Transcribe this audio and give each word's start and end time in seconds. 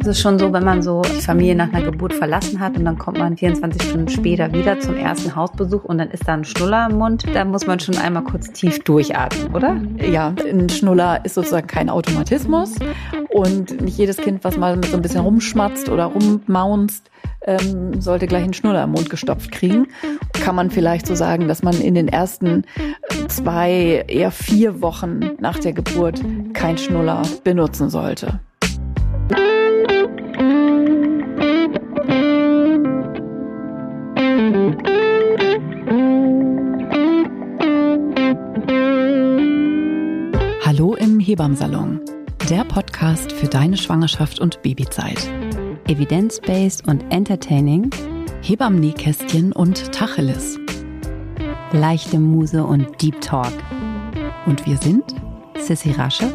Es 0.00 0.08
ist 0.08 0.20
schon 0.20 0.38
so, 0.38 0.52
wenn 0.52 0.64
man 0.64 0.82
so 0.82 1.00
die 1.00 1.22
Familie 1.22 1.54
nach 1.54 1.72
einer 1.72 1.90
Geburt 1.90 2.12
verlassen 2.12 2.60
hat 2.60 2.76
und 2.76 2.84
dann 2.84 2.98
kommt 2.98 3.16
man 3.16 3.38
24 3.38 3.82
Stunden 3.82 4.08
später 4.10 4.52
wieder 4.52 4.78
zum 4.78 4.96
ersten 4.96 5.34
Hausbesuch 5.34 5.82
und 5.82 5.96
dann 5.96 6.10
ist 6.10 6.28
da 6.28 6.34
ein 6.34 6.44
Schnuller 6.44 6.88
im 6.90 6.98
Mund, 6.98 7.24
da 7.32 7.42
muss 7.46 7.66
man 7.66 7.80
schon 7.80 7.96
einmal 7.96 8.22
kurz 8.22 8.52
tief 8.52 8.80
durchatmen, 8.80 9.54
oder? 9.54 9.80
Ja, 10.06 10.34
ein 10.46 10.68
Schnuller 10.68 11.24
ist 11.24 11.36
sozusagen 11.36 11.66
kein 11.66 11.88
Automatismus 11.88 12.74
und 13.30 13.80
nicht 13.80 13.96
jedes 13.96 14.18
Kind, 14.18 14.44
was 14.44 14.58
mal 14.58 14.78
so 14.84 14.96
ein 14.96 15.00
bisschen 15.00 15.22
rumschmatzt 15.22 15.88
oder 15.88 16.04
rummaunzt, 16.04 17.10
ähm, 17.46 18.00
sollte 18.00 18.26
gleich 18.26 18.44
einen 18.44 18.54
Schnuller 18.54 18.84
im 18.84 18.90
Mund 18.90 19.10
gestopft 19.10 19.52
kriegen. 19.52 19.88
Kann 20.32 20.56
man 20.56 20.70
vielleicht 20.70 21.06
so 21.06 21.14
sagen, 21.14 21.48
dass 21.48 21.62
man 21.62 21.80
in 21.80 21.94
den 21.94 22.08
ersten 22.08 22.64
zwei, 23.28 24.04
eher 24.08 24.30
vier 24.30 24.80
Wochen 24.82 25.20
nach 25.40 25.58
der 25.58 25.72
Geburt 25.72 26.20
kein 26.52 26.78
Schnuller 26.78 27.22
benutzen 27.42 27.90
sollte. 27.90 28.40
Hallo 40.64 40.94
im 40.94 41.20
Hebammsalon, 41.20 42.00
der 42.50 42.64
Podcast 42.64 43.32
für 43.32 43.46
deine 43.46 43.76
Schwangerschaft 43.76 44.40
und 44.40 44.62
Babyzeit. 44.62 45.30
Evidence-based 45.86 46.88
und 46.88 47.04
entertaining, 47.12 47.90
Hebammen-Nähkästchen 48.42 49.52
und 49.52 49.92
Tacheles. 49.92 50.58
leichte 51.72 52.18
Muse 52.18 52.64
und 52.64 53.02
Deep 53.02 53.20
Talk. 53.20 53.52
Und 54.46 54.64
wir 54.66 54.78
sind 54.78 55.04
Sissy 55.58 55.90
Rasche. 55.90 56.32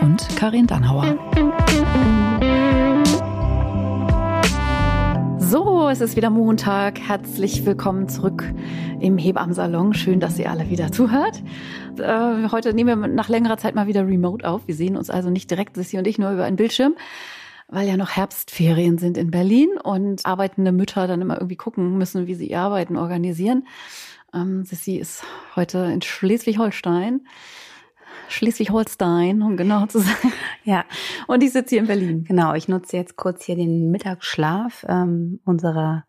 und 0.00 0.26
Karin 0.36 0.66
Dannhauer. 0.66 1.18
So, 5.38 5.88
es 5.88 6.00
ist 6.00 6.16
wieder 6.16 6.30
Montag. 6.30 6.98
Herzlich 6.98 7.66
willkommen 7.66 8.08
zurück 8.08 8.44
im 9.00 9.18
Hebammsalon. 9.18 9.92
Schön, 9.92 10.18
dass 10.20 10.38
ihr 10.38 10.50
alle 10.50 10.70
wieder 10.70 10.90
zuhört. 10.92 11.42
Äh, 11.98 12.48
heute 12.50 12.72
nehmen 12.72 13.00
wir 13.00 13.08
nach 13.08 13.28
längerer 13.28 13.58
Zeit 13.58 13.74
mal 13.74 13.86
wieder 13.86 14.06
remote 14.06 14.48
auf. 14.48 14.62
Wir 14.66 14.74
sehen 14.74 14.96
uns 14.96 15.10
also 15.10 15.28
nicht 15.30 15.50
direkt, 15.50 15.76
Sissy 15.76 15.98
und 15.98 16.06
ich, 16.06 16.18
nur 16.18 16.32
über 16.32 16.44
einen 16.44 16.56
Bildschirm, 16.56 16.94
weil 17.68 17.88
ja 17.88 17.96
noch 17.96 18.10
Herbstferien 18.10 18.98
sind 18.98 19.16
in 19.16 19.30
Berlin 19.30 19.70
und 19.82 20.24
arbeitende 20.24 20.72
Mütter 20.72 21.06
dann 21.06 21.20
immer 21.20 21.36
irgendwie 21.36 21.56
gucken 21.56 21.98
müssen, 21.98 22.26
wie 22.26 22.34
sie 22.34 22.48
ihr 22.48 22.60
Arbeiten 22.60 22.96
organisieren. 22.96 23.66
Ähm, 24.34 24.64
Sissy 24.64 24.96
ist 24.96 25.24
heute 25.54 25.78
in 25.78 26.02
Schleswig-Holstein. 26.02 27.26
Schleswig-Holstein, 28.28 29.42
um 29.42 29.56
genau 29.56 29.86
zu 29.86 30.00
sein. 30.00 30.32
Ja, 30.64 30.84
Und 31.26 31.42
ich 31.42 31.52
sitze 31.52 31.70
hier 31.70 31.80
in 31.80 31.86
Berlin. 31.86 32.24
genau. 32.24 32.54
Ich 32.54 32.66
nutze 32.68 32.96
jetzt 32.96 33.16
kurz 33.16 33.44
hier 33.44 33.56
den 33.56 33.90
Mittagsschlaf 33.90 34.84
ähm, 34.88 35.40
unserer 35.44 36.04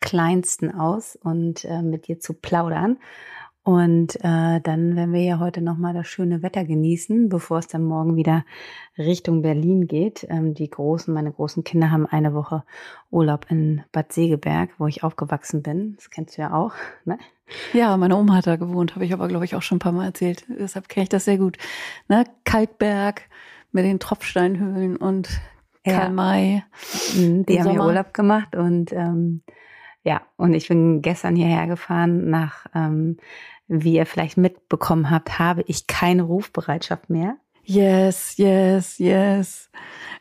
Kleinsten 0.00 0.74
aus 0.74 1.16
und 1.16 1.64
äh, 1.66 1.82
mit 1.82 2.08
dir 2.08 2.18
zu 2.18 2.32
plaudern. 2.32 2.98
Und 3.62 4.16
äh, 4.24 4.60
dann 4.62 4.96
werden 4.96 5.12
wir 5.12 5.22
ja 5.22 5.38
heute 5.38 5.60
nochmal 5.60 5.92
das 5.92 6.06
schöne 6.06 6.42
Wetter 6.42 6.64
genießen, 6.64 7.28
bevor 7.28 7.58
es 7.58 7.68
dann 7.68 7.84
morgen 7.84 8.16
wieder 8.16 8.44
Richtung 8.96 9.42
Berlin 9.42 9.86
geht. 9.86 10.26
Ähm, 10.30 10.54
die 10.54 10.70
großen, 10.70 11.12
meine 11.12 11.30
großen 11.30 11.62
Kinder 11.62 11.90
haben 11.90 12.06
eine 12.06 12.32
Woche 12.32 12.64
Urlaub 13.10 13.46
in 13.50 13.82
Bad 13.92 14.12
Segeberg, 14.12 14.70
wo 14.78 14.86
ich 14.86 15.04
aufgewachsen 15.04 15.62
bin. 15.62 15.94
Das 15.96 16.08
kennst 16.10 16.36
du 16.38 16.42
ja 16.42 16.52
auch. 16.54 16.72
Ne? 17.04 17.18
Ja, 17.72 17.96
meine 17.96 18.16
Oma 18.16 18.36
hat 18.36 18.46
da 18.46 18.54
gewohnt, 18.56 18.94
habe 18.94 19.04
ich 19.04 19.12
aber, 19.12 19.26
glaube 19.26 19.44
ich, 19.44 19.56
auch 19.56 19.62
schon 19.62 19.76
ein 19.76 19.80
paar 19.80 19.90
Mal 19.92 20.04
erzählt. 20.06 20.44
Deshalb 20.48 20.88
kenne 20.88 21.02
ich 21.02 21.08
das 21.08 21.24
sehr 21.24 21.36
gut. 21.36 21.58
Ne? 22.08 22.24
Kalkberg 22.44 23.22
mit 23.72 23.84
den 23.84 23.98
Tropfsteinhöhlen 23.98 24.96
und 24.96 25.28
Ja. 25.84 25.98
Karl 25.98 26.10
May. 26.12 26.62
Mhm, 27.16 27.44
Die 27.46 27.58
haben 27.58 27.64
Sommer. 27.70 27.86
Urlaub 27.86 28.14
gemacht 28.14 28.54
und 28.54 28.92
ähm, 28.92 29.42
ja, 30.02 30.22
und 30.36 30.54
ich 30.54 30.68
bin 30.68 31.02
gestern 31.02 31.36
hierher 31.36 31.66
gefahren 31.66 32.30
nach, 32.30 32.66
ähm, 32.74 33.18
wie 33.68 33.94
ihr 33.94 34.06
vielleicht 34.06 34.36
mitbekommen 34.36 35.10
habt, 35.10 35.38
habe 35.38 35.62
ich 35.66 35.86
keine 35.86 36.22
Rufbereitschaft 36.22 37.10
mehr. 37.10 37.36
Yes, 37.62 38.36
yes, 38.36 38.98
yes. 38.98 39.70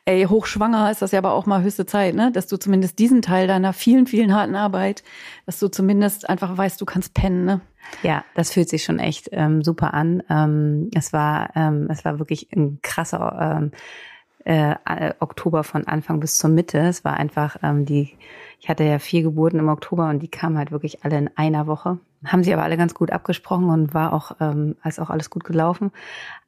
Ey, 0.05 0.25
hochschwanger 0.25 0.91
ist 0.91 1.01
das 1.01 1.11
ja 1.11 1.19
aber 1.19 1.33
auch 1.33 1.45
mal 1.45 1.63
höchste 1.63 1.85
Zeit, 1.85 2.13
ne? 2.13 2.31
Dass 2.31 2.47
du 2.47 2.57
zumindest 2.57 2.99
diesen 2.99 3.21
Teil 3.21 3.47
deiner 3.47 3.73
vielen, 3.73 4.05
vielen 4.05 4.35
harten 4.35 4.55
Arbeit, 4.55 5.03
dass 5.45 5.59
du 5.59 5.67
zumindest 5.67 6.29
einfach 6.29 6.55
weißt, 6.57 6.79
du 6.79 6.85
kannst 6.85 7.13
pennen, 7.13 7.45
ne? 7.45 7.61
Ja, 8.03 8.23
das 8.35 8.51
fühlt 8.51 8.69
sich 8.69 8.83
schon 8.83 8.99
echt 8.99 9.29
ähm, 9.31 9.63
super 9.63 9.93
an. 9.93 10.21
Ähm, 10.29 10.91
es 10.93 11.11
war, 11.13 11.49
ähm, 11.55 11.87
es 11.89 12.05
war 12.05 12.19
wirklich 12.19 12.51
ein 12.51 12.79
krasser 12.81 13.57
ähm, 13.59 13.71
äh, 14.45 14.75
äh, 14.85 15.13
Oktober 15.19 15.63
von 15.63 15.87
Anfang 15.87 16.19
bis 16.19 16.37
zur 16.37 16.49
Mitte. 16.49 16.79
Es 16.79 17.03
war 17.03 17.17
einfach 17.17 17.57
ähm, 17.61 17.85
die, 17.85 18.15
ich 18.59 18.69
hatte 18.69 18.83
ja 18.83 18.99
vier 18.99 19.23
Geburten 19.23 19.59
im 19.59 19.69
Oktober 19.69 20.09
und 20.09 20.19
die 20.19 20.29
kamen 20.29 20.57
halt 20.57 20.71
wirklich 20.71 21.03
alle 21.03 21.17
in 21.17 21.29
einer 21.35 21.67
Woche. 21.67 21.99
Haben 22.25 22.43
sie 22.43 22.53
aber 22.53 22.63
alle 22.63 22.77
ganz 22.77 22.93
gut 22.93 23.11
abgesprochen 23.11 23.69
und 23.69 23.93
war 23.93 24.13
auch, 24.13 24.35
ähm, 24.39 24.75
ist 24.83 24.99
auch 24.99 25.09
alles 25.09 25.29
gut 25.29 25.43
gelaufen. 25.43 25.91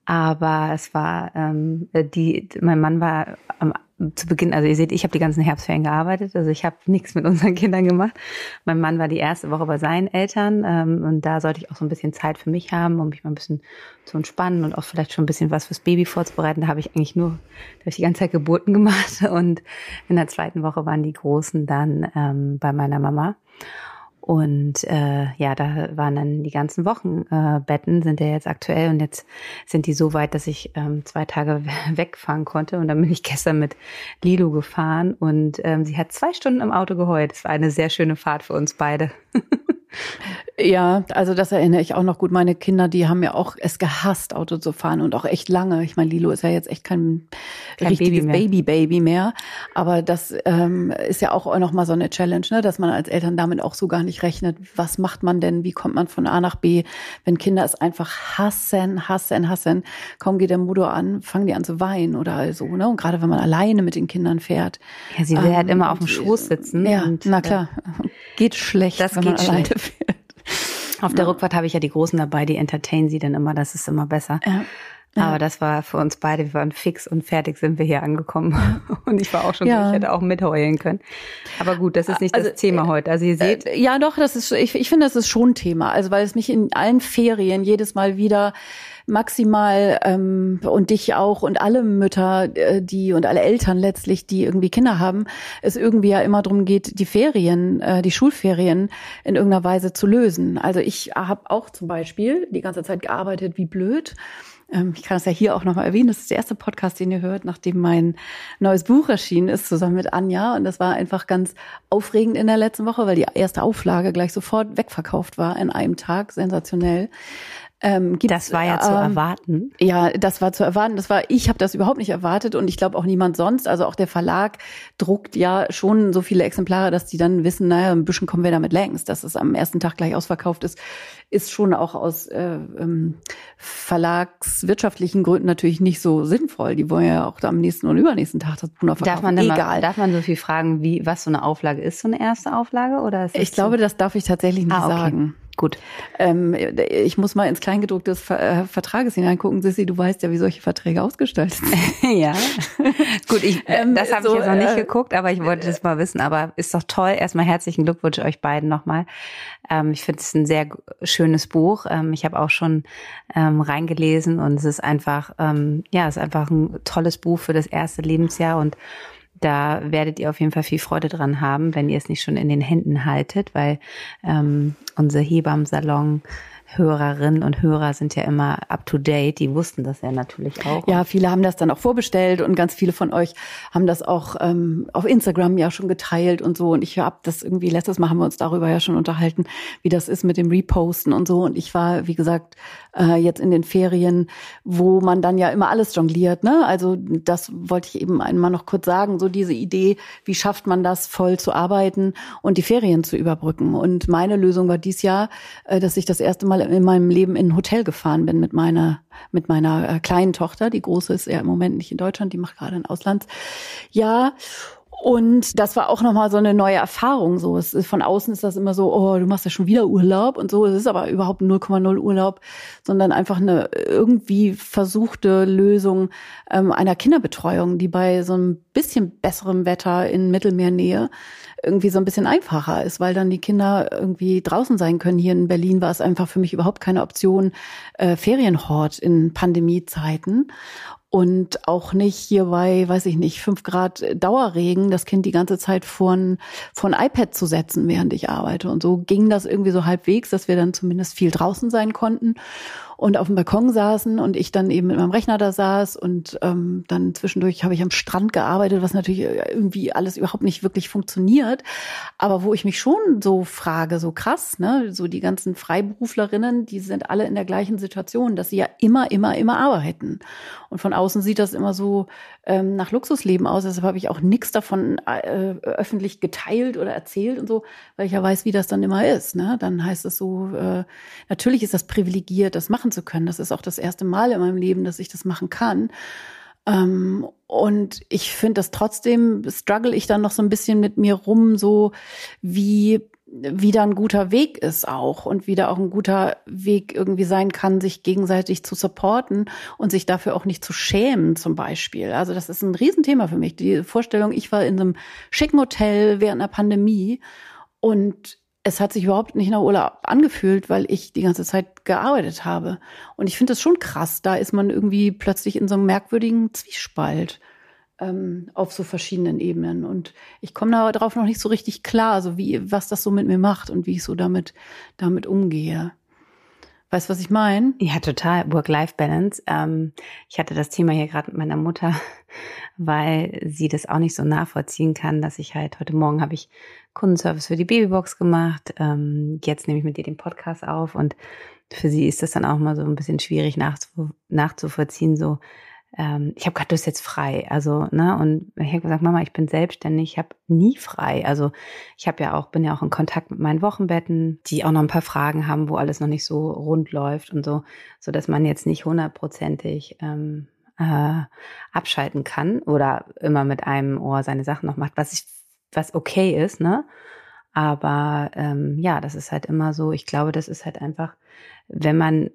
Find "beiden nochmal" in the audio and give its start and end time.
158.41-159.05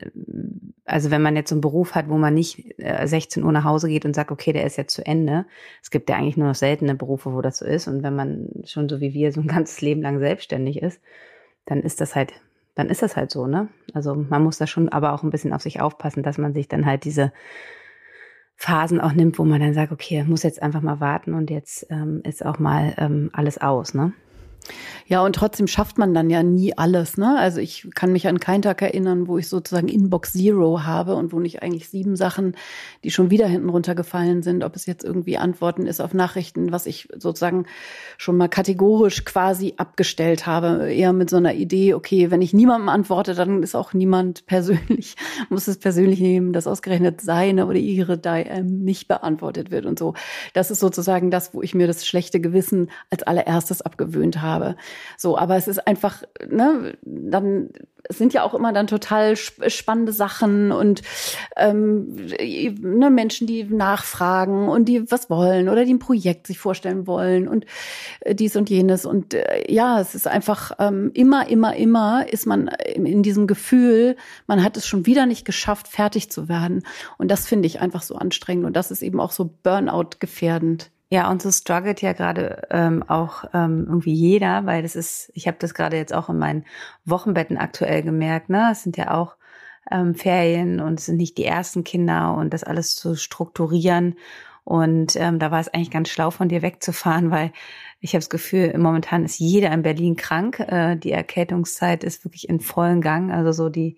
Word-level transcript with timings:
also 0.87 1.11
wenn 1.11 1.21
man 1.21 1.37
jetzt 1.37 1.51
so 1.51 1.55
einen 1.55 1.61
Beruf 1.61 1.95
hat, 1.95 2.09
wo 2.09 2.17
man 2.17 2.35
nicht 2.35 2.75
16 2.79 3.43
äh, 3.43 3.47
Uhr 3.47 3.53
nach 3.53 3.65
Hause 3.65 3.89
geht 3.89 4.07
und 4.07 4.15
sagt, 4.15 4.31
okay, 4.31 4.53
der 4.53 4.65
ist 4.65 4.77
jetzt 4.77 4.95
zu 4.95 5.05
Ende. 5.05 5.45
Es 5.83 5.91
gibt 5.91 6.09
ja 6.09 6.17
eigentlich 6.17 6.39
nur 6.39 6.49
noch 6.49 6.55
seltene 6.55 6.95
Berufe, 6.95 7.33
wo 7.33 7.43
das 7.43 7.59
so 7.59 7.67
ist. 7.67 7.87
Und 7.87 8.03
wenn 8.03 8.17
man 8.17 8.49
schon 8.65 8.89
so 8.89 9.01
wie 9.01 9.13
wir 9.13 9.33
so 9.33 9.41
ein 9.43 9.47
ganzes 9.49 9.81
Leben 9.83 10.01
lang 10.01 10.19
selbstständig 10.19 10.81
ist, 10.81 11.01
dann 11.67 11.83
ist 11.83 12.01
das 12.01 12.15
halt, 12.15 12.33
dann 12.75 12.89
ist 12.89 13.03
das 13.03 13.17
halt 13.17 13.31
so, 13.31 13.47
ne? 13.47 13.69
Also 13.93 14.15
man 14.15 14.43
muss 14.43 14.59
da 14.59 14.67
schon 14.67 14.89
aber 14.89 15.13
auch 15.13 15.23
ein 15.23 15.31
bisschen 15.31 15.53
auf 15.53 15.63
sich 15.63 15.81
aufpassen, 15.81 16.23
dass 16.23 16.39
man 16.39 16.55
sich 16.55 16.69
dann 16.69 16.87
halt 16.87 17.05
diese 17.05 17.33
Phasen 18.55 19.01
auch 19.01 19.13
nimmt, 19.13 19.39
wo 19.39 19.45
man 19.45 19.61
dann 19.61 19.75
sagt, 19.75 19.93
okay, 19.93 20.25
muss 20.25 20.43
jetzt 20.45 20.63
einfach 20.63 20.81
mal 20.81 21.01
warten 21.01 21.35
und 21.35 21.51
jetzt 21.51 21.87
ähm, 21.91 22.23
ist 22.25 22.45
auch 22.45 22.59
mal 22.59 22.95
ähm, 22.97 23.29
alles 23.35 23.59
aus, 23.59 23.93
ne? 23.93 24.15
Ja, 25.09 25.25
und 25.25 25.37
trotzdem 25.37 25.69
schafft 25.69 25.99
man 25.99 26.15
dann 26.15 26.31
ja 26.31 26.43
nie 26.43 26.77
alles. 26.77 27.17
Ne? 27.17 27.39
Also 27.39 27.61
ich 27.61 27.89
kann 27.95 28.11
mich 28.11 28.27
an 28.27 28.41
keinen 28.41 28.63
Tag 28.63 28.83
erinnern, 28.83 29.29
wo 29.29 29.39
ich 29.39 29.49
sozusagen 29.49 29.89
Inbox 29.89 30.33
Zero 30.33 30.83
habe 30.83 31.15
und 31.15 31.33
wo 31.33 31.39
nicht 31.39 31.63
eigentlich 31.63 31.89
sieben 31.89 32.17
Sachen, 32.17 32.57
die 33.05 33.11
schon 33.11 33.31
wieder 33.31 33.47
hinten 33.47 33.69
runtergefallen 33.69 34.43
sind, 34.43 34.65
ob 34.65 34.75
es 34.75 34.87
jetzt 34.87 35.05
irgendwie 35.05 35.39
Antworten 35.39 35.87
ist 35.87 36.01
auf 36.01 36.13
Nachrichten, 36.13 36.73
was 36.73 36.87
ich 36.87 37.09
sozusagen 37.17 37.67
schon 38.19 38.37
mal 38.37 38.49
kategorisch 38.49 39.25
quasi 39.25 39.75
abgestellt 39.77 40.47
habe. 40.47 40.93
Eher 40.93 41.13
mit 41.13 41.31
so 41.31 41.37
einer 41.37 41.55
Idee, 41.55 41.95
okay, 41.95 42.33
wenn 42.33 42.43
ich 42.43 42.53
niemandem 42.53 42.89
antworte, 42.89 43.35
dann 43.35 43.63
ist 43.63 43.77
auch 43.77 43.93
niemand 43.93 44.47
persönlich, 44.47 45.15
muss 45.51 45.69
es 45.69 45.79
persönlich 45.79 46.19
nehmen, 46.21 46.53
dass 46.53 46.67
ausgerechnet 46.67 47.21
seine 47.21 47.67
oder 47.67 47.79
ihre 47.79 48.19
DM 48.19 48.83
nicht 48.83 49.07
beantwortet 49.07 49.71
wird 49.71 49.87
und 49.87 50.01
so. 50.01 50.15
Das 50.53 50.73
ist 50.73 50.81
sozusagen 50.81 51.31
das, 51.31 51.55
wo 51.55 51.63
ich 51.63 51.75
mir 51.77 51.87
das 51.87 52.05
schlechte 52.05 52.41
Gewissen 52.41 52.91
als 53.11 53.23
allererstes 53.23 53.83
abgewöhnt 53.83 54.43
habe. 54.43 54.56
So, 55.17 55.39
aber 55.39 55.57
es 55.57 55.69
ist 55.69 55.87
einfach, 55.87 56.23
ne, 56.49 56.97
dann 57.03 57.71
es 58.09 58.19
sind 58.19 58.33
ja 58.33 58.43
auch 58.43 58.55
immer 58.55 58.73
dann 58.73 58.87
total 58.87 59.37
spannende 59.37 60.13
Sachen 60.13 60.73
und 60.73 61.03
ähm, 61.57 62.17
ne, 62.81 63.11
Menschen, 63.11 63.47
die 63.47 63.65
nachfragen 63.65 64.69
und 64.69 64.87
die 64.87 65.11
was 65.11 65.31
wollen 65.31 65.69
oder 65.69 65.85
die 65.85 65.95
ein 65.95 65.99
Projekt 65.99 66.47
sich 66.47 66.59
vorstellen 66.59 67.07
wollen 67.07 67.49
und 67.49 67.67
äh, 68.21 68.35
dies 68.35 68.57
und 68.57 68.71
jenes. 68.71 69.07
Und 69.07 69.35
äh, 69.35 69.71
ja, 69.71 70.01
es 70.01 70.15
ist 70.15 70.27
einfach 70.27 70.73
ähm, 70.79 71.11
immer, 71.15 71.49
immer, 71.49 71.77
immer 71.77 72.27
ist 72.31 72.47
man 72.47 72.69
in 72.95 73.23
diesem 73.23 73.47
Gefühl, 73.47 74.17
man 74.47 74.63
hat 74.63 74.77
es 74.77 74.87
schon 74.87 75.07
wieder 75.07 75.27
nicht 75.27 75.45
geschafft, 75.45 75.89
fertig 75.89 76.31
zu 76.31 76.49
werden. 76.49 76.85
Und 77.19 77.31
das 77.31 77.47
finde 77.47 77.67
ich 77.67 77.81
einfach 77.81 78.03
so 78.03 78.17
anstrengend 78.17 78.67
und 78.67 78.77
das 78.77 78.91
ist 78.91 79.03
eben 79.03 79.21
auch 79.21 79.33
so 79.33 79.51
Burnout 79.63 80.11
gefährdend. 80.19 80.91
Ja, 81.11 81.31
und 81.31 81.41
so 81.41 81.53
struggelt 81.53 82.03
ja 82.03 82.13
gerade 82.15 82.63
ähm, 82.71 83.05
auch 83.09 83.45
ähm, 83.55 83.85
irgendwie 83.87 84.13
jeder, 84.13 84.67
weil 84.67 84.83
das 84.83 84.97
ist, 84.97 85.31
ich 85.35 85.47
habe 85.47 85.57
das 85.61 85.73
gerade 85.73 85.97
jetzt 85.97 86.13
auch 86.13 86.29
in 86.29 86.39
meinen 86.39 86.65
Wochenbetten 87.05 87.59
aktuell 87.59 88.03
gemerkt, 88.03 88.49
ne? 88.51 88.71
Es 88.73 88.83
sind 88.83 88.97
ja 88.97 89.13
auch 89.15 89.37
ähm, 89.91 90.17
Ferien 90.17 90.81
und 90.81 90.99
es 90.99 91.07
sind 91.07 91.17
nicht 91.19 91.39
die 91.39 91.45
ersten 91.45 91.85
Kinder 91.85 92.35
und 92.35 92.53
das 92.53 92.65
alles 92.65 92.97
zu 92.97 93.15
strukturieren. 93.15 94.17
Und 94.65 95.15
ähm, 95.15 95.39
da 95.39 95.53
war 95.53 95.61
es 95.61 95.69
eigentlich 95.69 95.93
ganz 95.93 96.09
schlau 96.09 96.33
von 96.33 96.49
dir 96.49 96.63
wegzufahren, 96.63 97.31
weil 97.31 97.53
ich 98.01 98.11
habe 98.15 98.21
das 98.21 98.31
Gefühl, 98.31 98.77
momentan 98.77 99.25
ist 99.25 99.39
jeder 99.39 99.71
in 99.73 99.83
Berlin 99.83 100.17
krank. 100.17 100.59
Äh, 100.61 100.97
die 100.97 101.13
Erkältungszeit 101.13 102.03
ist 102.03 102.25
wirklich 102.25 102.49
in 102.49 102.59
vollen 102.61 103.01
Gang. 103.01 103.31
Also 103.33 103.53
so 103.53 103.69
die, 103.69 103.97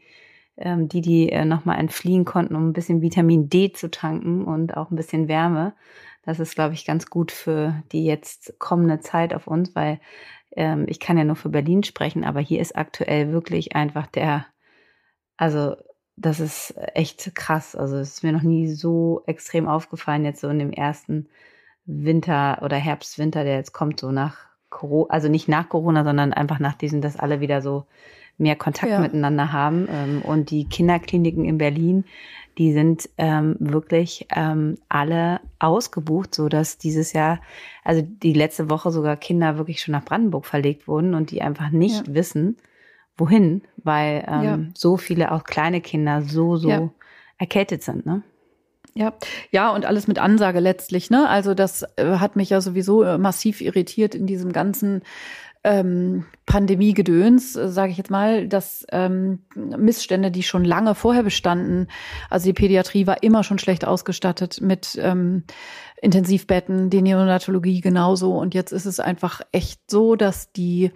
ähm, 0.58 0.88
die, 0.88 1.00
die 1.00 1.30
äh, 1.32 1.46
nochmal 1.46 1.78
entfliehen 1.78 2.26
konnten, 2.26 2.54
um 2.54 2.68
ein 2.68 2.72
bisschen 2.74 3.00
Vitamin 3.00 3.48
D 3.48 3.72
zu 3.72 3.90
tanken 3.90 4.44
und 4.44 4.76
auch 4.76 4.90
ein 4.90 4.96
bisschen 4.96 5.26
Wärme 5.28 5.72
das 6.28 6.40
ist, 6.40 6.56
glaube 6.56 6.74
ich, 6.74 6.84
ganz 6.84 7.08
gut 7.08 7.32
für 7.32 7.82
die 7.90 8.04
jetzt 8.04 8.58
kommende 8.58 9.00
Zeit 9.00 9.32
auf 9.32 9.46
uns, 9.46 9.74
weil 9.74 9.98
ähm, 10.54 10.84
ich 10.86 11.00
kann 11.00 11.16
ja 11.16 11.24
nur 11.24 11.36
für 11.36 11.48
Berlin 11.48 11.82
sprechen, 11.84 12.22
aber 12.22 12.38
hier 12.40 12.60
ist 12.60 12.76
aktuell 12.76 13.32
wirklich 13.32 13.74
einfach 13.74 14.06
der, 14.06 14.44
also 15.38 15.74
das 16.16 16.38
ist 16.38 16.74
echt 16.94 17.34
krass. 17.34 17.74
Also 17.74 17.96
es 17.96 18.10
ist 18.12 18.24
mir 18.24 18.32
noch 18.32 18.42
nie 18.42 18.68
so 18.68 19.22
extrem 19.24 19.66
aufgefallen, 19.66 20.26
jetzt 20.26 20.42
so 20.42 20.50
in 20.50 20.58
dem 20.58 20.70
ersten 20.70 21.30
Winter 21.86 22.60
oder 22.60 22.76
Herbst, 22.76 23.18
Winter, 23.18 23.42
der 23.42 23.56
jetzt 23.56 23.72
kommt, 23.72 23.98
so 23.98 24.12
nach 24.12 24.48
Corona, 24.68 25.10
also 25.10 25.28
nicht 25.28 25.48
nach 25.48 25.70
Corona, 25.70 26.04
sondern 26.04 26.34
einfach 26.34 26.58
nach 26.58 26.74
diesem, 26.74 27.00
dass 27.00 27.16
alle 27.16 27.40
wieder 27.40 27.62
so 27.62 27.86
mehr 28.38 28.56
Kontakt 28.56 28.90
ja. 28.90 29.00
miteinander 29.00 29.52
haben. 29.52 29.88
Ähm, 29.90 30.22
und 30.22 30.50
die 30.50 30.64
Kinderkliniken 30.64 31.44
in 31.44 31.58
Berlin, 31.58 32.04
die 32.56 32.72
sind 32.72 33.08
ähm, 33.18 33.56
wirklich 33.60 34.26
ähm, 34.34 34.78
alle 34.88 35.40
ausgebucht, 35.58 36.34
so 36.34 36.48
dass 36.48 36.78
dieses 36.78 37.12
Jahr, 37.12 37.40
also 37.84 38.02
die 38.02 38.32
letzte 38.32 38.68
Woche 38.68 38.90
sogar 38.90 39.16
Kinder 39.16 39.58
wirklich 39.58 39.80
schon 39.80 39.92
nach 39.92 40.04
Brandenburg 40.04 40.46
verlegt 40.46 40.88
wurden 40.88 41.14
und 41.14 41.30
die 41.30 41.42
einfach 41.42 41.70
nicht 41.70 42.08
ja. 42.08 42.14
wissen, 42.14 42.56
wohin, 43.16 43.62
weil 43.76 44.24
ähm, 44.26 44.42
ja. 44.42 44.58
so 44.74 44.96
viele 44.96 45.32
auch 45.32 45.44
kleine 45.44 45.80
Kinder 45.80 46.22
so, 46.22 46.56
so 46.56 46.68
ja. 46.68 46.90
erkältet 47.38 47.82
sind, 47.82 48.06
ne? 48.06 48.22
Ja, 48.94 49.12
ja, 49.52 49.70
und 49.70 49.86
alles 49.86 50.08
mit 50.08 50.18
Ansage 50.18 50.58
letztlich, 50.58 51.08
ne? 51.08 51.28
Also 51.28 51.54
das 51.54 51.84
äh, 51.96 52.16
hat 52.18 52.34
mich 52.34 52.50
ja 52.50 52.60
sowieso 52.60 53.04
äh, 53.04 53.16
massiv 53.16 53.60
irritiert 53.60 54.16
in 54.16 54.26
diesem 54.26 54.50
ganzen 54.50 55.02
ähm, 55.68 56.24
Pandemiegedöns, 56.46 57.54
äh, 57.54 57.68
sage 57.68 57.92
ich 57.92 57.98
jetzt 57.98 58.10
mal, 58.10 58.48
dass 58.48 58.86
ähm, 58.90 59.40
Missstände, 59.54 60.30
die 60.30 60.42
schon 60.42 60.64
lange 60.64 60.94
vorher 60.94 61.22
bestanden, 61.22 61.88
also 62.30 62.46
die 62.46 62.54
Pädiatrie 62.54 63.06
war 63.06 63.22
immer 63.22 63.44
schon 63.44 63.58
schlecht 63.58 63.86
ausgestattet 63.86 64.62
mit 64.62 64.98
ähm, 65.00 65.44
Intensivbetten, 66.00 66.90
die 66.90 67.02
Neonatologie 67.02 67.80
genauso. 67.80 68.36
Und 68.36 68.54
jetzt 68.54 68.72
ist 68.72 68.86
es 68.86 69.00
einfach 69.00 69.40
echt 69.52 69.90
so, 69.90 70.16
dass 70.16 70.52
die 70.52 70.92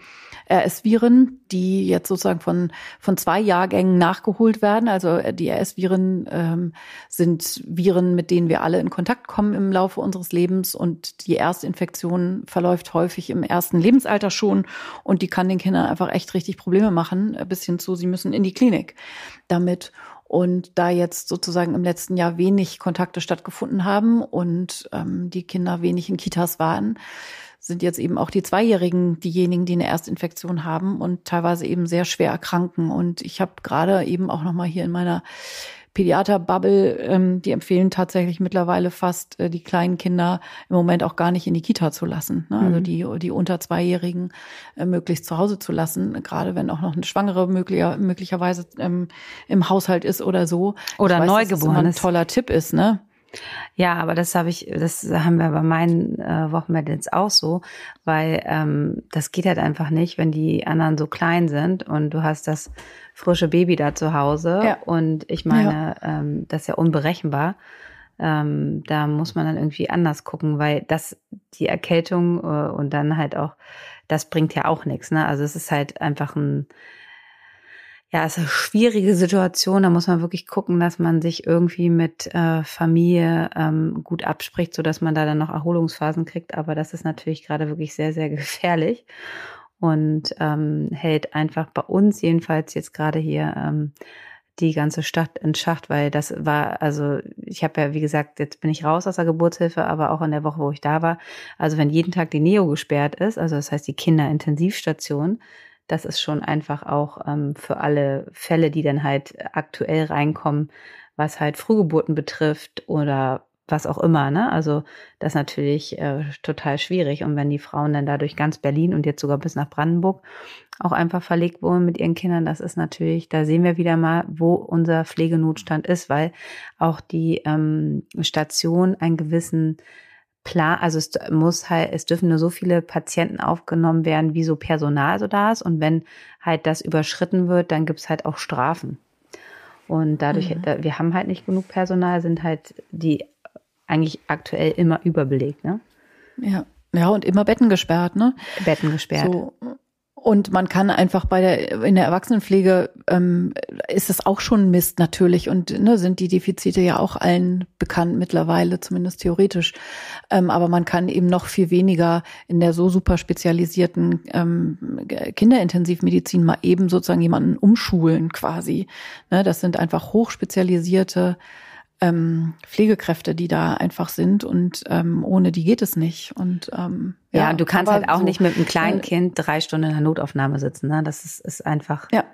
RS-Viren, 0.51 1.41
die 1.51 1.87
jetzt 1.87 2.09
sozusagen 2.09 2.41
von, 2.41 2.73
von 3.01 3.17
zwei 3.17 3.41
Jahrgängen 3.41 3.99
nachgeholt 3.99 4.63
werden, 4.63 4.89
also 4.89 5.09
äh, 5.17 5.35
die 5.35 5.51
RS-Viren 5.51 6.29
ähm, 6.31 6.73
sind 7.09 7.63
Viren, 7.67 8.15
mit 8.15 8.31
denen 8.31 8.49
wir 8.49 8.63
alle 8.63 8.81
in 8.81 8.91
Kontakt 8.91 9.27
kommen 9.27 9.55
im 9.55 9.73
Laufe 9.73 10.01
unseres 10.01 10.33
Lebens. 10.33 10.75
Und 10.75 11.27
die 11.27 11.35
erste 11.35 11.67
Infektion 11.67 12.45
verläuft 12.47 12.95
häufig 12.95 13.31
im 13.31 13.43
ersten 13.43 13.81
Lebensalter 13.81 14.31
schon. 14.31 14.67
Und 15.03 15.23
die 15.23 15.29
kann 15.29 15.49
den 15.49 15.59
Kindern 15.59 15.87
einfach 15.87 16.11
echt 16.11 16.35
richtig 16.35 16.57
Probleme 16.57 16.91
machen, 16.91 17.37
bis 17.49 17.65
hin 17.65 17.79
zu, 17.79 17.97
sie 17.97 18.07
müssen 18.07 18.33
in 18.33 18.43
die 18.43 18.55
Klinik 18.55 18.95
damit. 19.49 19.93
Und 20.33 20.79
da 20.79 20.89
jetzt 20.89 21.29
sozusagen 21.29 21.75
im 21.75 21.85
letzten 21.85 22.17
Jahr 22.17 22.39
wenig 22.39 22.79
Kontakte 22.79 23.21
stattgefunden 23.21 23.85
haben 23.85 24.23
und 24.23 24.89
ähm, 24.91 25.29
die 25.29 25.43
Kinder 25.43 25.83
wenig 25.83 26.09
in 26.09 26.17
Kitas 26.17 26.59
waren, 26.59 26.99
sind 27.59 27.83
jetzt 27.83 27.99
eben 27.99 28.17
auch 28.17 28.31
die 28.31 28.43
Zweijährigen 28.43 29.21
diejenigen, 29.21 29.67
die 29.67 29.75
eine 29.75 29.87
Erstinfektion 29.87 30.65
haben 30.65 31.03
und 31.03 31.27
teilweise 31.27 31.67
eben 31.67 31.87
sehr 31.87 32.07
schwer 32.07 32.31
erkranken. 32.31 32.91
Und 32.91 33.21
ich 33.21 33.43
habe 33.43 33.53
gerade 33.63 34.05
eben 34.05 34.31
auch 34.31 34.43
noch 34.43 34.55
mal 34.55 34.67
hier 34.67 34.85
in 34.85 34.91
meiner 34.91 35.23
Pädiater-Bubble, 35.95 36.97
ähm, 37.01 37.43
die 37.43 37.51
empfehlen 37.51 37.91
tatsächlich 37.91 38.41
mittlerweile 38.41 38.91
fast, 38.91 39.39
äh, 39.39 39.51
die 39.51 39.63
kleinen 39.63 39.99
Kinder 39.99 40.41
im 40.71 40.77
Moment 40.77 41.03
auch 41.03 41.17
gar 41.17 41.31
nicht 41.33 41.47
in 41.47 41.55
die 41.55 41.61
Kita 41.61 41.93
zu 41.93 42.07
lassen. 42.07 42.47
Ne? 42.49 42.57
Also 42.57 42.69
mhm. 42.69 42.73
Also 42.73 42.81
die, 42.81 43.19
die 43.19 43.31
unter 43.31 43.61
Zweijährigen 43.61 44.33
äh, 44.77 44.87
möglichst 44.87 45.27
zu 45.27 45.37
Hause 45.37 45.59
zu 45.59 45.71
lassen, 45.73 46.23
gerade 46.23 46.55
wenn 46.55 46.71
auch 46.71 46.81
noch 46.81 46.95
eine 46.95 47.05
Schwangere 47.05 47.47
möglicher, 47.47 47.99
möglicherweise 47.99 48.67
ähm, 48.79 49.09
im 49.49 49.69
Haushalt 49.69 50.05
ist 50.05 50.23
oder 50.23 50.47
so. 50.47 50.75
Oder 50.99 51.21
weiß, 51.21 51.27
Neugeborenes. 51.27 51.97
ein 51.97 52.01
toller 52.01 52.27
Tipp 52.27 52.49
ist, 52.49 52.73
ne? 52.73 53.01
Ja, 53.75 53.95
aber 53.95 54.15
das 54.15 54.35
habe 54.35 54.51
ich, 54.51 54.71
das 54.71 55.11
haben 55.11 55.37
wir 55.37 55.51
bei 55.51 55.63
meinen 55.63 56.19
äh, 56.19 56.53
Wochenbetten 56.53 56.95
jetzt 56.95 57.13
auch 57.13 57.31
so, 57.31 57.63
weil 58.05 58.43
ähm, 58.45 59.03
das 59.11 59.33
geht 59.33 59.47
halt 59.47 59.59
einfach 59.59 59.91
nicht, 59.91 60.19
wenn 60.19 60.31
die 60.31 60.67
anderen 60.67 60.99
so 60.99 61.07
klein 61.07 61.49
sind 61.49 61.83
und 61.83 62.11
du 62.11 62.23
hast 62.23 62.47
das 62.47 62.71
frische 63.13 63.49
Baby 63.49 63.77
da 63.77 63.95
zu 63.95 64.15
Hause 64.15 64.61
ja. 64.65 64.79
und 64.85 65.25
ich 65.31 65.45
meine, 65.45 65.97
ja. 66.01 66.21
ähm, 66.21 66.47
das 66.49 66.63
ist 66.63 66.67
ja 66.69 66.75
unberechenbar. 66.75 67.57
Ähm, 68.19 68.85
da 68.87 69.07
muss 69.07 69.35
man 69.35 69.47
dann 69.47 69.57
irgendwie 69.57 69.91
anders 69.91 70.25
gucken, 70.25 70.59
weil 70.59 70.85
das 70.87 71.17
die 71.55 71.67
Erkältung 71.67 72.39
äh, 72.39 72.71
und 72.71 72.91
dann 72.91 73.17
halt 73.17 73.37
auch, 73.37 73.55
das 74.09 74.29
bringt 74.29 74.55
ja 74.55 74.67
auch 74.67 74.85
nichts. 74.85 75.11
Ne? 75.11 75.27
Also 75.27 75.43
es 75.43 75.57
ist 75.57 75.71
halt 75.71 76.01
einfach 76.01 76.37
ein 76.37 76.67
ja, 78.13 78.27
es 78.27 78.33
ist 78.33 78.39
eine 78.41 78.49
schwierige 78.49 79.17
Situation. 79.17 79.83
Da 79.83 79.91
muss 79.91 80.07
man 80.07 80.21
wirklich 80.21 80.47
gucken, 80.47 80.79
dass 80.79 80.99
man 80.99 81.23
sich 81.23 81.47
irgendwie 81.47 81.89
mit 81.89 82.27
äh, 82.35 82.63
Familie 82.63 83.49
ähm, 83.57 84.05
gut 84.05 84.25
abspricht, 84.25 84.75
so 84.75 84.83
dass 84.83 85.01
man 85.01 85.15
da 85.15 85.25
dann 85.25 85.39
noch 85.39 85.49
Erholungsphasen 85.49 86.27
kriegt. 86.27 86.55
Aber 86.55 86.75
das 86.75 86.93
ist 86.93 87.05
natürlich 87.05 87.47
gerade 87.47 87.69
wirklich 87.69 87.95
sehr, 87.95 88.13
sehr 88.13 88.29
gefährlich 88.31 89.07
und 89.83 90.37
ähm, 90.39 90.91
hält 90.93 91.35
einfach 91.35 91.69
bei 91.71 91.83
uns 91.83 92.23
jedenfalls 92.23 92.73
jetzt 92.75 92.95
gerade 92.95 93.19
hier 93.19 93.53
ähm, 93.57 93.93
die 94.61 94.75
ganze 94.75 95.03
Stadt 95.03 95.39
in 95.39 95.57
Schacht, 95.57 95.91
weil 95.91 96.13
das 96.13 96.33
war, 96.39 96.81
also 96.83 97.19
ich 97.37 97.65
habe 97.65 97.81
ja, 97.81 97.93
wie 97.93 98.01
gesagt, 98.01 98.39
jetzt 98.39 98.61
bin 98.61 98.71
ich 98.71 98.85
raus 98.85 99.09
aus 99.09 99.17
der 99.17 99.25
Geburtshilfe, 99.25 99.85
aber 99.85 100.13
auch 100.13 100.23
in 100.23 100.31
der 100.31 100.45
Woche, 100.45 100.61
wo 100.61 100.71
ich 100.71 100.81
da 100.81 101.03
war, 101.03 101.19
also 101.59 101.79
wenn 101.79 101.91
jeden 101.91 102.13
Tag 102.13 102.31
die 102.31 102.39
Neo 102.39 102.69
gesperrt 102.69 103.17
ist, 103.17 103.39
also 103.39 103.57
das 103.57 103.73
heißt 103.73 103.89
die 103.89 103.97
Kinderintensivstation, 103.97 105.43
das 105.89 106.05
ist 106.05 106.21
schon 106.21 106.43
einfach 106.43 106.85
auch 106.85 107.19
ähm, 107.27 107.57
für 107.57 107.79
alle 107.79 108.27
Fälle, 108.33 108.71
die 108.71 108.83
dann 108.83 109.03
halt 109.03 109.35
aktuell 109.53 110.05
reinkommen, 110.05 110.71
was 111.17 111.41
halt 111.41 111.57
Frühgeburten 111.57 112.15
betrifft 112.15 112.85
oder 112.87 113.47
was 113.69 113.87
auch 113.87 113.99
immer, 113.99 114.31
ne? 114.31 114.51
Also 114.51 114.83
das 115.19 115.33
ist 115.33 115.37
natürlich 115.37 115.99
äh, 115.99 116.25
total 116.43 116.79
schwierig. 116.79 117.23
Und 117.23 117.37
wenn 117.37 117.51
die 117.51 117.59
Frauen 117.59 117.93
dann 117.93 118.07
dadurch 118.07 118.37
ganz 118.37 118.59
Berlin 118.59 118.95
und 118.95 119.07
jetzt 119.07 119.21
sogar 119.21 119.39
bis 119.39 119.55
nach 119.55 119.71
Brandenburg 119.71 120.23
auch 120.81 120.93
einfach 120.93 121.23
verlegt 121.23 121.63
wurden 121.63 121.85
mit 121.85 121.99
ihren 121.99 122.15
Kindern, 122.15 122.45
das 122.45 122.61
ist 122.61 122.77
natürlich, 122.77 123.29
da 123.29 123.45
sehen 123.45 123.63
wir 123.63 123.77
wieder 123.77 123.97
mal, 123.97 124.25
wo 124.29 124.55
unser 124.55 125.05
Pflegenotstand 125.05 125.87
ist, 125.87 126.09
weil 126.11 126.33
auch 126.79 127.01
die 127.01 127.43
ähm, 127.45 128.03
Station 128.21 128.97
einen 128.97 129.17
gewissen 129.17 129.77
Plan, 130.45 130.79
also 130.81 130.99
es 130.99 131.13
muss 131.31 131.71
halt, 131.71 131.93
es 131.93 132.05
dürfen 132.05 132.29
nur 132.29 132.39
so 132.39 132.51
viele 132.51 132.83
Patienten 132.83 133.39
aufgenommen 133.39 134.05
werden, 134.05 134.35
wie 134.35 134.43
so 134.43 134.57
Personal 134.57 135.21
so 135.21 135.29
da 135.29 135.53
ist. 135.53 135.63
Und 135.63 135.81
wenn 135.81 136.03
halt 136.41 136.67
das 136.67 136.81
überschritten 136.81 137.47
wird, 137.47 137.71
dann 137.71 137.87
gibt's 137.87 138.09
halt 138.09 138.25
auch 138.25 138.39
Strafen. 138.39 138.99
Und 139.87 140.19
dadurch, 140.19 140.55
mhm. 140.55 140.63
wir 140.81 140.99
haben 140.99 141.15
halt 141.15 141.29
nicht 141.29 141.47
genug 141.47 141.69
Personal, 141.69 142.21
sind 142.21 142.43
halt 142.43 142.75
die 142.91 143.25
eigentlich 143.87 144.21
aktuell 144.27 144.73
immer 144.73 145.01
überbelegt, 145.05 145.65
ne? 145.65 145.81
Ja. 146.39 146.67
Ja, 146.95 147.09
und 147.09 147.25
immer 147.25 147.45
Betten 147.45 147.71
gesperrt, 147.71 148.17
ne? 148.17 148.35
Betten 148.65 148.91
gesperrt. 148.91 149.33
So. 149.33 149.55
Und 150.23 150.53
man 150.53 150.69
kann 150.69 150.89
einfach 150.89 151.25
bei 151.25 151.41
der 151.41 151.83
in 151.83 151.97
der 151.97 152.05
Erwachsenenpflege 152.05 152.91
ähm, 153.09 153.55
ist 153.89 154.09
es 154.09 154.25
auch 154.25 154.41
schon 154.41 154.71
Mist 154.71 155.01
natürlich 155.01 155.49
und 155.49 155.77
ne, 155.77 155.99
sind 155.99 156.21
die 156.21 156.29
Defizite 156.29 156.81
ja 156.81 157.01
auch 157.01 157.17
allen 157.17 157.67
bekannt 157.81 158.17
mittlerweile, 158.19 158.79
zumindest 158.79 159.23
theoretisch. 159.23 159.73
Ähm, 160.31 160.49
aber 160.49 160.69
man 160.69 160.85
kann 160.85 161.09
eben 161.09 161.27
noch 161.27 161.47
viel 161.47 161.71
weniger 161.71 162.23
in 162.47 162.61
der 162.61 162.73
so 162.73 162.89
super 162.89 163.19
spezialisierten 163.19 164.21
ähm, 164.33 164.79
Kinderintensivmedizin 165.35 166.45
mal 166.45 166.59
eben 166.63 166.89
sozusagen 166.89 167.21
jemanden 167.21 167.57
umschulen 167.57 168.33
quasi. 168.33 168.87
Ne, 169.31 169.43
das 169.43 169.61
sind 169.61 169.77
einfach 169.77 170.13
hochspezialisierte 170.13 171.37
ähm, 172.03 172.55
Pflegekräfte, 172.67 173.35
die 173.35 173.49
da 173.49 173.75
einfach 173.75 174.09
sind 174.09 174.43
und 174.43 174.83
ähm, 174.89 175.25
ohne 175.25 175.53
die 175.53 175.65
geht 175.65 175.83
es 175.83 175.95
nicht. 175.95 176.33
Und 176.37 176.71
ähm, 176.77 177.15
ja, 177.31 177.51
ja 177.51 177.53
du 177.53 177.65
kannst 177.65 177.91
halt 177.91 178.09
auch 178.09 178.19
so, 178.19 178.25
nicht 178.25 178.41
mit 178.41 178.57
einem 178.57 178.67
kleinen 178.67 178.99
äh, 178.99 179.03
Kind 179.03 179.35
drei 179.37 179.61
Stunden 179.61 179.87
in 179.87 179.93
der 179.93 180.01
Notaufnahme 180.01 180.59
sitzen. 180.59 180.89
Ne? 180.89 181.03
Das 181.05 181.25
ist, 181.25 181.41
ist 181.41 181.65
einfach. 181.65 182.09
Ja. 182.13 182.25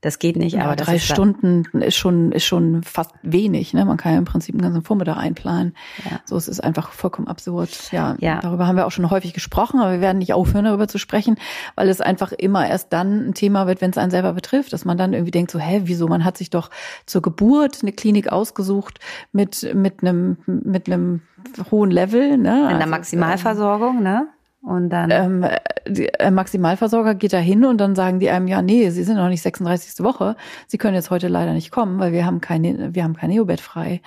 Das 0.00 0.20
geht 0.20 0.36
nicht, 0.36 0.54
ja, 0.54 0.62
aber 0.62 0.76
drei 0.76 1.00
Stunden 1.00 1.64
ist 1.80 1.96
schon 1.96 2.30
ist 2.30 2.44
schon 2.44 2.84
fast 2.84 3.10
wenig. 3.22 3.74
Ne? 3.74 3.84
Man 3.84 3.96
kann 3.96 4.12
ja 4.12 4.18
im 4.18 4.24
Prinzip 4.24 4.54
einen 4.54 4.62
ganzen 4.62 4.82
Vormittag 4.82 5.16
einplanen. 5.16 5.74
Ja. 6.08 6.20
So 6.24 6.36
es 6.36 6.46
ist 6.46 6.60
einfach 6.60 6.92
vollkommen 6.92 7.26
absurd. 7.26 7.90
Ja, 7.90 8.14
ja, 8.20 8.38
darüber 8.40 8.68
haben 8.68 8.76
wir 8.76 8.86
auch 8.86 8.92
schon 8.92 9.10
häufig 9.10 9.34
gesprochen, 9.34 9.80
aber 9.80 9.92
wir 9.92 10.00
werden 10.00 10.18
nicht 10.18 10.32
aufhören, 10.32 10.66
darüber 10.66 10.86
zu 10.86 10.98
sprechen, 10.98 11.36
weil 11.74 11.88
es 11.88 12.00
einfach 12.00 12.30
immer 12.30 12.68
erst 12.68 12.92
dann 12.92 13.30
ein 13.30 13.34
Thema 13.34 13.66
wird, 13.66 13.80
wenn 13.80 13.90
es 13.90 13.98
einen 13.98 14.12
selber 14.12 14.34
betrifft, 14.34 14.72
dass 14.72 14.84
man 14.84 14.98
dann 14.98 15.14
irgendwie 15.14 15.32
denkt, 15.32 15.50
so 15.50 15.58
hä, 15.58 15.82
wieso? 15.86 16.06
Man 16.06 16.24
hat 16.24 16.38
sich 16.38 16.50
doch 16.50 16.70
zur 17.04 17.20
Geburt 17.20 17.78
eine 17.82 17.90
Klinik 17.90 18.30
ausgesucht 18.30 19.00
mit 19.32 19.68
mit 19.74 20.02
einem 20.02 20.36
mit 20.46 20.86
einem 20.86 21.22
hohen 21.72 21.90
Level, 21.90 22.36
ne? 22.36 22.36
In 22.36 22.68
der 22.68 22.76
also, 22.76 22.90
Maximalversorgung, 22.90 24.00
ne? 24.00 24.28
Und 24.60 24.90
dann 24.90 25.10
ähm, 25.10 25.46
die, 25.86 26.08
äh, 26.08 26.30
Maximalversorger 26.30 27.14
geht 27.14 27.32
da 27.32 27.38
hin 27.38 27.64
und 27.64 27.78
dann 27.78 27.94
sagen 27.94 28.18
die 28.18 28.28
einem, 28.28 28.48
ja, 28.48 28.60
nee, 28.60 28.90
Sie 28.90 29.04
sind 29.04 29.16
noch 29.16 29.28
nicht 29.28 29.42
36. 29.42 30.02
Woche, 30.04 30.36
Sie 30.66 30.78
können 30.78 30.94
jetzt 30.94 31.10
heute 31.10 31.28
leider 31.28 31.52
nicht 31.52 31.70
kommen, 31.70 31.98
weil 31.98 32.12
wir 32.12 32.26
haben 32.26 32.40
keine, 32.40 32.94
wir 32.94 33.04
haben 33.04 33.16
kein 33.16 33.30
Neobett 33.30 33.60
frei. 33.60 34.02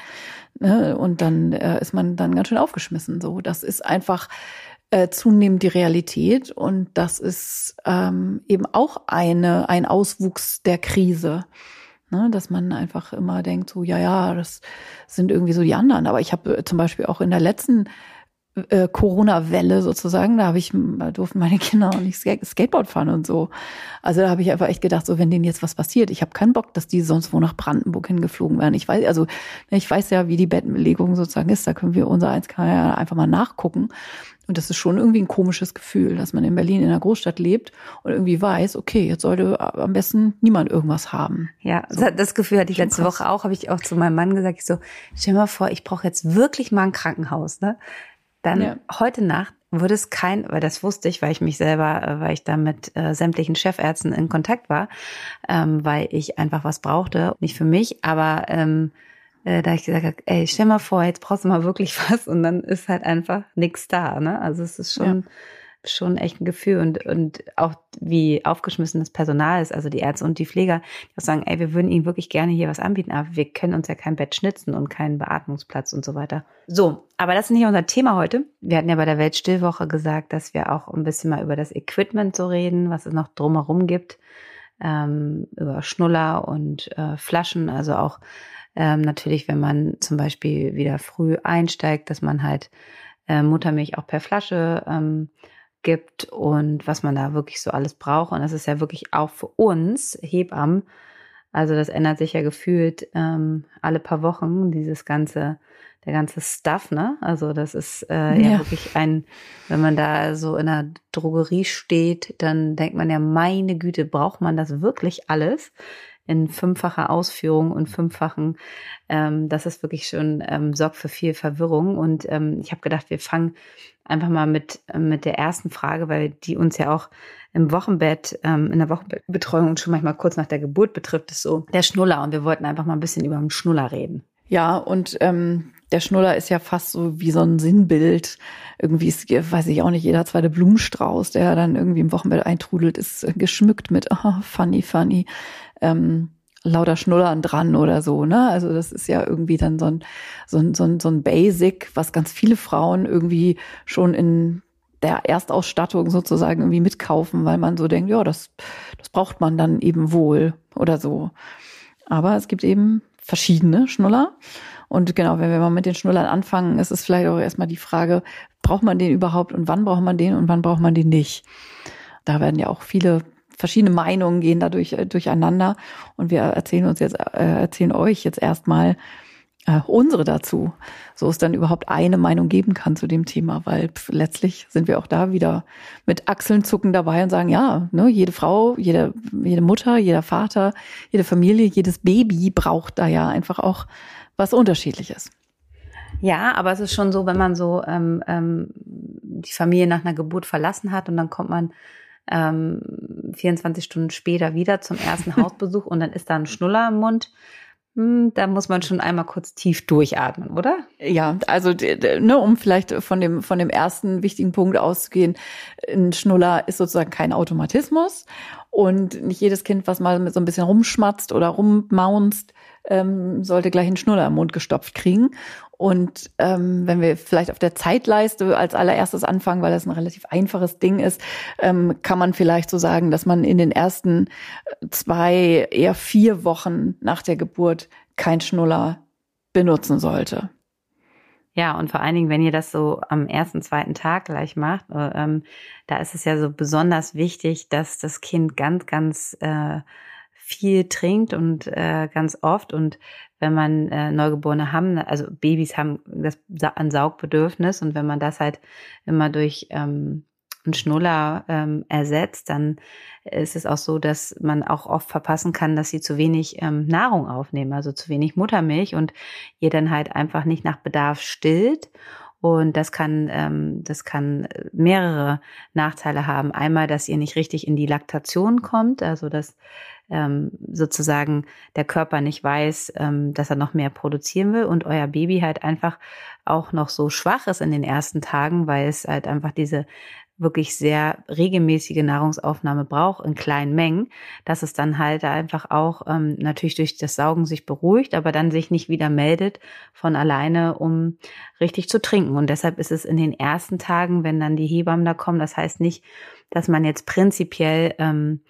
Ne? 0.60 0.98
Und 0.98 1.22
dann 1.22 1.54
äh, 1.54 1.80
ist 1.80 1.94
man 1.94 2.16
dann 2.16 2.36
ganz 2.36 2.50
schön 2.50 2.58
aufgeschmissen. 2.58 3.22
So, 3.22 3.40
das 3.40 3.64
ist 3.64 3.86
einfach 3.86 4.28
äh, 4.92 5.10
zunehmend 5.10 5.64
die 5.64 5.70
Realität 5.70 6.52
und 6.52 6.90
das 6.94 7.20
ist 7.20 7.78
ähm, 7.86 8.42
eben 8.48 8.66
auch 8.66 9.04
eine 9.08 9.70
ein 9.70 9.86
Auswuchs 9.86 10.64
der 10.64 10.78
Krise. 10.78 11.46
Ne, 12.14 12.28
dass 12.30 12.50
man 12.50 12.74
einfach 12.74 13.14
immer 13.14 13.42
denkt, 13.42 13.70
so, 13.70 13.84
ja, 13.84 13.98
ja, 13.98 14.36
das 14.36 14.60
sind 15.08 15.32
irgendwie 15.32 15.54
so 15.54 15.64
die 15.64 15.76
anderen. 15.76 16.08
Aber 16.08 16.20
ich 16.20 16.34
habe 16.34 16.58
äh, 16.58 16.66
zum 16.66 16.78
Beispiel 16.78 17.06
auch 17.06 17.22
in 17.22 17.30
der 17.30 17.40
letzten 17.40 17.86
äh, 18.70 18.88
Corona-Welle 18.88 19.82
sozusagen. 19.82 20.38
Da 20.38 20.46
habe 20.48 20.58
ich, 20.58 20.72
da 20.74 21.12
durften 21.12 21.40
meine 21.40 21.58
Kinder 21.58 21.90
auch 21.90 22.00
nicht 22.00 22.18
Skateboard 22.18 22.88
fahren 22.88 23.10
und 23.10 23.26
so. 23.26 23.50
Also 24.02 24.22
da 24.22 24.30
habe 24.30 24.42
ich 24.42 24.52
einfach 24.52 24.68
echt 24.68 24.82
gedacht, 24.82 25.06
so 25.06 25.18
wenn 25.18 25.32
denen 25.32 25.46
jetzt 25.46 25.64
was 25.64 25.76
passiert, 25.76 26.10
ich 26.10 26.22
habe 26.22 26.32
keinen 26.32 26.54
Bock, 26.54 26.74
dass 26.74 26.88
die 26.88 27.02
sonst 27.02 27.34
wo 27.34 27.40
nach 27.40 27.56
Brandenburg 27.56 28.08
hingeflogen 28.08 28.60
werden. 28.60 28.74
Ich 28.74 28.88
weiß, 28.88 29.06
also 29.06 29.28
ich 29.70 29.90
weiß 29.90 30.10
ja, 30.10 30.28
wie 30.28 30.38
die 30.38 30.48
Bettenbelegung 30.48 31.16
sozusagen 31.16 31.50
ist. 31.50 31.66
Da 31.66 31.74
können 31.74 31.94
wir 31.94 32.08
unser 32.08 32.30
eins 32.30 32.48
kann 32.48 32.68
ja 32.68 32.94
einfach 32.96 33.16
mal 33.16 33.28
nachgucken. 33.28 33.90
Und 34.48 34.58
das 34.58 34.70
ist 34.70 34.76
schon 34.76 34.98
irgendwie 34.98 35.22
ein 35.22 35.30
komisches 35.30 35.74
Gefühl, 35.74 36.18
dass 36.18 36.34
man 36.34 36.44
in 36.44 36.56
Berlin 36.56 36.82
in 36.82 36.90
einer 36.90 37.00
Großstadt 37.00 37.40
lebt 37.40 37.72
und 38.04 38.12
irgendwie 38.12 38.42
weiß, 38.42 38.76
okay, 38.76 39.08
jetzt 39.08 39.22
sollte 39.22 39.58
am 39.62 39.94
besten 39.94 40.34
niemand 40.42 40.70
irgendwas 40.70 41.14
haben. 41.14 41.50
Ja, 41.62 41.84
so. 41.88 42.10
das 42.10 42.34
Gefühl 42.34 42.60
hatte 42.60 42.72
ich 42.72 42.78
schon 42.78 42.88
letzte 42.88 43.04
krass. 43.04 43.20
Woche 43.20 43.30
auch, 43.30 43.46
habe 43.46 43.54
ich 43.54 43.70
auch 43.70 43.80
zu 43.80 43.96
meinem 43.96 44.16
Mann 44.16 44.36
gesagt, 44.36 44.58
ich 44.60 44.66
so, 44.66 44.80
stell 45.16 45.36
mal 45.36 45.48
vor, 45.48 45.70
ich 45.70 45.86
brauche 45.86 46.06
jetzt 46.06 46.36
wirklich 46.36 46.74
mal 46.74 46.84
ein 46.84 46.92
Krankenhaus, 46.92 47.62
ne? 47.62 47.78
Dann 48.42 48.62
ja. 48.62 48.78
heute 49.00 49.24
Nacht 49.24 49.54
würde 49.72 49.94
es 49.94 50.10
kein, 50.10 50.46
weil 50.52 50.60
das 50.60 50.84
wusste 50.84 51.08
ich, 51.08 51.22
weil 51.22 51.32
ich 51.32 51.42
mich 51.42 51.58
selber, 51.58 52.06
äh, 52.06 52.20
weil 52.20 52.34
ich 52.34 52.44
da 52.44 52.58
mit 52.58 52.96
äh, 52.96 53.14
sämtlichen 53.14 53.56
Chefärzten 53.56 54.12
in 54.12 54.28
Kontakt 54.28 54.70
war, 54.70 54.90
ähm, 55.48 55.86
weil 55.86 56.08
ich 56.12 56.38
einfach 56.38 56.64
was 56.64 56.80
brauchte, 56.80 57.36
nicht 57.40 57.56
für 57.56 57.66
mich, 57.66 58.04
aber 58.04 58.46
ähm, 58.50 58.92
äh, 59.46 59.62
da 59.62 59.74
ich 59.74 59.86
gesagt 59.86 60.06
habe, 60.06 60.18
ey, 60.26 60.46
stell 60.46 60.66
mal 60.66 60.80
vor, 60.80 61.04
jetzt 61.04 61.22
brauchst 61.22 61.46
du 61.46 61.48
mal 61.48 61.64
wirklich 61.64 61.98
was 62.10 62.28
und 62.28 62.44
dann 62.44 62.62
ist 62.62 62.90
halt 62.90 63.04
einfach 63.04 63.44
nichts 63.56 63.88
da, 63.88 64.20
ne? 64.20 64.42
Also 64.42 64.64
es 64.64 64.78
ist 64.78 64.94
schon 64.94 65.24
ja 65.24 65.30
schon 65.84 66.18
echt 66.18 66.40
ein 66.40 66.46
Gefühl 66.46 66.80
und, 66.80 67.06
und 67.06 67.44
auch 67.56 67.74
wie 68.00 68.46
aufgeschmissen 68.46 69.00
das 69.00 69.10
Personal 69.10 69.62
ist, 69.62 69.74
also 69.74 69.90
die 69.90 70.00
Ärzte 70.00 70.26
und 70.26 70.38
die 70.38 70.46
Pfleger, 70.46 70.82
die 71.18 71.24
sagen, 71.24 71.44
ey, 71.46 71.60
wir 71.60 71.74
würden 71.74 71.90
Ihnen 71.90 72.06
wirklich 72.06 72.30
gerne 72.30 72.52
hier 72.52 72.68
was 72.68 72.80
anbieten, 72.80 73.12
aber 73.12 73.30
wir 73.32 73.52
können 73.52 73.74
uns 73.74 73.88
ja 73.88 73.96
kein 73.96 74.16
Bett 74.16 74.36
schnitzen 74.36 74.76
und 74.76 74.90
keinen 74.90 75.18
Beatmungsplatz 75.18 75.94
und 75.94 76.06
so 76.06 76.14
weiter. 76.14 76.46
So, 76.68 77.08
aber 77.18 77.34
das 77.34 77.46
ist 77.46 77.52
nicht 77.52 77.66
unser 77.66 77.86
Thema 77.86 78.16
heute. 78.16 78.46
Wir 78.62 78.78
hatten 78.78 78.90
ja 78.90 78.96
bei 78.96 79.06
der 79.06 79.18
Weltstillwoche 79.18 79.88
gesagt, 79.88 80.34
dass 80.34 80.54
wir 80.54 80.72
auch 80.72 80.88
ein 80.88 81.04
bisschen 81.04 81.32
mal 81.32 81.44
über 81.44 81.56
das 81.56 81.76
Equipment 81.76 82.36
so 82.36 82.48
reden, 82.48 82.90
was 82.90 83.06
es 83.06 83.14
noch 83.14 83.28
drumherum 83.30 83.88
gibt, 83.88 84.20
ähm, 84.80 85.48
über 85.56 85.82
Schnuller 85.82 86.48
und 86.48 86.96
äh, 86.98 87.18
Flaschen, 87.18 87.70
also 87.70 87.96
auch 87.96 88.20
ähm, 88.76 89.02
natürlich, 89.02 89.48
wenn 89.48 89.60
man 89.60 89.98
zum 90.00 90.18
Beispiel 90.18 90.76
wieder 90.76 90.98
früh 91.00 91.38
einsteigt, 91.44 92.10
dass 92.10 92.22
man 92.22 92.44
halt 92.44 92.70
äh, 93.28 93.44
Muttermilch 93.44 93.98
auch 93.98 94.08
per 94.08 94.20
Flasche 94.20 94.84
ähm, 94.88 95.30
gibt 95.84 96.26
und 96.26 96.88
was 96.88 97.04
man 97.04 97.16
da 97.16 97.34
wirklich 97.34 97.62
so 97.62 97.72
alles 97.72 97.94
braucht. 97.94 98.32
Und 98.32 98.42
das 98.42 98.52
ist 98.52 98.66
ja 98.68 98.80
wirklich 98.80 99.14
auch 99.14 99.30
für 99.30 99.48
uns 99.48 100.18
Hebammen. 100.22 100.84
Also 101.52 101.76
das 101.76 101.90
ändert 101.90 102.18
sich 102.18 102.34
ja 102.34 102.42
gefühlt 102.42 103.08
ähm, 103.14 103.66
alle 103.82 104.00
paar 104.00 104.22
Wochen, 104.22 104.72
dieses 104.72 105.04
ganze, 105.04 105.60
der 106.06 106.14
ganze 106.14 106.40
Stuff, 106.40 106.92
ne? 106.92 107.18
Also 107.20 107.52
das 107.52 107.76
ist 107.76 108.04
äh, 108.10 108.36
ja. 108.36 108.52
ja 108.52 108.60
wirklich 108.60 108.96
ein, 108.96 109.26
wenn 109.68 109.82
man 109.82 109.96
da 109.96 110.36
so 110.36 110.56
in 110.56 110.70
einer 110.70 110.90
Drogerie 111.12 111.66
steht, 111.66 112.36
dann 112.38 112.76
denkt 112.76 112.96
man 112.96 113.10
ja, 113.10 113.20
meine 113.20 113.78
Güte, 113.78 114.06
braucht 114.06 114.40
man 114.40 114.56
das 114.56 114.82
wirklich 114.82 115.30
alles? 115.30 115.74
In 116.28 116.48
fünffacher 116.48 117.10
Ausführung 117.10 117.72
und 117.72 117.90
fünffachen, 117.90 118.58
ähm, 119.10 119.50
das 119.50 119.66
ist 119.66 119.84
wirklich 119.84 120.08
schon, 120.08 120.44
ähm, 120.48 120.74
sorgt 120.74 120.96
für 120.96 121.10
viel 121.10 121.34
Verwirrung. 121.34 121.98
Und 121.98 122.26
ähm, 122.30 122.60
ich 122.62 122.72
habe 122.72 122.82
gedacht, 122.82 123.10
wir 123.10 123.20
fangen 123.20 123.56
einfach 124.04 124.30
mal 124.30 124.48
mit, 124.48 124.80
mit 124.98 125.26
der 125.26 125.38
ersten 125.38 125.70
Frage, 125.70 126.10
weil 126.10 126.30
die 126.30 126.58
uns 126.58 126.78
ja 126.78 126.94
auch 126.94 127.10
im 127.54 127.72
Wochenbett, 127.72 128.40
ähm, 128.44 128.72
in 128.72 128.80
der 128.80 128.90
Wochenbettbetreuung 128.90 129.70
und 129.70 129.80
schon 129.80 129.92
manchmal 129.92 130.16
kurz 130.16 130.38
nach 130.38 130.46
der 130.46 130.60
Geburt 130.60 130.94
betrifft, 130.94 131.32
ist 131.32 131.42
so 131.42 131.66
der 131.74 131.84
Schnuller. 131.84 132.24
Und 132.24 132.32
wir 132.32 132.44
wollten 132.44 132.66
einfach 132.66 132.86
mal 132.86 132.94
ein 132.94 133.00
bisschen 133.00 133.26
über 133.26 133.36
den 133.36 133.50
Schnuller 133.50 133.92
reden. 133.92 134.24
Ja, 134.48 134.76
und 134.78 135.18
ähm, 135.22 135.72
der 135.92 136.00
Schnuller 136.00 136.36
ist 136.36 136.50
ja 136.50 136.60
fast 136.60 136.92
so 136.92 137.20
wie 137.20 137.32
so 137.32 137.42
ein 137.42 137.60
Sinnbild. 137.60 138.38
Irgendwie 138.80 139.08
ist, 139.08 139.30
weiß 139.30 139.68
ich 139.68 139.82
auch 139.82 139.90
nicht, 139.92 140.04
jeder 140.04 140.26
zweite 140.26 140.50
Blumenstrauß, 140.50 141.32
der 141.32 141.56
dann 141.56 141.76
irgendwie 141.76 142.00
im 142.00 142.12
Wochenbett 142.12 142.46
eintrudelt, 142.46 142.98
ist 142.98 143.26
geschmückt 143.36 143.92
mit 143.92 144.08
oh, 144.24 144.42
funny, 144.42 144.82
funny 144.82 145.26
ähm, 145.82 146.30
lauter 146.64 146.96
Schnullern 146.96 147.42
dran 147.42 147.76
oder 147.76 148.02
so, 148.02 148.26
ne? 148.26 148.50
Also 148.50 148.72
das 148.72 148.92
ist 148.92 149.08
ja 149.08 149.26
irgendwie 149.26 149.58
dann 149.58 149.80
so 149.80 149.86
ein, 149.86 150.04
so 150.48 150.58
ein, 150.60 150.74
so 150.74 150.84
ein, 150.84 151.00
so 151.00 151.10
ein 151.10 151.24
Basic, 151.24 151.90
was 151.96 152.12
ganz 152.12 152.32
viele 152.32 152.56
Frauen 152.56 153.06
irgendwie 153.06 153.58
schon 153.86 154.14
in 154.14 154.62
der 155.02 155.26
Erstausstattung 155.26 156.12
sozusagen 156.12 156.62
irgendwie 156.62 156.82
mitkaufen, 156.82 157.46
weil 157.46 157.58
man 157.58 157.78
so 157.78 157.88
denkt, 157.88 158.10
ja, 158.10 158.24
das, 158.24 158.52
das 159.00 159.10
braucht 159.10 159.42
man 159.42 159.58
dann 159.58 159.82
eben 159.82 160.12
wohl 160.12 160.54
oder 160.76 161.00
so. 161.00 161.32
Aber 162.06 162.36
es 162.36 162.48
gibt 162.48 162.64
eben 162.64 163.02
verschiedene 163.18 163.88
Schnuller. 163.88 164.34
Und 164.88 165.16
genau, 165.16 165.40
wenn 165.40 165.50
wir 165.50 165.60
mal 165.60 165.70
mit 165.70 165.86
den 165.86 165.96
Schnullern 165.96 166.26
anfangen, 166.26 166.78
ist 166.78 166.92
es 166.92 167.06
vielleicht 167.06 167.28
auch 167.28 167.40
erstmal 167.40 167.68
die 167.68 167.78
Frage, 167.78 168.22
braucht 168.62 168.84
man 168.84 169.00
den 169.00 169.12
überhaupt 169.12 169.54
und 169.54 169.68
wann 169.68 169.86
braucht 169.86 170.02
man 170.02 170.18
den 170.18 170.36
und 170.36 170.48
wann 170.48 170.62
braucht 170.62 170.82
man 170.82 170.94
den 170.94 171.10
nicht? 171.10 171.46
Da 172.26 172.40
werden 172.40 172.60
ja 172.60 172.68
auch 172.68 172.82
viele 172.82 173.24
verschiedene 173.62 173.96
Meinungen 173.96 174.42
gehen 174.42 174.60
dadurch 174.60 174.94
äh, 174.94 175.06
durcheinander. 175.06 175.78
Und 176.18 176.32
wir 176.32 176.42
erzählen 176.42 176.86
uns 176.86 177.00
jetzt, 177.00 177.18
äh, 177.18 177.62
erzählen 177.62 177.94
euch 177.94 178.26
jetzt 178.26 178.42
erstmal 178.42 178.98
äh, 179.68 179.80
unsere 179.86 180.24
dazu, 180.24 180.74
so 181.16 181.30
es 181.30 181.38
dann 181.38 181.54
überhaupt 181.54 181.88
eine 181.88 182.18
Meinung 182.18 182.50
geben 182.50 182.74
kann 182.74 182.96
zu 182.96 183.08
dem 183.08 183.26
Thema, 183.26 183.62
weil 183.64 183.90
pf, 183.90 184.10
letztlich 184.12 184.66
sind 184.70 184.88
wir 184.88 184.98
auch 184.98 185.06
da 185.06 185.32
wieder 185.32 185.64
mit 186.08 186.28
Achseln 186.28 186.64
zucken 186.64 186.92
dabei 186.94 187.22
und 187.22 187.30
sagen, 187.30 187.50
ja, 187.50 187.88
ne, 187.92 188.10
jede 188.10 188.32
Frau, 188.32 188.76
jede, 188.78 189.14
jede 189.32 189.62
Mutter, 189.62 189.98
jeder 189.98 190.24
Vater, 190.24 190.74
jede 191.12 191.24
Familie, 191.24 191.68
jedes 191.68 192.00
Baby 192.00 192.50
braucht 192.50 192.98
da 192.98 193.06
ja 193.08 193.30
einfach 193.30 193.60
auch 193.60 193.86
was 194.36 194.54
Unterschiedliches. 194.54 195.30
Ja, 196.22 196.56
aber 196.56 196.72
es 196.72 196.80
ist 196.80 196.94
schon 196.94 197.12
so, 197.12 197.26
wenn 197.26 197.38
man 197.38 197.56
so 197.56 197.84
ähm, 197.86 198.24
ähm, 198.28 198.70
die 198.74 199.54
Familie 199.54 199.88
nach 199.88 200.04
einer 200.04 200.14
Geburt 200.14 200.46
verlassen 200.46 200.92
hat 200.92 201.08
und 201.08 201.18
dann 201.18 201.30
kommt 201.30 201.50
man 201.50 201.72
ähm, 202.30 202.82
24 203.36 203.84
Stunden 203.84 204.10
später 204.10 204.54
wieder 204.54 204.82
zum 204.82 204.98
ersten 204.98 205.36
Hausbesuch 205.36 205.86
und 205.86 206.00
dann 206.00 206.14
ist 206.14 206.30
da 206.30 206.36
ein 206.36 206.46
Schnuller 206.46 206.88
im 206.90 206.96
Mund. 206.96 207.32
Hm, 207.96 208.34
da 208.34 208.48
muss 208.48 208.70
man 208.70 208.82
schon 208.82 209.02
einmal 209.02 209.26
kurz 209.26 209.54
tief 209.54 209.86
durchatmen, 209.86 210.52
oder? 210.52 210.78
Ja, 210.98 211.38
also 211.48 211.72
ne, 211.74 212.38
um 212.38 212.56
vielleicht 212.56 212.94
von 213.04 213.20
dem 213.20 213.44
von 213.44 213.60
dem 213.60 213.70
ersten 213.70 214.24
wichtigen 214.24 214.54
Punkt 214.54 214.78
auszugehen, 214.78 215.36
ein 215.92 216.14
Schnuller 216.14 216.70
ist 216.70 216.78
sozusagen 216.78 217.10
kein 217.10 217.34
Automatismus 217.34 218.26
und 218.70 219.22
nicht 219.22 219.42
jedes 219.42 219.66
Kind, 219.66 219.88
was 219.88 220.00
mal 220.00 220.32
so 220.32 220.40
ein 220.40 220.46
bisschen 220.46 220.64
rumschmatzt 220.64 221.34
oder 221.34 221.50
rummaunzt, 221.50 222.54
ähm, 222.86 223.44
sollte 223.44 223.72
gleich 223.72 223.88
einen 223.88 223.98
Schnuller 223.98 224.28
im 224.28 224.36
Mund 224.36 224.54
gestopft 224.54 224.96
kriegen. 224.96 225.32
Und 225.82 226.30
ähm, 226.38 226.86
wenn 226.86 227.02
wir 227.02 227.18
vielleicht 227.18 227.50
auf 227.50 227.58
der 227.58 227.74
Zeitleiste 227.74 228.56
als 228.56 228.76
allererstes 228.76 229.24
anfangen, 229.24 229.64
weil 229.64 229.72
das 229.72 229.88
ein 229.88 229.92
relativ 229.92 230.26
einfaches 230.26 230.78
Ding 230.78 231.00
ist, 231.00 231.20
ähm, 231.58 232.04
kann 232.04 232.20
man 232.20 232.34
vielleicht 232.34 232.70
so 232.70 232.78
sagen, 232.78 233.10
dass 233.10 233.26
man 233.26 233.44
in 233.44 233.58
den 233.58 233.72
ersten 233.72 234.30
zwei, 234.92 235.68
eher 235.72 235.96
vier 235.96 236.44
Wochen 236.44 236.94
nach 237.02 237.24
der 237.24 237.36
Geburt 237.36 237.90
kein 238.16 238.42
Schnuller 238.42 239.00
benutzen 239.54 239.98
sollte. 239.98 240.52
Ja, 241.56 241.76
und 241.80 241.90
vor 241.90 242.00
allen 242.00 242.14
Dingen, 242.14 242.30
wenn 242.30 242.44
ihr 242.44 242.52
das 242.52 242.72
so 242.72 243.02
am 243.10 243.26
ersten, 243.26 243.64
zweiten 243.64 243.96
Tag 243.96 244.26
gleich 244.26 244.56
macht, 244.56 244.86
äh, 244.92 245.10
ähm, 245.16 245.42
da 245.88 245.98
ist 245.98 246.14
es 246.14 246.26
ja 246.26 246.38
so 246.38 246.52
besonders 246.52 247.16
wichtig, 247.16 247.70
dass 247.70 247.98
das 247.98 248.22
Kind 248.22 248.56
ganz, 248.56 248.86
ganz 248.86 249.36
äh, 249.40 249.80
viel 250.34 250.90
trinkt 250.90 251.34
und 251.34 251.66
äh, 251.66 252.08
ganz 252.14 252.38
oft. 252.44 252.72
Und 252.72 253.00
wenn 253.42 253.54
man 253.54 253.90
äh, 253.90 254.12
Neugeborene 254.12 254.72
haben, 254.72 254.98
also 254.98 255.26
Babys 255.30 255.76
haben 255.76 256.00
das 256.08 256.38
ein 256.76 256.92
Saugbedürfnis 256.92 257.82
und 257.82 257.96
wenn 257.96 258.06
man 258.06 258.20
das 258.20 258.40
halt 258.40 258.62
immer 259.06 259.30
durch 259.30 259.68
ähm, 259.72 260.26
einen 260.64 260.74
Schnuller 260.74 261.44
ähm, 261.48 261.86
ersetzt, 261.90 262.50
dann 262.50 262.78
ist 263.24 263.56
es 263.56 263.66
auch 263.66 263.78
so, 263.78 264.00
dass 264.00 264.36
man 264.40 264.64
auch 264.64 264.86
oft 264.86 265.10
verpassen 265.10 265.54
kann, 265.54 265.76
dass 265.76 265.90
sie 265.90 266.02
zu 266.02 266.18
wenig 266.18 266.62
ähm, 266.62 266.86
Nahrung 266.86 267.28
aufnehmen, 267.28 267.74
also 267.74 267.92
zu 267.92 268.10
wenig 268.10 268.36
Muttermilch 268.36 268.96
und 268.96 269.14
ihr 269.60 269.70
dann 269.70 269.90
halt 269.90 270.16
einfach 270.16 270.46
nicht 270.46 270.64
nach 270.64 270.78
Bedarf 270.78 271.22
stillt. 271.22 271.90
Und 272.42 272.76
das 272.76 272.92
kann, 272.92 273.30
ähm, 273.32 273.84
das 273.84 274.04
kann 274.04 274.48
mehrere 274.74 275.42
Nachteile 275.74 276.26
haben. 276.26 276.52
Einmal, 276.52 276.88
dass 276.88 277.08
ihr 277.08 277.18
nicht 277.18 277.36
richtig 277.36 277.68
in 277.68 277.76
die 277.76 277.86
Laktation 277.86 278.64
kommt, 278.64 279.04
also 279.04 279.30
dass 279.30 279.56
ähm, 280.10 280.52
sozusagen 280.72 281.46
der 281.76 281.86
Körper 281.86 282.20
nicht 282.20 282.44
weiß, 282.44 282.94
ähm, 282.98 283.34
dass 283.34 283.50
er 283.50 283.56
noch 283.56 283.74
mehr 283.74 283.90
produzieren 283.90 284.54
will 284.54 284.66
und 284.66 284.86
euer 284.86 285.08
Baby 285.08 285.40
halt 285.40 285.64
einfach 285.64 285.98
auch 286.44 286.74
noch 286.74 286.90
so 286.90 287.10
schwach 287.10 287.48
ist 287.48 287.62
in 287.62 287.72
den 287.72 287.84
ersten 287.84 288.22
Tagen, 288.22 288.68
weil 288.68 288.88
es 288.88 289.06
halt 289.08 289.28
einfach 289.28 289.52
diese 289.52 289.86
wirklich 290.42 290.76
sehr 290.76 291.24
regelmäßige 291.30 292.04
Nahrungsaufnahme 292.04 292.84
braucht 292.84 293.24
in 293.26 293.36
kleinen 293.36 293.76
Mengen, 293.76 294.10
dass 294.44 294.64
es 294.64 294.74
dann 294.74 294.98
halt 294.98 295.24
einfach 295.24 295.70
auch 295.70 296.02
ähm, 296.08 296.36
natürlich 296.40 296.76
durch 296.76 296.98
das 296.98 297.16
Saugen 297.16 297.46
sich 297.46 297.66
beruhigt, 297.66 298.16
aber 298.16 298.32
dann 298.32 298.50
sich 298.50 298.72
nicht 298.72 298.90
wieder 298.90 299.10
meldet 299.10 299.60
von 299.94 300.16
alleine, 300.16 300.78
um 300.78 301.18
richtig 301.60 301.90
zu 301.90 302.02
trinken. 302.02 302.36
Und 302.36 302.50
deshalb 302.50 302.80
ist 302.80 302.92
es 302.92 303.06
in 303.06 303.18
den 303.18 303.34
ersten 303.34 303.78
Tagen, 303.78 304.24
wenn 304.24 304.40
dann 304.40 304.56
die 304.56 304.68
Hebammen 304.68 305.06
da 305.06 305.14
kommen, 305.14 305.40
das 305.40 305.56
heißt 305.56 305.80
nicht, 305.80 306.04
dass 306.50 306.68
man 306.68 306.84
jetzt 306.86 307.06
prinzipiell 307.06 307.94
ähm, 308.00 308.42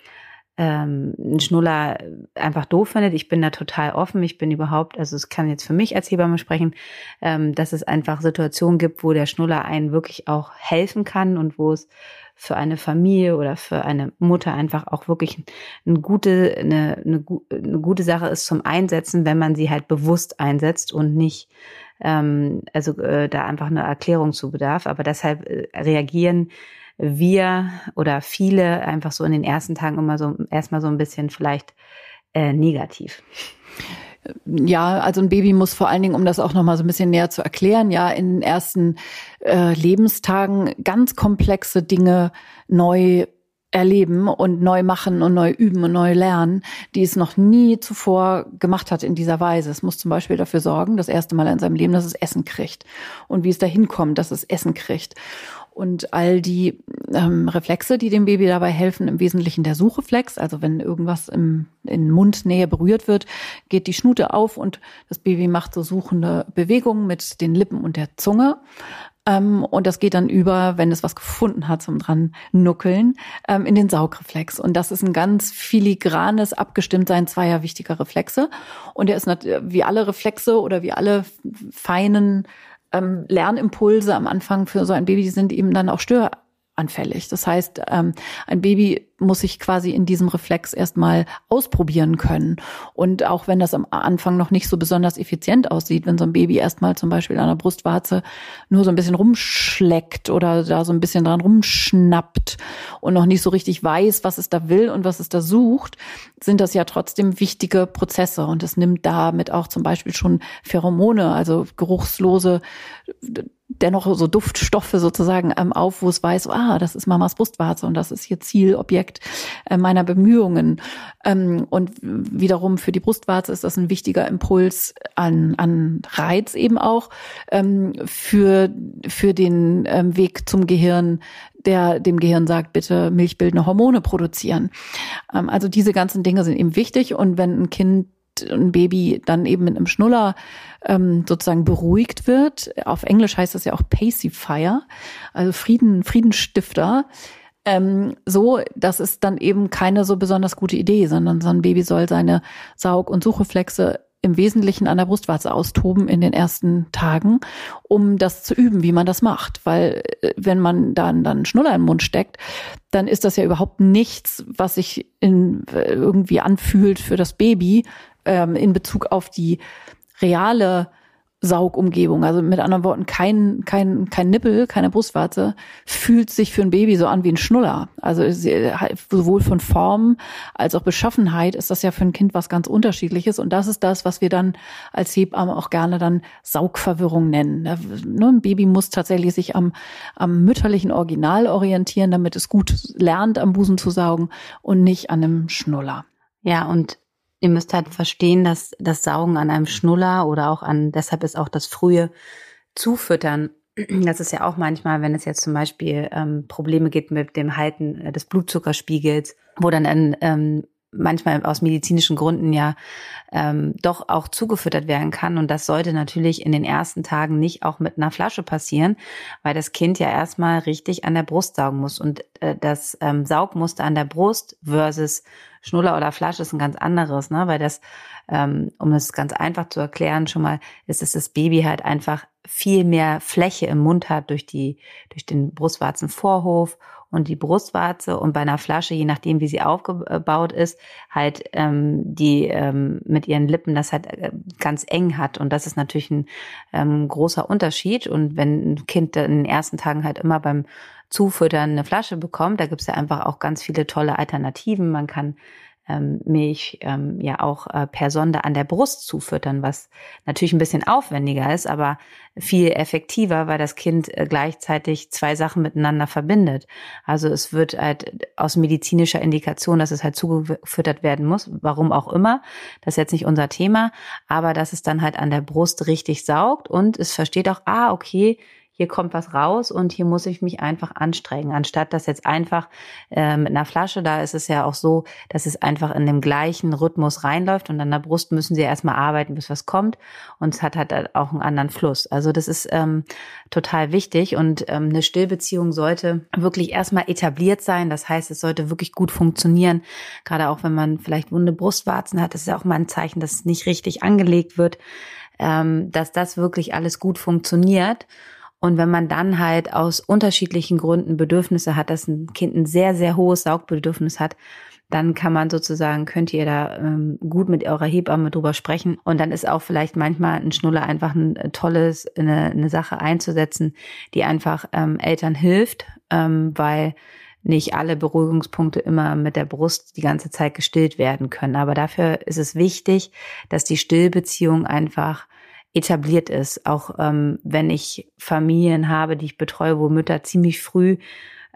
ähm, 0.62 1.15
Schnuller 1.39 1.97
einfach 2.36 2.65
doof 2.65 2.89
findet. 2.89 3.15
Ich 3.15 3.28
bin 3.28 3.41
da 3.41 3.50
total 3.50 3.93
offen. 3.93 4.21
Ich 4.21 4.38
bin 4.38 4.52
überhaupt, 4.52 5.00
also 5.00 5.15
es 5.15 5.28
kann 5.28 5.50
jetzt 5.50 5.63
für 5.63 5.74
mich 5.74 5.95
als 5.95 6.12
Hebamme 6.12 6.38
sprechen, 6.38 6.76
ähm, 7.19 7.56
dass 7.56 7.74
es 7.74 7.82
einfach 7.82 8.21
Situationen 8.21 8.78
gibt, 8.78 9.04
wo 9.04 9.12
der 9.12 9.26
Schnuller 9.26 9.65
einen 9.65 9.91
wirklich 9.91 10.28
auch 10.28 10.52
helfen 10.56 11.04
kann 11.04 11.39
und 11.39 11.58
wo 11.58 11.74
es 11.74 11.89
für 12.36 12.56
eine 12.58 12.78
Familie 12.78 13.38
oder 13.38 13.56
für 13.56 13.86
eine 13.86 14.13
Mutter 14.19 14.54
einfach 14.54 14.86
auch 14.86 15.08
wirklich 15.08 15.43
eine 15.88 16.00
gute, 16.00 16.56
eine, 16.60 17.02
eine, 17.04 17.24
eine 17.52 17.80
gute 17.80 18.04
Sache 18.04 18.28
ist 18.28 18.45
zum 18.45 18.63
Einsetzen, 18.63 19.26
wenn 19.26 19.39
man 19.39 19.56
sie 19.56 19.71
halt 19.71 19.88
bewusst 19.88 20.39
einsetzt 20.39 20.93
und 20.93 21.15
nicht 21.15 21.50
ähm, 22.02 22.62
also 22.71 23.00
äh, 23.00 23.30
da 23.30 23.45
einfach 23.45 23.67
eine 23.67 23.82
Erklärung 23.82 24.32
zu 24.32 24.52
bedarf. 24.52 24.86
Aber 24.86 25.02
deshalb 25.02 25.47
äh, 25.50 25.69
reagieren 25.76 26.50
wir 27.01 27.71
oder 27.95 28.21
viele 28.21 28.85
einfach 28.85 29.11
so 29.11 29.23
in 29.23 29.31
den 29.31 29.43
ersten 29.43 29.75
Tagen 29.75 29.97
immer 29.97 30.17
so 30.17 30.35
erstmal 30.51 30.81
so 30.81 30.87
ein 30.87 30.97
bisschen 30.97 31.29
vielleicht 31.29 31.73
äh, 32.33 32.53
negativ. 32.53 33.23
Ja, 34.45 34.99
also 34.99 35.19
ein 35.19 35.29
Baby 35.29 35.51
muss 35.51 35.73
vor 35.73 35.89
allen 35.89 36.03
Dingen, 36.03 36.13
um 36.13 36.25
das 36.25 36.39
auch 36.39 36.53
noch 36.53 36.61
mal 36.61 36.77
so 36.77 36.83
ein 36.83 36.87
bisschen 36.87 37.09
näher 37.09 37.31
zu 37.31 37.41
erklären, 37.41 37.89
ja 37.89 38.09
in 38.11 38.35
den 38.35 38.41
ersten 38.43 38.97
äh, 39.39 39.73
Lebenstagen 39.73 40.75
ganz 40.83 41.15
komplexe 41.15 41.81
Dinge 41.81 42.31
neu 42.67 43.25
erleben 43.71 44.27
und 44.27 44.61
neu 44.61 44.83
machen 44.83 45.23
und 45.23 45.33
neu 45.33 45.49
üben 45.49 45.83
und 45.83 45.93
neu 45.93 46.13
lernen, 46.13 46.61
die 46.93 47.03
es 47.03 47.15
noch 47.15 47.37
nie 47.37 47.79
zuvor 47.79 48.45
gemacht 48.59 48.91
hat 48.91 49.01
in 49.01 49.15
dieser 49.15 49.39
Weise. 49.39 49.71
Es 49.71 49.81
muss 49.81 49.97
zum 49.97 50.09
Beispiel 50.09 50.37
dafür 50.37 50.59
sorgen, 50.59 50.97
das 50.97 51.07
erste 51.07 51.35
Mal 51.35 51.47
in 51.47 51.57
seinem 51.57 51.75
Leben, 51.75 51.93
dass 51.93 52.05
es 52.05 52.13
Essen 52.13 52.43
kriegt 52.43 52.85
und 53.29 53.43
wie 53.43 53.49
es 53.49 53.59
dahin 53.59 53.87
kommt, 53.87 54.17
dass 54.17 54.29
es 54.29 54.43
Essen 54.43 54.73
kriegt 54.73 55.15
und 55.71 56.13
all 56.13 56.41
die 56.41 56.84
ähm, 57.13 57.47
Reflexe, 57.47 57.97
die 57.97 58.10
dem 58.10 58.25
Baby 58.25 58.45
dabei 58.45 58.69
helfen, 58.69 59.07
im 59.07 59.19
Wesentlichen 59.19 59.63
der 59.63 59.73
Suchreflex. 59.73 60.38
Also 60.38 60.62
wenn 60.62 60.79
irgendwas 60.79 61.29
im, 61.29 61.67
in 61.84 62.12
Mundnähe 62.12 62.67
berührt 62.67 63.07
wird, 63.07 63.25
geht 63.69 63.88
die 63.88 63.93
Schnute 63.93 64.34
auf 64.34 64.57
und 64.57 64.81
das 65.07 65.17
Baby 65.17 65.47
macht 65.47 65.73
so 65.73 65.81
suchende 65.81 66.45
Bewegungen 66.53 67.07
mit 67.07 67.39
den 67.41 67.55
Lippen 67.55 67.81
und 67.81 67.95
der 67.95 68.10
Zunge. 68.17 68.57
Ähm, 69.25 69.63
und 69.63 69.88
das 69.88 69.99
geht 69.99 70.13
dann 70.13 70.29
über, 70.29 70.77
wenn 70.77 70.91
es 70.91 71.03
was 71.03 71.15
gefunden 71.15 71.67
hat 71.67 71.81
zum 71.81 71.99
dran 71.99 72.34
nuckeln, 72.51 73.13
ähm, 73.47 73.65
in 73.65 73.75
den 73.75 73.88
Saugreflex. 73.88 74.60
Und 74.60 74.73
das 74.73 74.91
ist 74.91 75.03
ein 75.03 75.13
ganz 75.13 75.51
filigranes 75.51 76.53
Abgestimmtsein 76.53 77.27
zweier 77.27 77.62
wichtiger 77.62 77.99
Reflexe. 77.99 78.49
Und 78.93 79.07
der 79.07 79.15
ist 79.15 79.27
wie 79.27 79.84
alle 79.84 80.07
Reflexe 80.07 80.60
oder 80.60 80.81
wie 80.81 80.91
alle 80.91 81.23
feinen 81.71 82.47
ähm, 82.91 83.25
Lernimpulse 83.27 84.13
am 84.15 84.27
Anfang 84.27 84.65
für 84.65 84.86
so 84.86 84.93
ein 84.93 85.06
Baby, 85.06 85.23
sind 85.30 85.54
eben 85.54 85.73
dann 85.73 85.89
auch 85.89 85.99
störanfällig. 86.81 87.27
Das 87.29 87.47
heißt, 87.47 87.81
ähm, 87.88 88.13
ein 88.47 88.62
Baby 88.62 89.07
muss 89.19 89.41
sich 89.41 89.60
quasi 89.60 89.91
in 89.91 90.07
diesem 90.07 90.29
Reflex 90.29 90.73
erstmal 90.73 91.25
ausprobieren 91.47 92.17
können. 92.17 92.55
Und 92.95 93.23
auch 93.23 93.47
wenn 93.47 93.60
das 93.60 93.75
am 93.75 93.86
Anfang 93.91 94.36
noch 94.36 94.49
nicht 94.49 94.67
so 94.67 94.77
besonders 94.77 95.19
effizient 95.19 95.69
aussieht, 95.69 96.07
wenn 96.07 96.17
so 96.17 96.23
ein 96.23 96.34
Baby 96.34 96.57
erstmal 96.57 96.97
zum 96.97 97.10
Beispiel 97.10 97.38
an 97.38 97.47
der 97.47 97.55
Brustwarze 97.55 98.23
nur 98.69 98.84
so 98.84 98.89
ein 98.89 98.95
bisschen 98.95 99.13
rumschleckt 99.13 100.31
oder 100.31 100.63
da 100.63 100.84
so 100.84 100.91
ein 100.91 100.99
bisschen 100.99 101.23
dran 101.23 101.41
rumschnappt 101.41 102.57
und 102.99 103.13
noch 103.13 103.27
nicht 103.27 103.43
so 103.43 103.51
richtig 103.51 103.84
weiß, 103.84 104.23
was 104.23 104.39
es 104.39 104.49
da 104.49 104.69
will 104.69 104.89
und 104.89 105.05
was 105.05 105.19
es 105.19 105.29
da 105.29 105.41
sucht, 105.41 105.97
sind 106.43 106.60
das 106.60 106.73
ja 106.73 106.84
trotzdem 106.86 107.39
wichtige 107.39 107.86
Prozesse. 107.86 108.47
Und 108.47 108.63
es 108.63 108.75
nimmt 108.75 109.05
damit 109.05 109.51
auch 109.51 109.67
zum 109.67 109.84
Beispiel 109.84 110.15
schon 110.15 110.39
Pheromone, 110.63 111.31
also 111.31 111.67
geruchslose 111.77 112.62
dennoch 113.79 114.15
so 114.15 114.27
Duftstoffe 114.27 114.91
sozusagen 114.93 115.53
ähm, 115.57 115.73
auf, 115.73 116.01
wo 116.01 116.10
es 116.10 116.21
weiß, 116.21 116.47
ah, 116.47 116.79
das 116.79 116.95
ist 116.95 117.07
Mamas 117.07 117.36
Brustwarze 117.36 117.86
und 117.86 117.93
das 117.93 118.12
ist 118.12 118.23
hier 118.23 118.39
Zielobjekt 118.39 119.19
äh, 119.69 119.77
meiner 119.77 120.03
Bemühungen. 120.03 120.81
Ähm, 121.23 121.65
und 121.69 121.91
wiederum 122.01 122.77
für 122.77 122.91
die 122.91 122.99
Brustwarze 122.99 123.51
ist 123.51 123.63
das 123.63 123.77
ein 123.77 123.89
wichtiger 123.89 124.27
Impuls 124.27 124.93
an, 125.15 125.55
an 125.57 126.01
Reiz 126.12 126.55
eben 126.55 126.77
auch 126.77 127.10
ähm, 127.51 127.93
für, 128.05 128.69
für 129.07 129.34
den 129.34 129.84
ähm, 129.88 130.17
Weg 130.17 130.49
zum 130.49 130.67
Gehirn, 130.67 131.19
der 131.65 131.99
dem 131.99 132.19
Gehirn 132.19 132.47
sagt, 132.47 132.73
bitte 132.73 133.12
milchbildende 133.12 133.65
Hormone 133.65 134.01
produzieren. 134.01 134.71
Ähm, 135.34 135.49
also 135.49 135.67
diese 135.67 135.93
ganzen 135.93 136.23
Dinge 136.23 136.43
sind 136.43 136.57
eben 136.57 136.75
wichtig 136.75 137.15
und 137.15 137.38
wenn 137.38 137.63
ein 137.63 137.69
Kind 137.69 138.07
ein 138.49 138.71
Baby 138.71 139.21
dann 139.25 139.45
eben 139.45 139.63
mit 139.63 139.75
einem 139.75 139.88
Schnuller 139.88 140.36
ähm, 140.86 141.25
sozusagen 141.27 141.65
beruhigt 141.65 142.27
wird. 142.27 142.71
Auf 142.86 143.04
Englisch 143.04 143.38
heißt 143.38 143.56
das 143.56 143.65
ja 143.65 143.73
auch 143.73 143.82
Pacifier, 143.89 144.84
also 145.34 145.51
Frieden, 145.51 146.04
Friedenstifter. 146.04 147.06
Ähm, 147.63 148.15
so, 148.25 148.60
das 148.75 148.99
ist 148.99 149.23
dann 149.23 149.38
eben 149.38 149.69
keine 149.69 150.04
so 150.04 150.17
besonders 150.17 150.56
gute 150.56 150.75
Idee, 150.75 151.06
sondern 151.08 151.41
so 151.41 151.49
ein 151.49 151.62
Baby 151.62 151.84
soll 151.84 152.10
seine 152.10 152.41
Saug- 152.75 153.10
und 153.10 153.23
Suchreflexe 153.23 153.99
im 154.23 154.38
Wesentlichen 154.38 154.88
an 154.88 154.97
der 154.97 155.06
Brustwarze 155.06 155.51
austoben 155.51 156.08
in 156.08 156.21
den 156.21 156.34
ersten 156.34 156.88
Tagen, 156.91 157.39
um 157.84 158.17
das 158.17 158.43
zu 158.43 158.54
üben, 158.54 158.84
wie 158.84 158.91
man 158.91 159.06
das 159.06 159.21
macht. 159.21 159.65
Weil 159.65 160.04
äh, 160.21 160.34
wenn 160.38 160.60
man 160.60 160.93
dann 160.93 161.23
dann 161.23 161.45
Schnuller 161.45 161.73
im 161.73 161.82
Mund 161.82 162.04
steckt, 162.04 162.38
dann 162.91 163.08
ist 163.08 163.23
das 163.23 163.36
ja 163.36 163.43
überhaupt 163.43 163.80
nichts, 163.80 164.43
was 164.47 164.75
sich 164.75 165.08
in, 165.19 165.65
äh, 165.73 165.93
irgendwie 165.93 166.39
anfühlt 166.39 166.99
für 166.99 167.15
das 167.15 167.34
Baby, 167.34 167.84
ähm, 168.25 168.55
in 168.55 168.73
Bezug 168.73 169.07
auf 169.07 169.29
die 169.29 169.60
reale 170.21 170.89
Saugumgebung. 171.43 172.23
Also 172.23 172.43
mit 172.43 172.60
anderen 172.60 172.84
Worten, 172.84 173.07
kein, 173.07 173.63
kein, 173.65 174.10
kein 174.12 174.29
Nippel, 174.29 174.67
keine 174.67 174.91
Brustwarze 174.91 175.55
fühlt 175.86 176.29
sich 176.29 176.53
für 176.53 176.62
ein 176.62 176.69
Baby 176.69 176.95
so 176.95 177.07
an 177.07 177.23
wie 177.23 177.31
ein 177.31 177.38
Schnuller. 177.38 177.89
Also 177.99 178.23
sowohl 179.10 179.41
von 179.41 179.60
Form 179.60 180.17
als 180.53 180.75
auch 180.75 180.84
Beschaffenheit 180.84 181.55
ist 181.55 181.71
das 181.71 181.81
ja 181.81 181.89
für 181.89 182.03
ein 182.03 182.13
Kind 182.13 182.36
was 182.36 182.47
ganz 182.47 182.67
unterschiedliches. 182.67 183.39
Und 183.39 183.49
das 183.49 183.65
ist 183.65 183.84
das, 183.84 184.05
was 184.05 184.21
wir 184.21 184.29
dann 184.29 184.53
als 184.93 185.15
Hebamme 185.15 185.55
auch 185.55 185.71
gerne 185.71 185.97
dann 185.97 186.21
Saugverwirrung 186.43 187.31
nennen. 187.31 187.63
Ne, 187.63 188.27
ein 188.27 188.41
Baby 188.41 188.67
muss 188.67 188.91
tatsächlich 188.91 189.34
sich 189.34 189.55
am, 189.55 189.73
am 190.15 190.45
mütterlichen 190.45 190.91
Original 190.91 191.47
orientieren, 191.47 192.12
damit 192.12 192.36
es 192.36 192.49
gut 192.49 192.75
lernt, 192.93 193.39
am 193.39 193.53
Busen 193.53 193.79
zu 193.79 193.89
saugen 193.89 194.29
und 194.62 194.84
nicht 194.84 195.10
an 195.10 195.23
einem 195.23 195.49
Schnuller. 195.49 196.05
Ja, 196.43 196.65
und 196.65 196.99
Ihr 197.41 197.49
müsst 197.49 197.73
halt 197.73 197.89
verstehen, 197.89 198.43
dass 198.43 198.71
das 198.80 199.04
Saugen 199.04 199.36
an 199.36 199.49
einem 199.49 199.65
Schnuller 199.65 200.27
oder 200.27 200.49
auch 200.49 200.63
an, 200.63 200.91
deshalb 200.91 201.23
ist 201.23 201.38
auch 201.38 201.49
das 201.49 201.65
frühe 201.65 202.12
Zufüttern, 202.75 203.49
das 203.75 204.19
ist 204.19 204.32
ja 204.32 204.47
auch 204.47 204.58
manchmal, 204.58 205.01
wenn 205.01 205.15
es 205.15 205.25
jetzt 205.25 205.41
zum 205.41 205.54
Beispiel 205.54 206.08
ähm, 206.12 206.45
Probleme 206.47 206.89
gibt 206.89 207.12
mit 207.12 207.36
dem 207.36 207.58
Halten 207.58 207.99
äh, 208.01 208.12
des 208.12 208.25
Blutzuckerspiegels, 208.25 209.36
wo 209.60 209.69
dann 209.69 209.86
ein, 209.86 210.15
ähm, 210.21 210.63
manchmal 210.93 211.43
aus 211.43 211.62
medizinischen 211.62 212.17
Gründen 212.17 212.51
ja 212.51 212.75
ähm, 213.32 213.75
doch 213.82 214.10
auch 214.10 214.27
zugefüttert 214.27 214.88
werden 214.88 215.10
kann. 215.10 215.38
Und 215.38 215.49
das 215.49 215.65
sollte 215.65 215.93
natürlich 215.93 216.45
in 216.45 216.51
den 216.51 216.65
ersten 216.65 217.01
Tagen 217.01 217.39
nicht 217.39 217.63
auch 217.63 217.80
mit 217.80 217.97
einer 217.97 218.12
Flasche 218.12 218.43
passieren, 218.43 218.97
weil 219.41 219.54
das 219.54 219.71
Kind 219.71 219.99
ja 219.99 220.10
erstmal 220.10 220.60
richtig 220.60 221.06
an 221.06 221.15
der 221.15 221.23
Brust 221.23 221.56
saugen 221.56 221.77
muss. 221.77 221.99
Und 221.99 222.25
äh, 222.41 222.56
das 222.60 222.97
ähm, 222.99 223.25
Saugmuster 223.25 223.86
an 223.86 223.95
der 223.95 224.06
Brust 224.06 224.58
versus 224.63 225.23
Schnuller 225.62 225.95
oder 225.95 226.12
Flasche 226.12 226.41
ist 226.41 226.54
ein 226.54 226.60
ganz 226.60 226.76
anderes, 226.76 227.30
ne? 227.30 227.47
Weil 227.47 227.60
das, 227.60 227.82
ähm, 228.28 228.71
um 228.80 228.91
es 228.93 229.13
ganz 229.13 229.34
einfach 229.34 229.69
zu 229.69 229.80
erklären, 229.80 230.28
schon 230.28 230.41
mal 230.41 230.60
ist, 230.88 231.02
dass 231.02 231.12
das 231.12 231.30
Baby 231.30 231.63
halt 231.63 231.86
einfach 231.86 232.26
viel 232.47 232.84
mehr 232.84 233.21
Fläche 233.21 233.67
im 233.67 233.78
Mund 233.78 234.10
hat 234.10 234.30
durch 234.30 234.45
die, 234.45 234.78
durch 235.10 235.26
den 235.26 235.54
Brustwarzenvorhof 235.54 236.78
und 237.12 237.28
die 237.28 237.36
Brustwarze 237.36 238.19
und 238.19 238.34
bei 238.34 238.39
einer 238.39 238.58
Flasche, 238.58 238.93
je 238.93 239.06
nachdem 239.06 239.39
wie 239.39 239.47
sie 239.47 239.62
aufgebaut 239.62 240.52
ist, 240.52 240.80
halt 241.10 241.43
ähm, 241.54 242.02
die 242.15 242.47
ähm, 242.47 243.02
mit 243.06 243.28
ihren 243.28 243.47
Lippen 243.47 243.76
das 243.76 243.91
halt 243.91 244.08
äh, 244.08 244.32
ganz 244.60 244.86
eng 244.88 245.17
hat 245.17 245.38
und 245.38 245.52
das 245.52 245.67
ist 245.67 245.78
natürlich 245.78 246.10
ein 246.10 246.26
ähm, 246.74 247.08
großer 247.08 247.50
Unterschied 247.50 248.08
und 248.08 248.38
wenn 248.38 248.74
ein 248.74 248.86
Kind 248.88 249.15
in 249.17 249.43
den 249.43 249.45
ersten 249.45 249.78
Tagen 249.78 250.04
halt 250.04 250.19
immer 250.19 250.39
beim 250.39 250.65
Zufüttern 251.10 251.71
eine 251.71 251.84
Flasche 251.84 252.15
bekommt, 252.15 252.62
da 252.62 252.67
gibt's 252.67 252.88
ja 252.88 252.93
einfach 252.93 253.26
auch 253.26 253.39
ganz 253.39 253.62
viele 253.62 253.86
tolle 253.86 254.17
Alternativen. 254.17 254.89
Man 254.89 255.08
kann 255.08 255.36
ähm, 255.91 256.21
Milch 256.25 256.77
ähm, 256.82 257.19
ja 257.19 257.39
auch 257.39 257.67
äh, 257.67 257.88
per 257.88 258.10
Sonde 258.10 258.43
an 258.43 258.54
der 258.54 258.63
Brust 258.63 259.06
zufüttern, 259.06 259.62
was 259.62 259.89
natürlich 260.25 260.54
ein 260.54 260.60
bisschen 260.60 260.88
aufwendiger 260.88 261.54
ist, 261.54 261.67
aber 261.67 261.97
viel 262.38 262.71
effektiver, 262.71 263.47
weil 263.47 263.58
das 263.58 263.75
Kind 263.75 264.15
äh, 264.17 264.25
gleichzeitig 264.25 265.12
zwei 265.12 265.36
Sachen 265.36 265.62
miteinander 265.62 266.08
verbindet. 266.08 266.65
Also 267.06 267.27
es 267.27 267.51
wird 267.51 267.77
halt 267.77 268.30
aus 268.38 268.56
medizinischer 268.56 269.21
Indikation, 269.21 269.80
dass 269.80 269.91
es 269.91 270.04
halt 270.04 270.15
zugefüttert 270.15 271.04
werden 271.04 271.25
muss, 271.25 271.49
warum 271.62 271.91
auch 271.91 272.12
immer. 272.12 272.41
Das 272.82 272.93
ist 272.93 272.97
jetzt 272.97 273.12
nicht 273.12 273.25
unser 273.25 273.49
Thema, 273.49 273.91
aber 274.27 274.54
dass 274.54 274.73
es 274.73 274.82
dann 274.82 275.01
halt 275.01 275.19
an 275.19 275.30
der 275.30 275.41
Brust 275.41 275.88
richtig 275.88 276.25
saugt 276.25 276.69
und 276.69 276.97
es 276.97 277.13
versteht 277.13 277.49
auch, 277.49 277.62
ah, 277.65 277.91
okay, 277.91 278.38
hier 278.73 278.88
kommt 278.88 279.13
was 279.13 279.34
raus 279.34 279.69
und 279.69 279.91
hier 279.91 280.05
muss 280.05 280.25
ich 280.25 280.41
mich 280.41 280.60
einfach 280.62 280.95
anstrengen. 280.95 281.51
Anstatt 281.51 281.93
das 281.93 282.05
jetzt 282.05 282.25
einfach 282.25 282.69
äh, 283.10 283.38
mit 283.38 283.49
einer 283.49 283.65
Flasche, 283.65 284.01
da 284.01 284.21
ist 284.21 284.34
es 284.34 284.47
ja 284.47 284.65
auch 284.65 284.73
so, 284.73 285.03
dass 285.29 285.45
es 285.45 285.62
einfach 285.62 285.93
in 285.93 286.05
dem 286.05 286.21
gleichen 286.21 286.73
Rhythmus 286.73 287.23
reinläuft 287.23 287.69
und 287.69 287.79
an 287.81 287.91
der 287.91 287.99
Brust 287.99 288.31
müssen 288.31 288.55
sie 288.55 288.62
erstmal 288.62 288.95
arbeiten, 288.95 289.36
bis 289.36 289.49
was 289.49 289.65
kommt 289.65 289.97
und 290.39 290.55
es 290.55 290.62
hat 290.62 290.75
halt 290.75 291.15
auch 291.15 291.31
einen 291.31 291.41
anderen 291.41 291.69
Fluss. 291.69 292.07
Also 292.07 292.31
das 292.31 292.47
ist 292.47 292.67
ähm, 292.71 293.03
total 293.49 293.91
wichtig 293.91 294.36
und 294.36 294.65
ähm, 294.67 294.89
eine 294.89 295.01
Stillbeziehung 295.01 295.73
sollte 295.73 296.25
wirklich 296.36 296.71
erstmal 296.71 297.03
etabliert 297.07 297.62
sein. 297.62 297.89
Das 297.89 298.07
heißt, 298.07 298.31
es 298.31 298.39
sollte 298.39 298.69
wirklich 298.69 298.93
gut 298.93 299.12
funktionieren. 299.12 299.81
Gerade 300.23 300.49
auch 300.49 300.63
wenn 300.63 300.73
man 300.73 300.97
vielleicht 300.99 301.31
wunde 301.31 301.51
Brustwarzen 301.51 302.21
hat, 302.21 302.34
das 302.34 302.41
ist 302.41 302.47
ja 302.47 302.57
auch 302.57 302.63
mal 302.63 302.75
ein 302.75 302.88
Zeichen, 302.88 303.19
dass 303.19 303.34
es 303.34 303.45
nicht 303.45 303.65
richtig 303.65 304.01
angelegt 304.01 304.57
wird, 304.57 304.77
ähm, 305.39 305.91
dass 305.91 306.12
das 306.12 306.38
wirklich 306.38 306.73
alles 306.73 306.99
gut 306.99 307.17
funktioniert. 307.17 308.07
Und 308.62 308.78
wenn 308.78 308.91
man 308.91 309.08
dann 309.08 309.39
halt 309.39 309.74
aus 309.74 310.00
unterschiedlichen 310.00 310.78
Gründen 310.78 311.17
Bedürfnisse 311.17 311.76
hat, 311.76 311.89
dass 311.89 312.08
ein 312.08 312.32
Kind 312.34 312.56
ein 312.56 312.67
sehr, 312.67 312.93
sehr 312.93 313.17
hohes 313.17 313.41
Saugbedürfnis 313.43 314.19
hat, 314.19 314.38
dann 314.91 315.15
kann 315.15 315.34
man 315.34 315.50
sozusagen, 315.50 316.06
könnt 316.06 316.32
ihr 316.32 316.45
da 316.45 316.78
ähm, 316.78 317.17
gut 317.28 317.50
mit 317.50 317.65
eurer 317.65 317.86
Hebamme 317.86 318.30
drüber 318.30 318.54
sprechen. 318.54 319.00
Und 319.04 319.19
dann 319.19 319.32
ist 319.32 319.47
auch 319.47 319.62
vielleicht 319.62 319.95
manchmal 319.95 320.41
ein 320.41 320.52
Schnuller 320.52 320.84
einfach 320.84 321.15
ein 321.15 321.36
äh, 321.38 321.50
tolles, 321.50 322.06
eine, 322.15 322.52
eine 322.52 322.69
Sache 322.69 323.02
einzusetzen, 323.02 323.76
die 324.13 324.24
einfach 324.24 324.65
ähm, 324.74 325.00
Eltern 325.00 325.34
hilft, 325.34 325.86
ähm, 326.12 326.52
weil 326.56 326.93
nicht 327.41 327.74
alle 327.74 327.95
Beruhigungspunkte 327.95 328.80
immer 328.80 329.15
mit 329.15 329.36
der 329.36 329.45
Brust 329.45 329.97
die 329.97 330.02
ganze 330.02 330.30
Zeit 330.30 330.54
gestillt 330.54 331.00
werden 331.00 331.32
können. 331.32 331.56
Aber 331.56 331.74
dafür 331.74 332.28
ist 332.28 332.38
es 332.38 332.54
wichtig, 332.54 333.12
dass 333.50 333.63
die 333.63 333.78
Stillbeziehung 333.78 334.67
einfach 334.67 335.26
etabliert 335.73 336.29
ist. 336.29 336.65
Auch 336.65 336.95
ähm, 336.99 337.39
wenn 337.43 337.69
ich 337.69 338.12
Familien 338.17 338.89
habe, 338.89 339.15
die 339.17 339.25
ich 339.25 339.38
betreue, 339.38 339.79
wo 339.79 339.89
Mütter 339.89 340.23
ziemlich 340.23 340.62
früh 340.62 340.97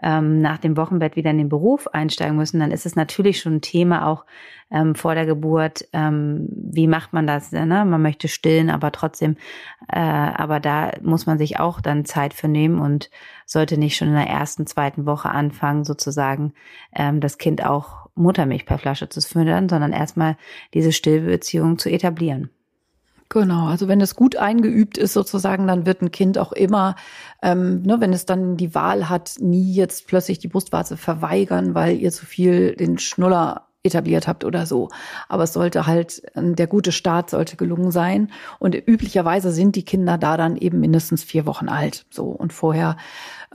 ähm, 0.02 0.40
nach 0.40 0.58
dem 0.58 0.76
Wochenbett 0.76 1.16
wieder 1.16 1.30
in 1.30 1.38
den 1.38 1.48
Beruf 1.48 1.88
einsteigen 1.88 2.36
müssen, 2.36 2.60
dann 2.60 2.70
ist 2.70 2.86
es 2.86 2.96
natürlich 2.96 3.40
schon 3.40 3.56
ein 3.56 3.60
Thema 3.60 4.06
auch 4.06 4.26
ähm, 4.70 4.94
vor 4.94 5.14
der 5.14 5.26
Geburt. 5.26 5.88
Ähm, 5.92 6.48
wie 6.50 6.86
macht 6.86 7.12
man 7.12 7.26
das? 7.26 7.52
Ne? 7.52 7.66
Man 7.66 8.02
möchte 8.02 8.28
stillen, 8.28 8.68
aber 8.68 8.92
trotzdem, 8.92 9.36
äh, 9.90 9.98
aber 9.98 10.60
da 10.60 10.92
muss 11.02 11.26
man 11.26 11.38
sich 11.38 11.58
auch 11.60 11.80
dann 11.80 12.04
Zeit 12.04 12.34
für 12.34 12.48
nehmen 12.48 12.78
und 12.80 13.10
sollte 13.46 13.78
nicht 13.78 13.96
schon 13.96 14.08
in 14.08 14.14
der 14.14 14.28
ersten, 14.28 14.66
zweiten 14.66 15.06
Woche 15.06 15.30
anfangen, 15.30 15.84
sozusagen 15.84 16.52
ähm, 16.94 17.20
das 17.20 17.38
Kind 17.38 17.64
auch 17.64 18.06
Muttermilch 18.14 18.66
per 18.66 18.78
Flasche 18.78 19.08
zu 19.08 19.20
füttern, 19.20 19.68
sondern 19.68 19.92
erstmal 19.92 20.36
diese 20.74 20.92
Stillbeziehung 20.92 21.78
zu 21.78 21.90
etablieren. 21.90 22.50
Genau, 23.28 23.66
also 23.66 23.88
wenn 23.88 24.00
es 24.00 24.14
gut 24.14 24.36
eingeübt 24.36 24.98
ist 24.98 25.12
sozusagen, 25.12 25.66
dann 25.66 25.84
wird 25.84 26.00
ein 26.00 26.12
Kind 26.12 26.38
auch 26.38 26.52
immer, 26.52 26.94
ähm, 27.42 27.82
ne, 27.82 28.00
wenn 28.00 28.12
es 28.12 28.24
dann 28.24 28.56
die 28.56 28.74
Wahl 28.74 29.08
hat, 29.08 29.34
nie 29.40 29.72
jetzt 29.74 30.06
plötzlich 30.06 30.38
die 30.38 30.48
Brustwarze 30.48 30.96
verweigern, 30.96 31.74
weil 31.74 31.96
ihr 31.98 32.12
zu 32.12 32.24
viel 32.24 32.76
den 32.76 32.98
Schnuller 32.98 33.65
etabliert 33.86 34.28
habt 34.28 34.44
oder 34.44 34.66
so. 34.66 34.88
Aber 35.28 35.44
es 35.44 35.52
sollte 35.52 35.86
halt, 35.86 36.22
ähm, 36.34 36.56
der 36.56 36.66
gute 36.66 36.92
Start 36.92 37.30
sollte 37.30 37.56
gelungen 37.56 37.90
sein. 37.90 38.30
Und 38.58 38.74
üblicherweise 38.74 39.50
sind 39.50 39.76
die 39.76 39.84
Kinder 39.84 40.18
da 40.18 40.36
dann 40.36 40.56
eben 40.56 40.80
mindestens 40.80 41.24
vier 41.24 41.46
Wochen 41.46 41.68
alt. 41.68 42.06
So. 42.10 42.24
Und 42.24 42.52
vorher 42.52 42.96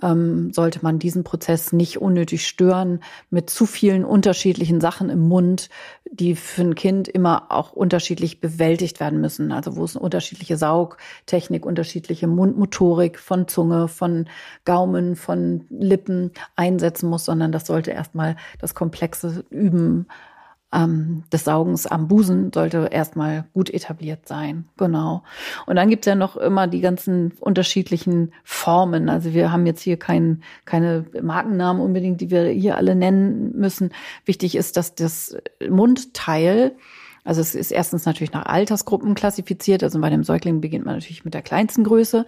ähm, 0.01 0.51
sollte 0.53 0.79
man 0.81 0.99
diesen 0.99 1.23
Prozess 1.23 1.73
nicht 1.73 2.01
unnötig 2.01 2.47
stören 2.47 3.01
mit 3.29 3.49
zu 3.49 3.65
vielen 3.65 4.03
unterschiedlichen 4.03 4.81
Sachen 4.81 5.09
im 5.09 5.27
Mund, 5.27 5.69
die 6.11 6.35
für 6.35 6.61
ein 6.61 6.75
Kind 6.75 7.07
immer 7.07 7.47
auch 7.49 7.71
unterschiedlich 7.71 8.41
bewältigt 8.41 8.99
werden 8.99 9.21
müssen. 9.21 9.51
Also 9.51 9.75
wo 9.75 9.83
es 9.83 9.95
eine 9.95 10.03
unterschiedliche 10.03 10.57
Saugtechnik, 10.57 11.65
unterschiedliche 11.65 12.27
Mundmotorik 12.27 13.19
von 13.19 13.47
Zunge, 13.47 13.87
von 13.87 14.27
Gaumen, 14.65 15.15
von 15.15 15.65
Lippen 15.69 16.31
einsetzen 16.55 17.09
muss, 17.09 17.25
sondern 17.25 17.51
das 17.51 17.67
sollte 17.67 17.91
erstmal 17.91 18.35
das 18.59 18.75
komplexe 18.75 19.45
Üben 19.49 20.07
ähm, 20.73 21.23
des 21.31 21.43
Saugens 21.43 21.85
am 21.85 22.07
Busen 22.07 22.51
sollte 22.53 22.89
erstmal 22.91 23.45
gut 23.53 23.69
etabliert 23.69 24.27
sein. 24.27 24.65
Genau. 24.77 25.23
Und 25.65 25.75
dann 25.75 25.89
gibt's 25.89 26.07
ja 26.07 26.15
noch 26.15 26.37
immer 26.37 26.67
die 26.67 26.81
ganzen 26.81 27.33
unterschiedlichen 27.39 28.33
Formen. 28.43 29.09
Also 29.09 29.33
wir 29.33 29.51
haben 29.51 29.65
jetzt 29.65 29.81
hier 29.81 29.97
kein, 29.97 30.43
keine 30.65 31.05
Markennamen 31.21 31.81
unbedingt, 31.81 32.21
die 32.21 32.31
wir 32.31 32.45
hier 32.45 32.77
alle 32.77 32.95
nennen 32.95 33.51
müssen. 33.57 33.91
Wichtig 34.25 34.55
ist, 34.55 34.77
dass 34.77 34.95
das 34.95 35.35
Mundteil 35.69 36.75
also 37.23 37.41
es 37.41 37.53
ist 37.53 37.71
erstens 37.71 38.05
natürlich 38.05 38.33
nach 38.33 38.47
Altersgruppen 38.47 39.13
klassifiziert. 39.13 39.83
Also 39.83 39.99
bei 40.01 40.09
dem 40.09 40.23
Säugling 40.23 40.61
beginnt 40.61 40.85
man 40.85 40.95
natürlich 40.95 41.23
mit 41.23 41.33
der 41.33 41.43
kleinsten 41.43 41.83
Größe, 41.83 42.25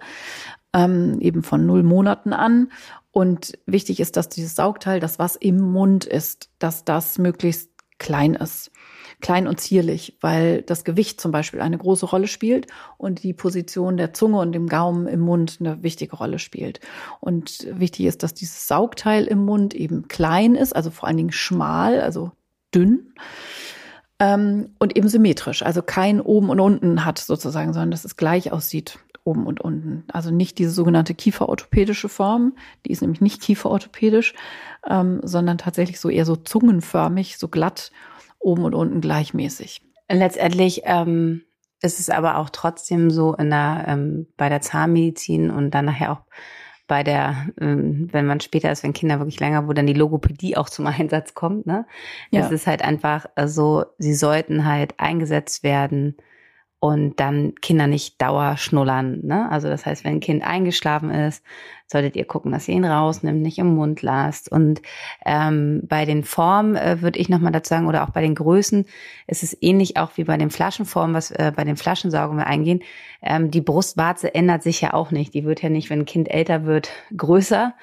ähm, 0.72 1.18
eben 1.20 1.42
von 1.42 1.66
null 1.66 1.82
Monaten 1.82 2.32
an. 2.32 2.70
Und 3.10 3.58
wichtig 3.66 4.00
ist, 4.00 4.16
dass 4.16 4.28
dieses 4.28 4.54
Saugteil, 4.56 5.00
das 5.00 5.18
was 5.18 5.36
im 5.36 5.60
Mund 5.60 6.04
ist, 6.04 6.50
dass 6.58 6.84
das 6.84 7.18
möglichst 7.18 7.70
klein 8.04 8.34
ist. 8.34 8.70
Klein 9.22 9.46
und 9.46 9.58
zierlich, 9.58 10.18
weil 10.20 10.60
das 10.60 10.84
Gewicht 10.84 11.18
zum 11.18 11.32
Beispiel 11.32 11.62
eine 11.62 11.78
große 11.78 12.04
Rolle 12.04 12.26
spielt 12.26 12.66
und 12.98 13.22
die 13.22 13.32
Position 13.32 13.96
der 13.96 14.12
Zunge 14.12 14.38
und 14.38 14.52
dem 14.52 14.68
Gaumen 14.68 15.06
im 15.06 15.20
Mund 15.20 15.56
eine 15.60 15.82
wichtige 15.82 16.14
Rolle 16.14 16.38
spielt. 16.38 16.80
Und 17.20 17.66
wichtig 17.70 18.04
ist, 18.04 18.22
dass 18.22 18.34
dieses 18.34 18.68
Saugteil 18.68 19.24
im 19.24 19.46
Mund 19.46 19.72
eben 19.72 20.08
klein 20.08 20.54
ist, 20.54 20.76
also 20.76 20.90
vor 20.90 21.08
allen 21.08 21.16
Dingen 21.16 21.32
schmal, 21.32 22.02
also 22.02 22.32
dünn 22.74 23.14
ähm, 24.18 24.74
und 24.78 24.96
eben 24.96 25.08
symmetrisch, 25.08 25.62
also 25.62 25.80
kein 25.80 26.20
oben 26.20 26.50
und 26.50 26.60
unten 26.60 27.06
hat 27.06 27.18
sozusagen, 27.18 27.72
sondern 27.72 27.92
dass 27.92 28.04
es 28.04 28.16
gleich 28.16 28.52
aussieht 28.52 28.98
oben 29.24 29.46
und 29.46 29.60
unten. 29.60 30.04
Also 30.12 30.30
nicht 30.30 30.58
diese 30.58 30.70
sogenannte 30.70 31.14
kieferorthopädische 31.14 32.08
Form, 32.08 32.56
die 32.84 32.92
ist 32.92 33.00
nämlich 33.00 33.20
nicht 33.20 33.42
kieferorthopädisch, 33.42 34.34
ähm, 34.88 35.20
sondern 35.22 35.58
tatsächlich 35.58 35.98
so 35.98 36.10
eher 36.10 36.26
so 36.26 36.36
zungenförmig, 36.36 37.38
so 37.38 37.48
glatt, 37.48 37.90
oben 38.38 38.64
und 38.64 38.74
unten 38.74 39.00
gleichmäßig. 39.00 39.82
Letztendlich 40.10 40.82
ähm, 40.84 41.42
ist 41.80 41.98
es 41.98 42.10
aber 42.10 42.38
auch 42.38 42.50
trotzdem 42.50 43.10
so 43.10 43.34
in 43.34 43.50
der, 43.50 43.84
ähm, 43.88 44.26
bei 44.36 44.48
der 44.48 44.60
Zahnmedizin 44.60 45.50
und 45.50 45.70
dann 45.70 45.86
nachher 45.86 46.12
auch 46.12 46.22
bei 46.86 47.02
der, 47.02 47.48
ähm, 47.58 48.08
wenn 48.12 48.26
man 48.26 48.40
später 48.40 48.70
ist, 48.70 48.82
wenn 48.82 48.92
Kinder 48.92 49.18
wirklich 49.18 49.40
länger, 49.40 49.66
wo 49.66 49.72
dann 49.72 49.86
die 49.86 49.94
Logopädie 49.94 50.56
auch 50.56 50.68
zum 50.68 50.86
Einsatz 50.86 51.34
kommt, 51.34 51.66
ne? 51.66 51.86
Ja. 52.30 52.40
Es 52.40 52.50
ist 52.50 52.66
halt 52.66 52.82
einfach 52.82 53.26
so, 53.46 53.86
sie 53.98 54.14
sollten 54.14 54.66
halt 54.66 55.00
eingesetzt 55.00 55.62
werden, 55.62 56.16
und 56.80 57.18
dann 57.18 57.54
Kinder 57.62 57.86
nicht 57.86 58.20
dauerschnullern. 58.20 59.20
Ne? 59.22 59.50
Also 59.50 59.68
das 59.68 59.86
heißt, 59.86 60.04
wenn 60.04 60.16
ein 60.16 60.20
Kind 60.20 60.42
eingeschlafen 60.44 61.10
ist, 61.10 61.42
solltet 61.86 62.16
ihr 62.16 62.26
gucken, 62.26 62.52
dass 62.52 62.68
ihr 62.68 62.74
ihn 62.74 62.84
rausnimmt, 62.84 63.40
nicht 63.40 63.58
im 63.58 63.74
Mund 63.74 64.02
lasst. 64.02 64.50
Und 64.50 64.82
ähm, 65.24 65.82
bei 65.84 66.04
den 66.04 66.24
Formen 66.24 66.76
äh, 66.76 67.00
würde 67.00 67.18
ich 67.18 67.28
nochmal 67.28 67.52
dazu 67.52 67.70
sagen, 67.70 67.86
oder 67.86 68.04
auch 68.04 68.10
bei 68.10 68.20
den 68.20 68.34
Größen, 68.34 68.84
ist 69.26 69.42
es 69.42 69.56
ähnlich 69.60 69.96
auch 69.96 70.16
wie 70.16 70.24
bei 70.24 70.36
den 70.36 70.50
Flaschenformen, 70.50 71.14
was 71.14 71.30
äh, 71.30 71.52
bei 71.54 71.64
den 71.64 71.76
Flaschensaugen 71.76 72.36
wir 72.36 72.46
eingehen. 72.46 72.82
Ähm, 73.22 73.50
die 73.50 73.60
Brustwarze 73.60 74.34
ändert 74.34 74.62
sich 74.62 74.80
ja 74.80 74.92
auch 74.92 75.10
nicht. 75.10 75.34
Die 75.34 75.44
wird 75.44 75.62
ja 75.62 75.68
nicht, 75.68 75.90
wenn 75.90 76.00
ein 76.00 76.06
Kind 76.06 76.30
älter 76.30 76.64
wird, 76.64 76.90
größer, 77.16 77.74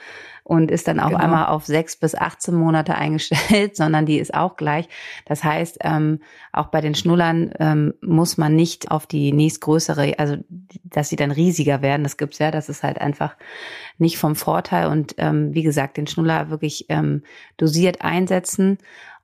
und 0.43 0.71
ist 0.71 0.87
dann 0.87 0.99
auch 0.99 1.09
genau. 1.09 1.19
einmal 1.19 1.45
auf 1.47 1.65
sechs 1.65 1.95
bis 1.95 2.15
18 2.15 2.55
Monate 2.55 2.95
eingestellt, 2.95 3.75
sondern 3.75 4.05
die 4.05 4.19
ist 4.19 4.33
auch 4.33 4.55
gleich. 4.55 4.89
Das 5.25 5.43
heißt, 5.43 5.79
ähm, 5.81 6.19
auch 6.51 6.67
bei 6.67 6.81
den 6.81 6.95
Schnullern 6.95 7.51
ähm, 7.59 7.93
muss 8.01 8.37
man 8.37 8.55
nicht 8.55 8.91
auf 8.91 9.05
die 9.05 9.31
nächstgrößere, 9.33 10.17
also 10.17 10.37
dass 10.83 11.09
sie 11.09 11.15
dann 11.15 11.31
riesiger 11.31 11.81
werden. 11.81 12.03
Das 12.03 12.17
gibt's 12.17 12.39
ja, 12.39 12.51
das 12.51 12.69
ist 12.69 12.83
halt 12.83 12.99
einfach 12.99 13.35
nicht 13.97 14.17
vom 14.17 14.35
Vorteil. 14.35 14.87
Und 14.87 15.15
ähm, 15.17 15.53
wie 15.53 15.63
gesagt, 15.63 15.97
den 15.97 16.07
Schnuller 16.07 16.49
wirklich 16.49 16.85
ähm, 16.89 17.23
dosiert 17.57 18.01
einsetzen. 18.01 18.77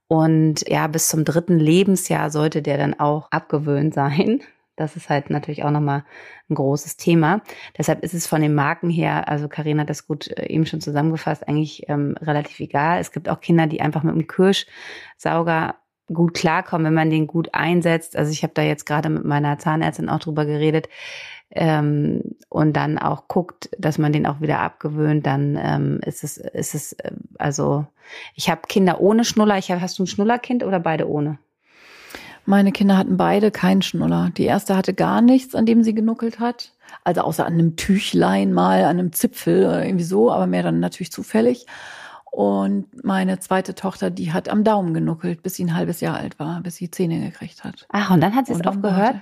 Und 0.08 0.68
ja, 0.68 0.88
bis 0.88 1.10
zum 1.10 1.26
dritten 1.26 1.60
Lebensjahr 1.60 2.30
sollte 2.30 2.62
der 2.62 2.78
dann 2.78 3.00
auch 3.00 3.30
abgewöhnt 3.32 3.94
sein. 3.94 4.42
Das 4.78 4.96
ist 4.96 5.10
halt 5.10 5.30
natürlich 5.30 5.64
auch 5.64 5.72
nochmal 5.72 6.06
ein 6.50 6.56
großes 6.56 6.96
Thema. 6.96 7.42
Deshalb 7.78 8.04
ist 8.04 8.14
es 8.14 8.28
von 8.28 8.42
den 8.42 8.56
Marken 8.56 8.90
her, 8.90 9.28
also 9.28 9.50
Karina 9.50 9.82
hat 9.82 9.90
das 9.90 10.08
gut 10.08 10.28
äh, 10.28 10.46
eben 10.48 10.66
schon 10.66 10.80
zusammengefasst, 10.80 11.48
eigentlich 11.48 11.90
ähm, 11.90 12.16
relativ 12.22 12.60
egal. 12.62 13.00
Es 13.02 13.12
gibt 13.12 13.28
auch 13.28 13.42
Kinder, 13.42 13.68
die 13.68 13.82
einfach 13.82 14.04
mit 14.04 14.14
einem 14.14 14.28
Kirschsauger 14.28 15.76
gut 16.14 16.34
klarkommen, 16.36 16.86
wenn 16.86 16.94
man 16.94 17.10
den 17.10 17.28
gut 17.28 17.54
einsetzt. 17.54 18.16
Also 18.16 18.32
ich 18.32 18.44
habe 18.44 18.54
da 18.54 18.62
jetzt 18.62 18.86
gerade 18.86 19.10
mit 19.10 19.26
meiner 19.26 19.60
Zahnärztin 19.60 20.10
auch 20.10 20.20
drüber 20.20 20.46
geredet 20.46 20.88
ähm, 21.50 22.22
und 22.50 22.74
dann 22.74 22.98
auch 22.98 23.28
guckt, 23.28 23.70
dass 23.78 23.98
man 23.98 24.14
den 24.14 24.26
auch 24.26 24.42
wieder 24.42 24.60
abgewöhnt, 24.60 25.26
dann 25.26 25.58
ähm, 25.60 26.00
ist 26.06 26.24
es 26.24 26.38
ist 26.38 26.76
es 26.76 26.94
äh, 26.94 27.12
also 27.38 27.88
ich 28.36 28.50
habe 28.50 28.62
Kinder 28.68 29.02
ohne 29.02 29.26
Schnuller. 29.26 29.58
Ich 29.58 29.72
hab, 29.72 29.82
hast 29.82 29.98
du 30.00 30.04
ein 30.04 30.08
Schnullerkind 30.08 30.64
oder 30.64 30.80
beide 30.80 31.10
ohne? 31.10 31.40
Meine 32.48 32.72
Kinder 32.72 32.98
hatten 32.98 33.18
beide 33.18 33.52
keinen 33.52 33.82
Schnuller. 33.82 34.32
Die 34.38 34.46
erste 34.46 34.78
hatte 34.78 34.94
gar 34.94 35.22
nichts, 35.22 35.54
an 35.54 35.66
dem 35.66 35.84
sie 35.84 35.94
genuckelt 35.94 36.40
hat. 36.40 36.72
Also 37.04 37.22
außer 37.22 37.46
an 37.46 37.54
einem 37.54 37.76
Tüchlein 37.76 38.54
mal, 38.54 38.86
an 38.86 39.00
einem 39.00 39.12
Zipfel 39.12 39.66
oder 39.66 39.86
irgendwie 39.86 40.06
so, 40.06 40.32
aber 40.32 40.48
mehr 40.48 40.64
dann 40.64 40.80
natürlich 40.80 41.12
zufällig. 41.12 41.66
Und 42.32 43.04
meine 43.04 43.40
zweite 43.40 43.76
Tochter, 43.76 44.10
die 44.10 44.32
hat 44.32 44.48
am 44.48 44.64
Daumen 44.64 44.94
genuckelt, 44.94 45.44
bis 45.44 45.56
sie 45.56 45.66
ein 45.66 45.76
halbes 45.76 46.00
Jahr 46.00 46.16
alt 46.16 46.40
war, 46.40 46.62
bis 46.62 46.78
sie 46.78 46.90
Zähne 46.90 47.20
gekriegt 47.20 47.66
hat. 47.66 47.86
Ach, 47.90 48.12
und 48.12 48.22
dann 48.22 48.34
hat 48.34 48.48
sie 48.48 48.54
es 48.54 48.66
aufgehört? 48.66 49.18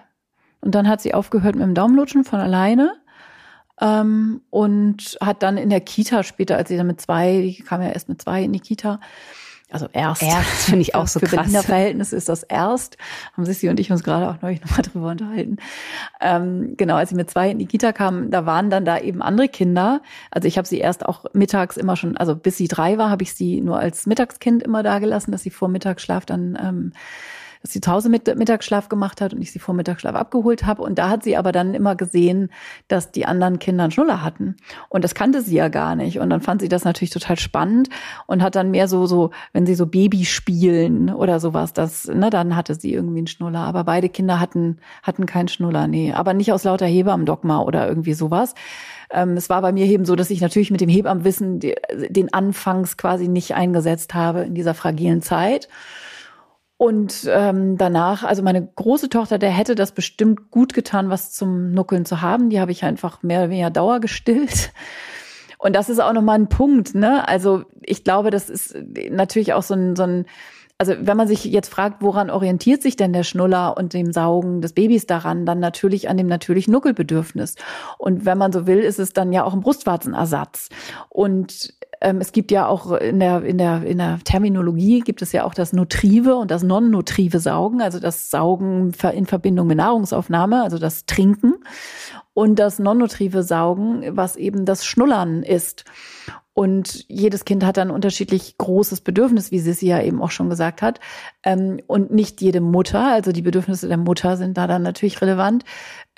und 0.61 0.75
dann 0.75 0.87
hat 0.87 1.01
sie 1.01 1.13
aufgehört 1.13 1.55
mit 1.55 1.63
dem 1.63 1.73
Daumenlutschen 1.75 2.25
von 2.25 2.39
alleine. 2.39 2.93
Ähm, 3.81 4.41
und 4.51 5.17
hat 5.19 5.43
dann 5.43 5.57
in 5.57 5.69
der 5.69 5.81
Kita 5.81 6.23
später, 6.23 6.57
als 6.57 6.69
sie 6.69 6.77
dann 6.77 6.87
mit 6.87 7.01
zwei, 7.01 7.41
die 7.41 7.55
kam 7.57 7.81
ja 7.81 7.89
erst 7.89 8.07
mit 8.07 8.21
zwei 8.21 8.43
in 8.43 8.53
die 8.53 8.59
Kita, 8.59 8.99
also 9.75 9.89
erst. 9.91 10.23
Erst 10.23 10.65
finde 10.69 10.81
ich 10.81 10.95
auch 10.95 11.07
so 11.07 11.19
Für 11.19 11.25
krass. 11.25 11.51
Verhältnisse 11.65 12.15
ist 12.15 12.29
das 12.29 12.43
erst. 12.43 12.97
Haben 13.33 13.45
Sissi 13.45 13.67
und 13.67 13.77
ich 13.77 13.91
uns 13.91 14.03
gerade 14.03 14.29
auch 14.29 14.41
neulich 14.41 14.61
nochmal 14.61 14.81
drüber 14.83 15.09
unterhalten. 15.09 15.57
Ähm, 16.21 16.75
genau, 16.77 16.95
als 16.95 17.09
sie 17.09 17.15
mit 17.15 17.29
zwei 17.29 17.51
in 17.51 17.59
die 17.59 17.65
Kita 17.65 17.91
kam, 17.91 18.31
da 18.31 18.45
waren 18.45 18.69
dann 18.69 18.85
da 18.85 18.97
eben 18.97 19.21
andere 19.21 19.49
Kinder. 19.49 20.01
Also 20.31 20.47
ich 20.47 20.57
habe 20.57 20.65
sie 20.65 20.79
erst 20.79 21.05
auch 21.05 21.25
mittags 21.33 21.75
immer 21.75 21.97
schon, 21.97 22.15
also 22.15 22.35
bis 22.35 22.55
sie 22.55 22.69
drei 22.69 22.97
war, 22.97 23.09
habe 23.09 23.23
ich 23.23 23.33
sie 23.33 23.59
nur 23.59 23.77
als 23.77 24.05
Mittagskind 24.05 24.63
immer 24.63 24.81
da 24.81 24.99
gelassen, 24.99 25.33
dass 25.33 25.43
sie 25.43 25.49
vor 25.49 25.67
Mittagsschlaf 25.67 26.25
dann 26.25 26.57
ähm, 26.61 26.93
dass 27.65 27.73
sie 27.73 27.81
zu 27.81 27.91
Hause 27.91 28.09
mit, 28.09 28.27
Mittagsschlaf 28.37 28.89
gemacht 28.89 29.21
hat 29.21 29.33
und 29.33 29.41
ich 29.41 29.51
sie 29.51 29.57
vor 29.57 29.73
Mittagsschlaf 29.73 30.13
abgeholt 30.13 30.67
habe. 30.67 30.83
Und 30.83 30.99
da 30.99 31.09
hat 31.09 31.23
sie 31.23 31.35
aber 31.35 31.51
dann 31.51 31.73
immer 31.73 31.95
gesehen, 31.95 32.51
dass 32.87 33.11
die 33.11 33.25
anderen 33.25 33.57
Kinder 33.57 33.85
einen 33.85 33.91
Schnuller 33.91 34.21
hatten. 34.21 34.55
Und 34.87 35.03
das 35.03 35.15
kannte 35.15 35.41
sie 35.41 35.55
ja 35.55 35.69
gar 35.69 35.95
nicht. 35.95 36.19
Und 36.19 36.29
dann 36.29 36.41
fand 36.41 36.61
sie 36.61 36.69
das 36.69 36.83
natürlich 36.83 37.09
total 37.09 37.39
spannend 37.39 37.89
und 38.27 38.43
hat 38.43 38.55
dann 38.55 38.69
mehr 38.69 38.87
so, 38.87 39.07
so, 39.07 39.31
wenn 39.51 39.65
sie 39.65 39.73
so 39.73 39.87
Baby 39.87 40.25
spielen 40.25 41.11
oder 41.11 41.39
sowas, 41.39 41.73
das, 41.73 42.05
ne, 42.05 42.29
dann 42.29 42.55
hatte 42.55 42.75
sie 42.75 42.93
irgendwie 42.93 43.17
einen 43.17 43.27
Schnuller. 43.27 43.61
Aber 43.61 43.83
beide 43.83 44.09
Kinder 44.09 44.39
hatten, 44.39 44.77
hatten 45.01 45.25
keinen 45.25 45.47
Schnuller, 45.47 45.87
nee. 45.87 46.13
Aber 46.13 46.35
nicht 46.35 46.53
aus 46.53 46.65
lauter 46.65 46.85
Hebammendogma 46.85 47.61
oder 47.61 47.87
irgendwie 47.87 48.13
sowas. 48.13 48.53
Ähm, 49.09 49.37
es 49.37 49.49
war 49.49 49.63
bei 49.63 49.71
mir 49.71 49.87
eben 49.87 50.05
so, 50.05 50.15
dass 50.15 50.29
ich 50.29 50.39
natürlich 50.39 50.69
mit 50.69 50.81
dem 50.81 50.89
Hebammenwissen 50.89 51.61
den 51.61 52.31
Anfangs 52.31 52.95
quasi 52.95 53.27
nicht 53.27 53.55
eingesetzt 53.55 54.13
habe 54.13 54.41
in 54.41 54.53
dieser 54.53 54.75
fragilen 54.75 55.23
Zeit. 55.23 55.67
Und 56.77 57.27
ähm, 57.29 57.77
danach, 57.77 58.23
also 58.23 58.43
meine 58.43 58.67
große 58.67 59.09
Tochter, 59.09 59.37
der 59.37 59.51
hätte 59.51 59.75
das 59.75 59.93
bestimmt 59.93 60.51
gut 60.51 60.73
getan, 60.73 61.09
was 61.09 61.31
zum 61.31 61.71
Nuckeln 61.71 62.05
zu 62.05 62.21
haben. 62.21 62.49
Die 62.49 62.59
habe 62.59 62.71
ich 62.71 62.83
einfach 62.83 63.23
mehr 63.23 63.39
oder 63.39 63.49
weniger 63.49 63.69
Dauer 63.69 63.99
gestillt. 64.01 64.73
Und 65.57 65.73
das 65.73 65.89
ist 65.89 65.99
auch 65.99 66.13
nochmal 66.13 66.37
ein 66.37 66.49
Punkt, 66.49 66.93
ne? 66.95 67.27
Also 67.27 67.63
ich 67.81 68.03
glaube, 68.03 68.29
das 68.29 68.49
ist 68.49 68.75
natürlich 69.09 69.53
auch 69.53 69.63
so 69.63 69.73
ein, 69.73 69.95
so 69.95 70.03
ein, 70.03 70.25
also 70.77 70.93
wenn 70.99 71.15
man 71.15 71.29
sich 71.29 71.45
jetzt 71.45 71.69
fragt, 71.69 72.01
woran 72.01 72.29
orientiert 72.29 72.81
sich 72.81 72.97
denn 72.97 73.13
der 73.13 73.23
Schnuller 73.23 73.77
und 73.77 73.93
dem 73.93 74.11
Saugen 74.11 74.61
des 74.61 74.73
Babys 74.73 75.05
daran, 75.05 75.45
dann 75.45 75.59
natürlich 75.59 76.09
an 76.09 76.17
dem 76.17 76.27
natürlichen 76.27 76.73
Nuckelbedürfnis. 76.73 77.55
Und 77.97 78.25
wenn 78.25 78.37
man 78.37 78.51
so 78.51 78.67
will, 78.67 78.79
ist 78.79 78.99
es 78.99 79.13
dann 79.13 79.31
ja 79.31 79.45
auch 79.45 79.53
ein 79.53 79.61
Brustwarzenersatz. 79.61 80.67
Und 81.07 81.73
es 81.99 82.31
gibt 82.31 82.51
ja 82.51 82.67
auch 82.67 82.91
in 82.91 83.19
der, 83.19 83.43
in 83.43 83.57
der, 83.57 83.83
in 83.83 83.97
der 83.97 84.19
Terminologie 84.23 84.99
gibt 84.99 85.21
es 85.21 85.31
ja 85.31 85.43
auch 85.43 85.53
das 85.53 85.73
nutrive 85.73 86.35
und 86.35 86.51
das 86.51 86.63
non-nutrive 86.63 87.39
Saugen, 87.39 87.81
also 87.81 87.99
das 87.99 88.29
Saugen 88.29 88.93
in 89.13 89.25
Verbindung 89.25 89.67
mit 89.67 89.77
Nahrungsaufnahme, 89.77 90.61
also 90.63 90.77
das 90.77 91.05
Trinken 91.05 91.55
und 92.33 92.59
das 92.59 92.79
non-nutrive 92.79 93.43
Saugen, 93.43 94.03
was 94.15 94.35
eben 94.35 94.65
das 94.65 94.85
Schnullern 94.85 95.43
ist. 95.43 95.85
Und 96.53 97.03
jedes 97.09 97.43
Kind 97.43 97.65
hat 97.65 97.77
ein 97.77 97.91
unterschiedlich 97.91 98.57
großes 98.57 99.01
Bedürfnis, 99.01 99.51
wie 99.51 99.59
Sissi 99.59 99.87
ja 99.87 100.01
eben 100.01 100.21
auch 100.21 100.31
schon 100.31 100.49
gesagt 100.49 100.81
hat. 100.81 101.01
Ähm, 101.43 101.81
und 101.85 102.11
nicht 102.11 102.39
jede 102.41 102.61
Mutter, 102.61 103.11
also 103.11 103.33
die 103.33 103.41
Bedürfnisse 103.41 103.89
der 103.89 103.97
Mutter 103.97 104.37
sind 104.37 104.57
da 104.57 104.65
dann 104.65 104.81
natürlich 104.81 105.21
relevant, 105.21 105.65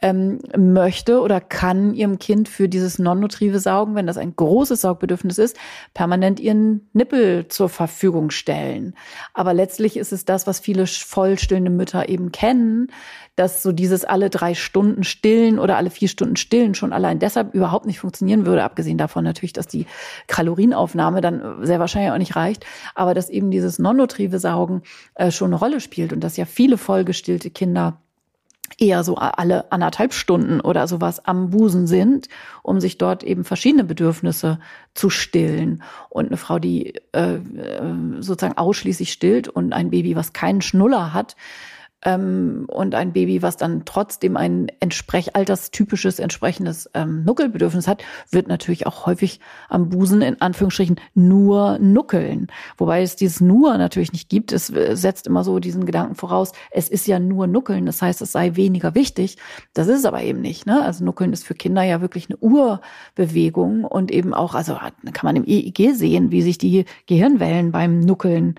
ähm, 0.02 0.40
möchte 0.56 1.22
oder 1.22 1.42
kann 1.42 1.94
ihrem 1.94 2.20
Kind 2.20 2.48
für 2.48 2.70
dieses 2.70 3.00
non-nutrive 3.00 3.60
Saugen, 3.60 3.96
wenn 3.96 4.08
das 4.08 4.18
ein 4.18 4.36
großes 4.36 4.82
Saugbedürfnis 4.82 5.38
ist, 5.38 5.58
permanent 5.94 6.40
ihren 6.40 6.88
Nippel 6.94 7.48
zur 7.48 7.70
Verfügung 7.70 8.30
stellen. 8.30 8.94
Aber 9.34 9.54
letztlich 9.54 9.98
ist 9.98 10.14
es 10.14 10.26
das, 10.26 10.46
was 10.46 10.60
viele 10.60 10.86
vollstillende 10.86 11.72
Mütter 11.72 12.10
eben 12.10 12.32
kennen, 12.32 12.92
dass 13.36 13.62
so 13.62 13.72
dieses 13.72 14.04
alle 14.04 14.30
drei 14.30 14.56
Stunden 14.56 15.04
stillen 15.04 15.60
oder 15.60 15.78
alle 15.78 15.92
vier 15.92 16.08
Stunden 16.08 16.36
stillen 16.36 16.74
schon 16.74 16.92
allein 16.92 17.20
deshalb 17.20 17.54
überhaupt 17.54 17.86
nicht 17.86 18.00
funktionieren 18.00 18.46
würde, 18.46 18.64
abgesehen 18.64 18.98
davon 18.98 19.24
natürlich, 19.24 19.54
dass 19.54 19.68
die 19.68 19.86
Kalorienaufnahme 20.28 21.22
dann 21.22 21.66
sehr 21.66 21.80
wahrscheinlich 21.80 22.12
auch 22.12 22.18
nicht 22.18 22.36
reicht, 22.36 22.66
aber 22.96 23.14
dass 23.14 23.30
eben 23.30 23.52
dieses 23.52 23.78
non-nutrive 23.78 24.40
Saugen 24.40 24.82
äh, 25.16 25.30
schon 25.32 25.52
eine 25.52 25.60
Rolle 25.60 25.80
spielt 25.82 26.14
und 26.14 26.24
dass 26.24 26.36
ja 26.38 26.46
viele 26.46 26.78
vollgestillte 26.78 27.52
Kinder 27.52 28.02
eher 28.78 29.04
so 29.04 29.16
alle 29.16 29.72
anderthalb 29.72 30.14
Stunden 30.14 30.60
oder 30.60 30.88
sowas 30.88 31.26
am 31.26 31.50
Busen 31.50 31.88
sind, 31.88 32.28
um 32.64 32.80
sich 32.80 32.98
dort 32.98 33.24
eben 33.24 33.44
verschiedene 33.44 33.84
Bedürfnisse 33.84 34.60
zu 34.94 35.10
stillen. 35.10 35.84
Und 36.10 36.28
eine 36.28 36.38
Frau, 36.38 36.60
die 36.60 36.96
äh, 37.14 37.36
äh 37.36 37.42
sozusagen 38.20 38.58
ausschließlich 38.58 39.12
stillt 39.12 39.48
und 39.48 39.74
ein 39.74 39.90
Baby, 39.90 40.16
was 40.16 40.34
keinen 40.34 40.62
Schnuller 40.62 41.14
hat, 41.14 41.36
ähm, 42.06 42.68
und 42.70 42.94
ein 42.94 43.12
Baby, 43.12 43.42
was 43.42 43.58
dann 43.58 43.84
trotzdem 43.86 44.38
ein 44.38 44.68
entsprech 44.80 45.36
alterstypisches 45.36 46.20
entsprechendes 46.20 46.90
ähm, 46.94 47.24
Nuckelbedürfnis 47.24 47.88
hat, 47.88 48.04
wird 48.30 48.48
natürlich 48.48 48.86
auch 48.86 49.08
häufig 49.08 49.40
am 49.68 49.90
Busen 49.90 50.22
in 50.22 50.40
Anführungsstrichen 50.40 51.00
nur 51.16 51.80
nuckeln. 51.80 52.48
Wobei 52.78 53.02
es 53.02 53.16
dieses 53.16 53.42
nur 53.42 53.78
natürlich 53.78 54.12
nicht 54.12 54.30
gibt. 54.30 54.52
Es 54.52 54.70
äh, 54.70 54.96
setzt 54.96 55.26
immer 55.26 55.44
so 55.44 55.60
diesen 55.60 55.86
Gedanken 55.86 56.16
voraus, 56.16 56.52
es 56.70 56.88
ist 56.88 57.08
ja 57.08 57.18
nur 57.20 57.48
nuckeln, 57.48 57.88
das 57.88 58.02
heißt, 58.02 58.22
es 58.22 58.32
sei 58.32 58.56
weniger 58.56 58.94
wichtig. 58.94 59.38
Das 59.74 59.88
ist 59.88 60.00
es 60.00 60.06
aber 60.06 60.22
eben 60.22 60.42
nicht. 60.42 60.68
Ne? 60.68 60.84
Also 60.84 61.04
nuckeln 61.04 61.34
ist 61.34 61.46
für 61.46 61.56
Kinder 61.56 61.82
ja 61.82 62.00
wirklich 62.00 62.28
eine 62.30 62.38
Urbewegung 62.38 63.84
und 63.86 64.12
eben 64.12 64.36
auch, 64.36 64.54
also 64.54 64.76
kann 64.76 65.24
man 65.24 65.36
im 65.36 65.46
EEG 65.46 65.94
sehen, 65.96 66.30
wie 66.30 66.44
sich 66.44 66.60
die 66.60 66.86
Gehirnwellen 67.08 67.72
beim 67.72 68.00
Nuckeln 68.02 68.56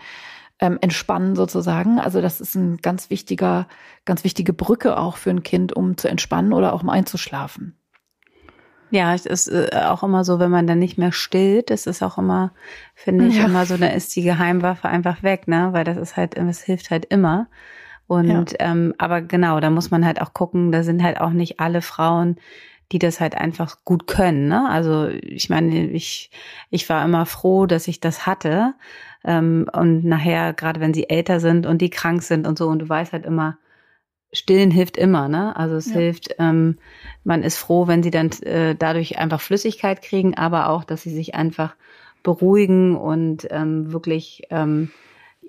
ähm, 0.60 0.78
entspannen 0.80 1.36
sozusagen. 1.36 1.98
Also 1.98 2.20
das 2.20 2.40
ist 2.40 2.54
ein 2.54 2.78
ganz 2.78 3.10
wichtiger, 3.10 3.68
ganz 4.04 4.24
wichtige 4.24 4.52
Brücke 4.52 4.98
auch 4.98 5.16
für 5.16 5.30
ein 5.30 5.42
Kind, 5.42 5.74
um 5.74 5.96
zu 5.96 6.08
entspannen 6.08 6.52
oder 6.52 6.72
auch 6.72 6.82
um 6.82 6.88
einzuschlafen. 6.88 7.74
Ja, 8.90 9.14
es 9.14 9.26
ist 9.26 9.48
äh, 9.48 9.70
auch 9.86 10.02
immer 10.02 10.24
so, 10.24 10.38
wenn 10.38 10.50
man 10.50 10.66
dann 10.66 10.78
nicht 10.78 10.96
mehr 10.96 11.12
stillt, 11.12 11.70
das 11.70 11.86
ist 11.86 12.02
auch 12.02 12.16
immer, 12.16 12.52
finde 12.94 13.26
ich, 13.26 13.36
ja. 13.36 13.44
immer 13.44 13.66
so, 13.66 13.76
da 13.76 13.88
ist 13.88 14.16
die 14.16 14.22
Geheimwaffe 14.22 14.88
einfach 14.88 15.22
weg, 15.22 15.46
ne? 15.46 15.70
Weil 15.72 15.84
das 15.84 15.98
ist 15.98 16.16
halt, 16.16 16.36
es 16.38 16.62
hilft 16.62 16.90
halt 16.90 17.04
immer. 17.04 17.48
Und 18.06 18.52
ja. 18.52 18.56
ähm, 18.60 18.94
aber 18.96 19.20
genau, 19.20 19.60
da 19.60 19.68
muss 19.68 19.90
man 19.90 20.06
halt 20.06 20.22
auch 20.22 20.32
gucken, 20.32 20.72
da 20.72 20.82
sind 20.82 21.02
halt 21.02 21.20
auch 21.20 21.30
nicht 21.30 21.60
alle 21.60 21.82
Frauen, 21.82 22.36
die 22.90 22.98
das 22.98 23.20
halt 23.20 23.34
einfach 23.34 23.84
gut 23.84 24.06
können. 24.06 24.48
Ne? 24.48 24.66
Also 24.68 25.08
ich 25.08 25.50
meine, 25.50 25.90
ich, 25.90 26.30
ich 26.70 26.88
war 26.88 27.04
immer 27.04 27.26
froh, 27.26 27.66
dass 27.66 27.86
ich 27.86 28.00
das 28.00 28.26
hatte. 28.26 28.74
Ähm, 29.28 29.66
und 29.74 30.04
nachher, 30.04 30.54
gerade 30.54 30.80
wenn 30.80 30.94
sie 30.94 31.10
älter 31.10 31.38
sind 31.38 31.66
und 31.66 31.82
die 31.82 31.90
krank 31.90 32.22
sind 32.22 32.46
und 32.46 32.56
so, 32.56 32.66
und 32.66 32.78
du 32.78 32.88
weißt 32.88 33.12
halt 33.12 33.26
immer, 33.26 33.58
Stillen 34.32 34.70
hilft 34.70 34.96
immer, 34.96 35.28
ne? 35.28 35.54
Also 35.54 35.76
es 35.76 35.86
ja. 35.88 35.96
hilft, 35.96 36.34
ähm, 36.38 36.78
man 37.24 37.42
ist 37.42 37.58
froh, 37.58 37.86
wenn 37.86 38.02
sie 38.02 38.10
dann 38.10 38.30
äh, 38.42 38.74
dadurch 38.74 39.18
einfach 39.18 39.42
Flüssigkeit 39.42 40.00
kriegen, 40.00 40.34
aber 40.34 40.70
auch, 40.70 40.82
dass 40.82 41.02
sie 41.02 41.14
sich 41.14 41.34
einfach 41.34 41.76
beruhigen 42.22 42.96
und 42.96 43.46
ähm, 43.50 43.92
wirklich 43.92 44.44
ähm, 44.48 44.90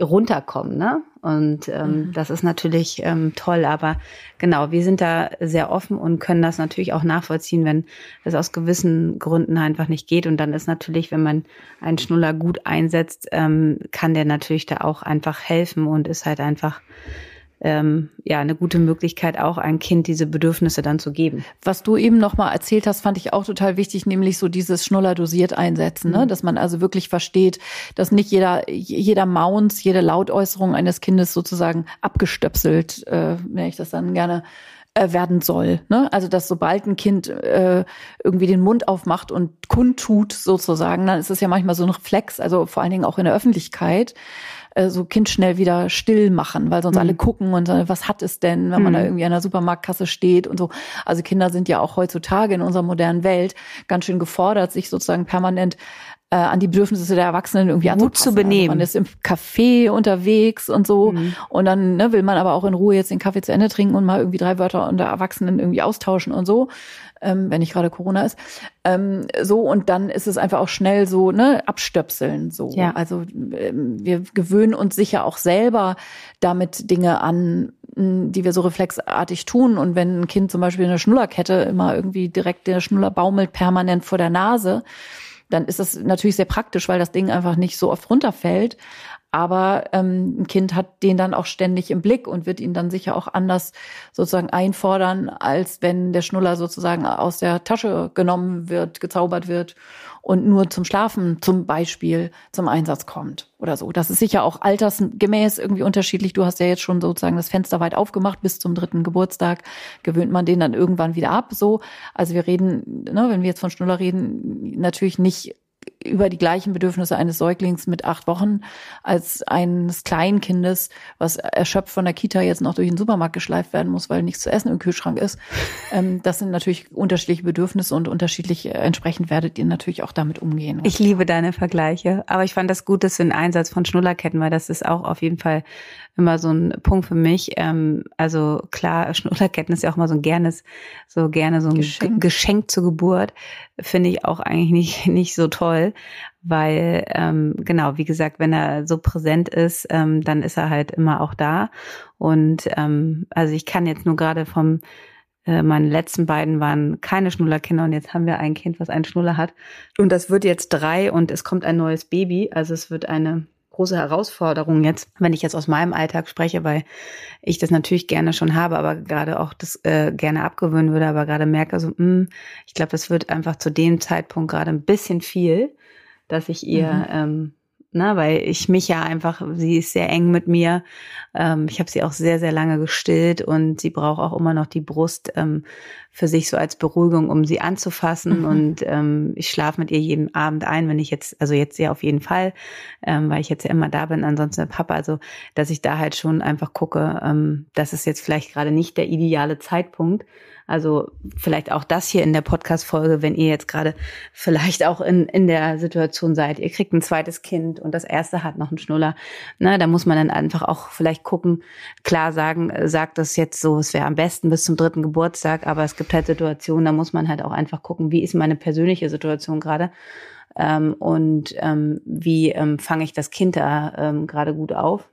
runterkommen, 0.01 0.77
ne? 0.77 1.01
Und 1.21 1.67
ähm, 1.67 2.07
mhm. 2.07 2.13
das 2.13 2.29
ist 2.29 2.43
natürlich 2.43 3.01
ähm, 3.03 3.33
toll, 3.35 3.65
aber 3.65 3.97
genau, 4.37 4.71
wir 4.71 4.83
sind 4.83 5.01
da 5.01 5.29
sehr 5.41 5.69
offen 5.69 5.97
und 5.97 6.19
können 6.19 6.41
das 6.41 6.57
natürlich 6.57 6.93
auch 6.93 7.03
nachvollziehen, 7.03 7.65
wenn 7.65 7.83
es 8.23 8.35
aus 8.35 8.53
gewissen 8.53 9.19
Gründen 9.19 9.57
einfach 9.57 9.89
nicht 9.89 10.07
geht. 10.07 10.27
Und 10.27 10.37
dann 10.37 10.53
ist 10.53 10.67
natürlich, 10.67 11.11
wenn 11.11 11.21
man 11.21 11.43
einen 11.81 11.97
Schnuller 11.97 12.33
gut 12.33 12.65
einsetzt, 12.65 13.27
ähm, 13.33 13.79
kann 13.91 14.13
der 14.13 14.23
natürlich 14.23 14.65
da 14.65 14.77
auch 14.77 15.01
einfach 15.01 15.41
helfen 15.41 15.87
und 15.87 16.07
ist 16.07 16.25
halt 16.25 16.39
einfach 16.39 16.81
ähm, 17.61 18.09
ja 18.23 18.39
eine 18.39 18.55
gute 18.55 18.79
Möglichkeit, 18.79 19.39
auch 19.39 19.57
ein 19.57 19.79
Kind 19.79 20.07
diese 20.07 20.25
Bedürfnisse 20.25 20.81
dann 20.81 20.99
zu 20.99 21.11
geben. 21.11 21.43
Was 21.61 21.83
du 21.83 21.97
eben 21.97 22.17
noch 22.17 22.37
mal 22.37 22.51
erzählt 22.51 22.87
hast, 22.87 23.01
fand 23.01 23.17
ich 23.17 23.33
auch 23.33 23.45
total 23.45 23.77
wichtig, 23.77 24.05
nämlich 24.05 24.37
so 24.37 24.47
dieses 24.47 24.85
Schnuller 24.85 25.15
dosiert 25.15 25.53
einsetzen, 25.53 26.11
ne? 26.11 26.25
Mhm. 26.25 26.27
dass 26.27 26.43
man 26.43 26.57
also 26.57 26.81
wirklich 26.81 27.09
versteht, 27.09 27.59
dass 27.95 28.11
nicht 28.11 28.31
jeder 28.31 28.69
jeder 28.69 29.25
Mounts, 29.25 29.83
jede 29.83 30.01
Lautäußerung 30.01 30.75
eines 30.75 31.01
Kindes 31.01 31.33
sozusagen 31.33 31.85
abgestöpselt, 32.01 33.05
äh, 33.07 33.35
nenne 33.47 33.67
ich 33.67 33.75
das 33.75 33.89
dann 33.89 34.13
gerne 34.13 34.43
äh, 34.95 35.13
werden 35.13 35.41
soll. 35.41 35.81
Ne? 35.87 36.11
Also 36.11 36.27
dass 36.27 36.47
sobald 36.47 36.87
ein 36.87 36.95
Kind 36.95 37.27
äh, 37.27 37.85
irgendwie 38.23 38.47
den 38.47 38.59
Mund 38.59 38.87
aufmacht 38.87 39.31
und 39.31 39.69
kundtut 39.69 40.33
sozusagen, 40.33 41.05
dann 41.05 41.19
ist 41.19 41.29
es 41.29 41.39
ja 41.39 41.47
manchmal 41.47 41.75
so 41.75 41.83
ein 41.83 41.91
Reflex, 41.91 42.39
also 42.39 42.65
vor 42.65 42.81
allen 42.81 42.91
Dingen 42.91 43.05
auch 43.05 43.17
in 43.17 43.25
der 43.25 43.33
Öffentlichkeit, 43.33 44.13
äh, 44.75 44.89
so 44.89 45.05
Kind 45.05 45.29
schnell 45.29 45.57
wieder 45.57 45.89
still 45.89 46.29
machen, 46.29 46.71
weil 46.71 46.83
sonst 46.83 46.95
mhm. 46.95 47.01
alle 47.01 47.15
gucken 47.15 47.53
und 47.53 47.67
sagen, 47.67 47.89
was 47.89 48.07
hat 48.07 48.21
es 48.21 48.39
denn, 48.39 48.71
wenn 48.71 48.83
man 48.83 48.93
da 48.93 48.99
mhm. 48.99 49.05
irgendwie 49.05 49.25
an 49.25 49.31
der 49.31 49.41
Supermarktkasse 49.41 50.07
steht 50.07 50.47
und 50.47 50.57
so. 50.57 50.69
Also 51.05 51.23
Kinder 51.23 51.49
sind 51.49 51.69
ja 51.69 51.79
auch 51.79 51.97
heutzutage 51.97 52.53
in 52.53 52.61
unserer 52.61 52.83
modernen 52.83 53.23
Welt 53.23 53.55
ganz 53.87 54.05
schön 54.05 54.19
gefordert, 54.19 54.71
sich 54.71 54.89
sozusagen 54.89 55.25
permanent 55.25 55.77
äh, 56.31 56.35
an 56.35 56.59
die 56.59 56.67
Bedürfnisse 56.67 57.15
der 57.15 57.25
Erwachsenen 57.25 57.69
irgendwie 57.69 57.89
Gut 57.89 58.17
zu 58.17 58.33
benehmen. 58.33 58.69
Also 58.69 58.77
man 58.77 58.79
ist 58.81 58.95
im 58.95 59.05
Café 59.23 59.89
unterwegs 59.89 60.69
und 60.69 60.85
so 60.85 61.11
mhm. 61.11 61.35
und 61.49 61.65
dann 61.65 61.97
ne, 61.97 62.11
will 62.11 62.23
man 62.23 62.37
aber 62.37 62.53
auch 62.53 62.63
in 62.63 62.73
Ruhe 62.73 62.95
jetzt 62.95 63.11
den 63.11 63.19
Kaffee 63.19 63.41
zu 63.41 63.51
Ende 63.51 63.69
trinken 63.69 63.95
und 63.95 64.05
mal 64.05 64.19
irgendwie 64.19 64.37
drei 64.37 64.59
Wörter 64.59 64.87
unter 64.87 65.05
Erwachsenen 65.05 65.59
irgendwie 65.59 65.81
austauschen 65.81 66.31
und 66.31 66.45
so 66.45 66.69
ähm, 67.21 67.49
wenn 67.49 67.59
nicht 67.59 67.73
gerade 67.73 67.89
Corona 67.89 68.23
ist. 68.23 68.37
Ähm, 68.83 69.27
so 69.41 69.61
und 69.61 69.89
dann 69.89 70.09
ist 70.09 70.27
es 70.27 70.37
einfach 70.37 70.59
auch 70.59 70.67
schnell 70.67 71.07
so, 71.07 71.31
ne, 71.31 71.67
abstöpseln. 71.67 72.51
So. 72.51 72.71
Ja. 72.75 72.91
Also 72.95 73.23
ähm, 73.31 73.97
wir 74.03 74.23
gewöhnen 74.33 74.73
uns 74.73 74.95
sicher 74.95 75.25
auch 75.25 75.37
selber 75.37 75.95
damit 76.39 76.89
Dinge 76.89 77.21
an, 77.21 77.73
die 77.95 78.43
wir 78.43 78.53
so 78.53 78.61
reflexartig 78.61 79.45
tun. 79.45 79.77
Und 79.77 79.95
wenn 79.95 80.21
ein 80.21 80.27
Kind 80.27 80.51
zum 80.51 80.61
Beispiel 80.61 80.85
eine 80.85 80.99
Schnullerkette 80.99 81.53
immer 81.53 81.95
irgendwie 81.95 82.29
direkt 82.29 82.67
der 82.67 82.79
Schnuller 82.79 83.11
baumelt 83.11 83.51
permanent 83.51 84.05
vor 84.05 84.17
der 84.17 84.29
Nase, 84.29 84.83
dann 85.49 85.65
ist 85.65 85.79
das 85.79 85.95
natürlich 85.95 86.35
sehr 86.35 86.45
praktisch, 86.45 86.87
weil 86.87 86.99
das 86.99 87.11
Ding 87.11 87.31
einfach 87.31 87.55
nicht 87.55 87.77
so 87.77 87.91
oft 87.91 88.09
runterfällt. 88.09 88.77
Aber 89.31 89.85
ähm, 89.93 90.41
ein 90.41 90.47
Kind 90.47 90.73
hat 90.73 91.03
den 91.03 91.15
dann 91.15 91.35
auch 91.35 91.45
ständig 91.45 91.91
im 91.91 92.01
Blick 92.01 92.27
und 92.27 92.47
wird 92.47 92.59
ihn 92.59 92.73
dann 92.73 92.89
sicher 92.89 93.15
auch 93.15 93.27
anders 93.27 93.73
sozusagen 94.11 94.49
einfordern, 94.49 95.29
als 95.29 95.83
wenn 95.83 96.13
der 96.13 96.23
Schnuller 96.23 96.55
sozusagen 96.55 97.05
aus 97.05 97.37
der 97.37 97.63
Tasche 97.63 98.09
genommen 98.15 98.69
wird, 98.69 98.99
gezaubert 98.99 99.47
wird 99.47 99.75
und 100.21 100.45
nur 100.47 100.69
zum 100.69 100.85
Schlafen 100.85 101.41
zum 101.41 101.65
Beispiel 101.65 102.31
zum 102.51 102.67
Einsatz 102.67 103.05
kommt 103.05 103.51
oder 103.57 103.77
so. 103.77 103.91
Das 103.91 104.09
ist 104.09 104.19
sicher 104.19 104.43
auch 104.43 104.61
altersgemäß 104.61 105.57
irgendwie 105.57 105.83
unterschiedlich. 105.83 106.33
Du 106.33 106.45
hast 106.45 106.59
ja 106.59 106.65
jetzt 106.65 106.81
schon 106.81 107.01
sozusagen 107.01 107.35
das 107.35 107.49
Fenster 107.49 107.79
weit 107.79 107.95
aufgemacht 107.95 108.41
bis 108.41 108.59
zum 108.59 108.75
dritten 108.75 109.03
Geburtstag. 109.03 109.63
Gewöhnt 110.03 110.31
man 110.31 110.45
den 110.45 110.59
dann 110.59 110.73
irgendwann 110.73 111.15
wieder 111.15 111.31
ab, 111.31 111.53
so. 111.53 111.81
Also 112.13 112.33
wir 112.33 112.47
reden, 112.47 113.05
ne, 113.11 113.27
wenn 113.29 113.41
wir 113.41 113.49
jetzt 113.49 113.59
von 113.59 113.69
Schnuller 113.69 113.99
reden, 113.99 114.79
natürlich 114.79 115.19
nicht 115.19 115.55
über 116.03 116.29
die 116.29 116.37
gleichen 116.37 116.73
Bedürfnisse 116.73 117.17
eines 117.17 117.37
Säuglings 117.37 117.87
mit 117.87 118.05
acht 118.05 118.25
Wochen 118.27 118.61
als 119.03 119.43
eines 119.43 120.03
Kleinkindes, 120.03 120.89
was 121.17 121.35
erschöpft 121.35 121.89
von 121.89 122.05
der 122.05 122.13
Kita 122.13 122.41
jetzt 122.41 122.61
noch 122.61 122.73
durch 122.73 122.87
den 122.87 122.97
Supermarkt 122.97 123.33
geschleift 123.33 123.73
werden 123.73 123.91
muss, 123.91 124.09
weil 124.09 124.23
nichts 124.23 124.41
zu 124.41 124.51
essen 124.51 124.69
im 124.69 124.79
Kühlschrank 124.79 125.19
ist. 125.19 125.37
Ähm, 125.91 126.21
das 126.21 126.37
sind 126.37 126.51
natürlich 126.51 126.91
unterschiedliche 126.91 127.41
Bedürfnisse 127.41 127.95
und 127.95 128.07
unterschiedlich 128.07 128.67
äh, 128.67 128.71
entsprechend 128.71 129.31
werdet 129.31 129.57
ihr 129.57 129.65
natürlich 129.65 130.03
auch 130.03 130.11
damit 130.11 130.39
umgehen. 130.39 130.81
Ich 130.83 130.99
liebe 130.99 131.25
deine 131.25 131.51
Vergleiche, 131.51 132.23
aber 132.27 132.43
ich 132.43 132.53
fand 132.53 132.69
das 132.69 132.85
gut, 132.85 133.03
dass 133.03 133.17
du 133.17 133.23
den 133.23 133.31
Einsatz 133.31 133.69
von 133.69 133.85
Schnullerketten, 133.85 134.39
weil 134.39 134.51
das 134.51 134.69
ist 134.69 134.85
auch 134.85 135.03
auf 135.03 135.23
jeden 135.23 135.39
Fall 135.39 135.63
immer 136.19 136.37
so 136.37 136.49
ein 136.49 136.73
Punkt 136.83 137.07
für 137.07 137.15
mich. 137.15 137.51
Ähm, 137.57 138.03
also 138.17 138.61
klar, 138.71 139.13
Schnullerketten 139.15 139.73
ist 139.73 139.83
ja 139.83 139.91
auch 139.91 139.95
mal 139.95 140.07
so 140.07 140.13
ein 140.13 140.21
gernes, 140.21 140.63
so 141.07 141.29
gerne 141.29 141.61
so 141.61 141.69
ein 141.69 141.75
Geschenk, 141.75 142.21
Geschenk 142.21 142.69
zur 142.69 142.83
Geburt. 142.83 143.33
Finde 143.79 144.09
ich 144.09 144.25
auch 144.25 144.39
eigentlich 144.39 144.71
nicht, 144.71 145.07
nicht 145.11 145.35
so 145.35 145.47
toll, 145.47 145.93
weil 146.41 147.05
ähm, 147.07 147.55
genau, 147.57 147.97
wie 147.97 148.05
gesagt, 148.05 148.39
wenn 148.39 148.53
er 148.53 148.85
so 148.87 148.97
präsent 148.97 149.49
ist, 149.49 149.87
ähm, 149.89 150.21
dann 150.21 150.43
ist 150.43 150.57
er 150.57 150.69
halt 150.69 150.91
immer 150.91 151.21
auch 151.21 151.33
da. 151.33 151.71
Und 152.17 152.69
ähm, 152.77 153.25
also 153.31 153.53
ich 153.53 153.65
kann 153.65 153.87
jetzt 153.87 154.05
nur 154.05 154.15
gerade 154.15 154.45
vom 154.45 154.81
äh, 155.45 155.63
meine 155.63 155.87
letzten 155.87 156.25
beiden 156.25 156.59
waren 156.59 157.01
keine 157.01 157.31
Schnullerkinder 157.31 157.85
und 157.85 157.93
jetzt 157.93 158.13
haben 158.13 158.25
wir 158.25 158.39
ein 158.39 158.53
Kind, 158.53 158.79
was 158.79 158.89
einen 158.89 159.05
Schnuller 159.05 159.37
hat. 159.37 159.53
Und 159.97 160.11
das 160.11 160.29
wird 160.29 160.43
jetzt 160.43 160.69
drei 160.69 161.11
und 161.11 161.31
es 161.31 161.43
kommt 161.43 161.65
ein 161.65 161.77
neues 161.77 162.05
Baby. 162.05 162.49
Also 162.53 162.73
es 162.73 162.91
wird 162.91 163.07
eine 163.07 163.47
große 163.79 163.95
Herausforderung 163.95 164.83
jetzt, 164.83 165.09
wenn 165.19 165.31
ich 165.31 165.41
jetzt 165.41 165.55
aus 165.55 165.69
meinem 165.69 165.93
Alltag 165.93 166.27
spreche, 166.27 166.65
weil 166.65 166.83
ich 167.41 167.59
das 167.59 167.71
natürlich 167.71 168.07
gerne 168.07 168.33
schon 168.33 168.53
habe, 168.53 168.77
aber 168.77 168.97
gerade 168.97 169.39
auch 169.39 169.53
das 169.53 169.79
äh, 169.83 170.11
gerne 170.11 170.43
abgewöhnen 170.43 170.91
würde, 170.91 171.07
aber 171.07 171.25
gerade 171.25 171.45
merke 171.45 171.79
so, 171.79 171.87
mh, 171.87 171.95
hm, 171.97 172.29
ich 172.67 172.73
glaube, 172.73 172.91
das 172.91 173.09
wird 173.09 173.29
einfach 173.29 173.55
zu 173.55 173.71
dem 173.71 174.01
Zeitpunkt 174.01 174.51
gerade 174.51 174.69
ein 174.69 174.81
bisschen 174.81 175.21
viel, 175.21 175.73
dass 176.27 176.49
ich 176.49 176.67
ihr 176.67 176.91
mhm. 176.91 177.05
ähm, 177.09 177.53
ne, 177.91 178.15
weil 178.17 178.39
ich 178.39 178.67
mich 178.67 178.89
ja 178.89 179.01
einfach, 179.01 179.41
sie 179.53 179.77
ist 179.77 179.93
sehr 179.93 180.09
eng 180.09 180.29
mit 180.29 180.47
mir. 180.47 180.83
Ähm, 181.33 181.67
ich 181.69 181.79
habe 181.79 181.89
sie 181.89 182.03
auch 182.03 182.11
sehr, 182.11 182.39
sehr 182.39 182.51
lange 182.51 182.79
gestillt 182.79 183.41
und 183.41 183.79
sie 183.79 183.91
braucht 183.91 184.19
auch 184.19 184.37
immer 184.37 184.53
noch 184.53 184.65
die 184.67 184.81
Brust 184.81 185.31
ähm, 185.35 185.63
für 186.19 186.27
sich 186.27 186.49
so 186.49 186.57
als 186.57 186.75
Beruhigung, 186.75 187.29
um 187.29 187.45
sie 187.45 187.61
anzufassen. 187.61 188.39
Mhm. 188.39 188.45
Und 188.45 188.75
ähm, 188.85 189.31
ich 189.35 189.49
schlafe 189.49 189.79
mit 189.79 189.89
ihr 189.89 190.01
jeden 190.01 190.35
Abend 190.35 190.65
ein, 190.65 190.89
wenn 190.89 190.99
ich 190.99 191.11
jetzt, 191.11 191.39
also 191.39 191.53
jetzt 191.53 191.79
ja 191.79 191.91
auf 191.91 192.03
jeden 192.03 192.19
Fall, 192.19 192.51
ähm, 193.07 193.29
weil 193.29 193.39
ich 193.39 193.47
jetzt 193.47 193.63
ja 193.63 193.69
immer 193.69 193.87
da 193.87 194.07
bin, 194.07 194.25
ansonsten 194.25 194.59
der 194.59 194.65
Papa, 194.67 194.95
also 194.95 195.19
dass 195.55 195.69
ich 195.69 195.81
da 195.81 195.97
halt 195.97 196.17
schon 196.17 196.41
einfach 196.41 196.73
gucke, 196.73 197.21
ähm, 197.23 197.67
das 197.73 197.93
ist 197.93 198.03
jetzt 198.03 198.19
vielleicht 198.19 198.51
gerade 198.51 198.71
nicht 198.71 198.97
der 198.97 199.07
ideale 199.07 199.59
Zeitpunkt. 199.59 200.25
Also 200.69 201.09
vielleicht 201.35 201.71
auch 201.71 201.83
das 201.83 202.09
hier 202.09 202.21
in 202.21 202.31
der 202.31 202.41
Podcast-Folge, 202.41 203.23
wenn 203.23 203.33
ihr 203.33 203.47
jetzt 203.47 203.67
gerade 203.67 203.95
vielleicht 204.31 204.85
auch 204.85 205.01
in, 205.01 205.25
in 205.25 205.47
der 205.47 205.79
Situation 205.79 206.35
seid, 206.35 206.59
ihr 206.59 206.69
kriegt 206.69 206.93
ein 206.93 207.01
zweites 207.01 207.41
Kind 207.41 207.79
und 207.79 207.91
das 207.91 208.03
erste 208.03 208.43
hat 208.43 208.59
noch 208.59 208.69
einen 208.69 208.77
Schnuller. 208.77 209.15
Na, 209.57 209.79
da 209.79 209.87
muss 209.87 210.05
man 210.05 210.17
dann 210.17 210.29
einfach 210.29 210.61
auch 210.61 210.89
vielleicht 210.89 211.23
gucken, 211.23 211.63
klar 212.03 212.33
sagen, 212.33 212.71
sagt 212.87 213.17
das 213.17 213.35
jetzt 213.35 213.59
so, 213.59 213.79
es 213.79 213.95
wäre 213.95 214.05
am 214.05 214.13
besten 214.13 214.51
bis 214.51 214.63
zum 214.63 214.77
dritten 214.77 215.01
Geburtstag, 215.01 215.65
aber 215.65 215.83
es 215.83 215.95
gibt 215.95 216.08
halt 216.13 216.27
Situationen, 216.27 216.85
da 216.85 216.91
muss 216.91 217.13
man 217.13 217.27
halt 217.27 217.43
auch 217.43 217.51
einfach 217.51 217.83
gucken, 217.83 218.11
wie 218.11 218.23
ist 218.23 218.33
meine 218.33 218.55
persönliche 218.55 219.09
Situation 219.09 219.59
gerade. 219.59 219.91
Ähm, 220.57 220.93
und 220.97 221.53
ähm, 221.59 222.01
wie 222.05 222.51
ähm, 222.51 222.79
fange 222.79 223.03
ich 223.03 223.13
das 223.13 223.29
Kind 223.29 223.55
da 223.55 223.93
ähm, 223.97 224.27
gerade 224.27 224.53
gut 224.53 224.73
auf 224.73 225.07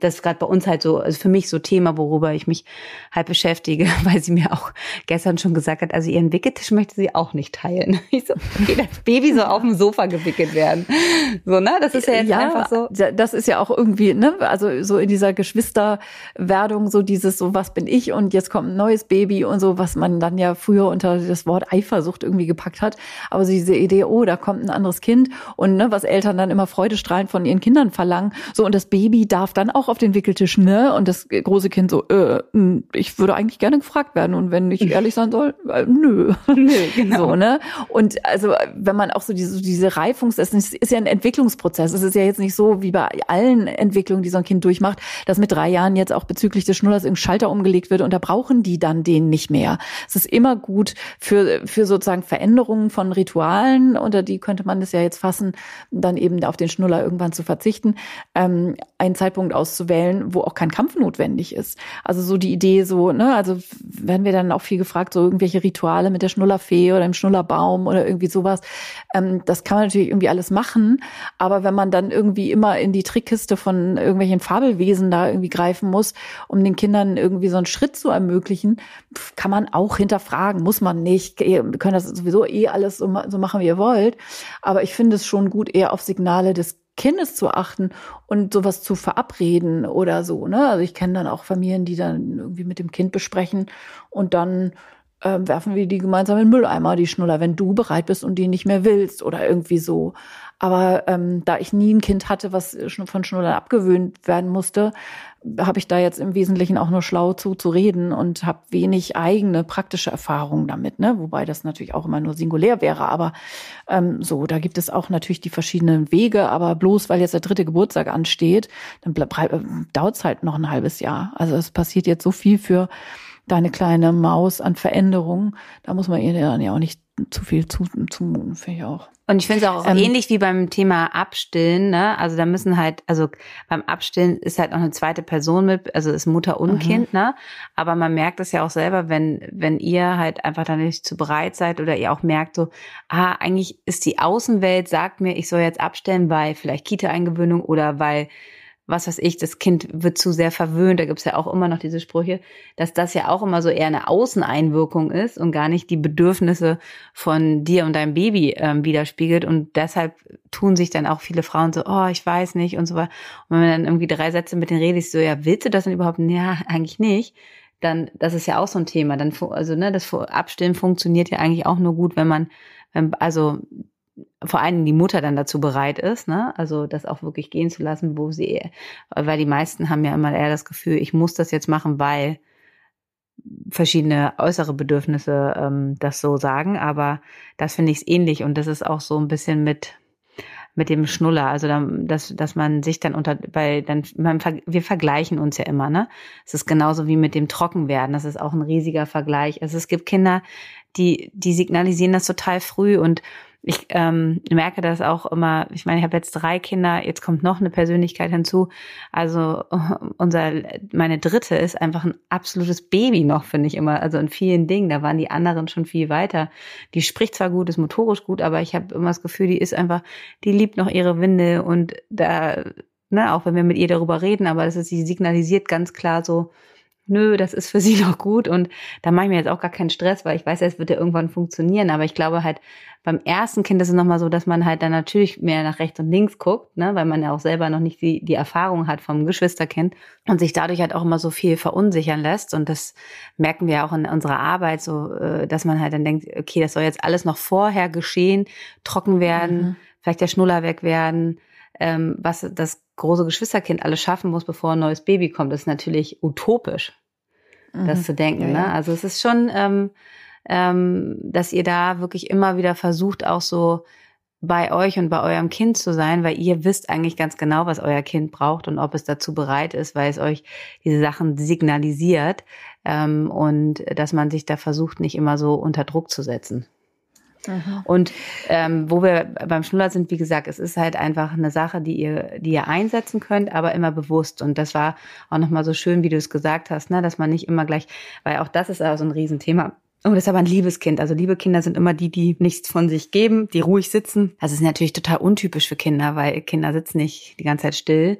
das 0.00 0.16
ist 0.16 0.22
gerade 0.22 0.38
bei 0.38 0.46
uns 0.46 0.66
halt 0.66 0.82
so, 0.82 0.98
also 0.98 1.18
für 1.18 1.28
mich 1.28 1.48
so 1.48 1.58
Thema, 1.58 1.96
worüber 1.96 2.32
ich 2.32 2.46
mich 2.46 2.64
halt 3.12 3.26
beschäftige, 3.26 3.86
weil 4.04 4.22
sie 4.22 4.32
mir 4.32 4.52
auch 4.52 4.72
gestern 5.06 5.38
schon 5.38 5.54
gesagt 5.54 5.82
hat, 5.82 5.94
also 5.94 6.10
ihren 6.10 6.32
Wickeltisch 6.32 6.70
möchte 6.70 6.94
sie 6.94 7.14
auch 7.14 7.34
nicht 7.34 7.54
teilen. 7.54 8.00
Ich 8.12 8.26
so, 8.26 8.34
okay, 8.60 8.74
das 8.76 9.00
Baby 9.04 9.32
soll 9.32 9.44
auf 9.44 9.62
dem 9.62 9.74
Sofa 9.74 10.06
gewickelt 10.06 10.52
werden. 10.52 10.84
So, 11.44 11.60
ne? 11.60 11.78
Das 11.80 11.94
ist 11.94 12.08
ja 12.08 12.14
jetzt 12.14 12.28
ja, 12.28 12.38
einfach 12.38 12.68
so. 12.68 12.88
Das 12.90 13.34
ist 13.34 13.46
ja 13.46 13.60
auch 13.60 13.70
irgendwie, 13.70 14.14
ne? 14.14 14.34
Also 14.40 14.82
so 14.82 14.98
in 14.98 15.08
dieser 15.08 15.32
Geschwisterwerdung, 15.32 16.90
so 16.90 17.02
dieses, 17.02 17.38
so 17.38 17.54
was 17.54 17.72
bin 17.72 17.86
ich 17.86 18.12
und 18.12 18.34
jetzt 18.34 18.50
kommt 18.50 18.70
ein 18.70 18.76
neues 18.76 19.04
Baby 19.04 19.44
und 19.44 19.60
so, 19.60 19.78
was 19.78 19.94
man 19.94 20.18
dann 20.18 20.38
ja 20.38 20.54
früher 20.54 20.88
unter 20.88 21.18
das 21.18 21.46
Wort 21.46 21.72
Eifersucht 21.72 22.24
irgendwie 22.24 22.46
gepackt 22.46 22.82
hat. 22.82 22.96
Aber 23.30 23.44
so 23.44 23.52
diese 23.52 23.76
Idee, 23.76 24.04
oh, 24.04 24.24
da 24.24 24.36
kommt 24.36 24.62
ein 24.62 24.70
anderes 24.70 25.00
Kind 25.00 25.30
und 25.56 25.76
ne, 25.76 25.90
was 25.90 26.04
Eltern 26.04 26.36
dann 26.36 26.50
immer 26.50 26.66
freudestrahlend 26.66 27.30
von 27.30 27.44
ihren 27.44 27.60
Kindern 27.60 27.90
verlangen. 27.90 28.32
So, 28.54 28.64
und 28.64 28.74
das 28.74 28.86
Baby 28.86 29.26
darf 29.26 29.52
dann 29.52 29.70
auch 29.70 29.88
auf 29.90 29.98
den 29.98 30.14
Wickeltisch, 30.14 30.56
ne? 30.58 30.94
Und 30.94 31.08
das 31.08 31.28
große 31.28 31.68
Kind 31.68 31.90
so, 31.90 32.06
äh, 32.08 32.42
ich 32.94 33.18
würde 33.18 33.34
eigentlich 33.34 33.58
gerne 33.58 33.78
gefragt 33.78 34.14
werden. 34.14 34.34
Und 34.34 34.50
wenn 34.50 34.70
ich 34.70 34.90
ehrlich 34.90 35.14
sein 35.14 35.30
soll, 35.30 35.54
äh, 35.68 35.84
nö. 35.86 36.32
Nö, 36.54 36.72
genau. 36.96 37.28
So, 37.30 37.36
ne? 37.36 37.60
Und 37.88 38.24
also, 38.24 38.54
wenn 38.74 38.96
man 38.96 39.10
auch 39.10 39.22
so 39.22 39.32
diese, 39.32 39.60
diese 39.60 39.96
Reifungs, 39.96 40.38
es 40.38 40.54
ist 40.54 40.90
ja 40.90 40.98
ein 40.98 41.06
Entwicklungsprozess. 41.06 41.92
Es 41.92 42.02
ist 42.02 42.14
ja 42.14 42.22
jetzt 42.22 42.38
nicht 42.38 42.54
so, 42.54 42.82
wie 42.82 42.92
bei 42.92 43.08
allen 43.26 43.66
Entwicklungen, 43.66 44.22
die 44.22 44.30
so 44.30 44.38
ein 44.38 44.44
Kind 44.44 44.64
durchmacht, 44.64 45.00
dass 45.26 45.38
mit 45.38 45.52
drei 45.52 45.68
Jahren 45.68 45.96
jetzt 45.96 46.12
auch 46.12 46.24
bezüglich 46.24 46.64
des 46.64 46.76
Schnullers 46.76 47.04
im 47.04 47.16
Schalter 47.16 47.50
umgelegt 47.50 47.90
wird 47.90 48.00
und 48.00 48.12
da 48.12 48.18
brauchen 48.18 48.62
die 48.62 48.78
dann 48.78 49.02
den 49.02 49.28
nicht 49.28 49.50
mehr. 49.50 49.78
Es 50.08 50.16
ist 50.16 50.26
immer 50.26 50.56
gut 50.56 50.94
für, 51.18 51.62
für 51.66 51.86
sozusagen 51.86 52.22
Veränderungen 52.22 52.90
von 52.90 53.12
Ritualen, 53.12 53.96
unter 53.96 54.22
die 54.22 54.38
könnte 54.38 54.64
man 54.64 54.80
das 54.80 54.92
ja 54.92 55.00
jetzt 55.00 55.18
fassen, 55.18 55.52
dann 55.90 56.16
eben 56.16 56.42
auf 56.44 56.56
den 56.56 56.68
Schnuller 56.68 57.02
irgendwann 57.02 57.32
zu 57.32 57.42
verzichten, 57.42 57.96
ähm, 58.34 58.76
einen 58.98 59.14
Zeitpunkt 59.14 59.54
auszusuchen, 59.80 59.90
auszuwählen, 59.90 60.34
wo 60.34 60.40
auch 60.42 60.54
kein 60.54 60.70
Kampf 60.70 60.96
notwendig 60.96 61.54
ist. 61.54 61.78
Also 62.04 62.22
so 62.22 62.36
die 62.36 62.52
Idee 62.52 62.84
so, 62.84 63.12
ne, 63.12 63.34
also 63.34 63.58
werden 63.80 64.24
wir 64.24 64.32
dann 64.32 64.52
auch 64.52 64.60
viel 64.60 64.78
gefragt, 64.78 65.14
so 65.14 65.22
irgendwelche 65.24 65.62
Rituale 65.62 66.10
mit 66.10 66.22
der 66.22 66.28
Schnullerfee 66.28 66.92
oder 66.92 67.02
dem 67.02 67.14
Schnullerbaum 67.14 67.86
oder 67.86 68.06
irgendwie 68.06 68.28
sowas. 68.28 68.60
Ähm, 69.14 69.42
das 69.44 69.64
kann 69.64 69.78
man 69.78 69.86
natürlich 69.86 70.08
irgendwie 70.08 70.28
alles 70.28 70.50
machen, 70.50 71.02
aber 71.38 71.64
wenn 71.64 71.74
man 71.74 71.90
dann 71.90 72.10
irgendwie 72.10 72.50
immer 72.50 72.78
in 72.78 72.92
die 72.92 73.02
Trickkiste 73.02 73.56
von 73.56 73.96
irgendwelchen 73.96 74.40
Fabelwesen 74.40 75.10
da 75.10 75.28
irgendwie 75.28 75.48
greifen 75.48 75.90
muss, 75.90 76.14
um 76.48 76.62
den 76.62 76.76
Kindern 76.76 77.16
irgendwie 77.16 77.48
so 77.48 77.56
einen 77.56 77.66
Schritt 77.66 77.96
zu 77.96 78.10
ermöglichen, 78.10 78.76
kann 79.36 79.50
man 79.50 79.68
auch 79.72 79.96
hinterfragen, 79.96 80.62
muss 80.62 80.80
man 80.80 81.02
nicht. 81.02 81.40
Ihr 81.40 81.62
könnt 81.78 81.94
das 81.94 82.04
sowieso 82.08 82.46
eh 82.46 82.68
alles 82.68 82.98
so, 82.98 83.12
so 83.28 83.38
machen, 83.38 83.60
wie 83.60 83.66
ihr 83.66 83.78
wollt. 83.78 84.16
Aber 84.62 84.82
ich 84.82 84.94
finde 84.94 85.16
es 85.16 85.26
schon 85.26 85.50
gut, 85.50 85.74
eher 85.74 85.92
auf 85.92 86.00
Signale 86.00 86.54
des 86.54 86.79
Kindes 86.96 87.34
zu 87.34 87.48
achten 87.48 87.90
und 88.26 88.52
sowas 88.52 88.82
zu 88.82 88.94
verabreden 88.94 89.86
oder 89.86 90.24
so. 90.24 90.46
Ne? 90.46 90.68
Also 90.68 90.82
ich 90.82 90.94
kenne 90.94 91.14
dann 91.14 91.26
auch 91.26 91.44
Familien, 91.44 91.84
die 91.84 91.96
dann 91.96 92.38
irgendwie 92.38 92.64
mit 92.64 92.78
dem 92.78 92.90
Kind 92.90 93.12
besprechen 93.12 93.66
und 94.10 94.34
dann 94.34 94.72
ähm, 95.22 95.46
werfen 95.48 95.74
wir 95.74 95.86
die 95.86 95.98
gemeinsam 95.98 96.38
in 96.38 96.44
den 96.44 96.50
Mülleimer, 96.50 96.96
die 96.96 97.06
Schnuller, 97.06 97.40
wenn 97.40 97.56
du 97.56 97.74
bereit 97.74 98.06
bist 98.06 98.24
und 98.24 98.36
die 98.36 98.48
nicht 98.48 98.64
mehr 98.64 98.84
willst 98.84 99.22
oder 99.22 99.46
irgendwie 99.46 99.78
so. 99.78 100.14
Aber 100.58 101.04
ähm, 101.08 101.44
da 101.44 101.58
ich 101.58 101.72
nie 101.72 101.92
ein 101.94 102.00
Kind 102.00 102.28
hatte, 102.28 102.52
was 102.52 102.76
von 103.06 103.24
Schnullern 103.24 103.52
abgewöhnt 103.52 104.26
werden 104.26 104.50
musste, 104.50 104.92
habe 105.58 105.78
ich 105.78 105.88
da 105.88 105.98
jetzt 105.98 106.20
im 106.20 106.34
Wesentlichen 106.34 106.76
auch 106.76 106.90
nur 106.90 107.00
schlau 107.00 107.32
zu, 107.32 107.54
zu 107.54 107.70
reden 107.70 108.12
und 108.12 108.44
habe 108.44 108.60
wenig 108.70 109.16
eigene 109.16 109.64
praktische 109.64 110.10
Erfahrungen 110.10 110.66
damit, 110.66 110.98
ne? 110.98 111.18
Wobei 111.18 111.46
das 111.46 111.64
natürlich 111.64 111.94
auch 111.94 112.04
immer 112.04 112.20
nur 112.20 112.34
singulär 112.34 112.82
wäre. 112.82 113.08
Aber 113.08 113.32
ähm, 113.88 114.22
so, 114.22 114.46
da 114.46 114.58
gibt 114.58 114.76
es 114.76 114.90
auch 114.90 115.08
natürlich 115.08 115.40
die 115.40 115.48
verschiedenen 115.48 116.12
Wege, 116.12 116.50
aber 116.50 116.74
bloß 116.74 117.08
weil 117.08 117.20
jetzt 117.20 117.32
der 117.32 117.40
dritte 117.40 117.64
Geburtstag 117.64 118.08
ansteht, 118.08 118.68
dann 119.00 119.14
dauert 119.92 120.16
es 120.16 120.24
halt 120.24 120.42
noch 120.42 120.54
ein 120.54 120.70
halbes 120.70 121.00
Jahr. 121.00 121.32
Also 121.36 121.54
es 121.56 121.70
passiert 121.70 122.06
jetzt 122.06 122.22
so 122.22 122.32
viel 122.32 122.58
für 122.58 122.88
deine 123.46 123.70
kleine 123.70 124.12
Maus 124.12 124.60
an 124.60 124.76
Veränderungen. 124.76 125.56
Da 125.82 125.94
muss 125.94 126.08
man 126.08 126.20
ihr 126.20 126.34
dann 126.38 126.60
ja 126.60 126.74
auch 126.74 126.78
nicht 126.78 127.00
zu 127.30 127.44
viel 127.44 127.66
zumuten, 127.66 128.54
finde 128.54 128.78
ich 128.78 128.84
auch. 128.84 129.08
Und 129.30 129.38
ich 129.38 129.46
finde 129.46 129.64
es 129.64 129.70
auch 129.70 129.86
ähm, 129.86 129.96
ähnlich 129.96 130.28
wie 130.28 130.38
beim 130.38 130.70
Thema 130.70 131.06
Abstillen, 131.14 131.90
ne? 131.90 132.18
Also 132.18 132.36
da 132.36 132.46
müssen 132.46 132.76
halt, 132.76 133.04
also 133.06 133.28
beim 133.68 133.82
Abstillen 133.82 134.38
ist 134.38 134.58
halt 134.58 134.72
noch 134.72 134.78
eine 134.78 134.90
zweite 134.90 135.22
Person 135.22 135.66
mit, 135.66 135.94
also 135.94 136.10
ist 136.10 136.26
Mutter 136.26 136.58
und 136.58 136.72
mhm. 136.72 136.78
Kind, 136.80 137.12
ne? 137.12 137.36
Aber 137.76 137.94
man 137.94 138.12
merkt 138.12 138.40
es 138.40 138.50
ja 138.50 138.64
auch 138.64 138.70
selber, 138.70 139.08
wenn, 139.08 139.46
wenn 139.52 139.78
ihr 139.78 140.18
halt 140.18 140.44
einfach 140.44 140.64
dann 140.64 140.84
nicht 140.84 141.06
zu 141.06 141.16
bereit 141.16 141.54
seid 141.54 141.80
oder 141.80 141.96
ihr 141.96 142.10
auch 142.10 142.24
merkt 142.24 142.56
so, 142.56 142.70
ah, 143.08 143.34
eigentlich 143.34 143.78
ist 143.86 144.04
die 144.04 144.18
Außenwelt, 144.18 144.88
sagt 144.88 145.20
mir, 145.20 145.36
ich 145.36 145.48
soll 145.48 145.60
jetzt 145.60 145.80
abstellen, 145.80 146.28
weil 146.28 146.56
vielleicht 146.56 146.84
Kita-Eingewöhnung 146.84 147.60
oder 147.60 148.00
weil 148.00 148.26
was 148.90 149.06
weiß 149.06 149.18
ich, 149.18 149.36
das 149.36 149.58
Kind 149.58 149.88
wird 149.92 150.18
zu 150.18 150.32
sehr 150.32 150.50
verwöhnt, 150.50 151.00
da 151.00 151.04
gibt's 151.04 151.24
ja 151.24 151.36
auch 151.36 151.52
immer 151.52 151.68
noch 151.68 151.78
diese 151.78 152.00
Sprüche, 152.00 152.40
dass 152.76 152.92
das 152.92 153.14
ja 153.14 153.28
auch 153.28 153.42
immer 153.42 153.62
so 153.62 153.68
eher 153.68 153.86
eine 153.86 154.08
Außeneinwirkung 154.08 155.10
ist 155.10 155.38
und 155.38 155.52
gar 155.52 155.68
nicht 155.68 155.88
die 155.90 155.96
Bedürfnisse 155.96 156.78
von 157.14 157.64
dir 157.64 157.86
und 157.86 157.94
deinem 157.94 158.14
Baby 158.14 158.54
ähm, 158.56 158.84
widerspiegelt. 158.84 159.44
Und 159.44 159.76
deshalb 159.76 160.14
tun 160.50 160.76
sich 160.76 160.90
dann 160.90 161.06
auch 161.06 161.20
viele 161.20 161.42
Frauen 161.42 161.72
so, 161.72 161.84
oh, 161.86 162.06
ich 162.08 162.24
weiß 162.24 162.54
nicht 162.56 162.76
und 162.76 162.86
so 162.86 162.94
weiter. 162.94 163.10
Und 163.48 163.58
wenn 163.58 163.60
man 163.60 163.70
dann 163.70 163.84
irgendwie 163.84 164.06
drei 164.06 164.30
Sätze 164.30 164.56
mit 164.56 164.70
denen 164.70 164.80
redest, 164.80 165.12
so, 165.12 165.18
ja, 165.18 165.44
willst 165.44 165.66
du 165.66 165.70
das 165.70 165.84
denn 165.84 165.92
überhaupt? 165.92 166.18
Ja, 166.18 166.58
eigentlich 166.66 166.98
nicht. 166.98 167.34
Dann, 167.80 168.10
das 168.14 168.34
ist 168.34 168.46
ja 168.46 168.58
auch 168.58 168.68
so 168.68 168.78
ein 168.78 168.86
Thema. 168.86 169.16
Dann, 169.16 169.32
also, 169.50 169.74
ne, 169.74 169.92
das 169.92 170.12
Abstillen 170.12 170.74
funktioniert 170.74 171.30
ja 171.30 171.38
eigentlich 171.38 171.66
auch 171.66 171.78
nur 171.78 171.94
gut, 171.94 172.16
wenn 172.16 172.28
man, 172.28 172.50
wenn, 172.92 173.14
also 173.14 173.58
vor 174.44 174.60
allem 174.60 174.84
die 174.84 174.92
Mutter 174.92 175.20
dann 175.20 175.36
dazu 175.36 175.60
bereit 175.60 175.98
ist, 175.98 176.28
ne? 176.28 176.52
Also 176.56 176.86
das 176.86 177.06
auch 177.06 177.22
wirklich 177.22 177.50
gehen 177.50 177.70
zu 177.70 177.82
lassen, 177.82 178.16
wo 178.16 178.30
sie, 178.30 178.60
weil 179.10 179.38
die 179.38 179.46
meisten 179.46 179.90
haben 179.90 180.04
ja 180.04 180.14
immer 180.14 180.32
eher 180.34 180.48
das 180.48 180.64
Gefühl, 180.64 180.96
ich 180.96 181.12
muss 181.12 181.34
das 181.34 181.50
jetzt 181.50 181.68
machen, 181.68 181.98
weil 181.98 182.38
verschiedene 183.70 184.34
äußere 184.38 184.74
Bedürfnisse 184.74 185.54
ähm, 185.56 185.96
das 185.98 186.20
so 186.20 186.36
sagen, 186.36 186.78
aber 186.78 187.20
das 187.56 187.74
finde 187.74 187.92
ich 187.92 188.08
ähnlich 188.08 188.42
und 188.42 188.56
das 188.58 188.66
ist 188.66 188.84
auch 188.84 189.00
so 189.00 189.18
ein 189.18 189.28
bisschen 189.28 189.64
mit 189.64 189.94
mit 190.76 190.88
dem 190.88 191.06
Schnuller, 191.06 191.46
also 191.46 191.66
dann, 191.66 192.06
dass 192.06 192.34
dass 192.34 192.54
man 192.54 192.82
sich 192.82 193.00
dann 193.00 193.14
unter, 193.14 193.38
weil 193.52 193.82
dann 193.82 194.04
man, 194.16 194.40
wir 194.66 194.82
vergleichen 194.82 195.38
uns 195.38 195.58
ja 195.58 195.66
immer, 195.66 195.90
ne? 195.90 196.08
Es 196.46 196.54
ist 196.54 196.66
genauso 196.66 197.06
wie 197.06 197.16
mit 197.16 197.34
dem 197.34 197.48
Trockenwerden, 197.48 198.12
das 198.12 198.24
ist 198.24 198.40
auch 198.40 198.52
ein 198.52 198.62
riesiger 198.62 199.06
Vergleich. 199.06 199.62
Also 199.62 199.76
es 199.76 199.88
gibt 199.88 200.06
Kinder, 200.06 200.42
die 200.96 201.32
die 201.34 201.54
signalisieren 201.54 202.12
das 202.12 202.26
total 202.26 202.60
früh 202.60 202.98
und 202.98 203.20
ich 203.62 203.86
ähm, 203.90 204.40
merke 204.50 204.80
das 204.80 205.02
auch 205.02 205.26
immer, 205.26 205.66
ich 205.70 205.84
meine, 205.84 205.98
ich 205.98 206.04
habe 206.04 206.16
jetzt 206.16 206.32
drei 206.32 206.58
Kinder, 206.58 207.04
jetzt 207.04 207.20
kommt 207.20 207.42
noch 207.42 207.60
eine 207.60 207.68
Persönlichkeit 207.68 208.30
hinzu. 208.30 208.68
Also 209.12 209.64
unser, 210.16 210.52
meine 210.92 211.18
dritte 211.18 211.56
ist 211.56 211.80
einfach 211.80 212.04
ein 212.04 212.14
absolutes 212.30 212.88
Baby 212.88 213.24
noch, 213.24 213.44
finde 213.44 213.66
ich 213.66 213.76
immer. 213.76 214.00
Also 214.00 214.16
in 214.16 214.30
vielen 214.30 214.66
Dingen, 214.66 214.88
da 214.88 215.02
waren 215.02 215.18
die 215.18 215.30
anderen 215.30 215.68
schon 215.68 215.84
viel 215.84 216.08
weiter. 216.08 216.50
Die 216.94 217.02
spricht 217.02 217.34
zwar 217.34 217.50
gut, 217.50 217.68
ist 217.68 217.76
motorisch 217.76 218.24
gut, 218.24 218.40
aber 218.40 218.62
ich 218.62 218.74
habe 218.74 218.94
immer 218.94 219.08
das 219.08 219.22
Gefühl, 219.22 219.48
die 219.48 219.58
ist 219.58 219.74
einfach, 219.74 220.02
die 220.44 220.52
liebt 220.52 220.78
noch 220.78 220.88
ihre 220.88 221.20
Winde 221.20 221.62
und 221.62 221.94
da, 222.08 222.64
ne, 223.10 223.34
auch 223.34 223.44
wenn 223.44 223.56
wir 223.56 223.64
mit 223.64 223.76
ihr 223.76 223.88
darüber 223.88 224.22
reden, 224.22 224.46
aber 224.46 224.64
das 224.64 224.76
ist, 224.76 224.88
sie 224.88 225.02
signalisiert 225.02 225.68
ganz 225.68 225.92
klar 225.92 226.24
so, 226.24 226.50
nö, 227.10 227.36
das 227.36 227.52
ist 227.52 227.70
für 227.70 227.80
sie 227.80 228.00
noch 228.00 228.18
gut 228.18 228.48
und 228.48 228.68
da 229.02 229.10
mache 229.10 229.26
ich 229.26 229.30
mir 229.30 229.36
jetzt 229.36 229.48
auch 229.48 229.60
gar 229.60 229.70
keinen 229.70 229.90
Stress, 229.90 230.24
weil 230.24 230.36
ich 230.36 230.46
weiß, 230.46 230.62
es 230.62 230.78
wird 230.78 230.90
ja 230.90 230.96
irgendwann 230.96 231.28
funktionieren. 231.28 231.90
Aber 231.90 232.04
ich 232.04 232.14
glaube 232.14 232.42
halt, 232.42 232.60
beim 233.02 233.20
ersten 233.24 233.62
Kind 233.62 233.80
ist 233.80 233.88
es 233.88 233.94
nochmal 233.94 234.18
so, 234.18 234.28
dass 234.28 234.46
man 234.46 234.66
halt 234.66 234.82
dann 234.82 234.92
natürlich 234.92 235.40
mehr 235.40 235.62
nach 235.62 235.78
rechts 235.78 235.98
und 236.00 236.10
links 236.10 236.38
guckt, 236.38 236.76
ne, 236.76 236.94
weil 236.94 237.06
man 237.06 237.22
ja 237.22 237.32
auch 237.32 237.40
selber 237.40 237.70
noch 237.70 237.80
nicht 237.80 238.02
die, 238.02 238.22
die 238.22 238.34
Erfahrung 238.34 238.86
hat 238.86 239.00
vom 239.00 239.24
Geschwisterkind 239.24 239.94
und 240.28 240.38
sich 240.38 240.52
dadurch 240.52 240.82
halt 240.82 240.94
auch 240.94 241.02
immer 241.02 241.18
so 241.18 241.30
viel 241.30 241.56
verunsichern 241.56 242.20
lässt. 242.20 242.52
Und 242.52 242.68
das 242.68 242.94
merken 243.38 243.66
wir 243.66 243.86
auch 243.86 243.92
in 243.92 244.04
unserer 244.04 244.38
Arbeit, 244.38 244.82
so, 244.82 245.14
äh, 245.14 245.46
dass 245.46 245.64
man 245.64 245.80
halt 245.80 245.94
dann 245.94 246.04
denkt, 246.04 246.26
okay, 246.36 246.60
das 246.60 246.74
soll 246.74 246.82
jetzt 246.82 247.02
alles 247.02 247.24
noch 247.24 247.38
vorher 247.38 247.88
geschehen, 247.88 248.44
trocken 248.84 249.18
werden, 249.18 249.62
mhm. 249.62 249.76
vielleicht 250.02 250.20
der 250.20 250.26
Schnuller 250.26 250.62
weg 250.62 250.82
werden, 250.82 251.40
ähm, 251.78 252.16
was 252.18 252.46
das 252.52 252.82
große 252.96 253.24
Geschwisterkind 253.24 253.82
alles 253.82 254.02
schaffen 254.02 254.30
muss, 254.30 254.44
bevor 254.44 254.72
ein 254.72 254.78
neues 254.78 255.02
Baby 255.02 255.30
kommt, 255.30 255.54
ist 255.54 255.66
natürlich 255.66 256.22
utopisch, 256.22 256.92
mhm. 257.72 257.86
das 257.86 258.04
zu 258.04 258.14
denken. 258.14 258.52
Ja, 258.52 258.66
ne? 258.66 258.72
Also 258.72 258.92
es 258.92 259.04
ist 259.04 259.20
schon, 259.20 259.50
ähm, 259.54 259.90
ähm, 260.48 261.16
dass 261.22 261.52
ihr 261.52 261.64
da 261.64 262.00
wirklich 262.00 262.30
immer 262.30 262.56
wieder 262.56 262.74
versucht, 262.74 263.26
auch 263.26 263.40
so 263.40 263.84
bei 264.42 264.72
euch 264.72 264.98
und 264.98 265.10
bei 265.10 265.22
eurem 265.22 265.50
Kind 265.50 265.76
zu 265.76 265.92
sein, 265.92 266.24
weil 266.24 266.38
ihr 266.38 266.64
wisst 266.64 266.88
eigentlich 266.88 267.16
ganz 267.16 267.36
genau, 267.36 267.66
was 267.66 267.78
euer 267.78 268.02
Kind 268.02 268.32
braucht 268.32 268.68
und 268.68 268.78
ob 268.78 268.94
es 268.94 269.04
dazu 269.04 269.34
bereit 269.34 269.74
ist, 269.74 269.94
weil 269.94 270.08
es 270.08 270.18
euch 270.18 270.44
diese 270.82 271.00
Sachen 271.00 271.36
signalisiert 271.36 272.44
ähm, 272.84 273.30
und 273.30 273.84
dass 273.94 274.12
man 274.12 274.30
sich 274.30 274.46
da 274.46 274.56
versucht, 274.56 274.98
nicht 274.98 275.14
immer 275.14 275.36
so 275.36 275.54
unter 275.54 275.84
Druck 275.84 276.10
zu 276.10 276.22
setzen. 276.22 276.66
Mhm. 277.46 277.82
Und 277.84 278.12
ähm, 278.48 278.90
wo 278.90 279.02
wir 279.02 279.34
beim 279.46 279.62
Schnuller 279.62 279.90
sind, 279.90 280.10
wie 280.10 280.16
gesagt, 280.16 280.46
es 280.48 280.58
ist 280.58 280.76
halt 280.76 280.96
einfach 280.96 281.32
eine 281.32 281.50
Sache, 281.50 281.80
die 281.80 281.94
ihr, 281.94 282.38
die 282.38 282.50
ihr 282.50 282.68
einsetzen 282.68 283.20
könnt, 283.20 283.52
aber 283.52 283.72
immer 283.74 283.92
bewusst. 283.92 284.42
Und 284.42 284.58
das 284.58 284.74
war 284.74 284.96
auch 285.30 285.38
nochmal 285.38 285.64
so 285.64 285.72
schön, 285.72 286.02
wie 286.02 286.08
du 286.08 286.16
es 286.16 286.30
gesagt 286.30 286.70
hast, 286.70 286.90
ne, 286.90 287.02
dass 287.02 287.18
man 287.18 287.30
nicht 287.30 287.48
immer 287.48 287.64
gleich, 287.64 287.86
weil 288.24 288.38
auch 288.38 288.48
das 288.48 288.68
ist 288.68 288.82
auch 288.82 288.98
so 288.98 289.04
ein 289.04 289.10
Riesenthema. 289.10 289.72
Oh, 290.02 290.10
das 290.10 290.24
ist 290.24 290.28
aber 290.28 290.38
ein 290.38 290.46
liebes 290.46 290.80
Kind. 290.80 290.98
Also 290.98 291.12
liebe 291.12 291.36
Kinder 291.36 291.60
sind 291.60 291.76
immer 291.76 291.92
die, 291.92 292.10
die 292.10 292.34
nichts 292.38 292.70
von 292.70 292.88
sich 292.88 293.10
geben, 293.10 293.48
die 293.52 293.60
ruhig 293.60 293.90
sitzen. 293.90 294.34
Das 294.40 294.50
ist 294.50 294.62
natürlich 294.62 294.94
total 294.94 295.18
untypisch 295.18 295.68
für 295.68 295.76
Kinder, 295.76 296.16
weil 296.16 296.40
Kinder 296.40 296.72
sitzen 296.72 296.98
nicht 296.98 297.38
die 297.38 297.44
ganze 297.44 297.64
Zeit 297.64 297.74
still. 297.74 298.18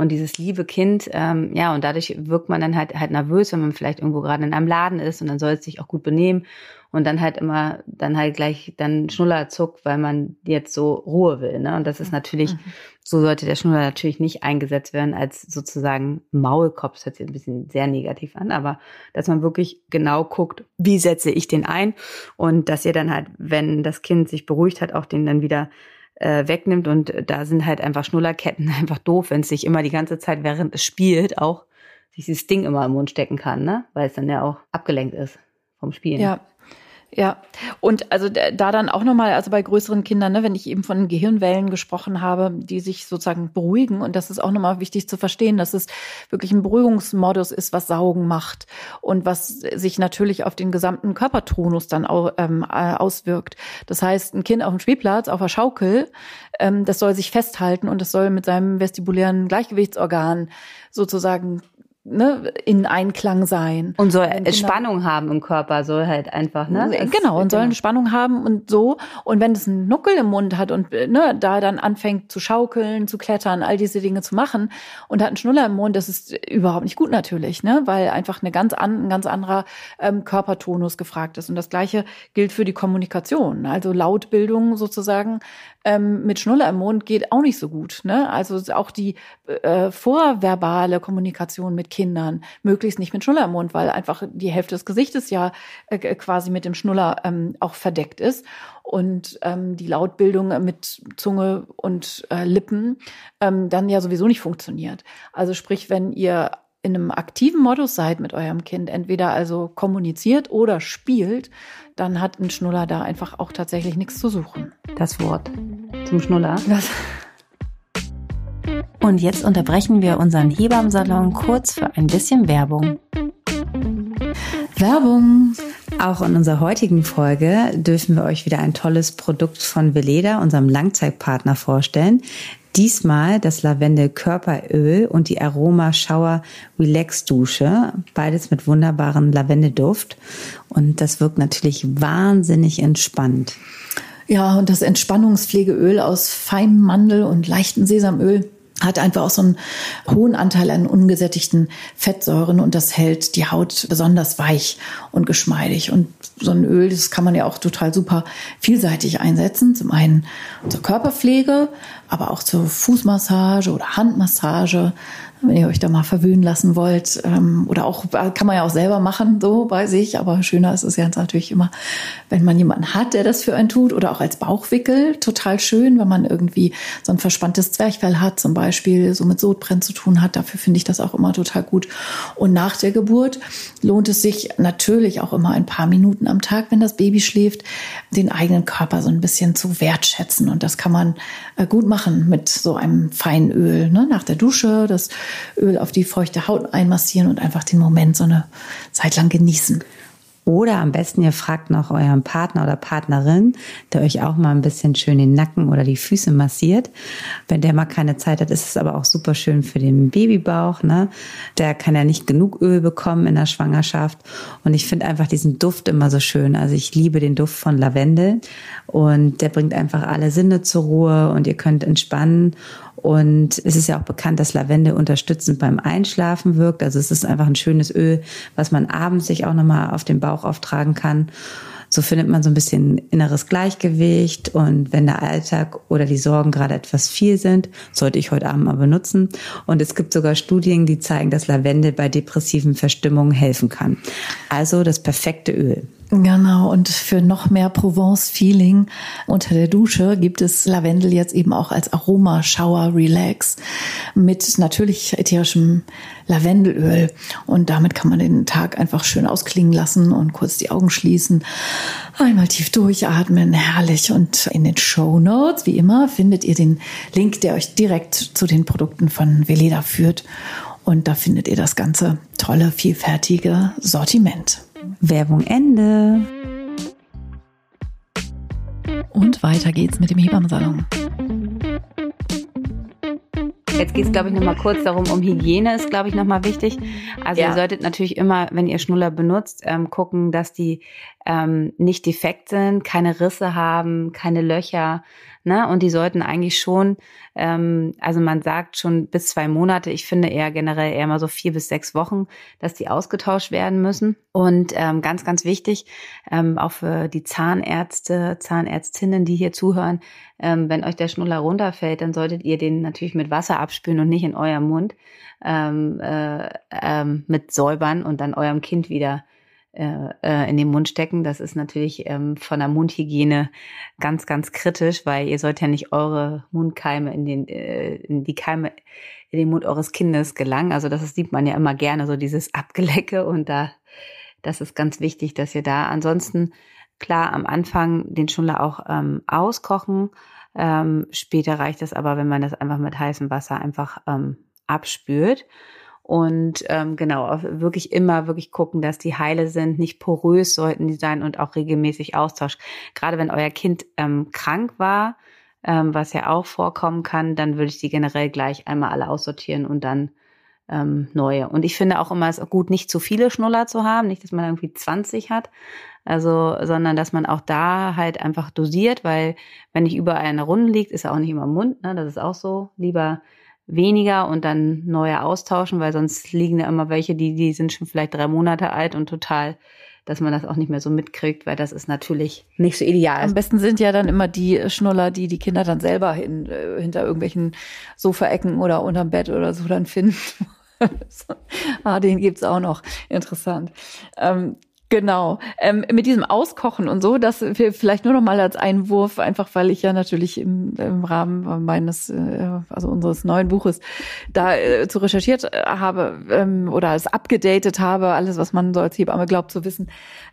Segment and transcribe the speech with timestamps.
[0.00, 3.60] Und dieses liebe Kind, ähm, ja, und dadurch wirkt man dann halt halt nervös, wenn
[3.60, 6.02] man vielleicht irgendwo gerade in einem Laden ist und dann soll es sich auch gut
[6.02, 6.46] benehmen
[6.90, 11.42] und dann halt immer dann halt gleich dann Schnuller zuckt, weil man jetzt so Ruhe
[11.42, 11.58] will.
[11.60, 11.76] Ne?
[11.76, 12.60] Und das ist natürlich, mhm.
[13.04, 16.94] so sollte der Schnuller natürlich nicht eingesetzt werden als sozusagen Maulkopf.
[16.94, 18.80] Das hört sich ein bisschen sehr negativ an, aber
[19.12, 21.92] dass man wirklich genau guckt, wie setze ich den ein
[22.38, 25.68] und dass ihr dann halt, wenn das Kind sich beruhigt hat, auch den dann wieder
[26.20, 29.90] äh, wegnimmt und da sind halt einfach Schnullerketten einfach doof, wenn es sich immer die
[29.90, 31.64] ganze Zeit, während es spielt, auch
[32.16, 33.84] dieses Ding immer im Mund stecken kann, ne?
[33.94, 35.38] Weil es dann ja auch abgelenkt ist
[35.78, 36.20] vom Spielen.
[36.20, 36.40] Ja,
[37.12, 37.38] Ja,
[37.80, 41.08] und also da dann auch nochmal, also bei größeren Kindern, ne, wenn ich eben von
[41.08, 45.56] Gehirnwellen gesprochen habe, die sich sozusagen beruhigen, und das ist auch nochmal wichtig zu verstehen,
[45.56, 45.86] dass es
[46.30, 48.66] wirklich ein Beruhigungsmodus ist, was Saugen macht
[49.00, 53.56] und was sich natürlich auf den gesamten Körpertonus dann auch, ähm, äh, auswirkt.
[53.86, 56.08] Das heißt, ein Kind auf dem Spielplatz, auf der Schaukel,
[56.60, 60.50] ähm, das soll sich festhalten und das soll mit seinem vestibulären Gleichgewichtsorgan
[60.92, 61.62] sozusagen
[62.04, 63.94] ne, in Einklang sein.
[63.98, 66.90] Und soll und Spannung haben im Körper, soll halt einfach, ne?
[66.90, 68.96] Das genau, und soll eine Spannung haben und so.
[69.24, 73.06] Und wenn es einen Nuckel im Mund hat und ne, da dann anfängt zu schaukeln,
[73.06, 74.72] zu klettern, all diese Dinge zu machen
[75.08, 77.82] und hat einen Schnuller im Mund, das ist überhaupt nicht gut natürlich, ne?
[77.84, 79.64] Weil einfach eine ganz an, ein ganz anderer
[79.98, 81.50] ähm, Körpertonus gefragt ist.
[81.50, 83.66] Und das gleiche gilt für die Kommunikation.
[83.66, 85.40] Also Lautbildung sozusagen
[85.84, 88.00] ähm, mit Schnuller im Mund geht auch nicht so gut.
[88.04, 88.28] Ne?
[88.30, 89.14] Also auch die
[89.46, 94.74] äh, vorverbale Kommunikation mit Kindern möglichst nicht mit Schnuller im Mund, weil einfach die Hälfte
[94.74, 95.52] des Gesichtes ja
[95.86, 98.44] äh, quasi mit dem Schnuller ähm, auch verdeckt ist
[98.82, 102.98] und ähm, die Lautbildung mit Zunge und äh, Lippen
[103.40, 105.04] ähm, dann ja sowieso nicht funktioniert.
[105.32, 106.50] Also sprich, wenn ihr
[106.82, 111.50] in einem aktiven Modus seid mit eurem Kind, entweder also kommuniziert oder spielt,
[111.94, 114.72] dann hat ein Schnuller da einfach auch tatsächlich nichts zu suchen.
[115.00, 115.50] Das Wort
[116.04, 116.56] zum Schnuller.
[116.66, 116.90] Was?
[119.00, 122.98] Und jetzt unterbrechen wir unseren Hebammsalon kurz für ein bisschen Werbung.
[124.76, 125.54] Werbung!
[125.98, 130.68] Auch in unserer heutigen Folge dürfen wir euch wieder ein tolles Produkt von Veleda, unserem
[130.68, 132.20] Langzeitpartner, vorstellen.
[132.76, 136.42] Diesmal das Lavendel Körperöl und die Aroma Shower
[136.78, 137.94] Relax Dusche.
[138.12, 140.18] Beides mit wunderbaren Lavendelduft.
[140.68, 143.56] Und das wirkt natürlich wahnsinnig entspannt.
[144.30, 148.48] Ja, und das Entspannungspflegeöl aus feinem Mandel und leichtem Sesamöl
[148.80, 149.58] hat einfach auch so einen
[150.08, 154.78] hohen Anteil an ungesättigten Fettsäuren und das hält die Haut besonders weich
[155.10, 155.90] und geschmeidig.
[155.90, 156.06] Und
[156.40, 158.24] so ein Öl, das kann man ja auch total super
[158.60, 159.74] vielseitig einsetzen.
[159.74, 160.24] Zum einen
[160.68, 161.68] zur Körperpflege,
[162.08, 164.92] aber auch zur Fußmassage oder Handmassage,
[165.42, 167.20] wenn ihr euch da mal verwöhnen lassen wollt.
[167.24, 170.18] Ähm, oder auch, kann man ja auch selber machen, so bei sich.
[170.18, 171.70] Aber schöner ist es ja natürlich immer,
[172.28, 173.92] wenn man jemanden hat, der das für einen tut.
[173.92, 175.16] Oder auch als Bauchwickel.
[175.16, 176.72] Total schön, wenn man irgendwie
[177.02, 180.36] so ein verspanntes Zwerchfell hat, zum Beispiel, so mit Sodbrennen zu tun hat.
[180.36, 181.88] Dafür finde ich das auch immer total gut.
[182.36, 183.40] Und nach der Geburt
[183.82, 187.62] lohnt es sich natürlich auch immer ein paar Minuten am Tag, wenn das Baby schläft,
[188.10, 190.48] den eigenen Körper so ein bisschen zu wertschätzen.
[190.48, 191.14] Und das kann man
[191.56, 193.90] äh, gut machen mit so einem feinen Öl.
[193.90, 194.06] Ne?
[194.08, 195.08] Nach der Dusche, das
[195.56, 198.46] Öl auf die feuchte Haut einmassieren und einfach den Moment so eine
[198.92, 199.82] Zeit lang genießen.
[200.46, 203.54] Oder am besten, ihr fragt noch euren Partner oder Partnerin,
[203.92, 206.90] der euch auch mal ein bisschen schön den Nacken oder die Füße massiert.
[207.46, 210.82] Wenn der mal keine Zeit hat, ist es aber auch super schön für den Babybauch.
[210.82, 211.08] Ne?
[211.58, 214.18] Der kann ja nicht genug Öl bekommen in der Schwangerschaft.
[214.64, 216.56] Und ich finde einfach diesen Duft immer so schön.
[216.56, 218.40] Also ich liebe den Duft von Lavendel
[218.86, 222.56] und der bringt einfach alle Sinne zur Ruhe und ihr könnt entspannen.
[223.02, 226.82] Und es ist ja auch bekannt, dass Lavendel unterstützend beim Einschlafen wirkt.
[226.82, 228.22] Also es ist einfach ein schönes Öl,
[228.56, 231.28] was man abends sich auch nochmal auf den Bauch auftragen kann.
[231.92, 236.52] So findet man so ein bisschen inneres Gleichgewicht und wenn der Alltag oder die Sorgen
[236.52, 239.28] gerade etwas viel sind, sollte ich heute Abend mal benutzen.
[239.66, 243.96] Und es gibt sogar Studien, die zeigen, dass Lavendel bei depressiven Verstimmungen helfen kann.
[244.48, 245.88] Also das perfekte Öl.
[246.12, 248.86] Genau, und für noch mehr Provence-Feeling
[249.28, 253.54] unter der Dusche gibt es Lavendel jetzt eben auch als Aroma Shower Relax
[254.16, 255.82] mit natürlich ätherischem
[256.26, 257.12] Lavendelöl.
[257.46, 261.44] Und damit kann man den Tag einfach schön ausklingen lassen und kurz die Augen schließen.
[262.18, 264.10] Einmal tief durchatmen, herrlich.
[264.10, 266.80] Und in den Show Notes, wie immer, findet ihr den
[267.14, 270.24] Link, der euch direkt zu den Produkten von Veleda führt.
[270.82, 274.64] Und da findet ihr das ganze tolle, vielfältige Sortiment.
[275.00, 276.20] Werbung Ende.
[279.10, 280.86] Und weiter geht's mit dem Hebammensalon.
[283.80, 286.76] Jetzt geht es, glaube ich, nochmal kurz darum, um Hygiene ist, glaube ich, nochmal wichtig.
[287.24, 287.48] Also ja.
[287.48, 290.82] ihr solltet natürlich immer, wenn ihr Schnuller benutzt, ähm, gucken, dass die
[291.24, 295.02] ähm, nicht defekt sind, keine Risse haben, keine Löcher.
[295.42, 295.66] Ne?
[295.68, 296.98] Und die sollten eigentlich schon,
[297.34, 301.28] ähm, also man sagt schon bis zwei Monate, ich finde eher generell eher mal so
[301.28, 302.26] vier bis sechs Wochen,
[302.58, 304.16] dass die ausgetauscht werden müssen.
[304.32, 305.86] Und ähm, ganz, ganz wichtig,
[306.30, 310.00] ähm, auch für die Zahnärzte, Zahnärztinnen, die hier zuhören,
[310.38, 314.10] ähm, wenn euch der Schnuller runterfällt, dann solltet ihr den natürlich mit Wasser abspülen und
[314.10, 314.94] nicht in eurem Mund
[315.42, 319.24] ähm, äh, ähm, mit säubern und dann eurem Kind wieder
[319.72, 321.22] in den Mund stecken.
[321.22, 323.50] Das ist natürlich ähm, von der Mundhygiene
[324.00, 328.34] ganz, ganz kritisch, weil ihr sollt ja nicht eure Mundkeime in den, äh, in die
[328.34, 328.72] Keime
[329.30, 330.72] in den Mund eures Kindes gelangen.
[330.72, 333.72] Also das sieht man ja immer gerne, so dieses Abgelecke und da,
[334.42, 336.52] das ist ganz wichtig, dass ihr da ansonsten
[336.98, 340.10] klar am Anfang den Schnuller auch ähm, auskochen.
[340.54, 345.46] Ähm, später reicht es aber, wenn man das einfach mit heißem Wasser einfach ähm, abspült.
[346.10, 350.94] Und ähm, genau, wirklich immer wirklich gucken, dass die heile sind, nicht porös sollten die
[350.94, 352.58] sein und auch regelmäßig Austausch.
[352.96, 355.16] Gerade wenn euer Kind ähm, krank war,
[355.62, 359.64] ähm, was ja auch vorkommen kann, dann würde ich die generell gleich einmal alle aussortieren
[359.64, 360.10] und dann
[360.68, 361.48] ähm, neue.
[361.48, 364.24] Und ich finde auch immer, es ist gut, nicht zu viele Schnuller zu haben, nicht,
[364.24, 365.48] dass man irgendwie 20 hat,
[366.04, 369.36] also, sondern dass man auch da halt einfach dosiert, weil
[369.72, 371.94] wenn nicht überall eine Runde liegt, ist er auch nicht immer im Mund, ne?
[371.94, 372.70] Das ist auch so.
[372.76, 373.22] Lieber
[373.66, 377.86] weniger und dann neue austauschen, weil sonst liegen da immer welche, die, die sind schon
[377.86, 379.56] vielleicht drei Monate alt und total
[380.04, 383.22] dass man das auch nicht mehr so mitkriegt, weil das ist natürlich nicht so ideal.
[383.22, 386.80] Am besten sind ja dann immer die Schnuller, die die Kinder dann selber hin, äh,
[386.80, 387.54] hinter irgendwelchen
[387.96, 390.16] Sofaecken oder unterm Bett oder so dann finden.
[391.84, 392.82] ah, den gibt's auch noch.
[393.08, 393.70] Interessant.
[394.16, 394.56] Ähm,
[394.90, 395.38] Genau.
[395.58, 399.70] Ähm, mit diesem Auskochen und so, das vielleicht nur noch mal als Einwurf, einfach weil
[399.70, 403.78] ich ja natürlich im, im Rahmen meines, äh, also unseres neuen Buches
[404.32, 408.80] da äh, zu recherchiert äh, habe ähm, oder es abgedatet habe, alles, was man so
[408.80, 409.88] als Hebamme glaubt zu wissen.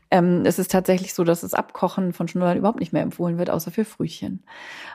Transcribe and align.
Ähm, 0.09 0.43
es 0.45 0.57
ist 0.57 0.71
tatsächlich 0.71 1.13
so, 1.13 1.23
dass 1.23 1.41
das 1.41 1.53
Abkochen 1.53 2.13
von 2.13 2.27
Schnullern 2.27 2.57
überhaupt 2.57 2.79
nicht 2.79 2.93
mehr 2.93 3.03
empfohlen 3.03 3.37
wird, 3.37 3.49
außer 3.49 3.71
für 3.71 3.83
Frühchen. 3.83 4.43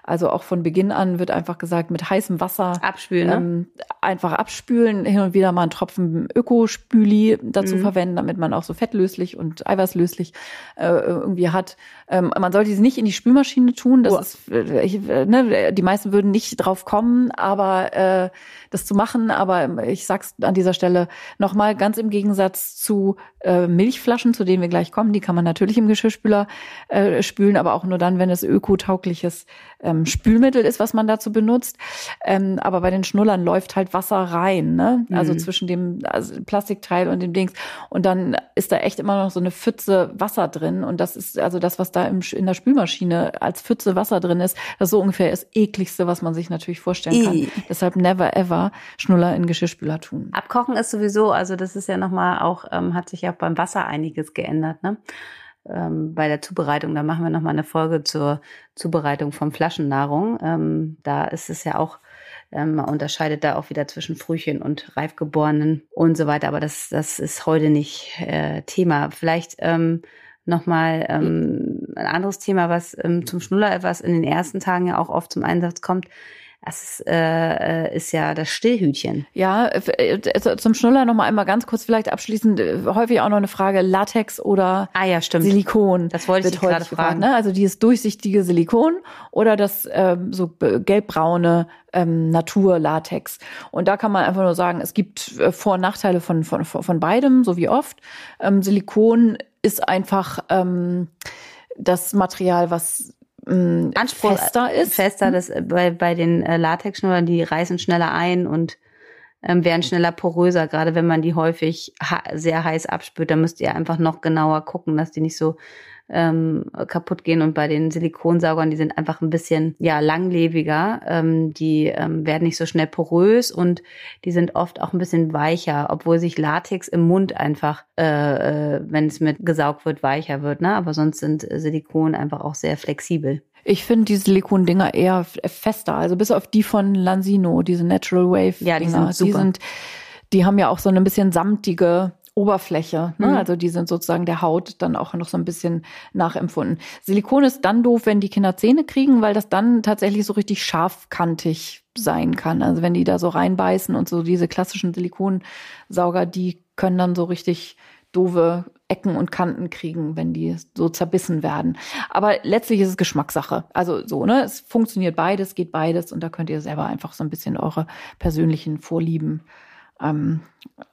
Also 0.02 0.30
auch 0.30 0.42
von 0.42 0.62
Beginn 0.62 0.90
an 0.90 1.18
wird 1.18 1.30
einfach 1.30 1.58
gesagt, 1.58 1.90
mit 1.90 2.08
heißem 2.08 2.40
Wasser 2.40 2.82
abspülen, 2.82 3.28
ne? 3.28 3.34
ähm, 3.34 3.66
einfach 4.00 4.32
abspülen, 4.32 5.04
hin 5.04 5.20
und 5.20 5.34
wieder 5.34 5.52
mal 5.52 5.62
einen 5.62 5.70
Tropfen 5.70 6.28
Ökospüli 6.34 7.38
dazu 7.42 7.76
mhm. 7.76 7.82
verwenden, 7.82 8.16
damit 8.16 8.38
man 8.38 8.54
auch 8.54 8.62
so 8.62 8.72
fettlöslich 8.72 9.36
und 9.36 9.51
eiweißlöslich 9.66 10.32
äh, 10.76 10.86
irgendwie 10.86 11.50
hat. 11.50 11.76
Ähm, 12.08 12.32
man 12.38 12.52
sollte 12.52 12.70
sie 12.74 12.80
nicht 12.80 12.98
in 12.98 13.04
die 13.04 13.12
Spülmaschine 13.12 13.74
tun. 13.74 14.02
Das 14.02 14.12
oh. 14.12 14.18
ist, 14.18 14.50
äh, 14.50 14.84
äh, 14.86 15.26
ne, 15.26 15.72
die 15.72 15.82
meisten 15.82 16.12
würden 16.12 16.30
nicht 16.30 16.56
drauf 16.56 16.84
kommen, 16.84 17.30
aber 17.30 17.94
äh, 17.94 18.30
das 18.70 18.86
zu 18.86 18.94
machen. 18.94 19.30
Aber 19.30 19.84
ich 19.86 20.06
sag's 20.06 20.34
an 20.42 20.54
dieser 20.54 20.74
Stelle 20.74 21.08
nochmal 21.38 21.74
ganz 21.74 21.98
im 21.98 22.10
Gegensatz 22.10 22.76
zu 22.76 23.16
äh, 23.40 23.66
Milchflaschen, 23.66 24.34
zu 24.34 24.44
denen 24.44 24.62
wir 24.62 24.68
gleich 24.68 24.92
kommen. 24.92 25.12
Die 25.12 25.20
kann 25.20 25.34
man 25.34 25.44
natürlich 25.44 25.78
im 25.78 25.88
Geschirrspüler 25.88 26.46
äh, 26.88 27.22
spülen, 27.22 27.56
aber 27.56 27.74
auch 27.74 27.84
nur 27.84 27.98
dann, 27.98 28.18
wenn 28.18 28.30
es 28.30 28.42
ökotaugliches 28.42 29.46
ähm, 29.80 30.06
Spülmittel 30.06 30.64
ist, 30.64 30.80
was 30.80 30.94
man 30.94 31.06
dazu 31.06 31.32
benutzt. 31.32 31.76
Ähm, 32.24 32.58
aber 32.60 32.80
bei 32.80 32.90
den 32.90 33.04
Schnullern 33.04 33.44
läuft 33.44 33.76
halt 33.76 33.94
Wasser 33.94 34.16
rein, 34.16 34.76
ne? 34.76 35.06
Also 35.12 35.32
mhm. 35.32 35.38
zwischen 35.38 35.66
dem 35.66 36.00
also 36.04 36.40
Plastikteil 36.44 37.08
und 37.08 37.20
dem 37.20 37.32
Dings. 37.32 37.52
Und 37.90 38.06
dann 38.06 38.36
ist 38.54 38.72
da 38.72 38.78
echt 38.78 39.00
immer 39.00 39.22
noch 39.22 39.30
so 39.30 39.40
eine 39.42 39.50
Pfütze 39.50 40.10
Wasser 40.14 40.48
drin. 40.48 40.84
Und 40.84 40.98
das 40.98 41.16
ist 41.16 41.38
also 41.38 41.58
das, 41.58 41.78
was 41.78 41.92
da 41.92 42.06
im, 42.06 42.20
in 42.32 42.46
der 42.46 42.54
Spülmaschine 42.54 43.42
als 43.42 43.62
Pfütze 43.62 43.94
Wasser 43.96 44.20
drin 44.20 44.40
ist, 44.40 44.56
das 44.78 44.86
ist 44.86 44.90
so 44.90 45.00
ungefähr 45.00 45.30
das 45.30 45.46
ekligste, 45.52 46.06
was 46.06 46.22
man 46.22 46.34
sich 46.34 46.50
natürlich 46.50 46.80
vorstellen 46.80 47.24
kann. 47.24 47.34
I. 47.34 47.48
Deshalb 47.68 47.96
never 47.96 48.36
ever 48.36 48.72
Schnuller 48.98 49.34
in 49.36 49.46
Geschirrspüler 49.46 50.00
tun. 50.00 50.30
Abkochen 50.32 50.76
ist 50.76 50.90
sowieso, 50.90 51.32
also 51.32 51.56
das 51.56 51.76
ist 51.76 51.88
ja 51.88 51.96
nochmal 51.96 52.40
auch, 52.40 52.64
ähm, 52.72 52.94
hat 52.94 53.08
sich 53.08 53.22
ja 53.22 53.32
auch 53.32 53.36
beim 53.36 53.58
Wasser 53.58 53.86
einiges 53.86 54.34
geändert, 54.34 54.82
ne? 54.82 54.96
ähm, 55.68 56.14
bei 56.14 56.28
der 56.28 56.42
Zubereitung. 56.42 56.94
Da 56.94 57.02
machen 57.02 57.24
wir 57.24 57.30
nochmal 57.30 57.52
eine 57.52 57.64
Folge 57.64 58.02
zur 58.04 58.40
Zubereitung 58.74 59.32
von 59.32 59.52
Flaschennahrung. 59.52 60.38
Ähm, 60.42 60.96
da 61.02 61.24
ist 61.24 61.50
es 61.50 61.64
ja 61.64 61.78
auch, 61.78 61.98
ähm, 62.52 62.74
man 62.74 62.86
unterscheidet 62.86 63.44
da 63.44 63.56
auch 63.56 63.70
wieder 63.70 63.88
zwischen 63.88 64.16
Frühchen 64.16 64.62
und 64.62 64.96
Reifgeborenen 64.96 65.82
und 65.90 66.16
so 66.16 66.26
weiter. 66.26 66.48
Aber 66.48 66.60
das, 66.60 66.88
das 66.90 67.18
ist 67.18 67.46
heute 67.46 67.70
nicht 67.70 68.20
äh, 68.20 68.62
Thema. 68.62 69.10
Vielleicht 69.10 69.56
ähm, 69.58 70.02
nochmal 70.44 71.06
ähm, 71.08 71.86
ein 71.96 72.06
anderes 72.06 72.38
Thema, 72.38 72.68
was 72.68 72.96
ähm, 73.02 73.26
zum 73.26 73.40
Schnuller 73.40 73.74
etwas 73.74 74.00
in 74.00 74.12
den 74.12 74.24
ersten 74.24 74.60
Tagen 74.60 74.86
ja 74.86 74.98
auch 74.98 75.08
oft 75.08 75.32
zum 75.32 75.44
Einsatz 75.44 75.80
kommt, 75.80 76.06
das 76.64 76.82
ist, 77.00 77.06
äh, 77.08 77.86
äh, 77.86 77.96
ist 77.96 78.12
ja 78.12 78.34
das 78.34 78.48
Stillhütchen. 78.48 79.26
Ja, 79.32 79.66
äh, 79.66 80.14
äh, 80.14 80.56
zum 80.56 80.74
Schnuller 80.74 81.04
noch 81.04 81.14
mal 81.14 81.24
einmal 81.24 81.44
ganz 81.44 81.66
kurz 81.66 81.84
vielleicht 81.84 82.12
abschließend 82.12 82.60
häufig 82.86 83.20
auch 83.20 83.28
noch 83.28 83.36
eine 83.36 83.48
Frage 83.48 83.82
Latex 83.82 84.38
oder 84.38 84.88
ah, 84.92 85.04
ja, 85.04 85.20
stimmt. 85.20 85.44
Silikon. 85.44 86.08
Das 86.08 86.28
wollte 86.28 86.48
ich 86.48 86.60
gerade 86.60 86.84
fragen. 86.84 87.18
ne? 87.18 87.34
Also 87.34 87.50
dieses 87.50 87.80
durchsichtige 87.80 88.44
Silikon 88.44 88.98
oder 89.32 89.56
das 89.56 89.88
ähm, 89.90 90.32
so 90.32 90.52
gelbbraune 90.58 91.66
ähm, 91.92 92.30
Naturlatex. 92.30 93.38
Und 93.72 93.88
da 93.88 93.96
kann 93.96 94.12
man 94.12 94.24
einfach 94.24 94.42
nur 94.42 94.54
sagen, 94.54 94.80
es 94.80 94.94
gibt 94.94 95.20
Vor- 95.50 95.74
und 95.74 95.80
Nachteile 95.80 96.20
von, 96.20 96.44
von, 96.44 96.64
von 96.64 97.00
beidem, 97.00 97.42
so 97.42 97.56
wie 97.56 97.68
oft. 97.68 97.98
Ähm, 98.38 98.62
Silikon 98.62 99.36
ist 99.62 99.88
einfach 99.88 100.38
ähm, 100.48 101.08
das 101.76 102.12
Material, 102.12 102.70
was 102.70 103.14
mh, 103.46 103.90
Anspruch 103.94 104.38
fester 104.38 104.72
ist. 104.72 104.94
Fester, 104.94 105.30
das 105.30 105.50
äh, 105.50 105.62
bei, 105.62 105.90
bei 105.90 106.14
den 106.14 106.42
äh, 106.42 106.56
Latexschnullern, 106.56 107.26
die 107.26 107.42
reißen 107.42 107.78
schneller 107.78 108.12
ein 108.12 108.46
und 108.46 108.78
ähm, 109.42 109.64
werden 109.64 109.82
schneller 109.82 110.12
poröser, 110.12 110.68
gerade 110.68 110.94
wenn 110.94 111.06
man 111.06 111.22
die 111.22 111.34
häufig 111.34 111.94
sehr 112.34 112.64
heiß 112.64 112.86
abspült, 112.86 113.30
da 113.30 113.36
müsst 113.36 113.60
ihr 113.60 113.74
einfach 113.74 113.98
noch 113.98 114.20
genauer 114.20 114.64
gucken, 114.64 114.96
dass 114.96 115.10
die 115.10 115.20
nicht 115.20 115.36
so 115.36 115.56
ähm, 116.08 116.64
kaputt 116.88 117.24
gehen. 117.24 117.42
Und 117.42 117.54
bei 117.54 117.68
den 117.68 117.90
Silikonsaugern, 117.90 118.70
die 118.70 118.76
sind 118.76 118.96
einfach 118.98 119.20
ein 119.20 119.30
bisschen 119.30 119.74
ja 119.78 120.00
langlebiger. 120.00 121.00
Ähm, 121.06 121.54
die 121.54 121.86
ähm, 121.86 122.26
werden 122.26 122.44
nicht 122.44 122.56
so 122.56 122.66
schnell 122.66 122.86
porös 122.86 123.50
und 123.50 123.82
die 124.24 124.32
sind 124.32 124.54
oft 124.54 124.80
auch 124.80 124.92
ein 124.92 124.98
bisschen 124.98 125.32
weicher, 125.32 125.88
obwohl 125.90 126.18
sich 126.18 126.38
Latex 126.38 126.88
im 126.88 127.02
Mund 127.02 127.36
einfach, 127.36 127.84
äh, 127.98 128.76
äh, 128.76 128.80
wenn 128.86 129.06
es 129.06 129.20
mit 129.20 129.38
gesaugt 129.40 129.84
wird, 129.84 130.02
weicher 130.02 130.42
wird. 130.42 130.60
Ne? 130.60 130.74
Aber 130.74 130.94
sonst 130.94 131.18
sind 131.18 131.46
Silikon 131.50 132.14
einfach 132.14 132.40
auch 132.40 132.54
sehr 132.54 132.76
flexibel. 132.76 133.42
Ich 133.64 133.84
finde 133.84 134.06
die 134.06 134.16
Silikondinger 134.16 134.94
eher 134.94 135.24
fester, 135.24 135.94
also 135.94 136.16
bis 136.16 136.30
auf 136.30 136.48
die 136.48 136.64
von 136.64 136.94
Lansino, 136.94 137.62
diese 137.62 137.84
Natural 137.84 138.28
Wave. 138.28 138.56
Ja, 138.58 138.80
die 138.80 138.88
sind 138.88 139.14
super. 139.14 139.30
Die, 139.30 139.32
sind, 139.32 139.58
die 140.32 140.44
haben 140.44 140.58
ja 140.58 140.68
auch 140.68 140.80
so 140.80 140.88
eine 140.88 141.00
bisschen 141.00 141.30
samtige 141.30 142.12
Oberfläche. 142.34 143.14
Ne? 143.18 143.28
Mhm. 143.28 143.34
Also 143.34 143.56
die 143.56 143.68
sind 143.68 143.88
sozusagen 143.88 144.24
der 144.24 144.40
Haut 144.40 144.76
dann 144.80 144.96
auch 144.96 145.12
noch 145.14 145.28
so 145.28 145.36
ein 145.36 145.44
bisschen 145.44 145.84
nachempfunden. 146.14 146.78
Silikon 147.02 147.44
ist 147.44 147.62
dann 147.62 147.82
doof, 147.82 148.06
wenn 148.06 148.20
die 148.20 148.30
Kinder 148.30 148.56
Zähne 148.56 148.84
kriegen, 148.84 149.20
weil 149.20 149.34
das 149.34 149.48
dann 149.48 149.82
tatsächlich 149.82 150.24
so 150.24 150.32
richtig 150.32 150.64
scharfkantig 150.64 151.84
sein 151.96 152.36
kann. 152.36 152.62
Also 152.62 152.80
wenn 152.80 152.94
die 152.94 153.04
da 153.04 153.18
so 153.18 153.28
reinbeißen 153.28 153.94
und 153.94 154.08
so 154.08 154.22
diese 154.22 154.48
klassischen 154.48 154.94
Silikonsauger, 154.94 156.24
die 156.24 156.64
können 156.76 156.96
dann 156.96 157.14
so 157.14 157.24
richtig 157.24 157.76
doofe 158.12 158.64
Ecken 158.88 159.16
und 159.16 159.30
Kanten 159.32 159.70
kriegen, 159.70 160.16
wenn 160.16 160.32
die 160.32 160.56
so 160.76 160.88
zerbissen 160.88 161.42
werden. 161.42 161.78
Aber 162.10 162.36
letztlich 162.42 162.80
ist 162.80 162.88
es 162.88 162.96
Geschmackssache. 162.96 163.64
Also 163.72 164.06
so, 164.06 164.26
ne? 164.26 164.42
Es 164.42 164.60
funktioniert 164.60 165.16
beides, 165.16 165.54
geht 165.54 165.72
beides 165.72 166.12
und 166.12 166.20
da 166.20 166.28
könnt 166.28 166.50
ihr 166.50 166.60
selber 166.60 166.86
einfach 166.86 167.14
so 167.14 167.24
ein 167.24 167.30
bisschen 167.30 167.56
eure 167.56 167.86
persönlichen 168.18 168.78
Vorlieben 168.78 169.42
ähm, 170.02 170.40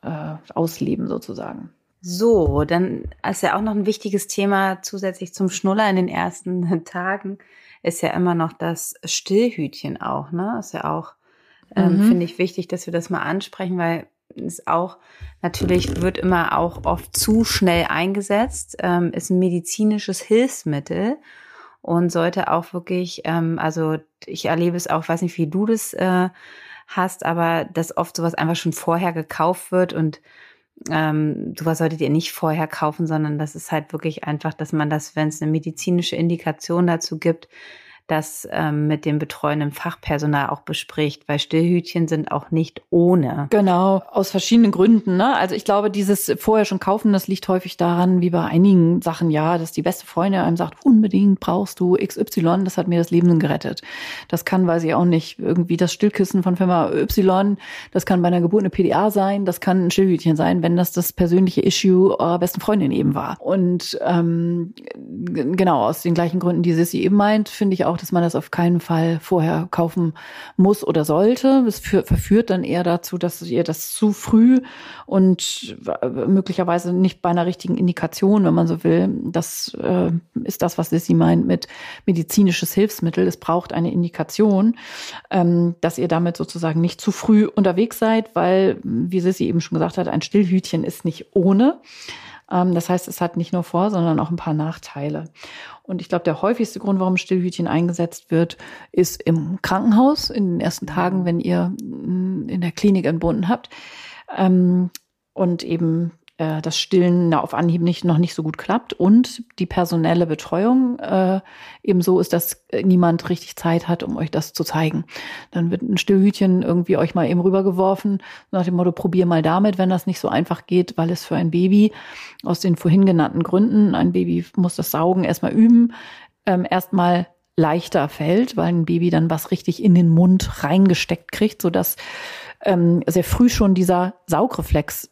äh, 0.01 0.35
ausleben 0.53 1.07
sozusagen. 1.07 1.69
So, 2.01 2.63
dann 2.63 3.03
ist 3.29 3.43
ja 3.43 3.57
auch 3.57 3.61
noch 3.61 3.73
ein 3.73 3.85
wichtiges 3.85 4.27
Thema 4.27 4.81
zusätzlich 4.81 5.33
zum 5.33 5.49
Schnuller 5.49 5.89
in 5.89 5.97
den 5.97 6.07
ersten 6.07 6.83
Tagen 6.85 7.39
ist 7.81 8.01
ja 8.01 8.09
immer 8.09 8.35
noch 8.35 8.53
das 8.53 8.95
Stillhütchen 9.03 10.01
auch, 10.01 10.31
ne? 10.31 10.57
Ist 10.59 10.73
ja 10.73 10.83
auch, 10.83 11.13
ähm, 11.75 11.97
mhm. 11.97 12.07
finde 12.07 12.25
ich 12.25 12.37
wichtig, 12.37 12.67
dass 12.67 12.85
wir 12.85 12.93
das 12.93 13.09
mal 13.09 13.21
ansprechen, 13.21 13.77
weil 13.77 14.07
es 14.35 14.67
auch 14.67 14.97
natürlich 15.41 16.01
wird 16.01 16.17
immer 16.17 16.57
auch 16.57 16.85
oft 16.85 17.15
zu 17.17 17.43
schnell 17.43 17.85
eingesetzt, 17.89 18.77
ähm, 18.79 19.11
ist 19.13 19.29
ein 19.29 19.39
medizinisches 19.39 20.21
Hilfsmittel 20.21 21.17
und 21.81 22.11
sollte 22.11 22.51
auch 22.51 22.73
wirklich, 22.73 23.21
ähm, 23.23 23.57
also 23.59 23.97
ich 24.25 24.45
erlebe 24.45 24.77
es 24.77 24.87
auch, 24.87 25.07
weiß 25.07 25.21
nicht, 25.21 25.37
wie 25.37 25.47
du 25.47 25.65
das 25.65 25.93
äh, 25.93 26.29
hast, 26.89 27.25
aber 27.25 27.65
dass 27.65 27.95
oft 27.95 28.15
sowas 28.15 28.33
einfach 28.33 28.55
schon 28.55 28.73
vorher 28.73 29.13
gekauft 29.13 29.71
wird 29.71 29.93
und 29.93 30.21
ähm, 30.89 31.53
sowas 31.57 31.77
solltet 31.77 32.01
ihr 32.01 32.09
nicht 32.09 32.31
vorher 32.31 32.67
kaufen, 32.67 33.05
sondern 33.05 33.37
das 33.37 33.55
ist 33.55 33.71
halt 33.71 33.93
wirklich 33.93 34.23
einfach, 34.23 34.53
dass 34.53 34.73
man 34.73 34.89
das, 34.89 35.15
wenn 35.15 35.27
es 35.27 35.41
eine 35.41 35.51
medizinische 35.51 36.15
Indikation 36.15 36.87
dazu 36.87 37.19
gibt, 37.19 37.47
das 38.09 38.47
ähm, 38.51 38.87
mit 38.87 39.05
dem 39.05 39.19
betreuenden 39.19 39.71
Fachpersonal 39.71 40.49
auch 40.49 40.61
bespricht, 40.61 41.27
weil 41.27 41.39
Stillhütchen 41.39 42.07
sind 42.07 42.31
auch 42.31 42.51
nicht 42.51 42.81
ohne. 42.89 43.47
Genau, 43.51 44.01
aus 44.11 44.31
verschiedenen 44.31 44.71
Gründen. 44.71 45.17
Ne? 45.17 45.35
Also 45.35 45.55
ich 45.55 45.63
glaube, 45.63 45.91
dieses 45.91 46.33
vorher 46.39 46.65
schon 46.65 46.79
kaufen, 46.79 47.13
das 47.13 47.27
liegt 47.27 47.47
häufig 47.47 47.77
daran, 47.77 48.21
wie 48.21 48.31
bei 48.31 48.43
einigen 48.43 49.01
Sachen, 49.01 49.29
ja, 49.29 49.57
dass 49.57 49.71
die 49.71 49.83
beste 49.83 50.05
Freundin 50.05 50.41
einem 50.41 50.57
sagt, 50.57 50.83
unbedingt 50.83 51.39
brauchst 51.39 51.79
du 51.79 51.95
XY, 51.95 52.63
das 52.63 52.77
hat 52.77 52.87
mir 52.87 52.97
das 52.97 53.11
Leben 53.11 53.39
gerettet. 53.39 53.81
Das 54.27 54.43
kann, 54.43 54.65
weiß 54.65 54.83
ich 54.83 54.95
auch 54.95 55.05
nicht, 55.05 55.39
irgendwie 55.39 55.77
das 55.77 55.93
Stillkissen 55.93 56.41
von 56.41 56.55
Firma 56.57 56.91
Y, 56.91 57.57
das 57.91 58.05
kann 58.05 58.21
bei 58.21 58.27
einer 58.29 58.41
Geburt 58.41 58.61
eine 58.61 58.71
PDA 58.71 59.11
sein, 59.11 59.45
das 59.45 59.59
kann 59.59 59.85
ein 59.85 59.91
Stillhütchen 59.91 60.35
sein, 60.35 60.63
wenn 60.63 60.75
das 60.75 60.91
das 60.91 61.13
persönliche 61.13 61.61
Issue 61.61 62.19
eurer 62.19 62.39
besten 62.39 62.59
Freundin 62.59 62.91
eben 62.91 63.13
war. 63.13 63.37
Und 63.39 63.99
ähm, 64.03 64.73
genau, 64.95 65.85
aus 65.85 66.01
den 66.01 66.15
gleichen 66.15 66.39
Gründen, 66.39 66.63
die 66.63 66.73
Sissy 66.73 67.01
eben 67.01 67.15
meint, 67.15 67.49
finde 67.49 67.75
ich 67.75 67.85
auch, 67.85 67.98
dass 68.01 68.11
man 68.11 68.23
das 68.23 68.35
auf 68.35 68.51
keinen 68.51 68.79
Fall 68.79 69.19
vorher 69.21 69.67
kaufen 69.71 70.13
muss 70.57 70.85
oder 70.85 71.05
sollte. 71.05 71.63
Es 71.67 71.79
verführt 71.79 72.49
dann 72.49 72.63
eher 72.63 72.83
dazu, 72.83 73.17
dass 73.17 73.41
ihr 73.41 73.63
das 73.63 73.93
zu 73.93 74.13
früh 74.13 74.61
und 75.05 75.77
möglicherweise 76.27 76.93
nicht 76.93 77.21
bei 77.21 77.29
einer 77.29 77.45
richtigen 77.45 77.77
Indikation, 77.77 78.45
wenn 78.45 78.53
man 78.53 78.67
so 78.67 78.83
will, 78.83 79.09
das 79.23 79.73
äh, 79.81 80.11
ist 80.43 80.61
das, 80.61 80.77
was 80.77 80.89
Sissy 80.89 81.13
meint 81.13 81.45
mit 81.45 81.67
medizinisches 82.05 82.73
Hilfsmittel. 82.73 83.27
Es 83.27 83.37
braucht 83.37 83.73
eine 83.73 83.91
Indikation, 83.91 84.77
ähm, 85.29 85.75
dass 85.81 85.97
ihr 85.97 86.07
damit 86.07 86.37
sozusagen 86.37 86.81
nicht 86.81 87.01
zu 87.01 87.11
früh 87.11 87.45
unterwegs 87.45 87.99
seid, 87.99 88.35
weil, 88.35 88.77
wie 88.83 89.19
Sissy 89.19 89.45
eben 89.45 89.61
schon 89.61 89.77
gesagt 89.77 89.97
hat, 89.97 90.07
ein 90.07 90.21
Stillhütchen 90.21 90.83
ist 90.83 91.05
nicht 91.05 91.27
ohne. 91.33 91.79
Ähm, 92.51 92.73
das 92.73 92.89
heißt, 92.89 93.07
es 93.07 93.21
hat 93.21 93.37
nicht 93.37 93.53
nur 93.53 93.63
Vor-, 93.63 93.91
sondern 93.91 94.19
auch 94.19 94.29
ein 94.29 94.35
paar 94.35 94.53
Nachteile. 94.53 95.25
Und 95.83 96.01
ich 96.01 96.09
glaube, 96.09 96.23
der 96.23 96.41
häufigste 96.41 96.79
Grund, 96.79 96.99
warum 96.99 97.17
Stillhütchen 97.17 97.67
eingesetzt 97.67 98.31
wird, 98.31 98.57
ist 98.91 99.21
im 99.23 99.59
Krankenhaus 99.61 100.29
in 100.29 100.45
den 100.45 100.59
ersten 100.59 100.87
Tagen, 100.87 101.25
wenn 101.25 101.39
ihr 101.39 101.73
mm, 101.81 102.49
in 102.49 102.61
der 102.61 102.71
Klinik 102.71 103.05
entbunden 103.05 103.47
habt. 103.47 103.69
Ähm, 104.35 104.89
und 105.33 105.63
eben 105.63 106.11
äh, 106.39 106.61
das 106.61 106.77
Stillen 106.77 107.33
auf 107.33 107.53
Anhieb 107.53 107.81
nicht, 107.81 108.05
noch 108.05 108.17
nicht 108.17 108.33
so 108.33 108.41
gut 108.41 108.57
klappt 108.57 108.93
und 108.93 109.43
die 109.59 109.65
personelle 109.65 110.25
Betreuung 110.25 110.97
äh, 110.99 111.41
ebenso 111.83 112.19
ist, 112.19 112.33
dass 112.33 112.65
niemand 112.81 113.29
richtig 113.29 113.55
Zeit 113.57 113.87
hat, 113.87 114.03
um 114.03 114.17
euch 114.17 114.31
das 114.31 114.53
zu 114.53 114.63
zeigen. 114.63 115.03
Dann 115.51 115.69
wird 115.69 115.81
ein 115.81 115.97
Stillhütchen 115.97 116.63
irgendwie 116.63 116.97
euch 116.97 117.13
mal 117.13 117.29
eben 117.29 117.41
rübergeworfen, 117.41 118.23
nach 118.51 118.63
dem 118.63 118.75
Motto, 118.75 118.93
probier 118.93 119.25
mal 119.25 119.41
damit, 119.41 119.77
wenn 119.77 119.89
das 119.89 120.07
nicht 120.07 120.19
so 120.19 120.29
einfach 120.29 120.65
geht, 120.65 120.97
weil 120.97 121.11
es 121.11 121.25
für 121.25 121.35
ein 121.35 121.51
Baby 121.51 121.91
aus 122.43 122.61
den 122.61 122.77
vorhin 122.77 123.05
genannten 123.05 123.43
Gründen, 123.43 123.93
ein 123.93 124.13
Baby 124.13 124.45
muss 124.55 124.75
das 124.75 124.91
Saugen 124.91 125.25
erstmal 125.25 125.51
üben, 125.51 125.93
ähm, 126.45 126.65
erstmal 126.69 127.27
leichter 127.57 128.07
fällt, 128.07 128.55
weil 128.55 128.67
ein 128.67 128.85
Baby 128.85 129.09
dann 129.09 129.29
was 129.29 129.51
richtig 129.51 129.83
in 129.83 129.93
den 129.93 130.07
Mund 130.07 130.63
reingesteckt 130.63 131.33
kriegt, 131.33 131.61
sodass 131.61 131.97
ähm, 132.63 133.03
sehr 133.07 133.25
früh 133.25 133.49
schon 133.49 133.73
dieser 133.73 134.15
Saugreflex 134.27 135.09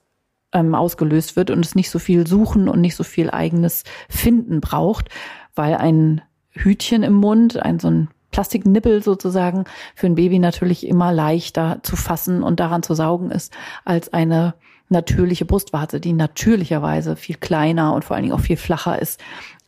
ähm, 0.54 0.76
ausgelöst 0.76 1.36
wird 1.36 1.50
und 1.52 1.66
es 1.66 1.76
nicht 1.76 1.90
so 1.90 2.00
viel 2.00 2.28
Suchen 2.28 2.70
und 2.70 2.82
nicht 2.82 2.96
so 2.96 3.04
viel 3.04 3.30
eigenes 3.30 3.84
Finden 4.10 4.62
braucht, 4.62 5.10
weil 5.56 5.76
ein 5.76 6.22
Hütchen 6.52 7.04
im 7.04 7.14
Mund, 7.14 7.58
ein 7.58 7.80
so 7.80 7.90
ein 7.90 8.10
Plastiknippel 8.32 9.02
sozusagen 9.04 9.66
für 9.96 10.08
ein 10.08 10.16
Baby 10.16 10.40
natürlich 10.40 10.86
immer 10.88 11.12
leichter 11.12 11.80
zu 11.84 11.96
fassen 11.96 12.44
und 12.44 12.60
daran 12.60 12.84
zu 12.84 12.94
saugen 12.94 13.32
ist 13.32 13.56
als 13.86 14.14
eine 14.14 14.54
natürliche 14.90 15.46
Brustwarze, 15.46 16.00
die 16.00 16.14
natürlicherweise 16.14 17.16
viel 17.16 17.36
kleiner 17.36 17.94
und 17.94 18.06
vor 18.06 18.16
allen 18.16 18.24
Dingen 18.24 18.36
auch 18.36 18.42
viel 18.42 18.58
flacher 18.58 19.02
ist 19.02 19.22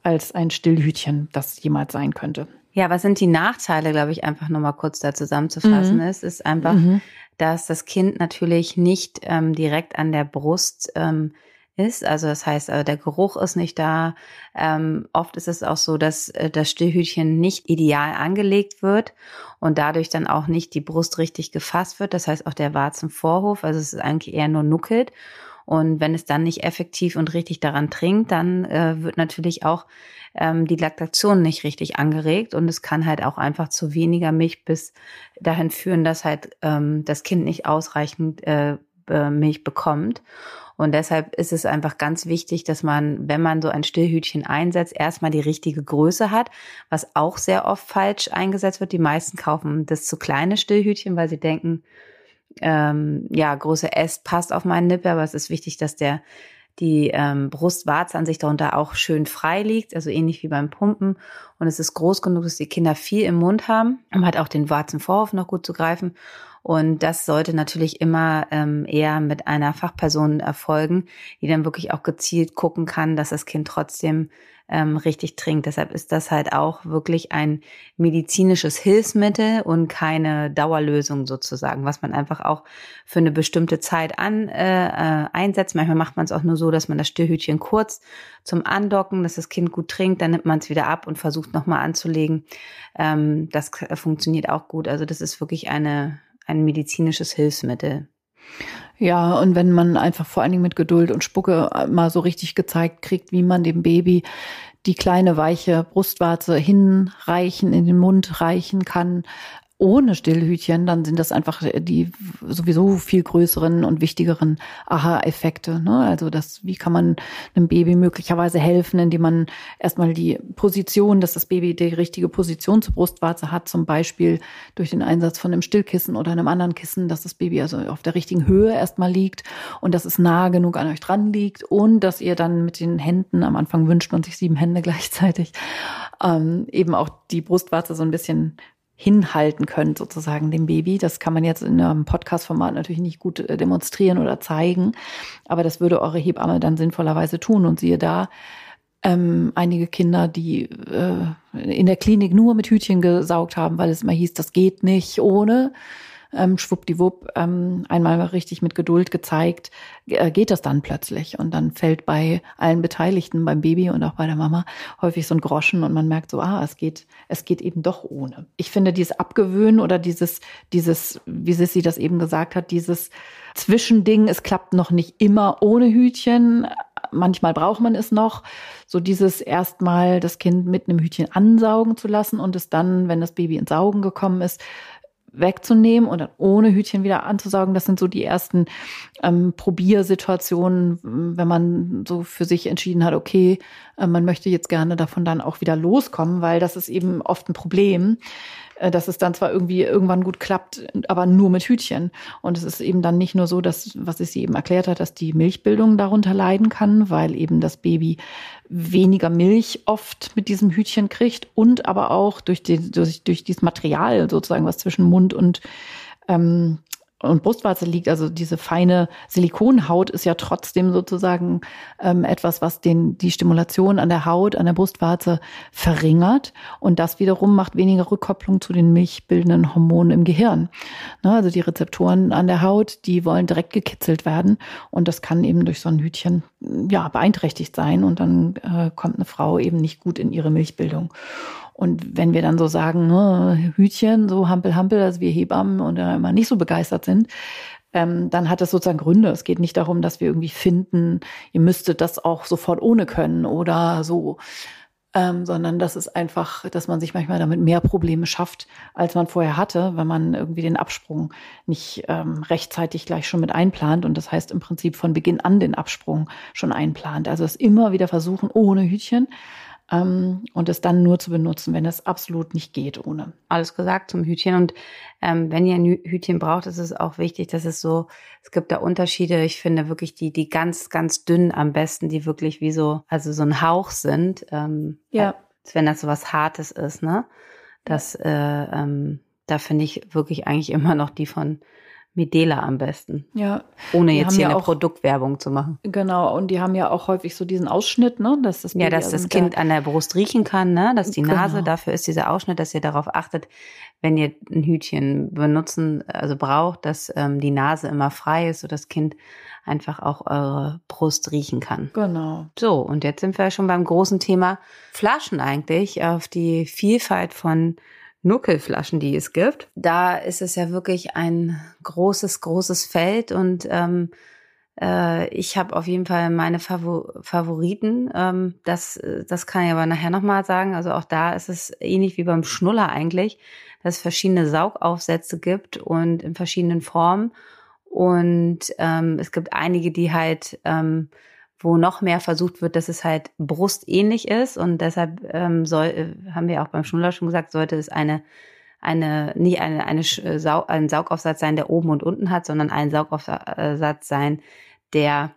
als 0.03 0.33
ein 0.33 0.49
Stillhütchen, 0.49 1.29
das 1.33 1.61
jemals 1.61 1.93
sein 1.93 2.13
könnte. 2.13 2.47
Ja, 2.71 2.89
was 2.89 3.01
sind 3.01 3.19
die 3.19 3.27
Nachteile, 3.27 3.91
glaube 3.91 4.11
ich, 4.11 4.23
einfach 4.23 4.47
nochmal 4.47 4.73
kurz 4.73 4.99
da 4.99 5.13
zusammenzufassen 5.13 5.97
mhm. 5.97 6.03
ist, 6.03 6.23
ist 6.23 6.45
einfach, 6.45 6.73
mhm 6.73 7.01
dass 7.39 7.65
das 7.65 7.85
Kind 7.85 8.19
natürlich 8.19 8.77
nicht 8.77 9.21
ähm, 9.23 9.55
direkt 9.55 9.97
an 9.97 10.11
der 10.11 10.25
Brust 10.25 10.91
ähm, 10.95 11.33
ist. 11.79 12.05
Also 12.05 12.27
das 12.27 12.45
heißt, 12.45 12.69
äh, 12.69 12.83
der 12.83 12.97
Geruch 12.97 13.37
ist 13.37 13.55
nicht 13.55 13.79
da. 13.79 14.13
Ähm, 14.53 15.07
oft 15.13 15.37
ist 15.37 15.47
es 15.47 15.63
auch 15.63 15.77
so, 15.77 15.97
dass 15.97 16.29
äh, 16.29 16.49
das 16.49 16.69
Stillhütchen 16.69 17.39
nicht 17.39 17.69
ideal 17.69 18.13
angelegt 18.13 18.83
wird 18.83 19.13
und 19.59 19.77
dadurch 19.77 20.09
dann 20.09 20.27
auch 20.27 20.47
nicht 20.47 20.73
die 20.73 20.81
Brust 20.81 21.17
richtig 21.17 21.51
gefasst 21.51 21.99
wird. 21.99 22.13
Das 22.13 22.27
heißt 22.27 22.45
auch 22.45 22.53
der 22.53 22.73
Warzenvorhof, 22.73 23.63
also 23.63 23.79
es 23.79 23.93
ist 23.93 23.99
eigentlich 23.99 24.35
eher 24.35 24.49
nur 24.49 24.63
nuckelt. 24.63 25.11
Und 25.69 25.99
wenn 25.99 26.15
es 26.15 26.25
dann 26.25 26.41
nicht 26.41 26.63
effektiv 26.63 27.15
und 27.15 27.35
richtig 27.35 27.59
daran 27.59 27.91
trinkt, 27.91 28.31
dann 28.31 28.65
äh, 28.65 29.03
wird 29.03 29.17
natürlich 29.17 29.65
auch 29.65 29.85
ähm, 30.33 30.65
die 30.65 30.77
Laktation 30.77 31.43
nicht 31.43 31.63
richtig 31.63 31.97
angeregt 31.97 32.55
und 32.55 32.67
es 32.67 32.81
kann 32.81 33.05
halt 33.05 33.23
auch 33.23 33.37
einfach 33.37 33.67
zu 33.67 33.93
weniger 33.93 34.31
Milch 34.31 34.65
bis 34.65 34.93
dahin 35.39 35.69
führen, 35.69 36.03
dass 36.03 36.25
halt 36.25 36.57
ähm, 36.63 37.05
das 37.05 37.21
Kind 37.21 37.45
nicht 37.45 37.67
ausreichend 37.67 38.41
äh, 38.47 38.77
Milch 39.29 39.63
bekommt. 39.63 40.23
Und 40.75 40.91
deshalb 40.91 41.35
ist 41.35 41.53
es 41.53 41.67
einfach 41.67 41.99
ganz 41.99 42.25
wichtig, 42.25 42.63
dass 42.63 42.81
man, 42.81 43.27
wenn 43.27 43.41
man 43.41 43.61
so 43.61 43.69
ein 43.69 43.83
Stillhütchen 43.83 44.47
einsetzt, 44.47 44.93
erstmal 44.95 45.29
die 45.29 45.39
richtige 45.39 45.83
Größe 45.83 46.31
hat, 46.31 46.49
was 46.89 47.15
auch 47.15 47.37
sehr 47.37 47.65
oft 47.65 47.87
falsch 47.87 48.29
eingesetzt 48.31 48.79
wird. 48.79 48.91
Die 48.91 48.97
meisten 48.97 49.37
kaufen 49.37 49.85
das 49.85 50.07
zu 50.07 50.17
kleine 50.17 50.57
Stillhütchen, 50.57 51.15
weil 51.15 51.29
sie 51.29 51.39
denken, 51.39 51.83
ähm, 52.61 53.27
ja, 53.29 53.53
Größe 53.55 53.91
S 53.93 54.19
passt 54.23 54.53
auf 54.53 54.65
meinen 54.65 54.87
Nippel, 54.87 55.11
aber 55.11 55.23
es 55.23 55.33
ist 55.33 55.49
wichtig, 55.49 55.77
dass 55.77 55.95
der 55.95 56.21
die 56.79 57.09
ähm, 57.13 57.49
Brustwarze 57.49 58.17
an 58.17 58.25
sich 58.25 58.37
darunter 58.37 58.77
auch 58.77 58.95
schön 58.95 59.25
frei 59.25 59.63
liegt, 59.63 59.95
also 59.95 60.09
ähnlich 60.09 60.43
wie 60.43 60.47
beim 60.47 60.69
Pumpen. 60.69 61.17
Und 61.59 61.67
es 61.67 61.79
ist 61.79 61.93
groß 61.93 62.21
genug, 62.21 62.43
dass 62.43 62.55
die 62.55 62.69
Kinder 62.69 62.95
viel 62.95 63.23
im 63.23 63.35
Mund 63.35 63.67
haben, 63.67 63.99
um 64.13 64.25
halt 64.25 64.37
auch 64.37 64.47
den 64.47 64.69
Warzenvorhof 64.69 65.33
noch 65.33 65.47
gut 65.47 65.65
zu 65.65 65.73
greifen. 65.73 66.15
Und 66.61 66.99
das 66.99 67.25
sollte 67.25 67.55
natürlich 67.55 68.01
immer 68.01 68.47
ähm, 68.51 68.85
eher 68.87 69.19
mit 69.19 69.47
einer 69.47 69.73
Fachperson 69.73 70.39
erfolgen, 70.39 71.05
die 71.41 71.47
dann 71.47 71.65
wirklich 71.65 71.91
auch 71.91 72.03
gezielt 72.03 72.55
gucken 72.55 72.85
kann, 72.85 73.15
dass 73.15 73.29
das 73.29 73.45
Kind 73.45 73.67
trotzdem 73.67 74.29
ähm, 74.69 74.97
richtig 74.97 75.35
trinkt. 75.35 75.65
Deshalb 75.65 75.91
ist 75.91 76.11
das 76.11 76.31
halt 76.31 76.53
auch 76.53 76.85
wirklich 76.85 77.31
ein 77.31 77.61
medizinisches 77.97 78.77
Hilfsmittel 78.77 79.61
und 79.61 79.87
keine 79.87 80.51
Dauerlösung 80.51 81.25
sozusagen, 81.25 81.85
was 81.85 82.01
man 82.01 82.13
einfach 82.13 82.41
auch 82.41 82.63
für 83.05 83.19
eine 83.19 83.31
bestimmte 83.31 83.79
Zeit 83.79 84.19
an 84.19 84.47
äh, 84.47 84.87
äh, 84.87 85.27
einsetzt. 85.33 85.75
Manchmal 85.75 85.97
macht 85.97 86.15
man 86.17 86.25
es 86.25 86.31
auch 86.31 86.43
nur 86.43 86.55
so, 86.55 86.69
dass 86.71 86.87
man 86.87 86.97
das 86.97 87.07
Stillhütchen 87.07 87.59
kurz 87.59 88.01
zum 88.43 88.65
Andocken, 88.65 89.23
dass 89.23 89.35
das 89.35 89.49
Kind 89.49 89.71
gut 89.71 89.89
trinkt, 89.89 90.21
dann 90.21 90.31
nimmt 90.31 90.45
man 90.45 90.59
es 90.59 90.69
wieder 90.69 90.87
ab 90.87 91.07
und 91.07 91.17
versucht 91.17 91.53
nochmal 91.53 91.83
anzulegen. 91.83 92.45
Ähm, 92.97 93.49
das 93.49 93.71
funktioniert 93.95 94.49
auch 94.49 94.67
gut. 94.67 94.87
Also 94.87 95.05
das 95.05 95.19
ist 95.19 95.41
wirklich 95.41 95.69
eine, 95.69 96.19
ein 96.49 96.65
medizinisches 96.65 97.31
Hilfsmittel. 97.31 98.09
Ja, 98.97 99.39
und 99.39 99.55
wenn 99.55 99.71
man 99.71 99.95
einfach 99.95 100.25
vor 100.25 100.43
allen 100.43 100.51
Dingen 100.51 100.63
mit 100.63 100.75
Geduld 100.75 101.11
und 101.11 101.23
Spucke 101.23 101.69
mal 101.89 102.09
so 102.09 102.19
richtig 102.19 102.55
gezeigt 102.55 103.01
kriegt, 103.01 103.31
wie 103.31 103.43
man 103.43 103.63
dem 103.63 103.81
Baby 103.81 104.23
die 104.85 104.95
kleine 104.95 105.37
weiche 105.37 105.85
Brustwarze 105.89 106.57
hinreichen, 106.57 107.73
in 107.73 107.85
den 107.85 107.97
Mund 107.97 108.41
reichen 108.41 108.85
kann, 108.85 109.23
ohne 109.79 110.13
Stillhütchen, 110.13 110.85
dann 110.85 111.05
sind 111.05 111.17
das 111.19 111.31
einfach 111.31 111.63
die 111.79 112.11
sowieso 112.45 112.97
viel 112.97 113.23
größeren 113.23 113.85
und 113.85 114.01
wichtigeren 114.01 114.59
Aha-Effekte. 114.85 115.79
Ne? 115.79 115.99
Also 115.99 116.29
das, 116.29 116.65
wie 116.65 116.75
kann 116.75 116.91
man 116.91 117.15
einem 117.55 117.69
Baby 117.69 117.95
möglicherweise 117.95 118.59
helfen, 118.59 118.99
indem 118.99 119.21
man 119.21 119.45
erstmal 119.79 120.13
die 120.13 120.37
Position, 120.57 121.21
dass 121.21 121.33
das 121.33 121.45
Baby 121.45 121.77
die 121.77 121.85
richtige 121.85 122.27
Position 122.27 122.81
zur 122.81 122.93
Brustwarze 122.93 123.53
hat, 123.53 123.69
zum 123.69 123.85
Beispiel 123.85 124.41
durch 124.75 124.89
den 124.89 125.01
Einsatz 125.01 125.39
von 125.39 125.53
einem 125.53 125.61
Stillkissen 125.61 126.17
oder 126.17 126.33
einem 126.33 126.49
anderen 126.49 126.75
Kissen, 126.75 127.07
dass 127.07 127.23
das 127.23 127.33
Baby 127.33 127.61
also 127.61 127.77
auf 127.77 128.01
der 128.01 128.15
richtigen 128.15 128.47
Höhe 128.47 128.73
erstmal 128.73 129.09
liegt 129.09 129.43
und 129.79 129.95
dass 129.95 130.03
es 130.03 130.19
nah 130.19 130.49
genug 130.49 130.75
an 130.75 130.87
euch 130.87 130.99
dran 130.99 131.31
liegt 131.31 131.63
und 131.63 132.01
dass 132.01 132.19
ihr 132.19 132.35
dann 132.35 132.65
mit 132.65 132.81
den 132.81 132.99
Händen, 132.99 133.43
am 133.43 133.55
Anfang 133.55 133.87
wünscht 133.87 134.11
man 134.11 134.23
sich 134.23 134.35
sieben 134.35 134.57
Hände 134.57 134.81
gleichzeitig, 134.81 135.53
ähm, 136.21 136.67
eben 136.69 136.93
auch 136.95 137.07
die 137.31 137.39
Brustwarze 137.41 137.95
so 137.95 138.03
ein 138.03 138.11
bisschen 138.11 138.57
hinhalten 139.01 139.65
könnt, 139.65 139.97
sozusagen 139.97 140.51
dem 140.51 140.65
Baby. 140.65 140.97
Das 140.97 141.21
kann 141.21 141.33
man 141.33 141.45
jetzt 141.45 141.63
in 141.63 141.79
einem 141.79 142.03
Podcast-Format 142.03 142.73
natürlich 142.73 142.99
nicht 142.99 143.17
gut 143.17 143.39
äh, 143.39 143.55
demonstrieren 143.55 144.17
oder 144.17 144.41
zeigen, 144.41 144.91
aber 145.45 145.63
das 145.63 145.79
würde 145.79 146.01
eure 146.01 146.19
Hebamme 146.19 146.59
dann 146.59 146.75
sinnvollerweise 146.75 147.39
tun. 147.39 147.65
Und 147.65 147.79
siehe 147.79 147.97
da, 147.97 148.27
ähm, 149.01 149.53
einige 149.55 149.87
Kinder, 149.87 150.27
die 150.27 150.63
äh, 150.63 151.27
in 151.53 151.85
der 151.85 151.95
Klinik 151.95 152.33
nur 152.33 152.55
mit 152.55 152.67
Hütchen 152.67 152.99
gesaugt 152.99 153.55
haben, 153.55 153.77
weil 153.77 153.89
es 153.89 154.03
immer 154.03 154.11
hieß, 154.11 154.33
das 154.33 154.51
geht 154.51 154.83
nicht 154.83 155.21
ohne 155.21 155.71
ähm, 156.33 156.57
schwuppdiwupp 156.57 157.29
ähm, 157.35 157.85
einmal 157.89 158.21
richtig 158.21 158.61
mit 158.61 158.75
Geduld 158.75 159.11
gezeigt, 159.11 159.71
äh, 160.05 160.31
geht 160.31 160.51
das 160.51 160.61
dann 160.61 160.81
plötzlich. 160.81 161.39
Und 161.39 161.53
dann 161.53 161.71
fällt 161.71 162.05
bei 162.05 162.41
allen 162.57 162.81
Beteiligten, 162.81 163.45
beim 163.45 163.61
Baby 163.61 163.89
und 163.89 164.03
auch 164.03 164.13
bei 164.13 164.27
der 164.27 164.35
Mama, 164.35 164.65
häufig 165.01 165.27
so 165.27 165.35
ein 165.35 165.41
Groschen 165.41 165.83
und 165.83 165.93
man 165.93 166.07
merkt 166.07 166.31
so, 166.31 166.39
ah, 166.39 166.63
es 166.63 166.75
geht, 166.75 167.07
es 167.27 167.45
geht 167.45 167.61
eben 167.61 167.81
doch 167.81 168.03
ohne. 168.03 168.45
Ich 168.57 168.71
finde 168.71 168.93
dieses 168.93 169.19
Abgewöhnen 169.19 169.79
oder 169.79 169.97
dieses, 169.99 170.39
dieses, 170.73 171.19
wie 171.25 171.53
Sissy 171.53 171.81
das 171.81 171.97
eben 171.97 172.19
gesagt 172.19 172.55
hat, 172.55 172.71
dieses 172.71 173.09
Zwischending, 173.55 174.27
es 174.27 174.43
klappt 174.43 174.73
noch 174.73 174.91
nicht 174.91 175.15
immer 175.19 175.57
ohne 175.61 175.87
Hütchen, 175.91 176.67
manchmal 177.11 177.53
braucht 177.53 177.81
man 177.81 177.95
es 177.95 178.11
noch, 178.11 178.43
so 178.85 178.99
dieses 178.99 179.41
erstmal 179.41 180.19
das 180.19 180.37
Kind 180.37 180.65
mit 180.65 180.87
einem 180.87 180.99
Hütchen 180.99 181.31
ansaugen 181.31 181.97
zu 181.97 182.07
lassen 182.07 182.39
und 182.39 182.55
es 182.55 182.69
dann, 182.69 183.07
wenn 183.07 183.21
das 183.21 183.31
Baby 183.31 183.57
ins 183.57 183.69
Saugen 183.69 184.01
gekommen 184.01 184.41
ist, 184.41 184.61
wegzunehmen 185.31 186.09
und 186.09 186.19
dann 186.19 186.29
ohne 186.37 186.73
Hütchen 186.73 187.03
wieder 187.03 187.23
anzusaugen. 187.23 187.73
Das 187.73 187.85
sind 187.85 187.99
so 187.99 188.07
die 188.07 188.23
ersten 188.23 188.65
ähm, 189.23 189.53
Probiersituationen, 189.55 190.99
wenn 191.03 191.47
man 191.47 192.05
so 192.07 192.23
für 192.23 192.45
sich 192.45 192.67
entschieden 192.67 193.03
hat, 193.03 193.13
okay, 193.13 193.59
äh, 193.97 194.07
man 194.07 194.25
möchte 194.25 194.49
jetzt 194.49 194.69
gerne 194.69 194.95
davon 194.95 195.25
dann 195.25 195.41
auch 195.41 195.61
wieder 195.61 195.75
loskommen, 195.75 196.41
weil 196.41 196.59
das 196.59 196.75
ist 196.75 196.89
eben 196.89 197.21
oft 197.21 197.49
ein 197.49 197.53
Problem, 197.53 198.17
dass 198.79 199.07
es 199.07 199.17
dann 199.17 199.33
zwar 199.33 199.51
irgendwie 199.51 199.83
irgendwann 199.83 200.23
gut 200.23 200.39
klappt, 200.39 200.87
aber 201.07 201.25
nur 201.25 201.49
mit 201.49 201.63
Hütchen. 201.63 202.11
Und 202.41 202.57
es 202.57 202.63
ist 202.63 202.79
eben 202.81 203.01
dann 203.01 203.17
nicht 203.17 203.35
nur 203.35 203.47
so, 203.47 203.61
dass, 203.61 203.91
was 203.95 204.19
ich 204.19 204.31
sie 204.31 204.43
eben 204.43 204.55
erklärt 204.55 204.87
hat, 204.87 204.99
dass 204.99 205.13
die 205.13 205.33
Milchbildung 205.33 205.97
darunter 205.97 206.33
leiden 206.33 206.69
kann, 206.69 207.09
weil 207.09 207.35
eben 207.35 207.59
das 207.59 207.77
Baby 207.77 208.17
weniger 208.69 209.29
Milch 209.29 209.81
oft 209.85 210.35
mit 210.35 210.47
diesem 210.47 210.69
Hütchen 210.71 211.09
kriegt 211.09 211.47
und 211.55 211.85
aber 211.85 212.11
auch 212.11 212.39
durch, 212.41 212.63
die, 212.63 212.91
durch, 212.91 213.23
durch 213.23 213.43
dieses 213.43 213.61
Material 213.61 214.29
sozusagen, 214.29 214.65
was 214.65 214.77
zwischen 214.77 215.03
Mund 215.03 215.33
und 215.33 215.61
ähm, 216.27 216.79
und 217.21 217.43
Brustwarze 217.43 217.83
liegt, 217.83 218.07
also 218.07 218.29
diese 218.29 218.57
feine 218.57 219.09
Silikonhaut 219.27 220.09
ist 220.09 220.23
ja 220.23 220.35
trotzdem 220.35 220.93
sozusagen 220.93 221.59
ähm, 221.99 222.23
etwas, 222.23 222.61
was 222.61 222.79
den, 222.79 223.17
die 223.17 223.31
Stimulation 223.31 223.99
an 223.99 224.07
der 224.07 224.25
Haut, 224.25 224.55
an 224.55 224.65
der 224.65 224.73
Brustwarze 224.73 225.41
verringert. 225.73 226.53
Und 226.79 226.97
das 226.97 227.19
wiederum 227.19 227.55
macht 227.55 227.75
weniger 227.75 228.09
Rückkopplung 228.09 228.61
zu 228.61 228.71
den 228.71 228.93
milchbildenden 228.93 229.75
Hormonen 229.75 230.11
im 230.11 230.23
Gehirn. 230.23 230.69
Ne, 231.21 231.33
also 231.33 231.49
die 231.49 231.59
Rezeptoren 231.59 232.31
an 232.31 232.47
der 232.47 232.61
Haut, 232.61 232.99
die 233.05 233.25
wollen 233.25 233.47
direkt 233.47 233.73
gekitzelt 233.73 234.25
werden. 234.25 234.57
Und 234.89 235.09
das 235.09 235.21
kann 235.21 235.43
eben 235.43 235.65
durch 235.65 235.81
so 235.81 235.89
ein 235.89 235.99
Hütchen 235.99 236.43
ja 236.89 237.09
beeinträchtigt 237.09 237.75
sein. 237.75 238.05
Und 238.05 238.21
dann 238.21 238.55
äh, 238.63 238.91
kommt 238.95 239.15
eine 239.15 239.25
Frau 239.25 239.59
eben 239.59 239.77
nicht 239.77 239.99
gut 239.99 240.19
in 240.19 240.31
ihre 240.31 240.51
Milchbildung. 240.51 241.13
Und 241.79 242.17
wenn 242.17 242.33
wir 242.33 242.41
dann 242.41 242.57
so 242.57 242.67
sagen, 242.67 243.07
ne, 243.07 243.71
Hütchen, 243.77 244.27
so 244.27 244.49
Hampel, 244.49 244.75
Hampel, 244.75 245.01
also 245.01 245.21
wir 245.21 245.31
Hebammen 245.31 245.79
und 245.79 245.95
dann 245.95 246.17
immer 246.17 246.33
nicht 246.33 246.49
so 246.49 246.57
begeistert 246.57 247.05
sind, 247.05 247.29
ähm, 247.93 248.29
dann 248.29 248.49
hat 248.49 248.59
das 248.59 248.71
sozusagen 248.71 248.97
Gründe. 248.97 249.29
Es 249.29 249.45
geht 249.45 249.59
nicht 249.59 249.77
darum, 249.77 250.01
dass 250.01 250.19
wir 250.19 250.27
irgendwie 250.27 250.49
finden, 250.49 251.21
ihr 251.53 251.61
müsstet 251.61 252.01
das 252.01 252.19
auch 252.19 252.43
sofort 252.43 252.81
ohne 252.81 253.05
können 253.05 253.45
oder 253.45 254.03
so, 254.03 254.39
ähm, 255.13 255.45
sondern 255.45 255.79
das 255.79 255.95
ist 255.95 256.17
einfach, 256.17 256.69
dass 256.69 256.89
man 256.89 256.99
sich 256.99 257.13
manchmal 257.13 257.39
damit 257.39 257.61
mehr 257.61 257.79
Probleme 257.79 258.25
schafft, 258.25 258.67
als 258.93 259.15
man 259.15 259.27
vorher 259.27 259.55
hatte, 259.55 259.93
wenn 259.95 260.05
man 260.05 260.33
irgendwie 260.33 260.63
den 260.63 260.75
Absprung 260.75 261.33
nicht 261.65 262.03
ähm, 262.09 262.43
rechtzeitig 262.43 263.05
gleich 263.05 263.25
schon 263.25 263.39
mit 263.39 263.55
einplant. 263.55 264.03
Und 264.03 264.17
das 264.17 264.33
heißt 264.33 264.51
im 264.51 264.59
Prinzip 264.59 264.97
von 264.97 265.13
Beginn 265.13 265.39
an 265.39 265.61
den 265.61 265.75
Absprung 265.75 266.29
schon 266.53 266.73
einplant. 266.73 267.29
Also 267.29 267.45
es 267.45 267.55
immer 267.55 267.93
wieder 267.93 268.09
versuchen 268.09 268.49
ohne 268.51 268.83
Hütchen 268.83 269.29
ähm, 269.91 270.45
und 270.53 270.69
es 270.69 270.81
dann 270.81 271.03
nur 271.03 271.19
zu 271.19 271.31
benutzen, 271.31 271.73
wenn 271.73 271.85
es 271.85 272.05
absolut 272.05 272.53
nicht 272.53 272.73
geht 272.73 273.03
ohne. 273.05 273.33
Alles 273.47 273.75
gesagt 273.75 274.11
zum 274.11 274.23
Hütchen. 274.23 274.55
Und 274.55 274.73
ähm, 275.21 275.51
wenn 275.51 275.65
ihr 275.65 275.75
ein 275.75 275.85
Hütchen 275.85 276.39
braucht, 276.39 276.67
ist 276.67 276.77
es 276.77 276.93
auch 276.93 277.17
wichtig, 277.17 277.47
dass 277.47 277.65
es 277.65 277.81
so, 277.81 278.07
es 278.43 278.51
gibt 278.51 278.71
da 278.71 278.77
Unterschiede. 278.77 279.43
Ich 279.43 279.61
finde 279.61 279.89
wirklich 279.89 280.15
die, 280.15 280.31
die 280.31 280.49
ganz, 280.49 280.89
ganz 280.89 281.25
dünnen 281.25 281.51
am 281.51 281.73
besten, 281.73 282.09
die 282.09 282.25
wirklich 282.25 282.61
wie 282.61 282.71
so, 282.71 283.03
also 283.07 283.31
so 283.31 283.43
ein 283.43 283.61
Hauch 283.61 283.91
sind. 283.91 284.45
Ähm, 284.51 284.99
ja. 285.09 285.35
Als 285.63 285.75
wenn 285.75 285.85
das 285.85 286.01
so 286.01 286.07
was 286.07 286.31
Hartes 286.33 286.71
ist, 286.71 287.03
ne? 287.03 287.25
Das, 287.85 288.15
äh, 288.15 288.29
ähm, 288.29 289.21
da 289.45 289.57
finde 289.57 289.83
ich 289.83 290.01
wirklich 290.11 290.47
eigentlich 290.47 290.71
immer 290.71 290.95
noch 290.95 291.09
die 291.09 291.25
von 291.25 291.59
Medela 292.15 292.59
am 292.63 292.77
besten. 292.77 293.25
Ja. 293.33 293.63
Ohne 293.93 294.13
jetzt 294.13 294.33
hier 294.33 294.43
ja 294.43 294.47
eine 294.49 294.57
auch, 294.57 294.63
Produktwerbung 294.65 295.39
zu 295.39 295.51
machen. 295.51 295.79
Genau, 295.83 296.35
und 296.35 296.47
die 296.47 296.59
haben 296.59 296.75
ja 296.75 296.89
auch 296.89 297.07
häufig 297.07 297.35
so 297.35 297.45
diesen 297.45 297.67
Ausschnitt, 297.67 298.19
ne, 298.19 298.37
dass 298.41 298.63
das 298.63 298.73
Baby 298.73 298.83
Ja, 298.83 298.89
dass 298.89 299.09
das 299.09 299.29
Kind 299.29 299.57
an 299.57 299.69
der 299.69 299.81
Brust 299.81 300.15
riechen 300.15 300.43
kann, 300.43 300.73
ne, 300.73 300.93
dass 300.95 301.11
die 301.11 301.21
Nase, 301.21 301.57
genau. 301.57 301.65
dafür 301.65 301.93
ist 301.93 302.07
dieser 302.07 302.31
Ausschnitt, 302.31 302.59
dass 302.59 302.73
ihr 302.73 302.81
darauf 302.81 303.13
achtet, 303.13 303.47
wenn 304.01 304.17
ihr 304.17 304.31
ein 304.51 304.63
Hütchen 304.63 305.33
benutzen, 305.33 306.03
also 306.07 306.35
braucht, 306.35 306.85
dass 306.85 307.11
ähm, 307.15 307.39
die 307.39 307.51
Nase 307.51 307.87
immer 307.87 308.11
frei 308.11 308.49
ist, 308.49 308.61
so 308.61 308.67
das 308.67 308.89
Kind 308.89 309.15
einfach 309.65 309.99
auch 309.99 310.25
eure 310.25 310.81
Brust 310.87 311.31
riechen 311.31 311.59
kann. 311.59 311.91
Genau. 311.93 312.47
So, 312.57 312.79
und 312.79 313.03
jetzt 313.03 313.21
sind 313.21 313.37
wir 313.37 313.51
schon 313.51 313.67
beim 313.67 313.83
großen 313.83 314.19
Thema 314.19 314.59
Flaschen 314.91 315.39
eigentlich, 315.39 316.03
auf 316.03 316.27
die 316.27 316.65
Vielfalt 316.65 317.33
von 317.33 317.75
Nuckelflaschen, 318.21 318.99
die 318.99 319.15
es 319.15 319.33
gibt. 319.33 319.69
Da 319.75 320.17
ist 320.17 320.41
es 320.41 320.55
ja 320.55 320.69
wirklich 320.69 321.15
ein 321.15 321.59
großes, 321.83 322.41
großes 322.41 322.85
Feld 322.85 323.31
und 323.31 323.67
ähm, 323.69 324.11
äh, 324.81 325.27
ich 325.29 325.57
habe 325.57 325.75
auf 325.75 325.87
jeden 325.87 326.05
Fall 326.05 326.29
meine 326.29 326.59
Favor 326.59 327.13
Favoriten. 327.21 328.09
Ähm, 328.13 328.55
das, 328.65 328.99
das 329.27 329.47
kann 329.47 329.65
ich 329.65 329.71
aber 329.71 329.85
nachher 329.85 330.09
nochmal 330.09 330.45
sagen. 330.45 330.75
Also 330.75 330.91
auch 330.91 331.05
da 331.05 331.33
ist 331.33 331.49
es 331.49 331.71
ähnlich 331.79 332.17
wie 332.17 332.23
beim 332.23 332.43
Schnuller 332.43 332.89
eigentlich, 332.89 333.39
dass 333.83 333.95
es 333.97 334.01
verschiedene 334.01 334.47
Saugaufsätze 334.47 335.39
gibt 335.39 335.77
und 335.77 336.23
in 336.23 336.35
verschiedenen 336.35 336.81
Formen. 336.81 337.31
Und 337.85 338.59
ähm, 338.77 339.17
es 339.19 339.31
gibt 339.31 339.53
einige, 339.53 339.91
die 339.91 340.13
halt 340.13 340.59
ähm, 340.63 341.09
wo 341.59 341.77
noch 341.77 342.01
mehr 342.01 342.19
versucht 342.19 342.61
wird, 342.61 342.75
dass 342.75 342.89
es 342.89 343.03
halt 343.03 343.31
brustähnlich 343.37 344.27
ist 344.27 344.57
und 344.57 344.79
deshalb 344.79 345.21
ähm, 345.33 345.65
soll, 345.65 345.85
äh, 345.85 346.31
haben 346.31 346.47
wir 346.47 346.61
auch 346.61 346.69
beim 346.69 346.83
Schnuller 346.83 347.11
schon 347.11 347.27
gesagt, 347.27 347.51
sollte 347.51 347.75
es 347.75 347.89
eine 347.89 348.23
eine 348.81 349.33
nicht 349.35 349.59
eine, 349.59 349.85
eine 349.85 350.01
äh, 350.01 350.39
Sau, 350.39 350.65
ein 350.65 350.87
Saugaufsatz 350.87 351.41
sein, 351.41 351.57
der 351.57 351.69
oben 351.69 351.89
und 351.89 352.01
unten 352.01 352.29
hat, 352.29 352.45
sondern 352.45 352.69
ein 352.69 352.91
Saugaufsatz 352.91 354.07
sein, 354.07 354.41
der 354.93 355.31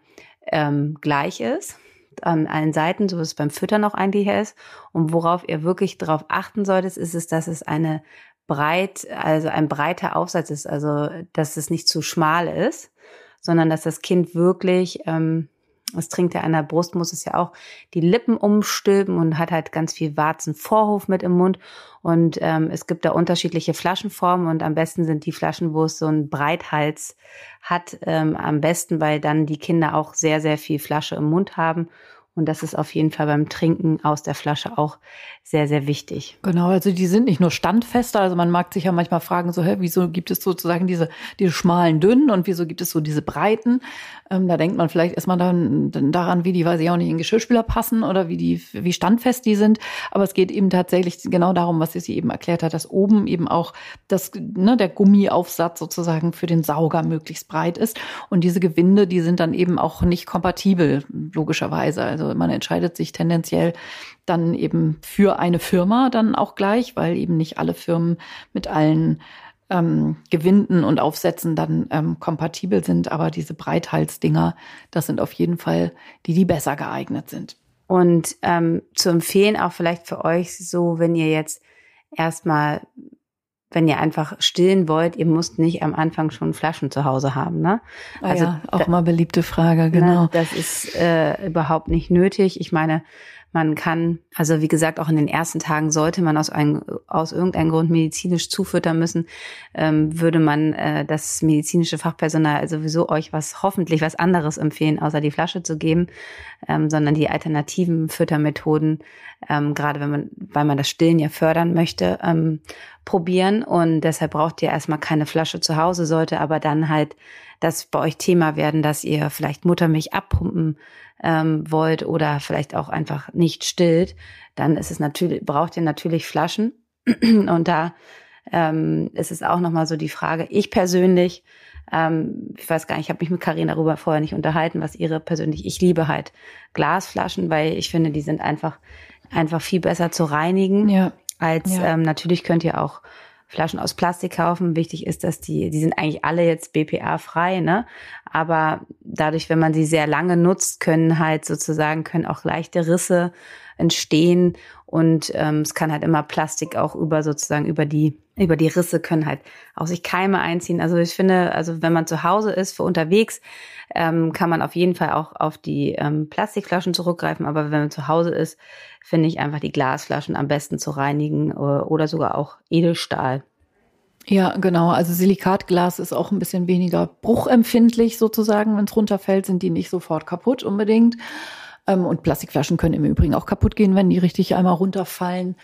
ähm, 0.47 0.99
gleich 1.01 1.41
ist 1.41 1.77
an 2.21 2.47
allen 2.47 2.73
Seiten, 2.73 3.09
so 3.09 3.19
wie 3.19 3.23
es 3.23 3.35
beim 3.35 3.51
Füttern 3.51 3.85
auch 3.85 3.95
eigentlich 3.95 4.27
ist. 4.27 4.57
Und 4.93 5.13
worauf 5.13 5.49
ihr 5.49 5.63
wirklich 5.63 5.99
darauf 5.99 6.27
achten 6.29 6.65
solltet, 6.65 6.97
ist 6.97 7.15
es, 7.15 7.27
dass 7.27 7.47
es 7.47 7.63
eine 7.63 8.03
breit, 8.47 9.07
also 9.11 9.49
ein 9.49 9.69
breiter 9.69 10.17
Aufsatz 10.17 10.51
ist, 10.51 10.67
also 10.67 11.09
dass 11.33 11.57
es 11.57 11.71
nicht 11.71 11.89
zu 11.89 12.03
schmal 12.03 12.49
ist, 12.49 12.93
sondern 13.41 13.71
dass 13.71 13.83
das 13.83 14.03
Kind 14.03 14.35
wirklich 14.35 15.01
ähm, 15.07 15.49
es 15.97 16.09
trinkt 16.09 16.35
ja 16.35 16.43
an 16.43 16.53
der 16.53 16.63
Brust, 16.63 16.95
muss 16.95 17.13
es 17.13 17.25
ja 17.25 17.35
auch 17.35 17.53
die 17.95 18.01
Lippen 18.01 18.37
umstülpen 18.37 19.19
und 19.19 19.39
hat 19.39 19.51
halt 19.51 19.73
ganz 19.73 19.93
viel 19.93 20.17
Warzenvorhof 20.17 21.09
mit 21.09 21.23
im 21.23 21.33
Mund. 21.33 21.59
Und 22.03 22.39
ähm, 22.41 22.69
es 22.71 22.87
gibt 22.87 23.05
da 23.05 23.11
unterschiedliche 23.11 23.75
Flaschenformen 23.75 24.49
und 24.49 24.63
am 24.63 24.75
besten 24.75 25.05
sind 25.05 25.25
die 25.25 25.33
Flaschen, 25.33 25.73
wo 25.73 25.85
es 25.85 25.99
so 25.99 26.07
einen 26.07 26.29
Breithals 26.29 27.17
hat, 27.61 27.99
ähm, 28.03 28.37
am 28.37 28.61
besten, 28.61 29.01
weil 29.01 29.21
dann 29.21 29.47
die 29.47 29.59
Kinder 29.59 29.95
auch 29.95 30.15
sehr, 30.15 30.41
sehr 30.41 30.59
viel 30.59 30.79
Flasche 30.79 31.15
im 31.15 31.25
Mund 31.25 31.57
haben 31.57 31.89
und 32.35 32.47
das 32.47 32.63
ist 32.63 32.77
auf 32.77 32.95
jeden 32.95 33.11
Fall 33.11 33.27
beim 33.27 33.49
Trinken 33.49 34.03
aus 34.03 34.23
der 34.23 34.35
Flasche 34.35 34.79
auch 34.79 34.99
sehr, 35.43 35.69
sehr 35.69 35.87
wichtig. 35.87 36.39
Genau, 36.43 36.69
also 36.69 36.91
die 36.91 37.07
sind 37.07 37.25
nicht 37.25 37.41
nur 37.41 37.51
standfester, 37.51 38.21
also 38.21 38.37
man 38.37 38.51
mag 38.51 38.73
sich 38.73 38.85
ja 38.85 38.93
manchmal 38.93 39.21
fragen, 39.21 39.53
so, 39.53 39.63
hä, 39.63 39.77
wieso 39.81 40.09
gibt 40.09 40.31
es 40.31 40.41
sozusagen 40.41 40.87
diese, 40.87 41.09
diese 41.39 41.53
schmalen, 41.53 42.01
dünnen 42.01 42.31
und 42.31 42.47
wieso 42.47 42.67
gibt 42.67 42.81
es 42.81 42.91
so 42.91 43.01
diese 43.01 43.23
breiten? 43.23 43.81
Ähm, 44.31 44.49
da 44.49 44.57
denkt 44.57 44.77
man 44.77 44.89
vielleicht 44.89 45.15
erstmal 45.15 45.37
dann, 45.37 45.91
daran, 46.11 46.45
wie 46.45 46.53
die, 46.53 46.65
weiß 46.65 46.81
ich 46.81 46.89
auch 46.89 46.97
nicht, 46.97 47.11
in 47.11 47.19
Geschirrspüler 47.19 47.63
passen 47.63 48.03
oder 48.03 48.29
wie 48.29 48.39
die, 48.39 48.63
wie 48.73 48.93
standfest 48.93 49.45
die 49.45 49.57
sind. 49.57 49.79
Aber 50.11 50.25
es 50.25 50.33
geht 50.33 50.51
eben 50.51 50.71
tatsächlich 50.71 51.19
genau 51.25 51.53
darum, 51.53 51.81
was 51.81 51.93
sie 51.93 52.17
eben 52.17 52.31
erklärt 52.31 52.63
hat, 52.63 52.73
dass 52.73 52.89
oben 52.89 53.27
eben 53.27 53.47
auch 53.47 53.75
das, 54.09 54.31
ne, 54.35 54.77
der 54.79 54.89
Gummiaufsatz 54.89 55.79
sozusagen 55.79 56.33
für 56.33 56.47
den 56.47 56.63
Sauger 56.63 57.03
möglichst 57.03 57.49
breit 57.49 57.77
ist. 57.77 58.01
Und 58.31 58.43
diese 58.43 58.61
Gewinde, 58.61 59.07
die 59.07 59.21
sind 59.21 59.39
dann 59.39 59.53
eben 59.53 59.79
auch 59.79 60.01
nicht 60.01 60.27
kompatibel, 60.27 61.05
logischerweise. 61.35 62.03
Also 62.03 62.22
also 62.23 62.35
man 62.35 62.51
entscheidet 62.51 62.97
sich 62.97 63.13
tendenziell 63.13 63.73
dann 64.27 64.55
eben 64.55 64.99
für 65.03 65.39
eine 65.39 65.59
Firma 65.59 66.11
dann 66.11 66.35
auch 66.35 66.55
gleich, 66.55 66.97
weil 66.97 67.17
eben 67.17 67.37
nicht 67.37 67.59
alle 67.59 67.75
Firmen 67.75 68.19
mit 68.53 68.69
allen 68.69 69.21
ähm, 69.71 70.17
Gewinden 70.31 70.85
und 70.85 71.01
Aufsätzen 71.01 71.57
dann 71.57 71.87
ähm, 71.91 72.21
kompatibel 72.21 72.85
sind. 72.85 73.11
Aber 73.11 73.31
diese 73.31 73.55
Breithalsdinger, 73.55 74.55
das 74.91 75.07
sind 75.07 75.21
auf 75.21 75.33
jeden 75.33 75.59
Fall 75.59 75.93
die, 76.27 76.35
die 76.35 76.45
besser 76.45 76.77
geeignet 76.77 77.31
sind. 77.31 77.57
Und 77.87 78.37
ähm, 78.43 78.83
zu 78.95 79.11
empfehlen 79.11 79.57
auch 79.57 79.73
vielleicht 79.73 80.07
für 80.07 80.25
euch 80.25 80.57
so, 80.57 80.99
wenn 80.99 81.15
ihr 81.15 81.31
jetzt 81.31 81.63
erstmal 82.17 82.83
wenn 83.73 83.89
ihr 83.89 83.99
einfach 83.99 84.35
stillen 84.39 84.89
wollt, 84.89 85.17
ihr 85.17 85.27
müsst 85.27 85.59
nicht 85.59 85.83
am 85.83 85.95
Anfang 85.95 86.31
schon 86.31 86.55
Flaschen 86.55 86.91
zu 86.91 87.05
Hause 87.05 87.35
haben. 87.35 87.61
Ne? 87.61 87.81
Ah 88.21 88.29
also 88.29 88.45
ja, 88.45 88.61
auch 88.71 88.85
da, 88.85 88.91
mal 88.91 89.03
beliebte 89.03 89.43
Frage, 89.43 89.83
ne, 89.83 89.91
genau. 89.91 90.23
Ne, 90.23 90.29
das 90.33 90.53
ist 90.53 90.95
äh, 90.97 91.47
überhaupt 91.47 91.89
nicht 91.89 92.11
nötig. 92.11 92.61
Ich 92.61 92.73
meine, 92.73 93.03
man 93.53 93.75
kann, 93.75 94.19
also 94.35 94.61
wie 94.63 94.69
gesagt, 94.69 94.99
auch 94.99 95.11
in 95.11 95.17
den 95.17 95.29
ersten 95.29 95.59
Tagen 95.59 95.91
sollte 95.91 96.23
man 96.23 96.39
aus, 96.39 96.49
ein, 96.49 96.83
aus 97.07 97.33
irgendeinem 97.33 97.71
Grund 97.71 97.91
medizinisch 97.91 98.49
zufüttern 98.49 98.99
müssen, 98.99 99.27
ähm, 99.75 100.19
würde 100.21 100.39
man 100.39 100.73
äh, 100.73 101.05
das 101.05 101.43
medizinische 101.43 101.99
Fachpersonal 101.99 102.67
sowieso 102.69 103.11
euch 103.11 103.33
was, 103.33 103.63
hoffentlich 103.63 104.01
was 104.01 104.15
anderes 104.15 104.57
empfehlen, 104.57 104.99
außer 104.99 105.21
die 105.21 105.31
Flasche 105.31 105.63
zu 105.63 105.77
geben, 105.77 106.07
ähm, 106.67 106.89
sondern 106.89 107.15
die 107.15 107.29
alternativen 107.29 108.09
Füttermethoden, 108.09 109.01
ähm, 109.49 109.75
gerade 109.75 110.01
wenn 110.01 110.11
man, 110.11 110.31
weil 110.37 110.65
man 110.65 110.79
das 110.79 110.89
Stillen 110.89 111.19
ja 111.19 111.29
fördern 111.29 111.75
möchte, 111.75 112.19
ähm, 112.23 112.61
probieren. 113.05 113.63
Und 113.63 114.01
deshalb 114.01 114.33
braucht 114.33 114.63
ihr 114.63 114.71
erstmal 114.71 114.99
keine 114.99 115.27
Flasche 115.27 115.61
zu 115.61 115.77
Hause, 115.77 116.07
sollte 116.07 116.41
aber 116.41 116.59
dann 116.59 116.89
halt 116.89 117.17
das 117.61 117.85
bei 117.85 117.99
euch 118.01 118.17
Thema 118.17 118.57
werden, 118.57 118.83
dass 118.83 119.05
ihr 119.05 119.31
vielleicht 119.31 119.65
Muttermilch 119.65 120.15
abpumpen 120.15 120.79
ähm, 121.23 121.71
wollt 121.71 122.05
oder 122.05 122.41
vielleicht 122.41 122.75
auch 122.75 122.89
einfach 122.89 123.33
nicht 123.33 123.65
stillt, 123.65 124.17
dann 124.55 124.77
ist 124.77 124.91
es 124.91 124.99
natürlich, 124.99 125.45
braucht 125.45 125.77
ihr 125.77 125.83
natürlich 125.83 126.27
Flaschen. 126.27 126.73
Und 127.23 127.69
da 127.69 127.95
ähm, 128.51 129.11
ist 129.15 129.31
es 129.31 129.43
auch 129.43 129.61
nochmal 129.61 129.87
so 129.87 129.97
die 129.97 130.09
Frage, 130.09 130.47
ich 130.51 130.71
persönlich, 130.71 131.45
ähm, 131.93 132.55
ich 132.59 132.69
weiß 132.69 132.87
gar 132.87 132.97
nicht, 132.97 133.07
ich 133.07 133.11
habe 133.11 133.23
mich 133.23 133.31
mit 133.31 133.41
Karin 133.41 133.69
darüber 133.69 133.97
vorher 133.97 134.21
nicht 134.21 134.35
unterhalten, 134.35 134.81
was 134.81 134.97
ihre 134.97 135.21
persönlich, 135.21 135.65
ich 135.65 135.81
liebe 135.81 136.09
halt 136.09 136.33
Glasflaschen, 136.73 137.51
weil 137.51 137.75
ich 137.75 137.91
finde, 137.91 138.11
die 138.11 138.21
sind 138.21 138.41
einfach, 138.41 138.79
einfach 139.31 139.63
viel 139.63 139.81
besser 139.81 140.11
zu 140.11 140.25
reinigen. 140.25 140.89
Ja. 140.89 141.13
Als 141.39 141.77
ja. 141.77 141.95
ähm, 141.95 142.03
natürlich 142.03 142.45
könnt 142.45 142.65
ihr 142.65 142.81
auch 142.81 143.03
Flaschen 143.53 143.79
aus 143.79 143.93
Plastik 143.93 144.37
kaufen. 144.37 144.77
Wichtig 144.77 145.07
ist, 145.07 145.25
dass 145.25 145.39
die, 145.39 145.69
die 145.69 145.81
sind 145.81 145.93
eigentlich 145.93 146.25
alle 146.25 146.43
jetzt 146.43 146.73
BPA-frei, 146.73 147.61
ne? 147.61 147.87
Aber 148.25 148.87
dadurch, 149.03 149.51
wenn 149.51 149.59
man 149.59 149.75
sie 149.75 149.85
sehr 149.85 150.07
lange 150.07 150.39
nutzt, 150.39 150.81
können 150.81 151.19
halt 151.19 151.45
sozusagen, 151.45 152.03
können 152.03 152.25
auch 152.25 152.45
leichte 152.45 152.87
Risse 152.87 153.33
entstehen 153.83 154.55
und 154.87 155.33
ähm, 155.35 155.61
es 155.61 155.75
kann 155.75 155.93
halt 155.93 156.05
immer 156.05 156.23
Plastik 156.23 156.77
auch 156.77 156.95
über 156.95 157.23
sozusagen 157.23 157.67
über 157.67 157.85
die 157.85 158.17
über 158.37 158.57
die 158.57 158.69
Risse 158.69 158.99
können 158.99 159.27
halt 159.27 159.41
auch 159.75 159.87
sich 159.87 160.03
Keime 160.03 160.41
einziehen. 160.41 160.81
Also 160.81 160.97
ich 160.97 161.13
finde, 161.15 161.53
also 161.53 161.83
wenn 161.83 161.93
man 161.93 162.07
zu 162.07 162.23
Hause 162.23 162.53
ist 162.53 162.75
für 162.75 162.83
unterwegs, 162.83 163.43
ähm, 163.95 164.33
kann 164.33 164.49
man 164.49 164.63
auf 164.63 164.75
jeden 164.75 164.95
Fall 164.95 165.13
auch 165.13 165.37
auf 165.37 165.59
die 165.59 165.93
ähm, 165.93 166.31
Plastikflaschen 166.31 166.95
zurückgreifen. 166.95 167.45
Aber 167.45 167.71
wenn 167.71 167.81
man 167.81 167.91
zu 167.91 168.09
Hause 168.09 168.31
ist, 168.31 168.59
finde 169.05 169.29
ich 169.29 169.39
einfach 169.39 169.61
die 169.61 169.73
Glasflaschen 169.73 170.35
am 170.35 170.49
besten 170.49 170.79
zu 170.79 170.91
reinigen 170.93 171.51
äh, 171.51 171.55
oder 171.55 172.09
sogar 172.09 172.39
auch 172.39 172.57
Edelstahl. 172.71 173.43
Ja, 174.27 174.57
genau. 174.57 174.91
Also 174.91 175.13
Silikatglas 175.13 175.99
ist 175.99 176.13
auch 176.13 176.31
ein 176.31 176.39
bisschen 176.39 176.69
weniger 176.69 177.09
bruchempfindlich 177.21 178.19
sozusagen. 178.19 178.77
Wenn 178.77 178.85
es 178.85 178.97
runterfällt, 178.97 179.47
sind 179.47 179.63
die 179.63 179.71
nicht 179.71 179.91
sofort 179.91 180.27
kaputt 180.27 180.63
unbedingt. 180.63 181.17
Ähm, 181.87 182.05
und 182.05 182.23
Plastikflaschen 182.23 182.77
können 182.77 182.95
im 182.95 183.05
Übrigen 183.05 183.35
auch 183.35 183.47
kaputt 183.47 183.77
gehen, 183.77 183.95
wenn 183.95 184.11
die 184.11 184.19
richtig 184.19 184.55
einmal 184.55 184.75
runterfallen. 184.75 185.57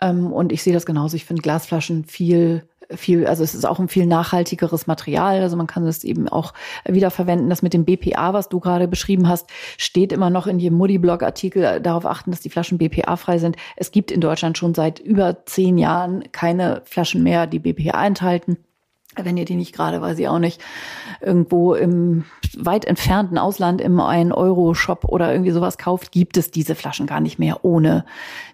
Ähm, 0.00 0.32
und 0.32 0.52
ich 0.52 0.62
sehe 0.62 0.72
das 0.72 0.86
genauso. 0.86 1.16
Ich 1.16 1.24
finde 1.24 1.42
Glasflaschen 1.42 2.04
viel 2.04 2.68
viel, 2.96 3.26
also 3.26 3.44
es 3.44 3.54
ist 3.54 3.64
auch 3.64 3.78
ein 3.78 3.88
viel 3.88 4.06
nachhaltigeres 4.06 4.86
Material. 4.86 5.40
Also 5.42 5.56
man 5.56 5.66
kann 5.66 5.86
es 5.86 6.04
eben 6.04 6.28
auch 6.28 6.52
wiederverwenden. 6.84 7.48
Das 7.48 7.62
mit 7.62 7.74
dem 7.74 7.84
BPA, 7.84 8.32
was 8.32 8.48
du 8.48 8.60
gerade 8.60 8.88
beschrieben 8.88 9.28
hast, 9.28 9.48
steht 9.76 10.12
immer 10.12 10.30
noch 10.30 10.46
in 10.46 10.58
jedem 10.58 10.78
Moody-Blog-Artikel. 10.78 11.80
Darauf 11.80 12.06
achten, 12.06 12.30
dass 12.30 12.40
die 12.40 12.50
Flaschen 12.50 12.78
BPA-frei 12.78 13.38
sind. 13.38 13.56
Es 13.76 13.92
gibt 13.92 14.10
in 14.10 14.20
Deutschland 14.20 14.58
schon 14.58 14.74
seit 14.74 14.98
über 14.98 15.46
zehn 15.46 15.78
Jahren 15.78 16.24
keine 16.32 16.82
Flaschen 16.84 17.22
mehr, 17.22 17.46
die 17.46 17.58
BPA 17.58 18.04
enthalten 18.04 18.58
wenn 19.16 19.36
ihr 19.36 19.44
die 19.44 19.56
nicht 19.56 19.74
gerade, 19.74 20.00
weiß 20.00 20.18
ich 20.18 20.28
auch 20.28 20.38
nicht, 20.38 20.60
irgendwo 21.20 21.74
im 21.74 22.24
weit 22.56 22.84
entfernten 22.84 23.38
Ausland 23.38 23.80
im 23.80 24.00
1-Euro-Shop 24.00 25.04
oder 25.04 25.32
irgendwie 25.32 25.50
sowas 25.50 25.78
kauft, 25.78 26.12
gibt 26.12 26.36
es 26.36 26.50
diese 26.50 26.74
Flaschen 26.74 27.06
gar 27.06 27.20
nicht 27.20 27.38
mehr 27.38 27.64
ohne 27.64 28.04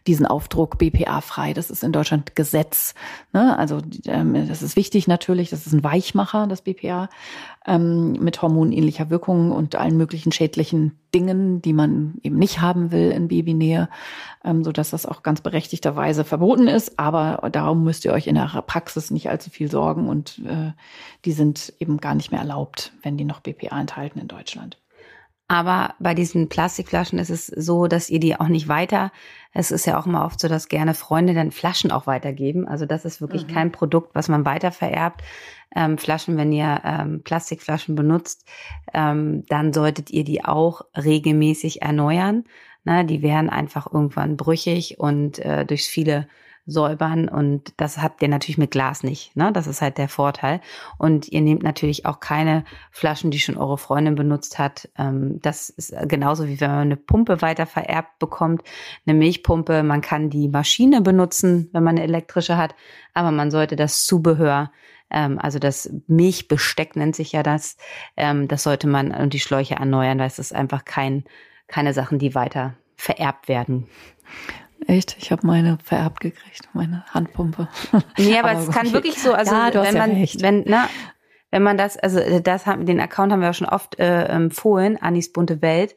diesen 0.07 0.27
Aufdruck 0.27 0.79
BPA-frei. 0.79 1.53
Das 1.53 1.71
ist 1.71 1.85
in 1.85 1.93
Deutschland 1.93 2.37
Gesetz. 2.37 2.95
Ne? 3.33 3.59
Also 3.59 3.81
ähm, 4.07 4.49
das 4.49 4.63
ist 4.63 4.77
wichtig 4.77 5.09
natürlich, 5.09 5.51
das 5.51 5.67
ist 5.67 5.73
ein 5.73 5.85
Weichmacher, 5.85 6.47
das 6.47 6.63
BPA 6.63 7.09
ähm, 7.67 8.13
mit 8.13 8.41
hormonähnlicher 8.41 9.11
Wirkung 9.11 9.51
und 9.53 9.77
allen 9.77 9.97
möglichen 9.97 10.33
schädlichen 10.33 10.99
Dingen, 11.17 11.63
die 11.63 11.73
man 11.73 12.17
eben 12.23 12.37
nicht 12.37 12.61
haben 12.61 12.93
will 12.93 13.11
in 13.11 13.29
Babynähe, 13.29 13.89
ähm, 14.45 14.63
so 14.63 14.71
dass 14.71 14.91
das 14.91 15.07
auch 15.07 15.23
ganz 15.23 15.41
berechtigterweise 15.41 16.25
verboten 16.25 16.69
ist. 16.69 16.99
Aber 16.99 17.49
darum 17.51 17.85
müsst 17.85 18.05
ihr 18.05 18.13
euch 18.13 18.27
in 18.27 18.35
der 18.35 18.63
Praxis 18.67 19.11
nicht 19.11 19.31
allzu 19.31 19.49
viel 19.49 19.71
sorgen 19.71 20.09
und 20.09 20.43
äh, 20.47 20.73
die 21.25 21.33
sind 21.33 21.73
eben 21.81 21.97
gar 21.97 22.15
nicht 22.15 22.33
mehr 22.33 22.41
erlaubt, 22.41 22.93
wenn 23.03 23.17
die 23.17 23.25
noch 23.25 23.41
BPA 23.41 23.81
enthalten 23.81 24.19
in 24.19 24.29
Deutschland. 24.29 24.77
Aber 25.49 25.95
bei 26.01 26.13
diesen 26.15 26.49
Plastikflaschen 26.49 27.21
ist 27.21 27.31
es 27.31 27.47
so, 27.47 27.87
dass 27.87 28.11
ihr 28.11 28.19
die 28.19 28.39
auch 28.39 28.49
nicht 28.49 28.67
weiter. 28.67 29.13
Es 29.53 29.71
ist 29.71 29.87
ja 29.87 29.99
auch 29.99 30.07
immer 30.07 30.25
oft 30.25 30.41
so, 30.41 30.49
dass 30.49 30.69
gerne 30.69 30.93
Freunde 30.93 31.35
dann 31.35 31.53
Flaschen 31.53 31.93
auch 31.93 32.07
weitergeben. 32.09 32.67
Also 32.67 32.85
das 32.85 33.05
ist 33.05 33.21
wirklich 33.21 33.47
mhm. 33.47 33.53
kein 33.53 33.73
Produkt, 33.73 34.15
was 34.15 34.29
man 34.29 34.45
weiter 34.45 34.73
vererbt. 34.73 35.23
Ähm, 35.75 35.99
Flaschen, 35.99 36.37
wenn 36.37 36.53
ihr 36.53 36.81
ähm, 36.85 37.23
Plastikflaschen 37.23 37.95
benutzt, 37.95 38.47
ähm, 38.95 39.45
dann 39.49 39.73
solltet 39.73 40.11
ihr 40.11 40.25
die 40.25 40.45
auch 40.45 40.83
regelmäßig 40.97 41.83
erneuern. 41.83 42.45
Na, 42.85 43.03
die 43.03 43.21
wären 43.21 43.51
einfach 43.51 43.93
irgendwann 43.93 44.37
brüchig 44.37 45.01
und 45.01 45.39
äh, 45.41 45.67
durch 45.67 45.87
viele 45.89 46.29
säubern 46.67 47.29
und 47.29 47.73
das 47.77 48.03
habt 48.03 48.21
ihr 48.23 48.29
natürlich 48.29 48.59
mit 48.59 48.73
Glas 48.73 49.05
nicht. 49.05 49.35
Ne? 49.37 49.53
Das 49.53 49.69
ist 49.69 49.81
halt 49.83 49.99
der 49.99 50.09
Vorteil. 50.09 50.61
Und 50.99 51.29
ihr 51.29 51.41
nehmt 51.41 51.63
natürlich 51.63 52.07
auch 52.07 52.19
keine 52.19 52.65
Flaschen, 52.91 53.31
die 53.31 53.39
schon 53.39 53.57
eure 53.57 53.79
Freundin 53.79 54.17
benutzt 54.17 54.59
hat. 54.59 54.89
Ähm, 54.99 55.41
das 55.43 55.71
ist 55.71 55.95
genauso 56.09 56.49
wie 56.49 56.61
wenn 56.61 56.71
man 56.71 56.81
eine 56.81 56.97
Pumpe 56.97 57.41
weiter 57.41 57.67
vererbt 57.67 58.19
bekommt, 58.19 58.63
eine 59.07 59.17
Milchpumpe. 59.17 59.85
Man 59.85 60.01
kann 60.01 60.29
die 60.29 60.49
Maschine 60.49 61.01
benutzen, 61.01 61.71
wenn 61.73 61.85
man 61.85 61.97
eine 61.97 62.05
elektrische 62.05 62.57
hat, 62.57 62.75
aber 63.15 63.31
man 63.31 63.51
sollte 63.51 63.77
das 63.77 64.05
Zubehör 64.05 64.73
ähm, 65.11 65.39
also 65.39 65.59
das 65.59 65.93
Milchbesteck 66.07 66.97
nennt 66.97 67.17
sich 67.17 67.33
ja 67.33 67.43
das. 67.43 67.77
Ähm, 68.17 68.49
das 68.49 68.63
sollte 68.63 68.87
man 68.87 69.13
und 69.13 69.33
die 69.33 69.41
Schläuche 69.41 69.77
erneuern, 69.77 70.19
weil 70.19 70.27
es 70.27 70.39
ist 70.39 70.55
einfach 70.55 70.85
kein, 70.85 71.25
keine 71.69 71.93
Sachen, 71.93 72.19
die 72.19 72.35
weiter 72.35 72.75
vererbt 72.97 73.49
werden. 73.49 73.89
Echt? 74.87 75.17
Ich 75.19 75.33
habe 75.33 75.47
meine 75.47 75.79
vererbt 75.83 76.21
gekriegt, 76.21 76.69
meine 76.73 77.05
Handpumpe. 77.11 77.69
Nee, 78.19 78.39
aber, 78.39 78.51
aber 78.51 78.61
es 78.61 78.71
kann 78.71 78.93
wirklich 78.93 79.21
so, 79.21 79.33
also 79.33 79.55
ja, 79.55 79.73
wenn 79.75 79.97
man, 79.97 80.11
recht. 80.13 80.43
wenn, 80.43 80.65
na, 80.67 80.89
wenn 81.57 81.63
man 81.63 81.79
das, 81.79 81.97
also 81.97 82.21
das 82.41 82.67
haben, 82.67 82.85
den 82.85 83.01
Account 83.01 83.33
haben 83.33 83.41
wir 83.41 83.47
ja 83.47 83.55
schon 83.55 83.67
oft 83.67 83.99
äh, 83.99 84.25
empfohlen, 84.25 84.99
Anis 85.01 85.33
bunte 85.33 85.63
Welt. 85.63 85.97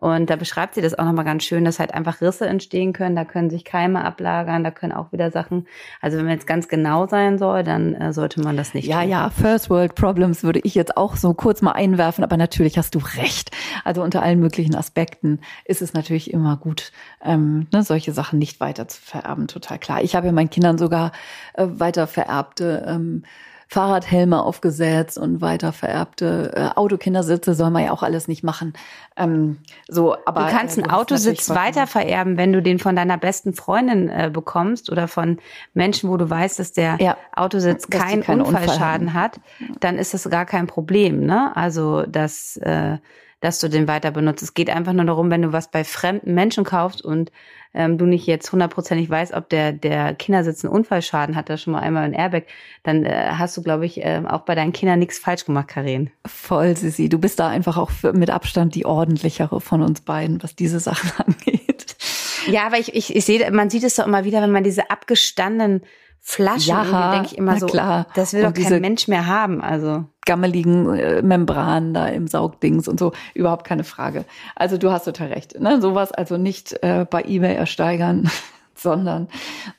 Und 0.00 0.28
da 0.28 0.36
beschreibt 0.36 0.74
sie 0.74 0.82
das 0.82 0.96
auch 0.96 1.04
nochmal 1.06 1.24
ganz 1.24 1.42
schön, 1.44 1.64
dass 1.64 1.80
halt 1.80 1.92
einfach 1.94 2.20
Risse 2.20 2.46
entstehen 2.46 2.92
können, 2.92 3.16
da 3.16 3.24
können 3.24 3.48
sich 3.50 3.64
Keime 3.64 4.04
ablagern, 4.04 4.62
da 4.62 4.70
können 4.70 4.92
auch 4.92 5.10
wieder 5.10 5.30
Sachen, 5.32 5.66
also 6.00 6.18
wenn 6.18 6.26
man 6.26 6.34
jetzt 6.34 6.46
ganz 6.46 6.68
genau 6.68 7.08
sein 7.08 7.36
soll, 7.38 7.64
dann 7.64 7.94
äh, 7.94 8.12
sollte 8.12 8.40
man 8.42 8.56
das 8.56 8.74
nicht 8.74 8.86
Ja, 8.86 9.00
tun. 9.00 9.10
ja, 9.10 9.30
First 9.30 9.70
World 9.70 9.94
Problems 9.96 10.44
würde 10.44 10.60
ich 10.62 10.74
jetzt 10.76 10.96
auch 10.96 11.16
so 11.16 11.32
kurz 11.34 11.62
mal 11.62 11.72
einwerfen, 11.72 12.22
aber 12.22 12.36
natürlich 12.36 12.76
hast 12.78 12.94
du 12.94 13.00
recht. 13.16 13.50
Also 13.82 14.02
unter 14.02 14.22
allen 14.22 14.38
möglichen 14.38 14.76
Aspekten 14.76 15.40
ist 15.64 15.80
es 15.82 15.94
natürlich 15.94 16.32
immer 16.32 16.58
gut, 16.58 16.92
ähm, 17.24 17.66
ne, 17.72 17.82
solche 17.82 18.12
Sachen 18.12 18.38
nicht 18.38 18.60
weiter 18.60 18.86
zu 18.86 19.00
vererben, 19.00 19.48
total 19.48 19.78
klar. 19.78 20.02
Ich 20.02 20.14
habe 20.14 20.26
ja 20.26 20.32
meinen 20.32 20.50
Kindern 20.50 20.76
sogar 20.78 21.12
äh, 21.54 21.66
weiter 21.66 22.06
vererbte 22.06 22.84
ähm, 22.86 23.24
Fahrradhelme 23.70 24.42
aufgesetzt 24.42 25.18
und 25.18 25.42
weiter 25.42 25.74
vererbte 25.74 26.52
äh, 26.56 26.78
Autokindersitze 26.78 27.52
soll 27.52 27.70
man 27.70 27.84
ja 27.84 27.92
auch 27.92 28.02
alles 28.02 28.26
nicht 28.26 28.42
machen. 28.42 28.72
Ähm, 29.14 29.58
so, 29.88 30.16
aber 30.24 30.46
du 30.46 30.50
kannst 30.50 30.78
äh, 30.78 30.82
einen 30.82 30.90
Autositz 30.90 31.50
weiter 31.50 31.86
vererben, 31.86 32.38
wenn 32.38 32.50
du 32.52 32.62
den 32.62 32.78
von 32.78 32.96
deiner 32.96 33.18
besten 33.18 33.52
Freundin 33.52 34.08
äh, 34.08 34.30
bekommst 34.32 34.90
oder 34.90 35.06
von 35.06 35.38
Menschen, 35.74 36.08
wo 36.08 36.16
du 36.16 36.30
weißt, 36.30 36.58
dass 36.58 36.72
der 36.72 36.96
ja, 36.98 37.18
Autositz 37.36 37.90
keinen 37.90 38.22
Unfallschaden 38.22 39.08
Unfall 39.08 39.22
hat, 39.22 39.40
dann 39.80 39.98
ist 39.98 40.14
das 40.14 40.28
gar 40.30 40.46
kein 40.46 40.66
Problem. 40.66 41.26
Ne? 41.26 41.54
Also 41.54 42.04
das 42.06 42.56
äh, 42.58 42.96
dass 43.40 43.60
du 43.60 43.68
den 43.68 43.86
weiter 43.86 44.10
benutzt. 44.10 44.42
Es 44.42 44.54
geht 44.54 44.70
einfach 44.70 44.92
nur 44.92 45.04
darum, 45.04 45.30
wenn 45.30 45.42
du 45.42 45.52
was 45.52 45.70
bei 45.70 45.84
fremden 45.84 46.34
Menschen 46.34 46.64
kaufst 46.64 47.02
und 47.02 47.30
ähm, 47.74 47.98
du 47.98 48.06
nicht 48.06 48.26
jetzt 48.26 48.50
hundertprozentig 48.50 49.08
weißt, 49.08 49.34
ob 49.34 49.48
der, 49.48 49.72
der 49.72 50.14
Kindersitz 50.14 50.64
einen 50.64 50.72
Unfallschaden 50.72 51.36
hat, 51.36 51.48
da 51.48 51.56
schon 51.56 51.74
mal 51.74 51.80
einmal 51.80 52.04
ein 52.04 52.14
Airbag, 52.14 52.44
dann 52.82 53.04
äh, 53.04 53.30
hast 53.32 53.56
du, 53.56 53.62
glaube 53.62 53.86
ich, 53.86 54.02
äh, 54.04 54.22
auch 54.26 54.42
bei 54.42 54.54
deinen 54.54 54.72
Kindern 54.72 54.98
nichts 54.98 55.18
falsch 55.18 55.44
gemacht, 55.44 55.68
Karin. 55.68 56.10
Voll, 56.26 56.76
Sissi. 56.76 57.08
Du 57.08 57.18
bist 57.18 57.38
da 57.38 57.48
einfach 57.48 57.76
auch 57.76 57.90
für, 57.90 58.12
mit 58.12 58.30
Abstand 58.30 58.74
die 58.74 58.86
ordentlichere 58.86 59.60
von 59.60 59.82
uns 59.82 60.00
beiden, 60.00 60.42
was 60.42 60.56
diese 60.56 60.80
Sachen 60.80 61.10
angeht. 61.24 61.96
Ja, 62.46 62.66
aber 62.66 62.78
ich, 62.78 62.94
ich, 62.94 63.14
ich 63.14 63.24
sehe, 63.24 63.50
man 63.50 63.70
sieht 63.70 63.84
es 63.84 63.96
doch 63.96 64.06
immer 64.06 64.24
wieder, 64.24 64.40
wenn 64.42 64.52
man 64.52 64.64
diese 64.64 64.90
abgestandenen 64.90 65.82
Flaschen, 66.30 66.68
ja, 66.68 67.12
denke 67.12 67.28
ich 67.28 67.38
immer 67.38 67.58
so, 67.58 67.64
klar. 67.64 68.06
das 68.14 68.34
will 68.34 68.44
und 68.44 68.58
doch 68.58 68.62
kein 68.62 68.82
Mensch 68.82 69.08
mehr 69.08 69.26
haben, 69.26 69.62
also. 69.62 70.04
Gammeligen 70.26 70.94
äh, 70.94 71.22
Membranen 71.22 71.94
da 71.94 72.06
im 72.08 72.26
Saugdings 72.28 72.86
und 72.86 73.00
so, 73.00 73.12
überhaupt 73.32 73.66
keine 73.66 73.82
Frage. 73.82 74.26
Also 74.54 74.76
du 74.76 74.90
hast 74.90 75.04
total 75.04 75.28
recht, 75.28 75.58
ne? 75.58 75.80
Sowas 75.80 76.12
also 76.12 76.36
nicht 76.36 76.82
äh, 76.82 77.06
bei 77.08 77.22
eBay 77.22 77.54
ersteigern. 77.54 78.30
sondern 78.74 79.26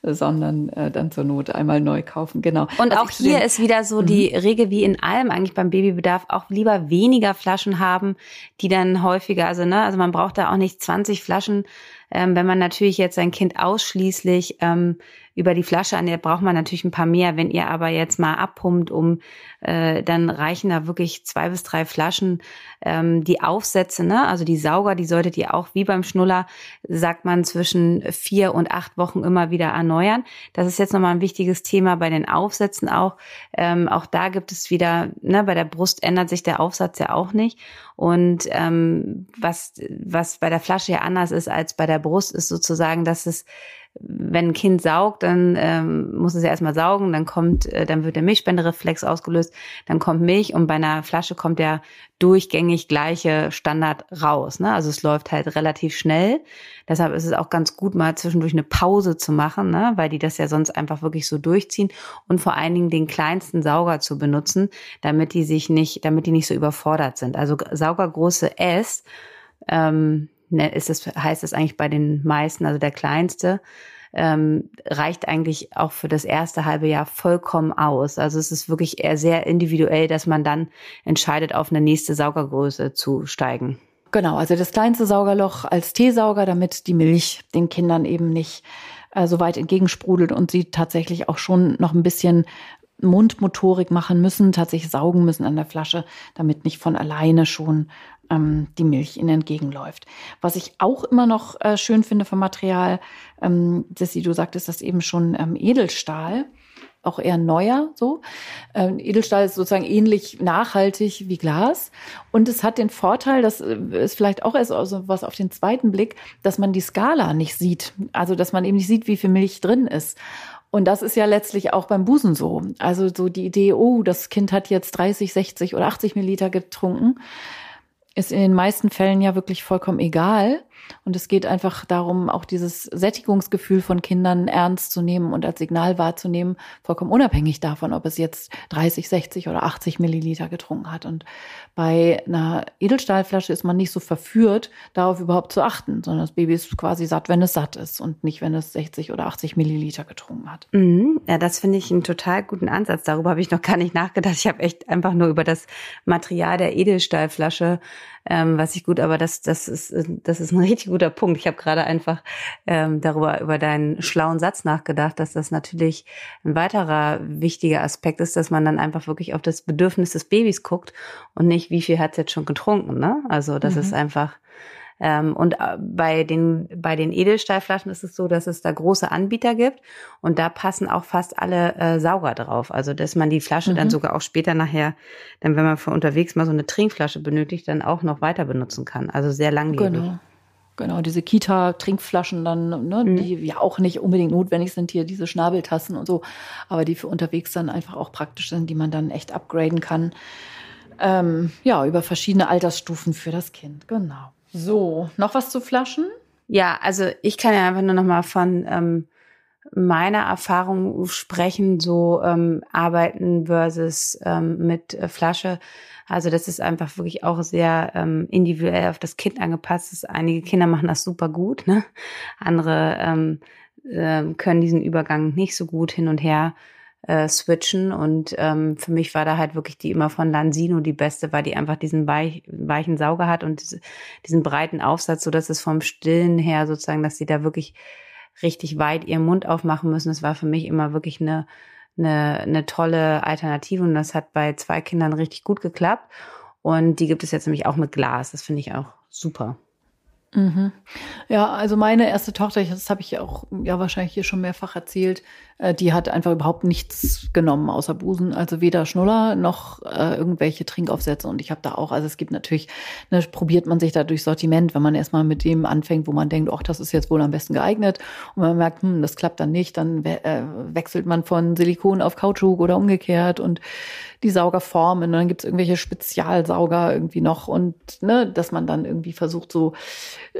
sondern 0.04 0.70
äh, 0.70 0.92
dann 0.92 1.12
zur 1.12 1.24
Not 1.24 1.52
einmal 1.52 1.80
neu 1.80 2.02
kaufen. 2.04 2.42
Genau. 2.42 2.68
Und 2.80 2.92
Was 2.92 2.98
auch 2.98 3.10
hier 3.10 3.44
ist 3.44 3.60
wieder 3.60 3.86
so 3.86 4.02
die 4.02 4.32
mhm. 4.32 4.40
Regel 4.40 4.70
wie 4.70 4.84
in 4.84 5.02
allem 5.02 5.32
eigentlich 5.32 5.54
beim 5.54 5.70
Babybedarf 5.70 6.26
auch 6.28 6.50
lieber 6.50 6.90
weniger 6.90 7.34
Flaschen 7.34 7.80
haben, 7.80 8.18
die 8.60 8.68
dann 8.68 9.02
häufiger, 9.02 9.48
also 9.48 9.64
ne, 9.64 9.84
also 9.84 9.98
man 9.98 10.12
braucht 10.12 10.38
da 10.38 10.52
auch 10.52 10.58
nicht 10.58 10.82
20 10.82 11.24
Flaschen, 11.24 11.64
ähm, 12.12 12.36
wenn 12.36 12.46
man 12.46 12.60
natürlich 12.60 12.98
jetzt 12.98 13.16
sein 13.16 13.32
Kind 13.32 13.58
ausschließlich 13.58 14.58
ähm, 14.60 14.98
über 15.40 15.54
die 15.54 15.64
Flasche 15.64 15.98
an, 15.98 16.06
der 16.06 16.18
braucht 16.18 16.42
man 16.42 16.54
natürlich 16.54 16.84
ein 16.84 16.92
paar 16.92 17.06
mehr. 17.06 17.38
Wenn 17.38 17.50
ihr 17.50 17.68
aber 17.68 17.88
jetzt 17.88 18.20
mal 18.20 18.34
abpumpt, 18.34 18.92
um 18.92 19.20
äh, 19.62 20.04
dann 20.04 20.30
reichen 20.30 20.70
da 20.70 20.86
wirklich 20.86 21.26
zwei 21.26 21.50
bis 21.50 21.64
drei 21.64 21.86
Flaschen. 21.86 22.42
Ähm, 22.82 23.24
die 23.24 23.42
Aufsätze, 23.42 24.04
ne, 24.04 24.28
also 24.28 24.44
die 24.44 24.58
Sauger, 24.58 24.96
die 24.96 25.06
solltet 25.06 25.38
ihr 25.38 25.54
auch 25.54 25.70
wie 25.74 25.86
beim 25.86 26.04
Schnuller, 26.04 26.46
sagt 26.88 27.24
man, 27.24 27.46
zwischen 27.46 28.04
vier 28.12 28.54
und 28.54 28.72
acht 28.72 28.98
Wochen 28.98 29.24
immer 29.24 29.50
wieder 29.50 29.68
erneuern. 29.68 30.26
Das 30.52 30.68
ist 30.68 30.78
jetzt 30.78 30.92
nochmal 30.92 31.16
ein 31.16 31.22
wichtiges 31.22 31.64
Thema 31.64 31.96
bei 31.96 32.10
den 32.10 32.28
Aufsätzen 32.28 32.90
auch. 32.90 33.16
Ähm, 33.58 33.88
auch 33.88 34.06
da 34.06 34.28
gibt 34.28 34.52
es 34.52 34.70
wieder, 34.70 35.10
ne, 35.22 35.46
bei 35.46 35.54
der 35.54 35.66
Brust 35.66 36.04
ändert 36.04 36.28
sich 36.28 36.44
der 36.44 36.60
Aufsatz 36.60 37.00
ja 37.00 37.14
auch 37.14 37.32
nicht. 37.32 37.60
Und 37.96 38.48
ähm, 38.52 39.28
was, 39.38 39.74
was 39.90 40.38
bei 40.38 40.50
der 40.50 40.60
Flasche 40.60 40.92
ja 40.94 41.00
anders 41.00 41.32
ist 41.32 41.50
als 41.50 41.74
bei 41.74 41.86
der 41.86 42.00
Brust, 42.00 42.34
ist 42.34 42.50
sozusagen, 42.50 43.06
dass 43.06 43.26
es 43.26 43.46
wenn 44.00 44.50
ein 44.50 44.54
Kind 44.54 44.82
saugt, 44.82 45.24
dann 45.24 45.56
ähm, 45.58 46.16
muss 46.16 46.36
es 46.36 46.44
ja 46.44 46.50
erstmal 46.50 46.74
saugen, 46.74 47.12
dann 47.12 47.26
kommt, 47.26 47.66
äh, 47.74 47.86
dann 47.86 48.04
wird 48.04 48.16
der 48.16 48.24
Milchspendereflex 48.24 49.04
ausgelöst, 49.04 49.54
dann 49.88 50.00
kommt 50.00 50.22
Milch 50.22 50.54
und 50.54 50.68
bei 50.68 50.76
einer 50.76 51.04
Flasche 51.04 51.36
kommt 51.36 51.60
der 51.60 51.82
durchgängig 52.20 52.88
gleiche 52.88 53.52
Standard 53.52 54.06
raus. 54.22 54.60
Ne? 54.60 54.72
Also 54.74 54.90
es 54.90 55.04
läuft 55.04 55.32
halt 55.32 55.56
relativ 55.56 55.98
schnell. 55.98 56.40
Deshalb 56.88 57.14
ist 57.14 57.26
es 57.26 57.34
auch 57.34 57.50
ganz 57.50 57.78
gut, 57.78 57.96
mal 57.96 58.16
zwischendurch 58.16 58.54
eine 58.54 58.64
Pause 58.64 59.18
zu 59.18 59.32
machen, 59.32 59.70
ne? 59.70 59.94
weil 59.96 60.10
die 60.10 60.20
das 60.20 60.38
ja 60.38 60.48
sonst 60.48 60.72
einfach 60.72 61.02
wirklich 61.02 61.28
so 61.28 61.38
durchziehen 61.38 61.90
und 62.28 62.40
vor 62.40 62.56
allen 62.56 62.76
Dingen 62.76 62.90
den 62.90 63.08
kleinsten 63.08 63.64
Sauger 63.64 64.00
zu 64.00 64.18
benutzen, 64.18 64.70
damit 65.02 65.34
die 65.34 65.44
sich 65.44 65.70
nicht, 65.70 66.06
damit 66.06 66.26
die 66.26 66.32
nicht 66.32 66.48
so 66.48 66.54
überfordert 66.54 67.18
sind. 67.18 67.36
Also 67.36 67.58
Saugergröße 67.72 68.58
S 68.60 69.04
ähm, 69.68 70.30
ist 70.52 70.90
es, 70.90 71.06
heißt 71.08 71.44
es 71.44 71.54
eigentlich 71.54 71.78
bei 71.78 71.88
den 71.88 72.22
meisten, 72.24 72.66
also 72.66 72.80
der 72.80 72.92
kleinste, 72.92 73.62
ähm, 74.14 74.70
reicht 74.86 75.28
eigentlich 75.28 75.76
auch 75.76 75.92
für 75.92 76.08
das 76.08 76.26
erste 76.26 76.66
halbe 76.66 76.88
Jahr 76.88 77.06
vollkommen 77.06 77.72
aus. 77.72 78.18
Also 78.18 78.40
es 78.40 78.52
ist 78.52 78.70
wirklich 78.70 79.04
eher 79.04 79.18
sehr 79.18 79.46
individuell, 79.46 80.08
dass 80.08 80.26
man 80.26 80.44
dann 80.44 80.70
entscheidet, 81.06 81.54
auf 81.54 81.72
eine 81.72 81.82
nächste 81.82 82.16
Saugergröße 82.16 82.94
zu 82.94 83.26
steigen. 83.26 83.78
Genau, 84.12 84.38
also 84.38 84.56
das 84.56 84.72
kleinste 84.72 85.06
Saugerloch 85.06 85.66
als 85.66 85.94
Teesauger, 85.94 86.48
damit 86.48 86.88
die 86.88 86.96
Milch 86.96 87.42
den 87.54 87.70
Kindern 87.70 88.06
eben 88.06 88.30
nicht 88.30 88.64
äh, 89.12 89.28
so 89.28 89.40
weit 89.40 89.58
entgegensprudelt 89.58 90.32
und 90.32 90.50
sie 90.50 90.72
tatsächlich 90.72 91.30
auch 91.30 91.38
schon 91.38 91.76
noch 91.80 91.94
ein 91.94 92.02
bisschen 92.02 92.46
Mundmotorik 93.02 93.92
machen 93.92 94.22
müssen, 94.22 94.52
tatsächlich 94.52 94.92
saugen 94.92 95.24
müssen 95.24 95.46
an 95.46 95.56
der 95.56 95.66
Flasche, 95.66 96.06
damit 96.34 96.66
nicht 96.66 96.80
von 96.80 96.96
alleine 96.96 97.46
schon 97.46 97.90
ähm, 98.30 98.68
die 98.78 98.84
Milch 98.84 99.18
ihnen 99.18 99.30
entgegenläuft. 99.30 100.06
Was 100.42 100.56
ich 100.56 100.74
auch 100.78 101.04
immer 101.04 101.26
noch 101.26 101.60
äh, 101.62 101.78
schön 101.78 102.04
finde 102.04 102.26
vom 102.26 102.40
Material, 102.40 103.00
ähm, 103.42 103.86
Sissi, 103.98 104.22
du 104.22 104.34
sagtest 104.34 104.68
das 104.68 104.82
eben 104.82 105.02
schon, 105.02 105.36
ähm, 105.40 105.56
Edelstahl 105.56 106.46
auch 107.02 107.20
eher 107.20 107.38
neuer 107.38 107.92
so. 107.96 108.22
Ähm, 108.74 109.00
Edelstahl 109.00 109.46
ist 109.46 109.56
sozusagen 109.56 109.86
ähnlich 109.86 110.42
nachhaltig 110.42 111.30
wie 111.30 111.38
Glas 111.38 111.92
und 112.32 112.50
es 112.50 112.64
hat 112.64 112.78
den 112.78 112.90
Vorteil, 112.90 113.42
das 113.42 113.62
äh, 113.62 113.78
ist 114.04 114.16
vielleicht 114.16 114.44
auch 114.44 114.56
erst 114.56 114.72
also 114.72 115.08
was 115.08 115.24
auf 115.24 115.36
den 115.36 115.50
zweiten 115.52 115.92
Blick, 115.92 116.16
dass 116.44 116.58
man 116.58 116.74
die 116.74 116.82
Skala 116.82 117.34
nicht 117.34 117.56
sieht, 117.58 117.94
also 118.12 118.36
dass 118.36 118.52
man 118.52 118.66
eben 118.66 118.78
nicht 118.78 118.88
sieht, 118.88 119.08
wie 119.08 119.18
viel 119.18 119.30
Milch 119.30 119.62
drin 119.62 119.88
ist. 119.88 120.18
Und 120.72 120.86
das 120.86 121.02
ist 121.02 121.16
ja 121.16 121.26
letztlich 121.26 121.74
auch 121.74 121.86
beim 121.86 122.06
Busen 122.06 122.36
so. 122.36 122.62
Also 122.78 123.10
so 123.16 123.28
die 123.28 123.46
Idee, 123.46 123.74
oh, 123.74 124.04
das 124.04 124.30
Kind 124.30 124.52
hat 124.52 124.70
jetzt 124.70 124.92
30, 124.92 125.34
60 125.34 125.76
oder 125.76 125.88
80 125.88 126.16
Milliliter 126.16 126.52
getrunken 126.52 127.16
ist 128.20 128.32
in 128.32 128.40
den 128.40 128.54
meisten 128.54 128.90
Fällen 128.90 129.22
ja 129.22 129.36
wirklich 129.36 129.64
vollkommen 129.64 130.00
egal. 130.00 130.62
Und 131.06 131.16
es 131.16 131.28
geht 131.28 131.46
einfach 131.46 131.86
darum, 131.86 132.30
auch 132.30 132.46
dieses 132.46 132.84
Sättigungsgefühl 132.84 133.82
von 133.82 134.02
Kindern 134.02 134.48
ernst 134.48 134.92
zu 134.92 135.02
nehmen 135.02 135.34
und 135.34 135.46
als 135.46 135.60
Signal 135.60 135.98
wahrzunehmen, 135.98 136.58
vollkommen 136.84 137.12
unabhängig 137.12 137.60
davon, 137.60 137.94
ob 137.94 138.06
es 138.06 138.18
jetzt 138.18 138.52
30, 138.70 139.10
60 139.10 139.48
oder 139.48 139.64
80 139.64 140.00
Milliliter 140.00 140.50
getrunken 140.50 140.92
hat. 140.92 141.06
Und 141.06 141.26
bei 141.76 142.24
einer 142.28 142.66
Edelstahlflasche 142.80 143.54
ist 143.54 143.64
man 143.64 143.78
nicht 143.78 143.92
so 143.92 144.00
verführt, 144.00 144.70
darauf 144.94 145.20
überhaupt 145.20 145.52
zu 145.52 145.62
achten, 145.62 146.04
sondern 146.04 146.24
das 146.24 146.32
Baby 146.32 146.54
ist 146.54 146.76
quasi 146.78 147.06
satt, 147.06 147.30
wenn 147.30 147.42
es 147.42 147.54
satt 147.54 147.76
ist 147.76 148.02
und 148.02 148.24
nicht, 148.24 148.42
wenn 148.42 148.54
es 148.54 148.74
60 148.74 149.12
oder 149.12 149.28
80 149.28 149.58
Milliliter 149.58 150.04
getrunken 150.04 150.52
hat. 150.52 150.68
Mhm. 150.72 151.22
Ja, 151.28 151.38
das 151.38 151.60
finde 151.60 151.78
ich 151.78 151.92
einen 151.92 152.04
total 152.04 152.44
guten 152.44 152.70
Ansatz. 152.70 153.04
Darüber 153.04 153.32
habe 153.32 153.42
ich 153.42 153.52
noch 153.52 153.62
gar 153.62 153.78
nicht 153.78 153.94
nachgedacht. 153.94 154.36
Ich 154.36 154.48
habe 154.48 154.60
echt 154.60 154.90
einfach 154.90 155.14
nur 155.14 155.28
über 155.28 155.44
das 155.44 155.68
Material 156.06 156.58
der 156.58 156.76
Edelstahlflasche 156.76 157.80
ähm, 158.26 158.58
was 158.58 158.76
ich 158.76 158.84
gut, 158.84 159.00
aber 159.00 159.18
das, 159.18 159.42
das 159.42 159.68
ist, 159.68 159.94
das 160.24 160.40
ist 160.40 160.52
ein 160.52 160.60
richtig 160.62 160.88
guter 160.88 161.10
Punkt. 161.10 161.38
Ich 161.38 161.48
habe 161.48 161.58
gerade 161.58 161.84
einfach 161.84 162.24
ähm, 162.68 163.02
darüber 163.02 163.42
über 163.42 163.58
deinen 163.58 164.02
schlauen 164.02 164.40
Satz 164.40 164.64
nachgedacht, 164.64 165.20
dass 165.20 165.34
das 165.34 165.52
natürlich 165.52 166.06
ein 166.44 166.56
weiterer 166.56 167.20
wichtiger 167.22 167.84
Aspekt 167.84 168.22
ist, 168.22 168.36
dass 168.36 168.50
man 168.50 168.66
dann 168.66 168.80
einfach 168.80 169.08
wirklich 169.08 169.34
auf 169.34 169.42
das 169.42 169.62
Bedürfnis 169.62 170.12
des 170.12 170.26
Babys 170.26 170.64
guckt 170.64 170.94
und 171.36 171.48
nicht, 171.48 171.70
wie 171.70 171.82
viel 171.82 172.00
hat 172.00 172.12
es 172.12 172.18
jetzt 172.18 172.32
schon 172.32 172.46
getrunken. 172.46 173.00
Ne? 173.00 173.24
Also 173.30 173.60
das 173.60 173.76
mhm. 173.76 173.82
ist 173.82 173.94
einfach 173.94 174.38
ähm, 175.00 175.36
und 175.36 175.54
äh, 175.54 175.78
bei 175.80 176.24
den, 176.24 176.68
bei 176.76 176.96
den 176.96 177.12
Edelstahlflaschen 177.12 177.92
ist 177.92 178.04
es 178.04 178.16
so, 178.16 178.28
dass 178.28 178.48
es 178.48 178.62
da 178.62 178.72
große 178.72 179.12
Anbieter 179.12 179.56
gibt 179.56 179.80
und 180.22 180.40
da 180.40 180.50
passen 180.50 180.90
auch 180.90 181.06
fast 181.06 181.40
alle 181.40 181.76
äh, 181.76 182.00
Sauger 182.00 182.36
drauf. 182.36 182.74
Also, 182.74 182.94
dass 182.94 183.16
man 183.16 183.30
die 183.30 183.42
Flasche 183.42 183.72
mhm. 183.72 183.76
dann 183.78 183.90
sogar 183.90 184.16
auch 184.16 184.22
später 184.22 184.54
nachher, 184.54 184.96
dann 185.40 185.56
wenn 185.56 185.64
man 185.66 185.78
für 185.78 185.92
unterwegs 185.92 186.36
mal 186.36 186.46
so 186.46 186.52
eine 186.52 186.66
Trinkflasche 186.66 187.22
benötigt, 187.22 187.68
dann 187.68 187.82
auch 187.82 188.04
noch 188.04 188.22
weiter 188.22 188.46
benutzen 188.46 188.86
kann. 188.86 189.10
Also 189.10 189.32
sehr 189.32 189.52
langlebig. 189.52 190.02
Genau. 190.02 190.20
Genau, 190.76 191.02
diese 191.02 191.22
Kita-Trinkflaschen 191.22 192.46
dann, 192.46 192.88
ne, 192.88 193.04
mhm. 193.04 193.18
die 193.18 193.36
ja 193.36 193.58
auch 193.58 193.80
nicht 193.80 194.00
unbedingt 194.00 194.32
notwendig 194.32 194.72
sind, 194.72 194.92
hier 194.92 195.04
diese 195.04 195.28
Schnabeltassen 195.28 195.98
und 195.98 196.06
so, 196.06 196.22
aber 196.70 196.86
die 196.86 196.96
für 196.96 197.08
unterwegs 197.08 197.52
dann 197.52 197.70
einfach 197.70 197.98
auch 197.98 198.14
praktisch 198.14 198.48
sind, 198.50 198.70
die 198.70 198.76
man 198.76 198.90
dann 198.90 199.12
echt 199.12 199.34
upgraden 199.34 199.82
kann. 199.82 200.14
Ähm, 200.98 201.52
ja, 201.64 201.86
über 201.86 202.02
verschiedene 202.02 202.48
Altersstufen 202.48 203.14
für 203.14 203.32
das 203.32 203.52
Kind, 203.52 203.90
genau. 203.90 204.32
So, 204.52 205.10
noch 205.18 205.36
was 205.36 205.50
zu 205.50 205.62
Flaschen? 205.62 206.06
Ja, 206.48 206.80
also 206.82 207.06
ich 207.22 207.38
kann 207.38 207.54
ja 207.54 207.68
einfach 207.68 207.82
nur 207.82 207.94
noch 207.94 208.04
mal 208.04 208.24
von 208.24 208.66
ähm, 208.68 209.08
meiner 209.72 210.24
Erfahrung 210.24 211.06
sprechen, 211.06 211.80
so 211.80 212.22
ähm, 212.24 212.64
arbeiten 212.72 213.46
versus 213.46 214.20
ähm, 214.24 214.58
mit 214.58 214.96
äh, 214.96 215.08
Flasche. 215.08 215.60
Also 216.08 216.32
das 216.32 216.48
ist 216.48 216.60
einfach 216.60 216.98
wirklich 216.98 217.24
auch 217.24 217.44
sehr 217.44 217.92
ähm, 217.94 218.28
individuell 218.32 218.90
auf 218.90 218.98
das 218.98 219.16
Kind 219.16 219.40
angepasst. 219.40 219.94
Ist. 219.94 220.10
Einige 220.10 220.42
Kinder 220.42 220.66
machen 220.66 220.88
das 220.88 221.04
super 221.04 221.30
gut, 221.30 221.68
ne? 221.68 221.84
Andere 222.40 222.98
ähm, 223.00 223.40
äh, 223.88 224.34
können 224.34 224.62
diesen 224.62 224.82
Übergang 224.82 225.36
nicht 225.36 225.56
so 225.56 225.68
gut 225.68 225.92
hin 225.92 226.08
und 226.08 226.18
her 226.18 226.56
äh, 227.04 227.28
switchen. 227.28 227.92
Und 227.92 228.36
ähm, 228.38 228.78
für 228.78 228.92
mich 228.92 229.14
war 229.16 229.26
da 229.26 229.38
halt 229.38 229.56
wirklich 229.56 229.78
die 229.78 229.92
immer 229.92 230.10
von 230.10 230.32
Lansino 230.32 230.80
die 230.80 230.94
beste, 230.94 231.32
weil 231.32 231.44
die 231.44 231.56
einfach 231.56 231.76
diesen 231.76 232.08
weich, 232.08 232.44
weichen 232.48 232.98
Sauger 232.98 233.28
hat 233.28 233.44
und 233.44 233.62
diese, 233.62 233.80
diesen 234.26 234.44
breiten 234.44 234.82
Aufsatz, 234.82 235.24
so 235.24 235.32
dass 235.32 235.50
es 235.50 235.62
vom 235.62 235.82
Stillen 235.82 236.38
her 236.38 236.68
sozusagen, 236.68 237.04
dass 237.04 237.18
sie 237.18 237.26
da 237.26 237.44
wirklich 237.44 237.74
richtig 238.42 238.78
weit 238.78 239.06
ihren 239.06 239.26
Mund 239.26 239.48
aufmachen 239.48 239.90
müssen. 239.90 240.10
Das 240.10 240.24
war 240.24 240.36
für 240.36 240.46
mich 240.46 240.66
immer 240.66 240.94
wirklich 240.94 241.22
eine, 241.22 241.48
eine, 241.98 242.40
eine 242.42 242.66
tolle 242.66 243.26
Alternative 243.26 243.84
und 243.84 243.96
das 243.96 244.14
hat 244.14 244.34
bei 244.34 244.54
zwei 244.54 244.82
Kindern 244.82 245.14
richtig 245.14 245.44
gut 245.44 245.62
geklappt. 245.62 246.10
Und 246.62 246.98
die 246.98 247.08
gibt 247.08 247.24
es 247.24 247.32
jetzt 247.32 247.48
nämlich 247.48 247.66
auch 247.66 247.78
mit 247.78 247.92
Glas. 247.92 248.32
Das 248.32 248.42
finde 248.42 248.60
ich 248.60 248.74
auch 248.74 248.88
super. 249.10 249.58
Mhm. 250.34 250.72
Ja, 251.28 251.48
also 251.48 251.76
meine 251.76 252.08
erste 252.08 252.34
Tochter, 252.34 252.64
das 252.64 252.90
habe 252.90 253.02
ich 253.02 253.18
auch 253.18 253.46
ja 253.64 253.80
wahrscheinlich 253.80 254.14
hier 254.14 254.24
schon 254.24 254.42
mehrfach 254.42 254.76
erzählt, 254.76 255.22
äh, 255.22 255.24
die 255.74 255.92
hat 255.92 256.08
einfach 256.08 256.32
überhaupt 256.32 256.64
nichts 256.64 257.28
genommen 257.34 257.70
außer 257.70 257.94
Busen, 257.94 258.34
also 258.34 258.62
weder 258.62 258.86
Schnuller 258.86 259.36
noch 259.36 259.82
äh, 259.84 260.16
irgendwelche 260.16 260.66
Trinkaufsätze. 260.66 261.28
Und 261.28 261.42
ich 261.42 261.52
habe 261.52 261.60
da 261.62 261.74
auch, 261.74 261.92
also 261.92 262.06
es 262.06 262.16
gibt 262.16 262.32
natürlich, 262.32 262.70
ne, 263.12 263.22
probiert 263.30 263.66
man 263.66 263.80
sich 263.80 263.92
da 263.92 264.06
durch 264.06 264.24
Sortiment, 264.24 264.74
wenn 264.74 264.82
man 264.82 264.96
erstmal 264.96 265.26
mit 265.26 265.44
dem 265.44 265.66
anfängt, 265.66 266.08
wo 266.08 266.14
man 266.14 266.30
denkt, 266.30 266.50
ach, 266.54 266.64
das 266.64 266.80
ist 266.80 266.94
jetzt 266.94 267.12
wohl 267.12 267.22
am 267.22 267.32
besten 267.32 267.54
geeignet. 267.54 268.00
Und 268.36 268.44
man 268.44 268.58
merkt, 268.58 268.84
hm, 268.84 269.02
das 269.02 269.18
klappt 269.18 269.42
dann 269.42 269.52
nicht, 269.52 269.76
dann 269.76 270.06
we 270.06 270.24
äh, 270.24 270.44
wechselt 270.74 271.06
man 271.06 271.24
von 271.24 271.58
Silikon 271.58 272.02
auf 272.02 272.16
Kautschuk 272.16 272.62
oder 272.62 272.78
umgekehrt 272.78 273.42
und 273.42 273.60
die 274.24 274.30
Saugerformen 274.30 275.06
und 275.06 275.14
dann 275.14 275.28
gibt's 275.30 275.46
irgendwelche 275.46 275.78
Spezialsauger 275.78 276.94
irgendwie 276.94 277.22
noch 277.22 277.48
und 277.48 277.76
ne, 278.02 278.30
dass 278.30 278.52
man 278.52 278.68
dann 278.68 278.84
irgendwie 278.84 279.14
versucht, 279.14 279.52
so 279.52 279.74
äh, 280.34 280.40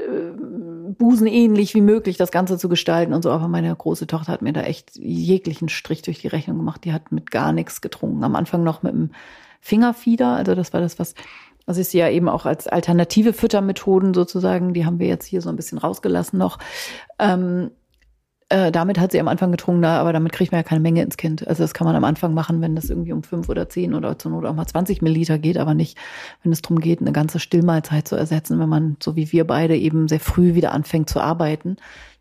busenähnlich 0.98 1.74
wie 1.74 1.80
möglich 1.80 2.18
das 2.18 2.30
Ganze 2.30 2.58
zu 2.58 2.68
gestalten 2.68 3.14
und 3.14 3.22
so. 3.22 3.30
Aber 3.30 3.48
meine 3.48 3.74
große 3.74 4.06
Tochter 4.06 4.32
hat 4.32 4.42
mir 4.42 4.52
da 4.52 4.62
echt 4.62 4.96
jeglichen 5.12 5.68
Strich 5.68 6.02
durch 6.02 6.20
die 6.20 6.28
Rechnung 6.28 6.58
gemacht. 6.58 6.84
Die 6.84 6.92
hat 6.92 7.12
mit 7.12 7.30
gar 7.30 7.52
nichts 7.52 7.80
getrunken. 7.80 8.24
Am 8.24 8.36
Anfang 8.36 8.62
noch 8.62 8.82
mit 8.82 8.92
dem 8.92 9.10
Fingerfieder, 9.60 10.28
also 10.28 10.54
das 10.54 10.72
war 10.72 10.80
das, 10.80 10.98
was 10.98 11.14
also 11.66 11.80
ist 11.80 11.92
ja 11.92 12.08
eben 12.08 12.28
auch 12.28 12.46
als 12.46 12.66
alternative 12.66 13.32
Füttermethoden 13.32 14.12
sozusagen, 14.12 14.74
die 14.74 14.86
haben 14.86 14.98
wir 14.98 15.06
jetzt 15.06 15.26
hier 15.26 15.40
so 15.40 15.50
ein 15.50 15.56
bisschen 15.56 15.78
rausgelassen 15.78 16.36
noch. 16.36 16.58
Ähm, 17.20 17.70
äh, 18.48 18.72
damit 18.72 18.98
hat 18.98 19.12
sie 19.12 19.20
am 19.20 19.28
Anfang 19.28 19.52
getrunken, 19.52 19.84
aber 19.84 20.12
damit 20.12 20.32
kriegt 20.32 20.50
man 20.50 20.58
ja 20.58 20.62
keine 20.64 20.80
Menge 20.80 21.02
ins 21.02 21.16
Kind. 21.16 21.46
Also 21.46 21.62
das 21.62 21.72
kann 21.72 21.86
man 21.86 21.94
am 21.94 22.02
Anfang 22.02 22.34
machen, 22.34 22.60
wenn 22.60 22.74
das 22.74 22.90
irgendwie 22.90 23.12
um 23.12 23.22
fünf 23.22 23.48
oder 23.48 23.68
zehn 23.68 23.94
oder 23.94 24.18
zur 24.18 24.32
Not 24.32 24.44
auch 24.44 24.54
mal 24.54 24.66
20 24.66 25.00
Milliliter 25.00 25.38
geht, 25.38 25.56
aber 25.56 25.74
nicht, 25.74 25.96
wenn 26.42 26.50
es 26.50 26.60
darum 26.60 26.80
geht, 26.80 27.00
eine 27.00 27.12
ganze 27.12 27.38
Stillmahlzeit 27.38 28.08
zu 28.08 28.16
ersetzen, 28.16 28.58
wenn 28.58 28.68
man, 28.68 28.96
so 29.00 29.14
wie 29.14 29.30
wir 29.30 29.46
beide, 29.46 29.76
eben 29.76 30.08
sehr 30.08 30.18
früh 30.18 30.56
wieder 30.56 30.72
anfängt 30.72 31.08
zu 31.08 31.20
arbeiten. 31.20 31.76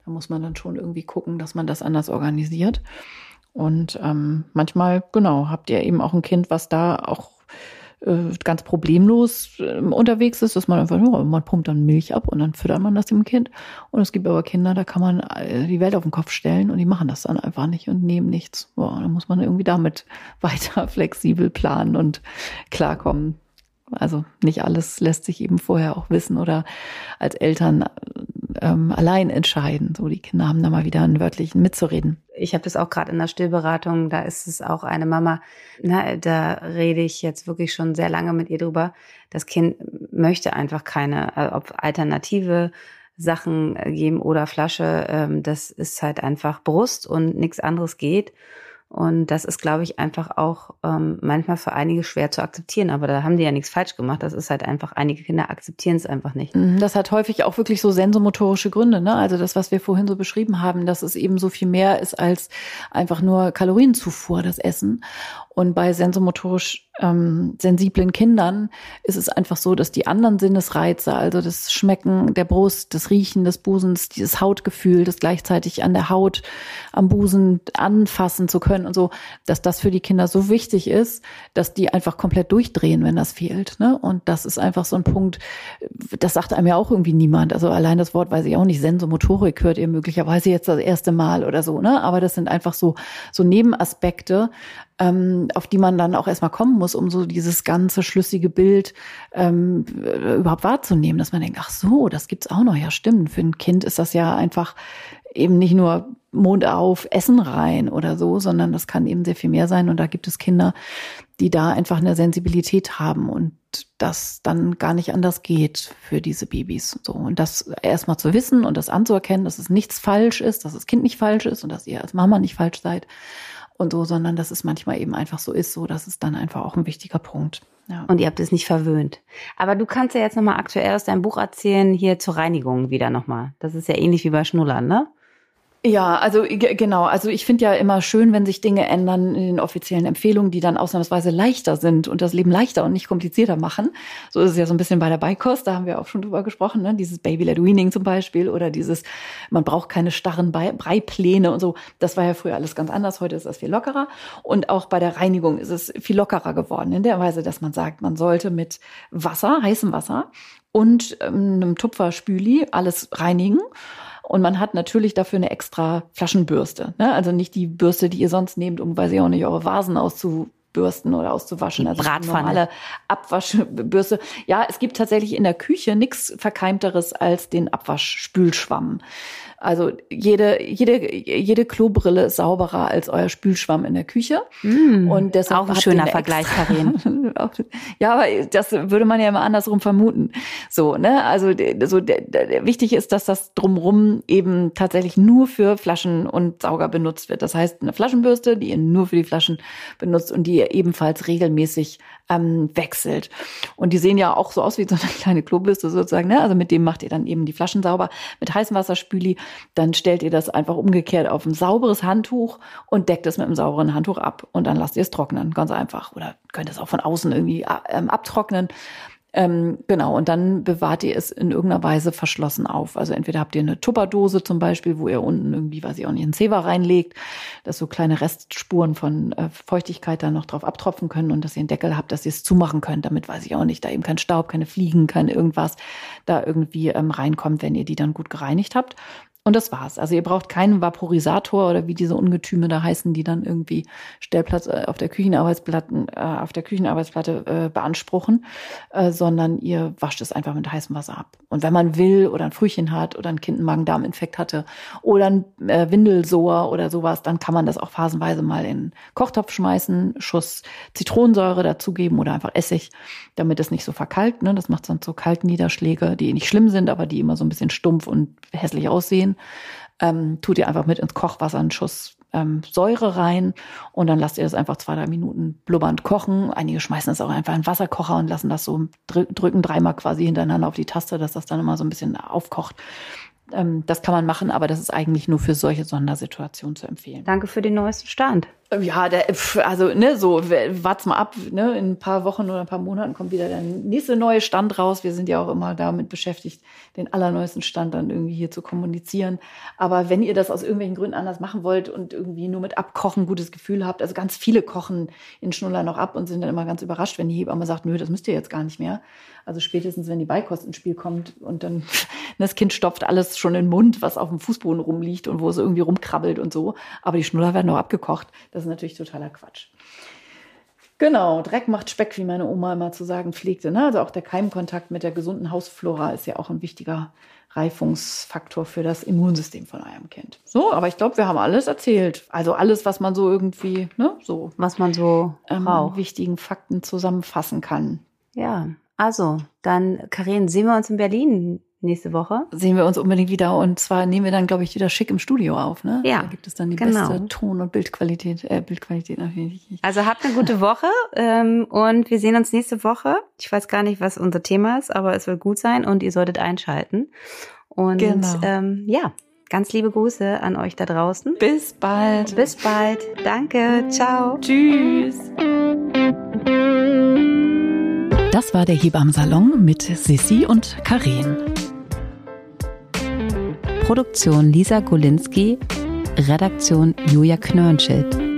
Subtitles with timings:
[0.09, 2.81] Da muss man dann schon irgendwie gucken, dass man das anders organisiert.
[3.53, 7.29] Und ähm, manchmal, genau, habt ihr eben auch ein Kind, was da auch
[7.99, 12.27] äh, ganz problemlos äh, unterwegs ist, dass man einfach, oh, man pumpt dann Milch ab
[12.27, 13.51] und dann füttert man das dem Kind.
[13.91, 16.71] Und es gibt aber Kinder, da kann man äh, die Welt auf den Kopf stellen
[16.71, 18.71] und die machen das dann einfach nicht und nehmen nichts.
[18.75, 20.07] Boah, dann muss man irgendwie damit
[20.41, 22.23] weiter flexibel planen und
[22.71, 23.35] klarkommen.
[23.91, 26.63] Also nicht alles lässt sich eben vorher auch wissen oder
[27.17, 27.85] als Eltern
[28.61, 29.93] ähm, allein entscheiden.
[29.97, 32.17] So, die Kinder haben da mal wieder einen wörtlichen mitzureden.
[32.35, 35.41] Ich habe das auch gerade in der Stillberatung, da ist es auch eine Mama,
[35.81, 38.93] na, da rede ich jetzt wirklich schon sehr lange mit ihr drüber.
[39.29, 39.75] Das Kind
[40.11, 42.71] möchte einfach keine, äh, ob alternative
[43.17, 48.31] Sachen geben oder Flasche, ähm, das ist halt einfach Brust und nichts anderes geht.
[48.91, 52.89] Und das ist, glaube ich, einfach auch ähm, manchmal für einige schwer zu akzeptieren.
[52.89, 54.23] Aber da haben die ja nichts falsch gemacht.
[54.23, 56.55] Das ist halt einfach, einige Kinder akzeptieren es einfach nicht.
[56.55, 58.99] Mhm, das hat häufig auch wirklich so sensomotorische Gründe.
[58.99, 59.13] Ne?
[59.13, 62.19] Also das, was wir vorhin so beschrieben haben, dass es eben so viel mehr ist
[62.19, 62.49] als
[62.89, 65.03] einfach nur Kalorienzufuhr, das Essen.
[65.49, 68.69] Und bei sensomotorisch ähm, sensiblen Kindern
[69.03, 73.43] ist es einfach so, dass die anderen Sinnesreize, also das Schmecken der Brust, das Riechen
[73.43, 76.41] des Busens, dieses Hautgefühl, das gleichzeitig an der Haut,
[76.91, 79.09] am Busen anfassen zu können und so,
[79.45, 81.23] dass das für die Kinder so wichtig ist,
[81.53, 83.79] dass die einfach komplett durchdrehen, wenn das fehlt.
[83.79, 83.97] Ne?
[83.97, 85.39] Und das ist einfach so ein Punkt,
[86.19, 87.53] das sagt einem ja auch irgendwie niemand.
[87.53, 88.81] Also allein das Wort weiß ich auch nicht.
[88.81, 92.01] Sensomotorik hört ihr möglicherweise jetzt das erste Mal oder so, ne?
[92.01, 92.95] Aber das sind einfach so,
[93.31, 94.49] so Nebenaspekte,
[94.99, 98.93] ähm, auf die man dann auch erstmal kommen muss, um so dieses ganze schlüssige Bild
[99.31, 102.75] ähm, überhaupt wahrzunehmen, dass man denkt, ach so, das gibt's auch noch.
[102.75, 103.29] Ja, stimmt.
[103.29, 104.75] Für ein Kind ist das ja einfach
[105.33, 109.49] eben nicht nur Mond auf, Essen rein oder so, sondern das kann eben sehr viel
[109.49, 109.89] mehr sein.
[109.89, 110.73] Und da gibt es Kinder,
[111.39, 113.53] die da einfach eine Sensibilität haben und
[113.97, 116.99] das dann gar nicht anders geht für diese Babys.
[117.03, 117.13] So.
[117.13, 120.87] Und das erstmal zu wissen und das anzuerkennen, dass es nichts falsch ist, dass das
[120.87, 123.07] Kind nicht falsch ist und dass ihr als Mama nicht falsch seid
[123.79, 126.63] und so, sondern dass es manchmal eben einfach so ist, so dass es dann einfach
[126.63, 127.61] auch ein wichtiger Punkt.
[127.87, 128.05] Ja.
[128.07, 129.21] Und ihr habt es nicht verwöhnt.
[129.57, 133.09] Aber du kannst ja jetzt nochmal aktuell aus deinem Buch erzählen, hier zur Reinigung wieder
[133.09, 133.53] nochmal.
[133.57, 135.07] Das ist ja ähnlich wie bei Schnullern, ne?
[135.85, 137.05] Ja, also genau.
[137.05, 140.59] Also ich finde ja immer schön, wenn sich Dinge ändern in den offiziellen Empfehlungen, die
[140.59, 143.91] dann ausnahmsweise leichter sind und das Leben leichter und nicht komplizierter machen.
[144.29, 146.21] So ist es ja so ein bisschen bei der Beikost, da haben wir auch schon
[146.21, 146.95] drüber gesprochen, ne?
[146.95, 149.03] dieses Baby-led Weaning zum Beispiel oder dieses,
[149.51, 151.75] man braucht keine starren Breipläne und so.
[151.99, 154.09] Das war ja früher alles ganz anders, heute ist das viel lockerer.
[154.43, 157.71] Und auch bei der Reinigung ist es viel lockerer geworden, in der Weise, dass man
[157.71, 158.81] sagt, man sollte mit
[159.11, 160.29] Wasser, heißem Wasser
[160.73, 163.59] und ähm, einem Tupferspüli alles reinigen.
[164.29, 166.93] Und man hat natürlich dafür eine extra Flaschenbürste.
[166.99, 167.11] Ne?
[167.11, 169.97] Also nicht die Bürste, die ihr sonst nehmt, um, weiß ich auch nicht, eure Vasen
[169.97, 171.85] auszubürsten oder auszuwaschen.
[171.85, 172.41] Die also Bratpfanne.
[172.41, 172.69] normale
[173.07, 174.19] Abwaschbürste.
[174.45, 178.99] Ja, es gibt tatsächlich in der Küche nichts Verkeimteres als den Abwaschspülschwamm.
[179.59, 184.41] Also jede, jede, jede Klobrille ist sauberer als euer Spülschwamm in der Küche.
[184.63, 187.33] Mm, und deshalb auch ein schöner Vergleich, Karin.
[187.99, 190.31] ja, aber das würde man ja immer andersrum vermuten.
[190.69, 191.25] So, ne?
[191.25, 197.27] Also so, wichtig ist, dass das drumrum eben tatsächlich nur für Flaschen und Sauger benutzt
[197.27, 197.41] wird.
[197.41, 199.57] Das heißt, eine Flaschenbürste, die ihr nur für die Flaschen
[199.97, 201.99] benutzt und die ihr ebenfalls regelmäßig
[202.29, 203.29] ähm, wechselt.
[203.75, 206.27] Und die sehen ja auch so aus wie so eine kleine Klobürste sozusagen.
[206.27, 206.41] Ne?
[206.41, 208.09] Also mit dem macht ihr dann eben die Flaschen sauber.
[208.39, 209.35] Mit heißem Wasserspüli,
[209.75, 213.55] dann stellt ihr das einfach umgekehrt auf ein sauberes Handtuch und deckt es mit einem
[213.55, 214.47] sauberen Handtuch ab.
[214.51, 216.15] Und dann lasst ihr es trocknen, ganz einfach.
[216.15, 218.69] Oder könnt es auch von außen irgendwie ähm, abtrocknen.
[219.31, 222.97] Ähm, genau, und dann bewahrt ihr es in irgendeiner Weise verschlossen auf.
[222.97, 226.11] Also entweder habt ihr eine Tupperdose zum Beispiel, wo ihr unten irgendwie, weiß ich auch
[226.11, 227.13] nicht, einen Zewa reinlegt,
[227.63, 231.61] dass so kleine Restspuren von äh, Feuchtigkeit dann noch drauf abtropfen können und dass ihr
[231.61, 234.01] einen Deckel habt, dass ihr es zumachen könnt, damit, weiß ich auch nicht, da eben
[234.01, 235.75] kein Staub, keine Fliegen, kein irgendwas
[236.25, 238.95] da irgendwie ähm, reinkommt, wenn ihr die dann gut gereinigt habt.
[239.49, 239.97] Und das war's.
[239.97, 243.87] Also ihr braucht keinen Vaporisator oder wie diese Ungetüme da heißen, die dann irgendwie
[244.19, 248.45] Stellplatz äh, auf der Küchenarbeitsplatte, äh, auf der Küchenarbeitsplatte äh, beanspruchen,
[248.91, 251.39] äh, sondern ihr wascht es einfach mit heißem Wasser ab.
[251.49, 254.65] Und wenn man will oder ein Frühchen hat oder ein Kind einen Magen-Darm-Infekt hatte
[255.01, 258.93] oder ein äh, Windelsohr oder sowas, dann kann man das auch phasenweise mal in den
[259.15, 260.61] Kochtopf schmeißen, Schuss
[260.93, 262.91] Zitronensäure dazugeben oder einfach Essig,
[263.35, 264.43] damit es nicht so verkalkt.
[264.43, 264.53] Ne?
[264.53, 267.71] Das macht sonst so Kaltniederschläge, die nicht schlimm sind, aber die immer so ein bisschen
[267.71, 269.35] stumpf und hässlich aussehen
[269.99, 273.53] ähm, tut ihr einfach mit ins Kochwasser einen Schuss ähm, Säure rein
[273.91, 276.51] und dann lasst ihr das einfach zwei, drei Minuten blubbernd kochen.
[276.51, 280.25] Einige schmeißen es auch einfach in den Wasserkocher und lassen das so drücken dreimal quasi
[280.25, 282.75] hintereinander auf die Taste, dass das dann immer so ein bisschen aufkocht.
[283.51, 287.23] Ähm, das kann man machen, aber das ist eigentlich nur für solche Sondersituationen zu empfehlen.
[287.25, 288.47] Danke für den neuesten Stand.
[288.71, 289.25] Ja, der,
[289.65, 293.15] also ne, so wart's mal ab, ne, in ein paar Wochen oder ein paar Monaten
[293.15, 295.03] kommt wieder der nächste neue Stand raus.
[295.03, 296.61] Wir sind ja auch immer damit beschäftigt,
[296.95, 299.39] den allerneuesten Stand dann irgendwie hier zu kommunizieren.
[299.77, 303.25] Aber wenn ihr das aus irgendwelchen Gründen anders machen wollt und irgendwie nur mit Abkochen
[303.25, 305.09] gutes Gefühl habt, also ganz viele kochen
[305.41, 307.97] in Schnuller noch ab und sind dann immer ganz überrascht, wenn die Hebamme sagt, nö,
[307.97, 309.01] das müsst ihr jetzt gar nicht mehr.
[309.49, 311.81] Also spätestens, wenn die Beikost ins Spiel kommt und dann
[312.37, 315.49] das Kind stopft alles schon in den Mund, was auf dem Fußboden rumliegt und wo
[315.49, 316.75] es irgendwie rumkrabbelt und so.
[317.01, 318.27] Aber die Schnuller werden noch abgekocht.
[318.51, 319.67] Das ist natürlich totaler Quatsch.
[320.97, 323.71] Genau, Dreck macht Speck, wie meine Oma immer zu sagen pflegte.
[323.71, 323.85] Ne?
[323.85, 327.13] Also auch der Keimkontakt mit der gesunden Hausflora ist ja auch ein wichtiger
[327.51, 330.39] Reifungsfaktor für das Immunsystem von eurem Kind.
[330.43, 332.25] So, aber ich glaube, wir haben alles erzählt.
[332.29, 334.51] Also alles, was man so irgendwie, ne, so.
[334.57, 335.65] Was man so ähm,
[335.95, 337.99] wichtigen Fakten zusammenfassen kann.
[338.35, 338.67] Ja,
[338.97, 342.41] also, dann, Karin, sehen wir uns in Berlin nächste Woche.
[342.51, 345.19] Sehen wir uns unbedingt wieder und zwar nehmen wir dann, glaube ich, wieder schick im
[345.19, 346.01] Studio auf, ne?
[346.05, 346.21] Ja.
[346.21, 347.07] Da gibt es dann die genau.
[347.09, 349.67] beste Ton- und Bildqualität, äh, Bildqualität natürlich.
[349.81, 353.17] Also habt eine gute Woche ähm, und wir sehen uns nächste Woche.
[353.39, 356.11] Ich weiß gar nicht, was unser Thema ist, aber es wird gut sein und ihr
[356.11, 357.07] solltet einschalten.
[357.69, 358.27] Und Genau.
[358.41, 359.13] ähm, ja,
[359.49, 361.35] ganz liebe Grüße an euch da draußen.
[361.39, 362.35] Bis bald.
[362.35, 362.99] Bis bald.
[363.23, 363.85] Danke.
[363.89, 364.37] Ciao.
[364.39, 365.15] Tschüss.
[368.31, 371.37] Das war der Hebammsalon mit Sissi und Karen.
[373.89, 375.57] Produktion Lisa Golinski,
[376.27, 378.28] Redaktion Julia Knörnschild.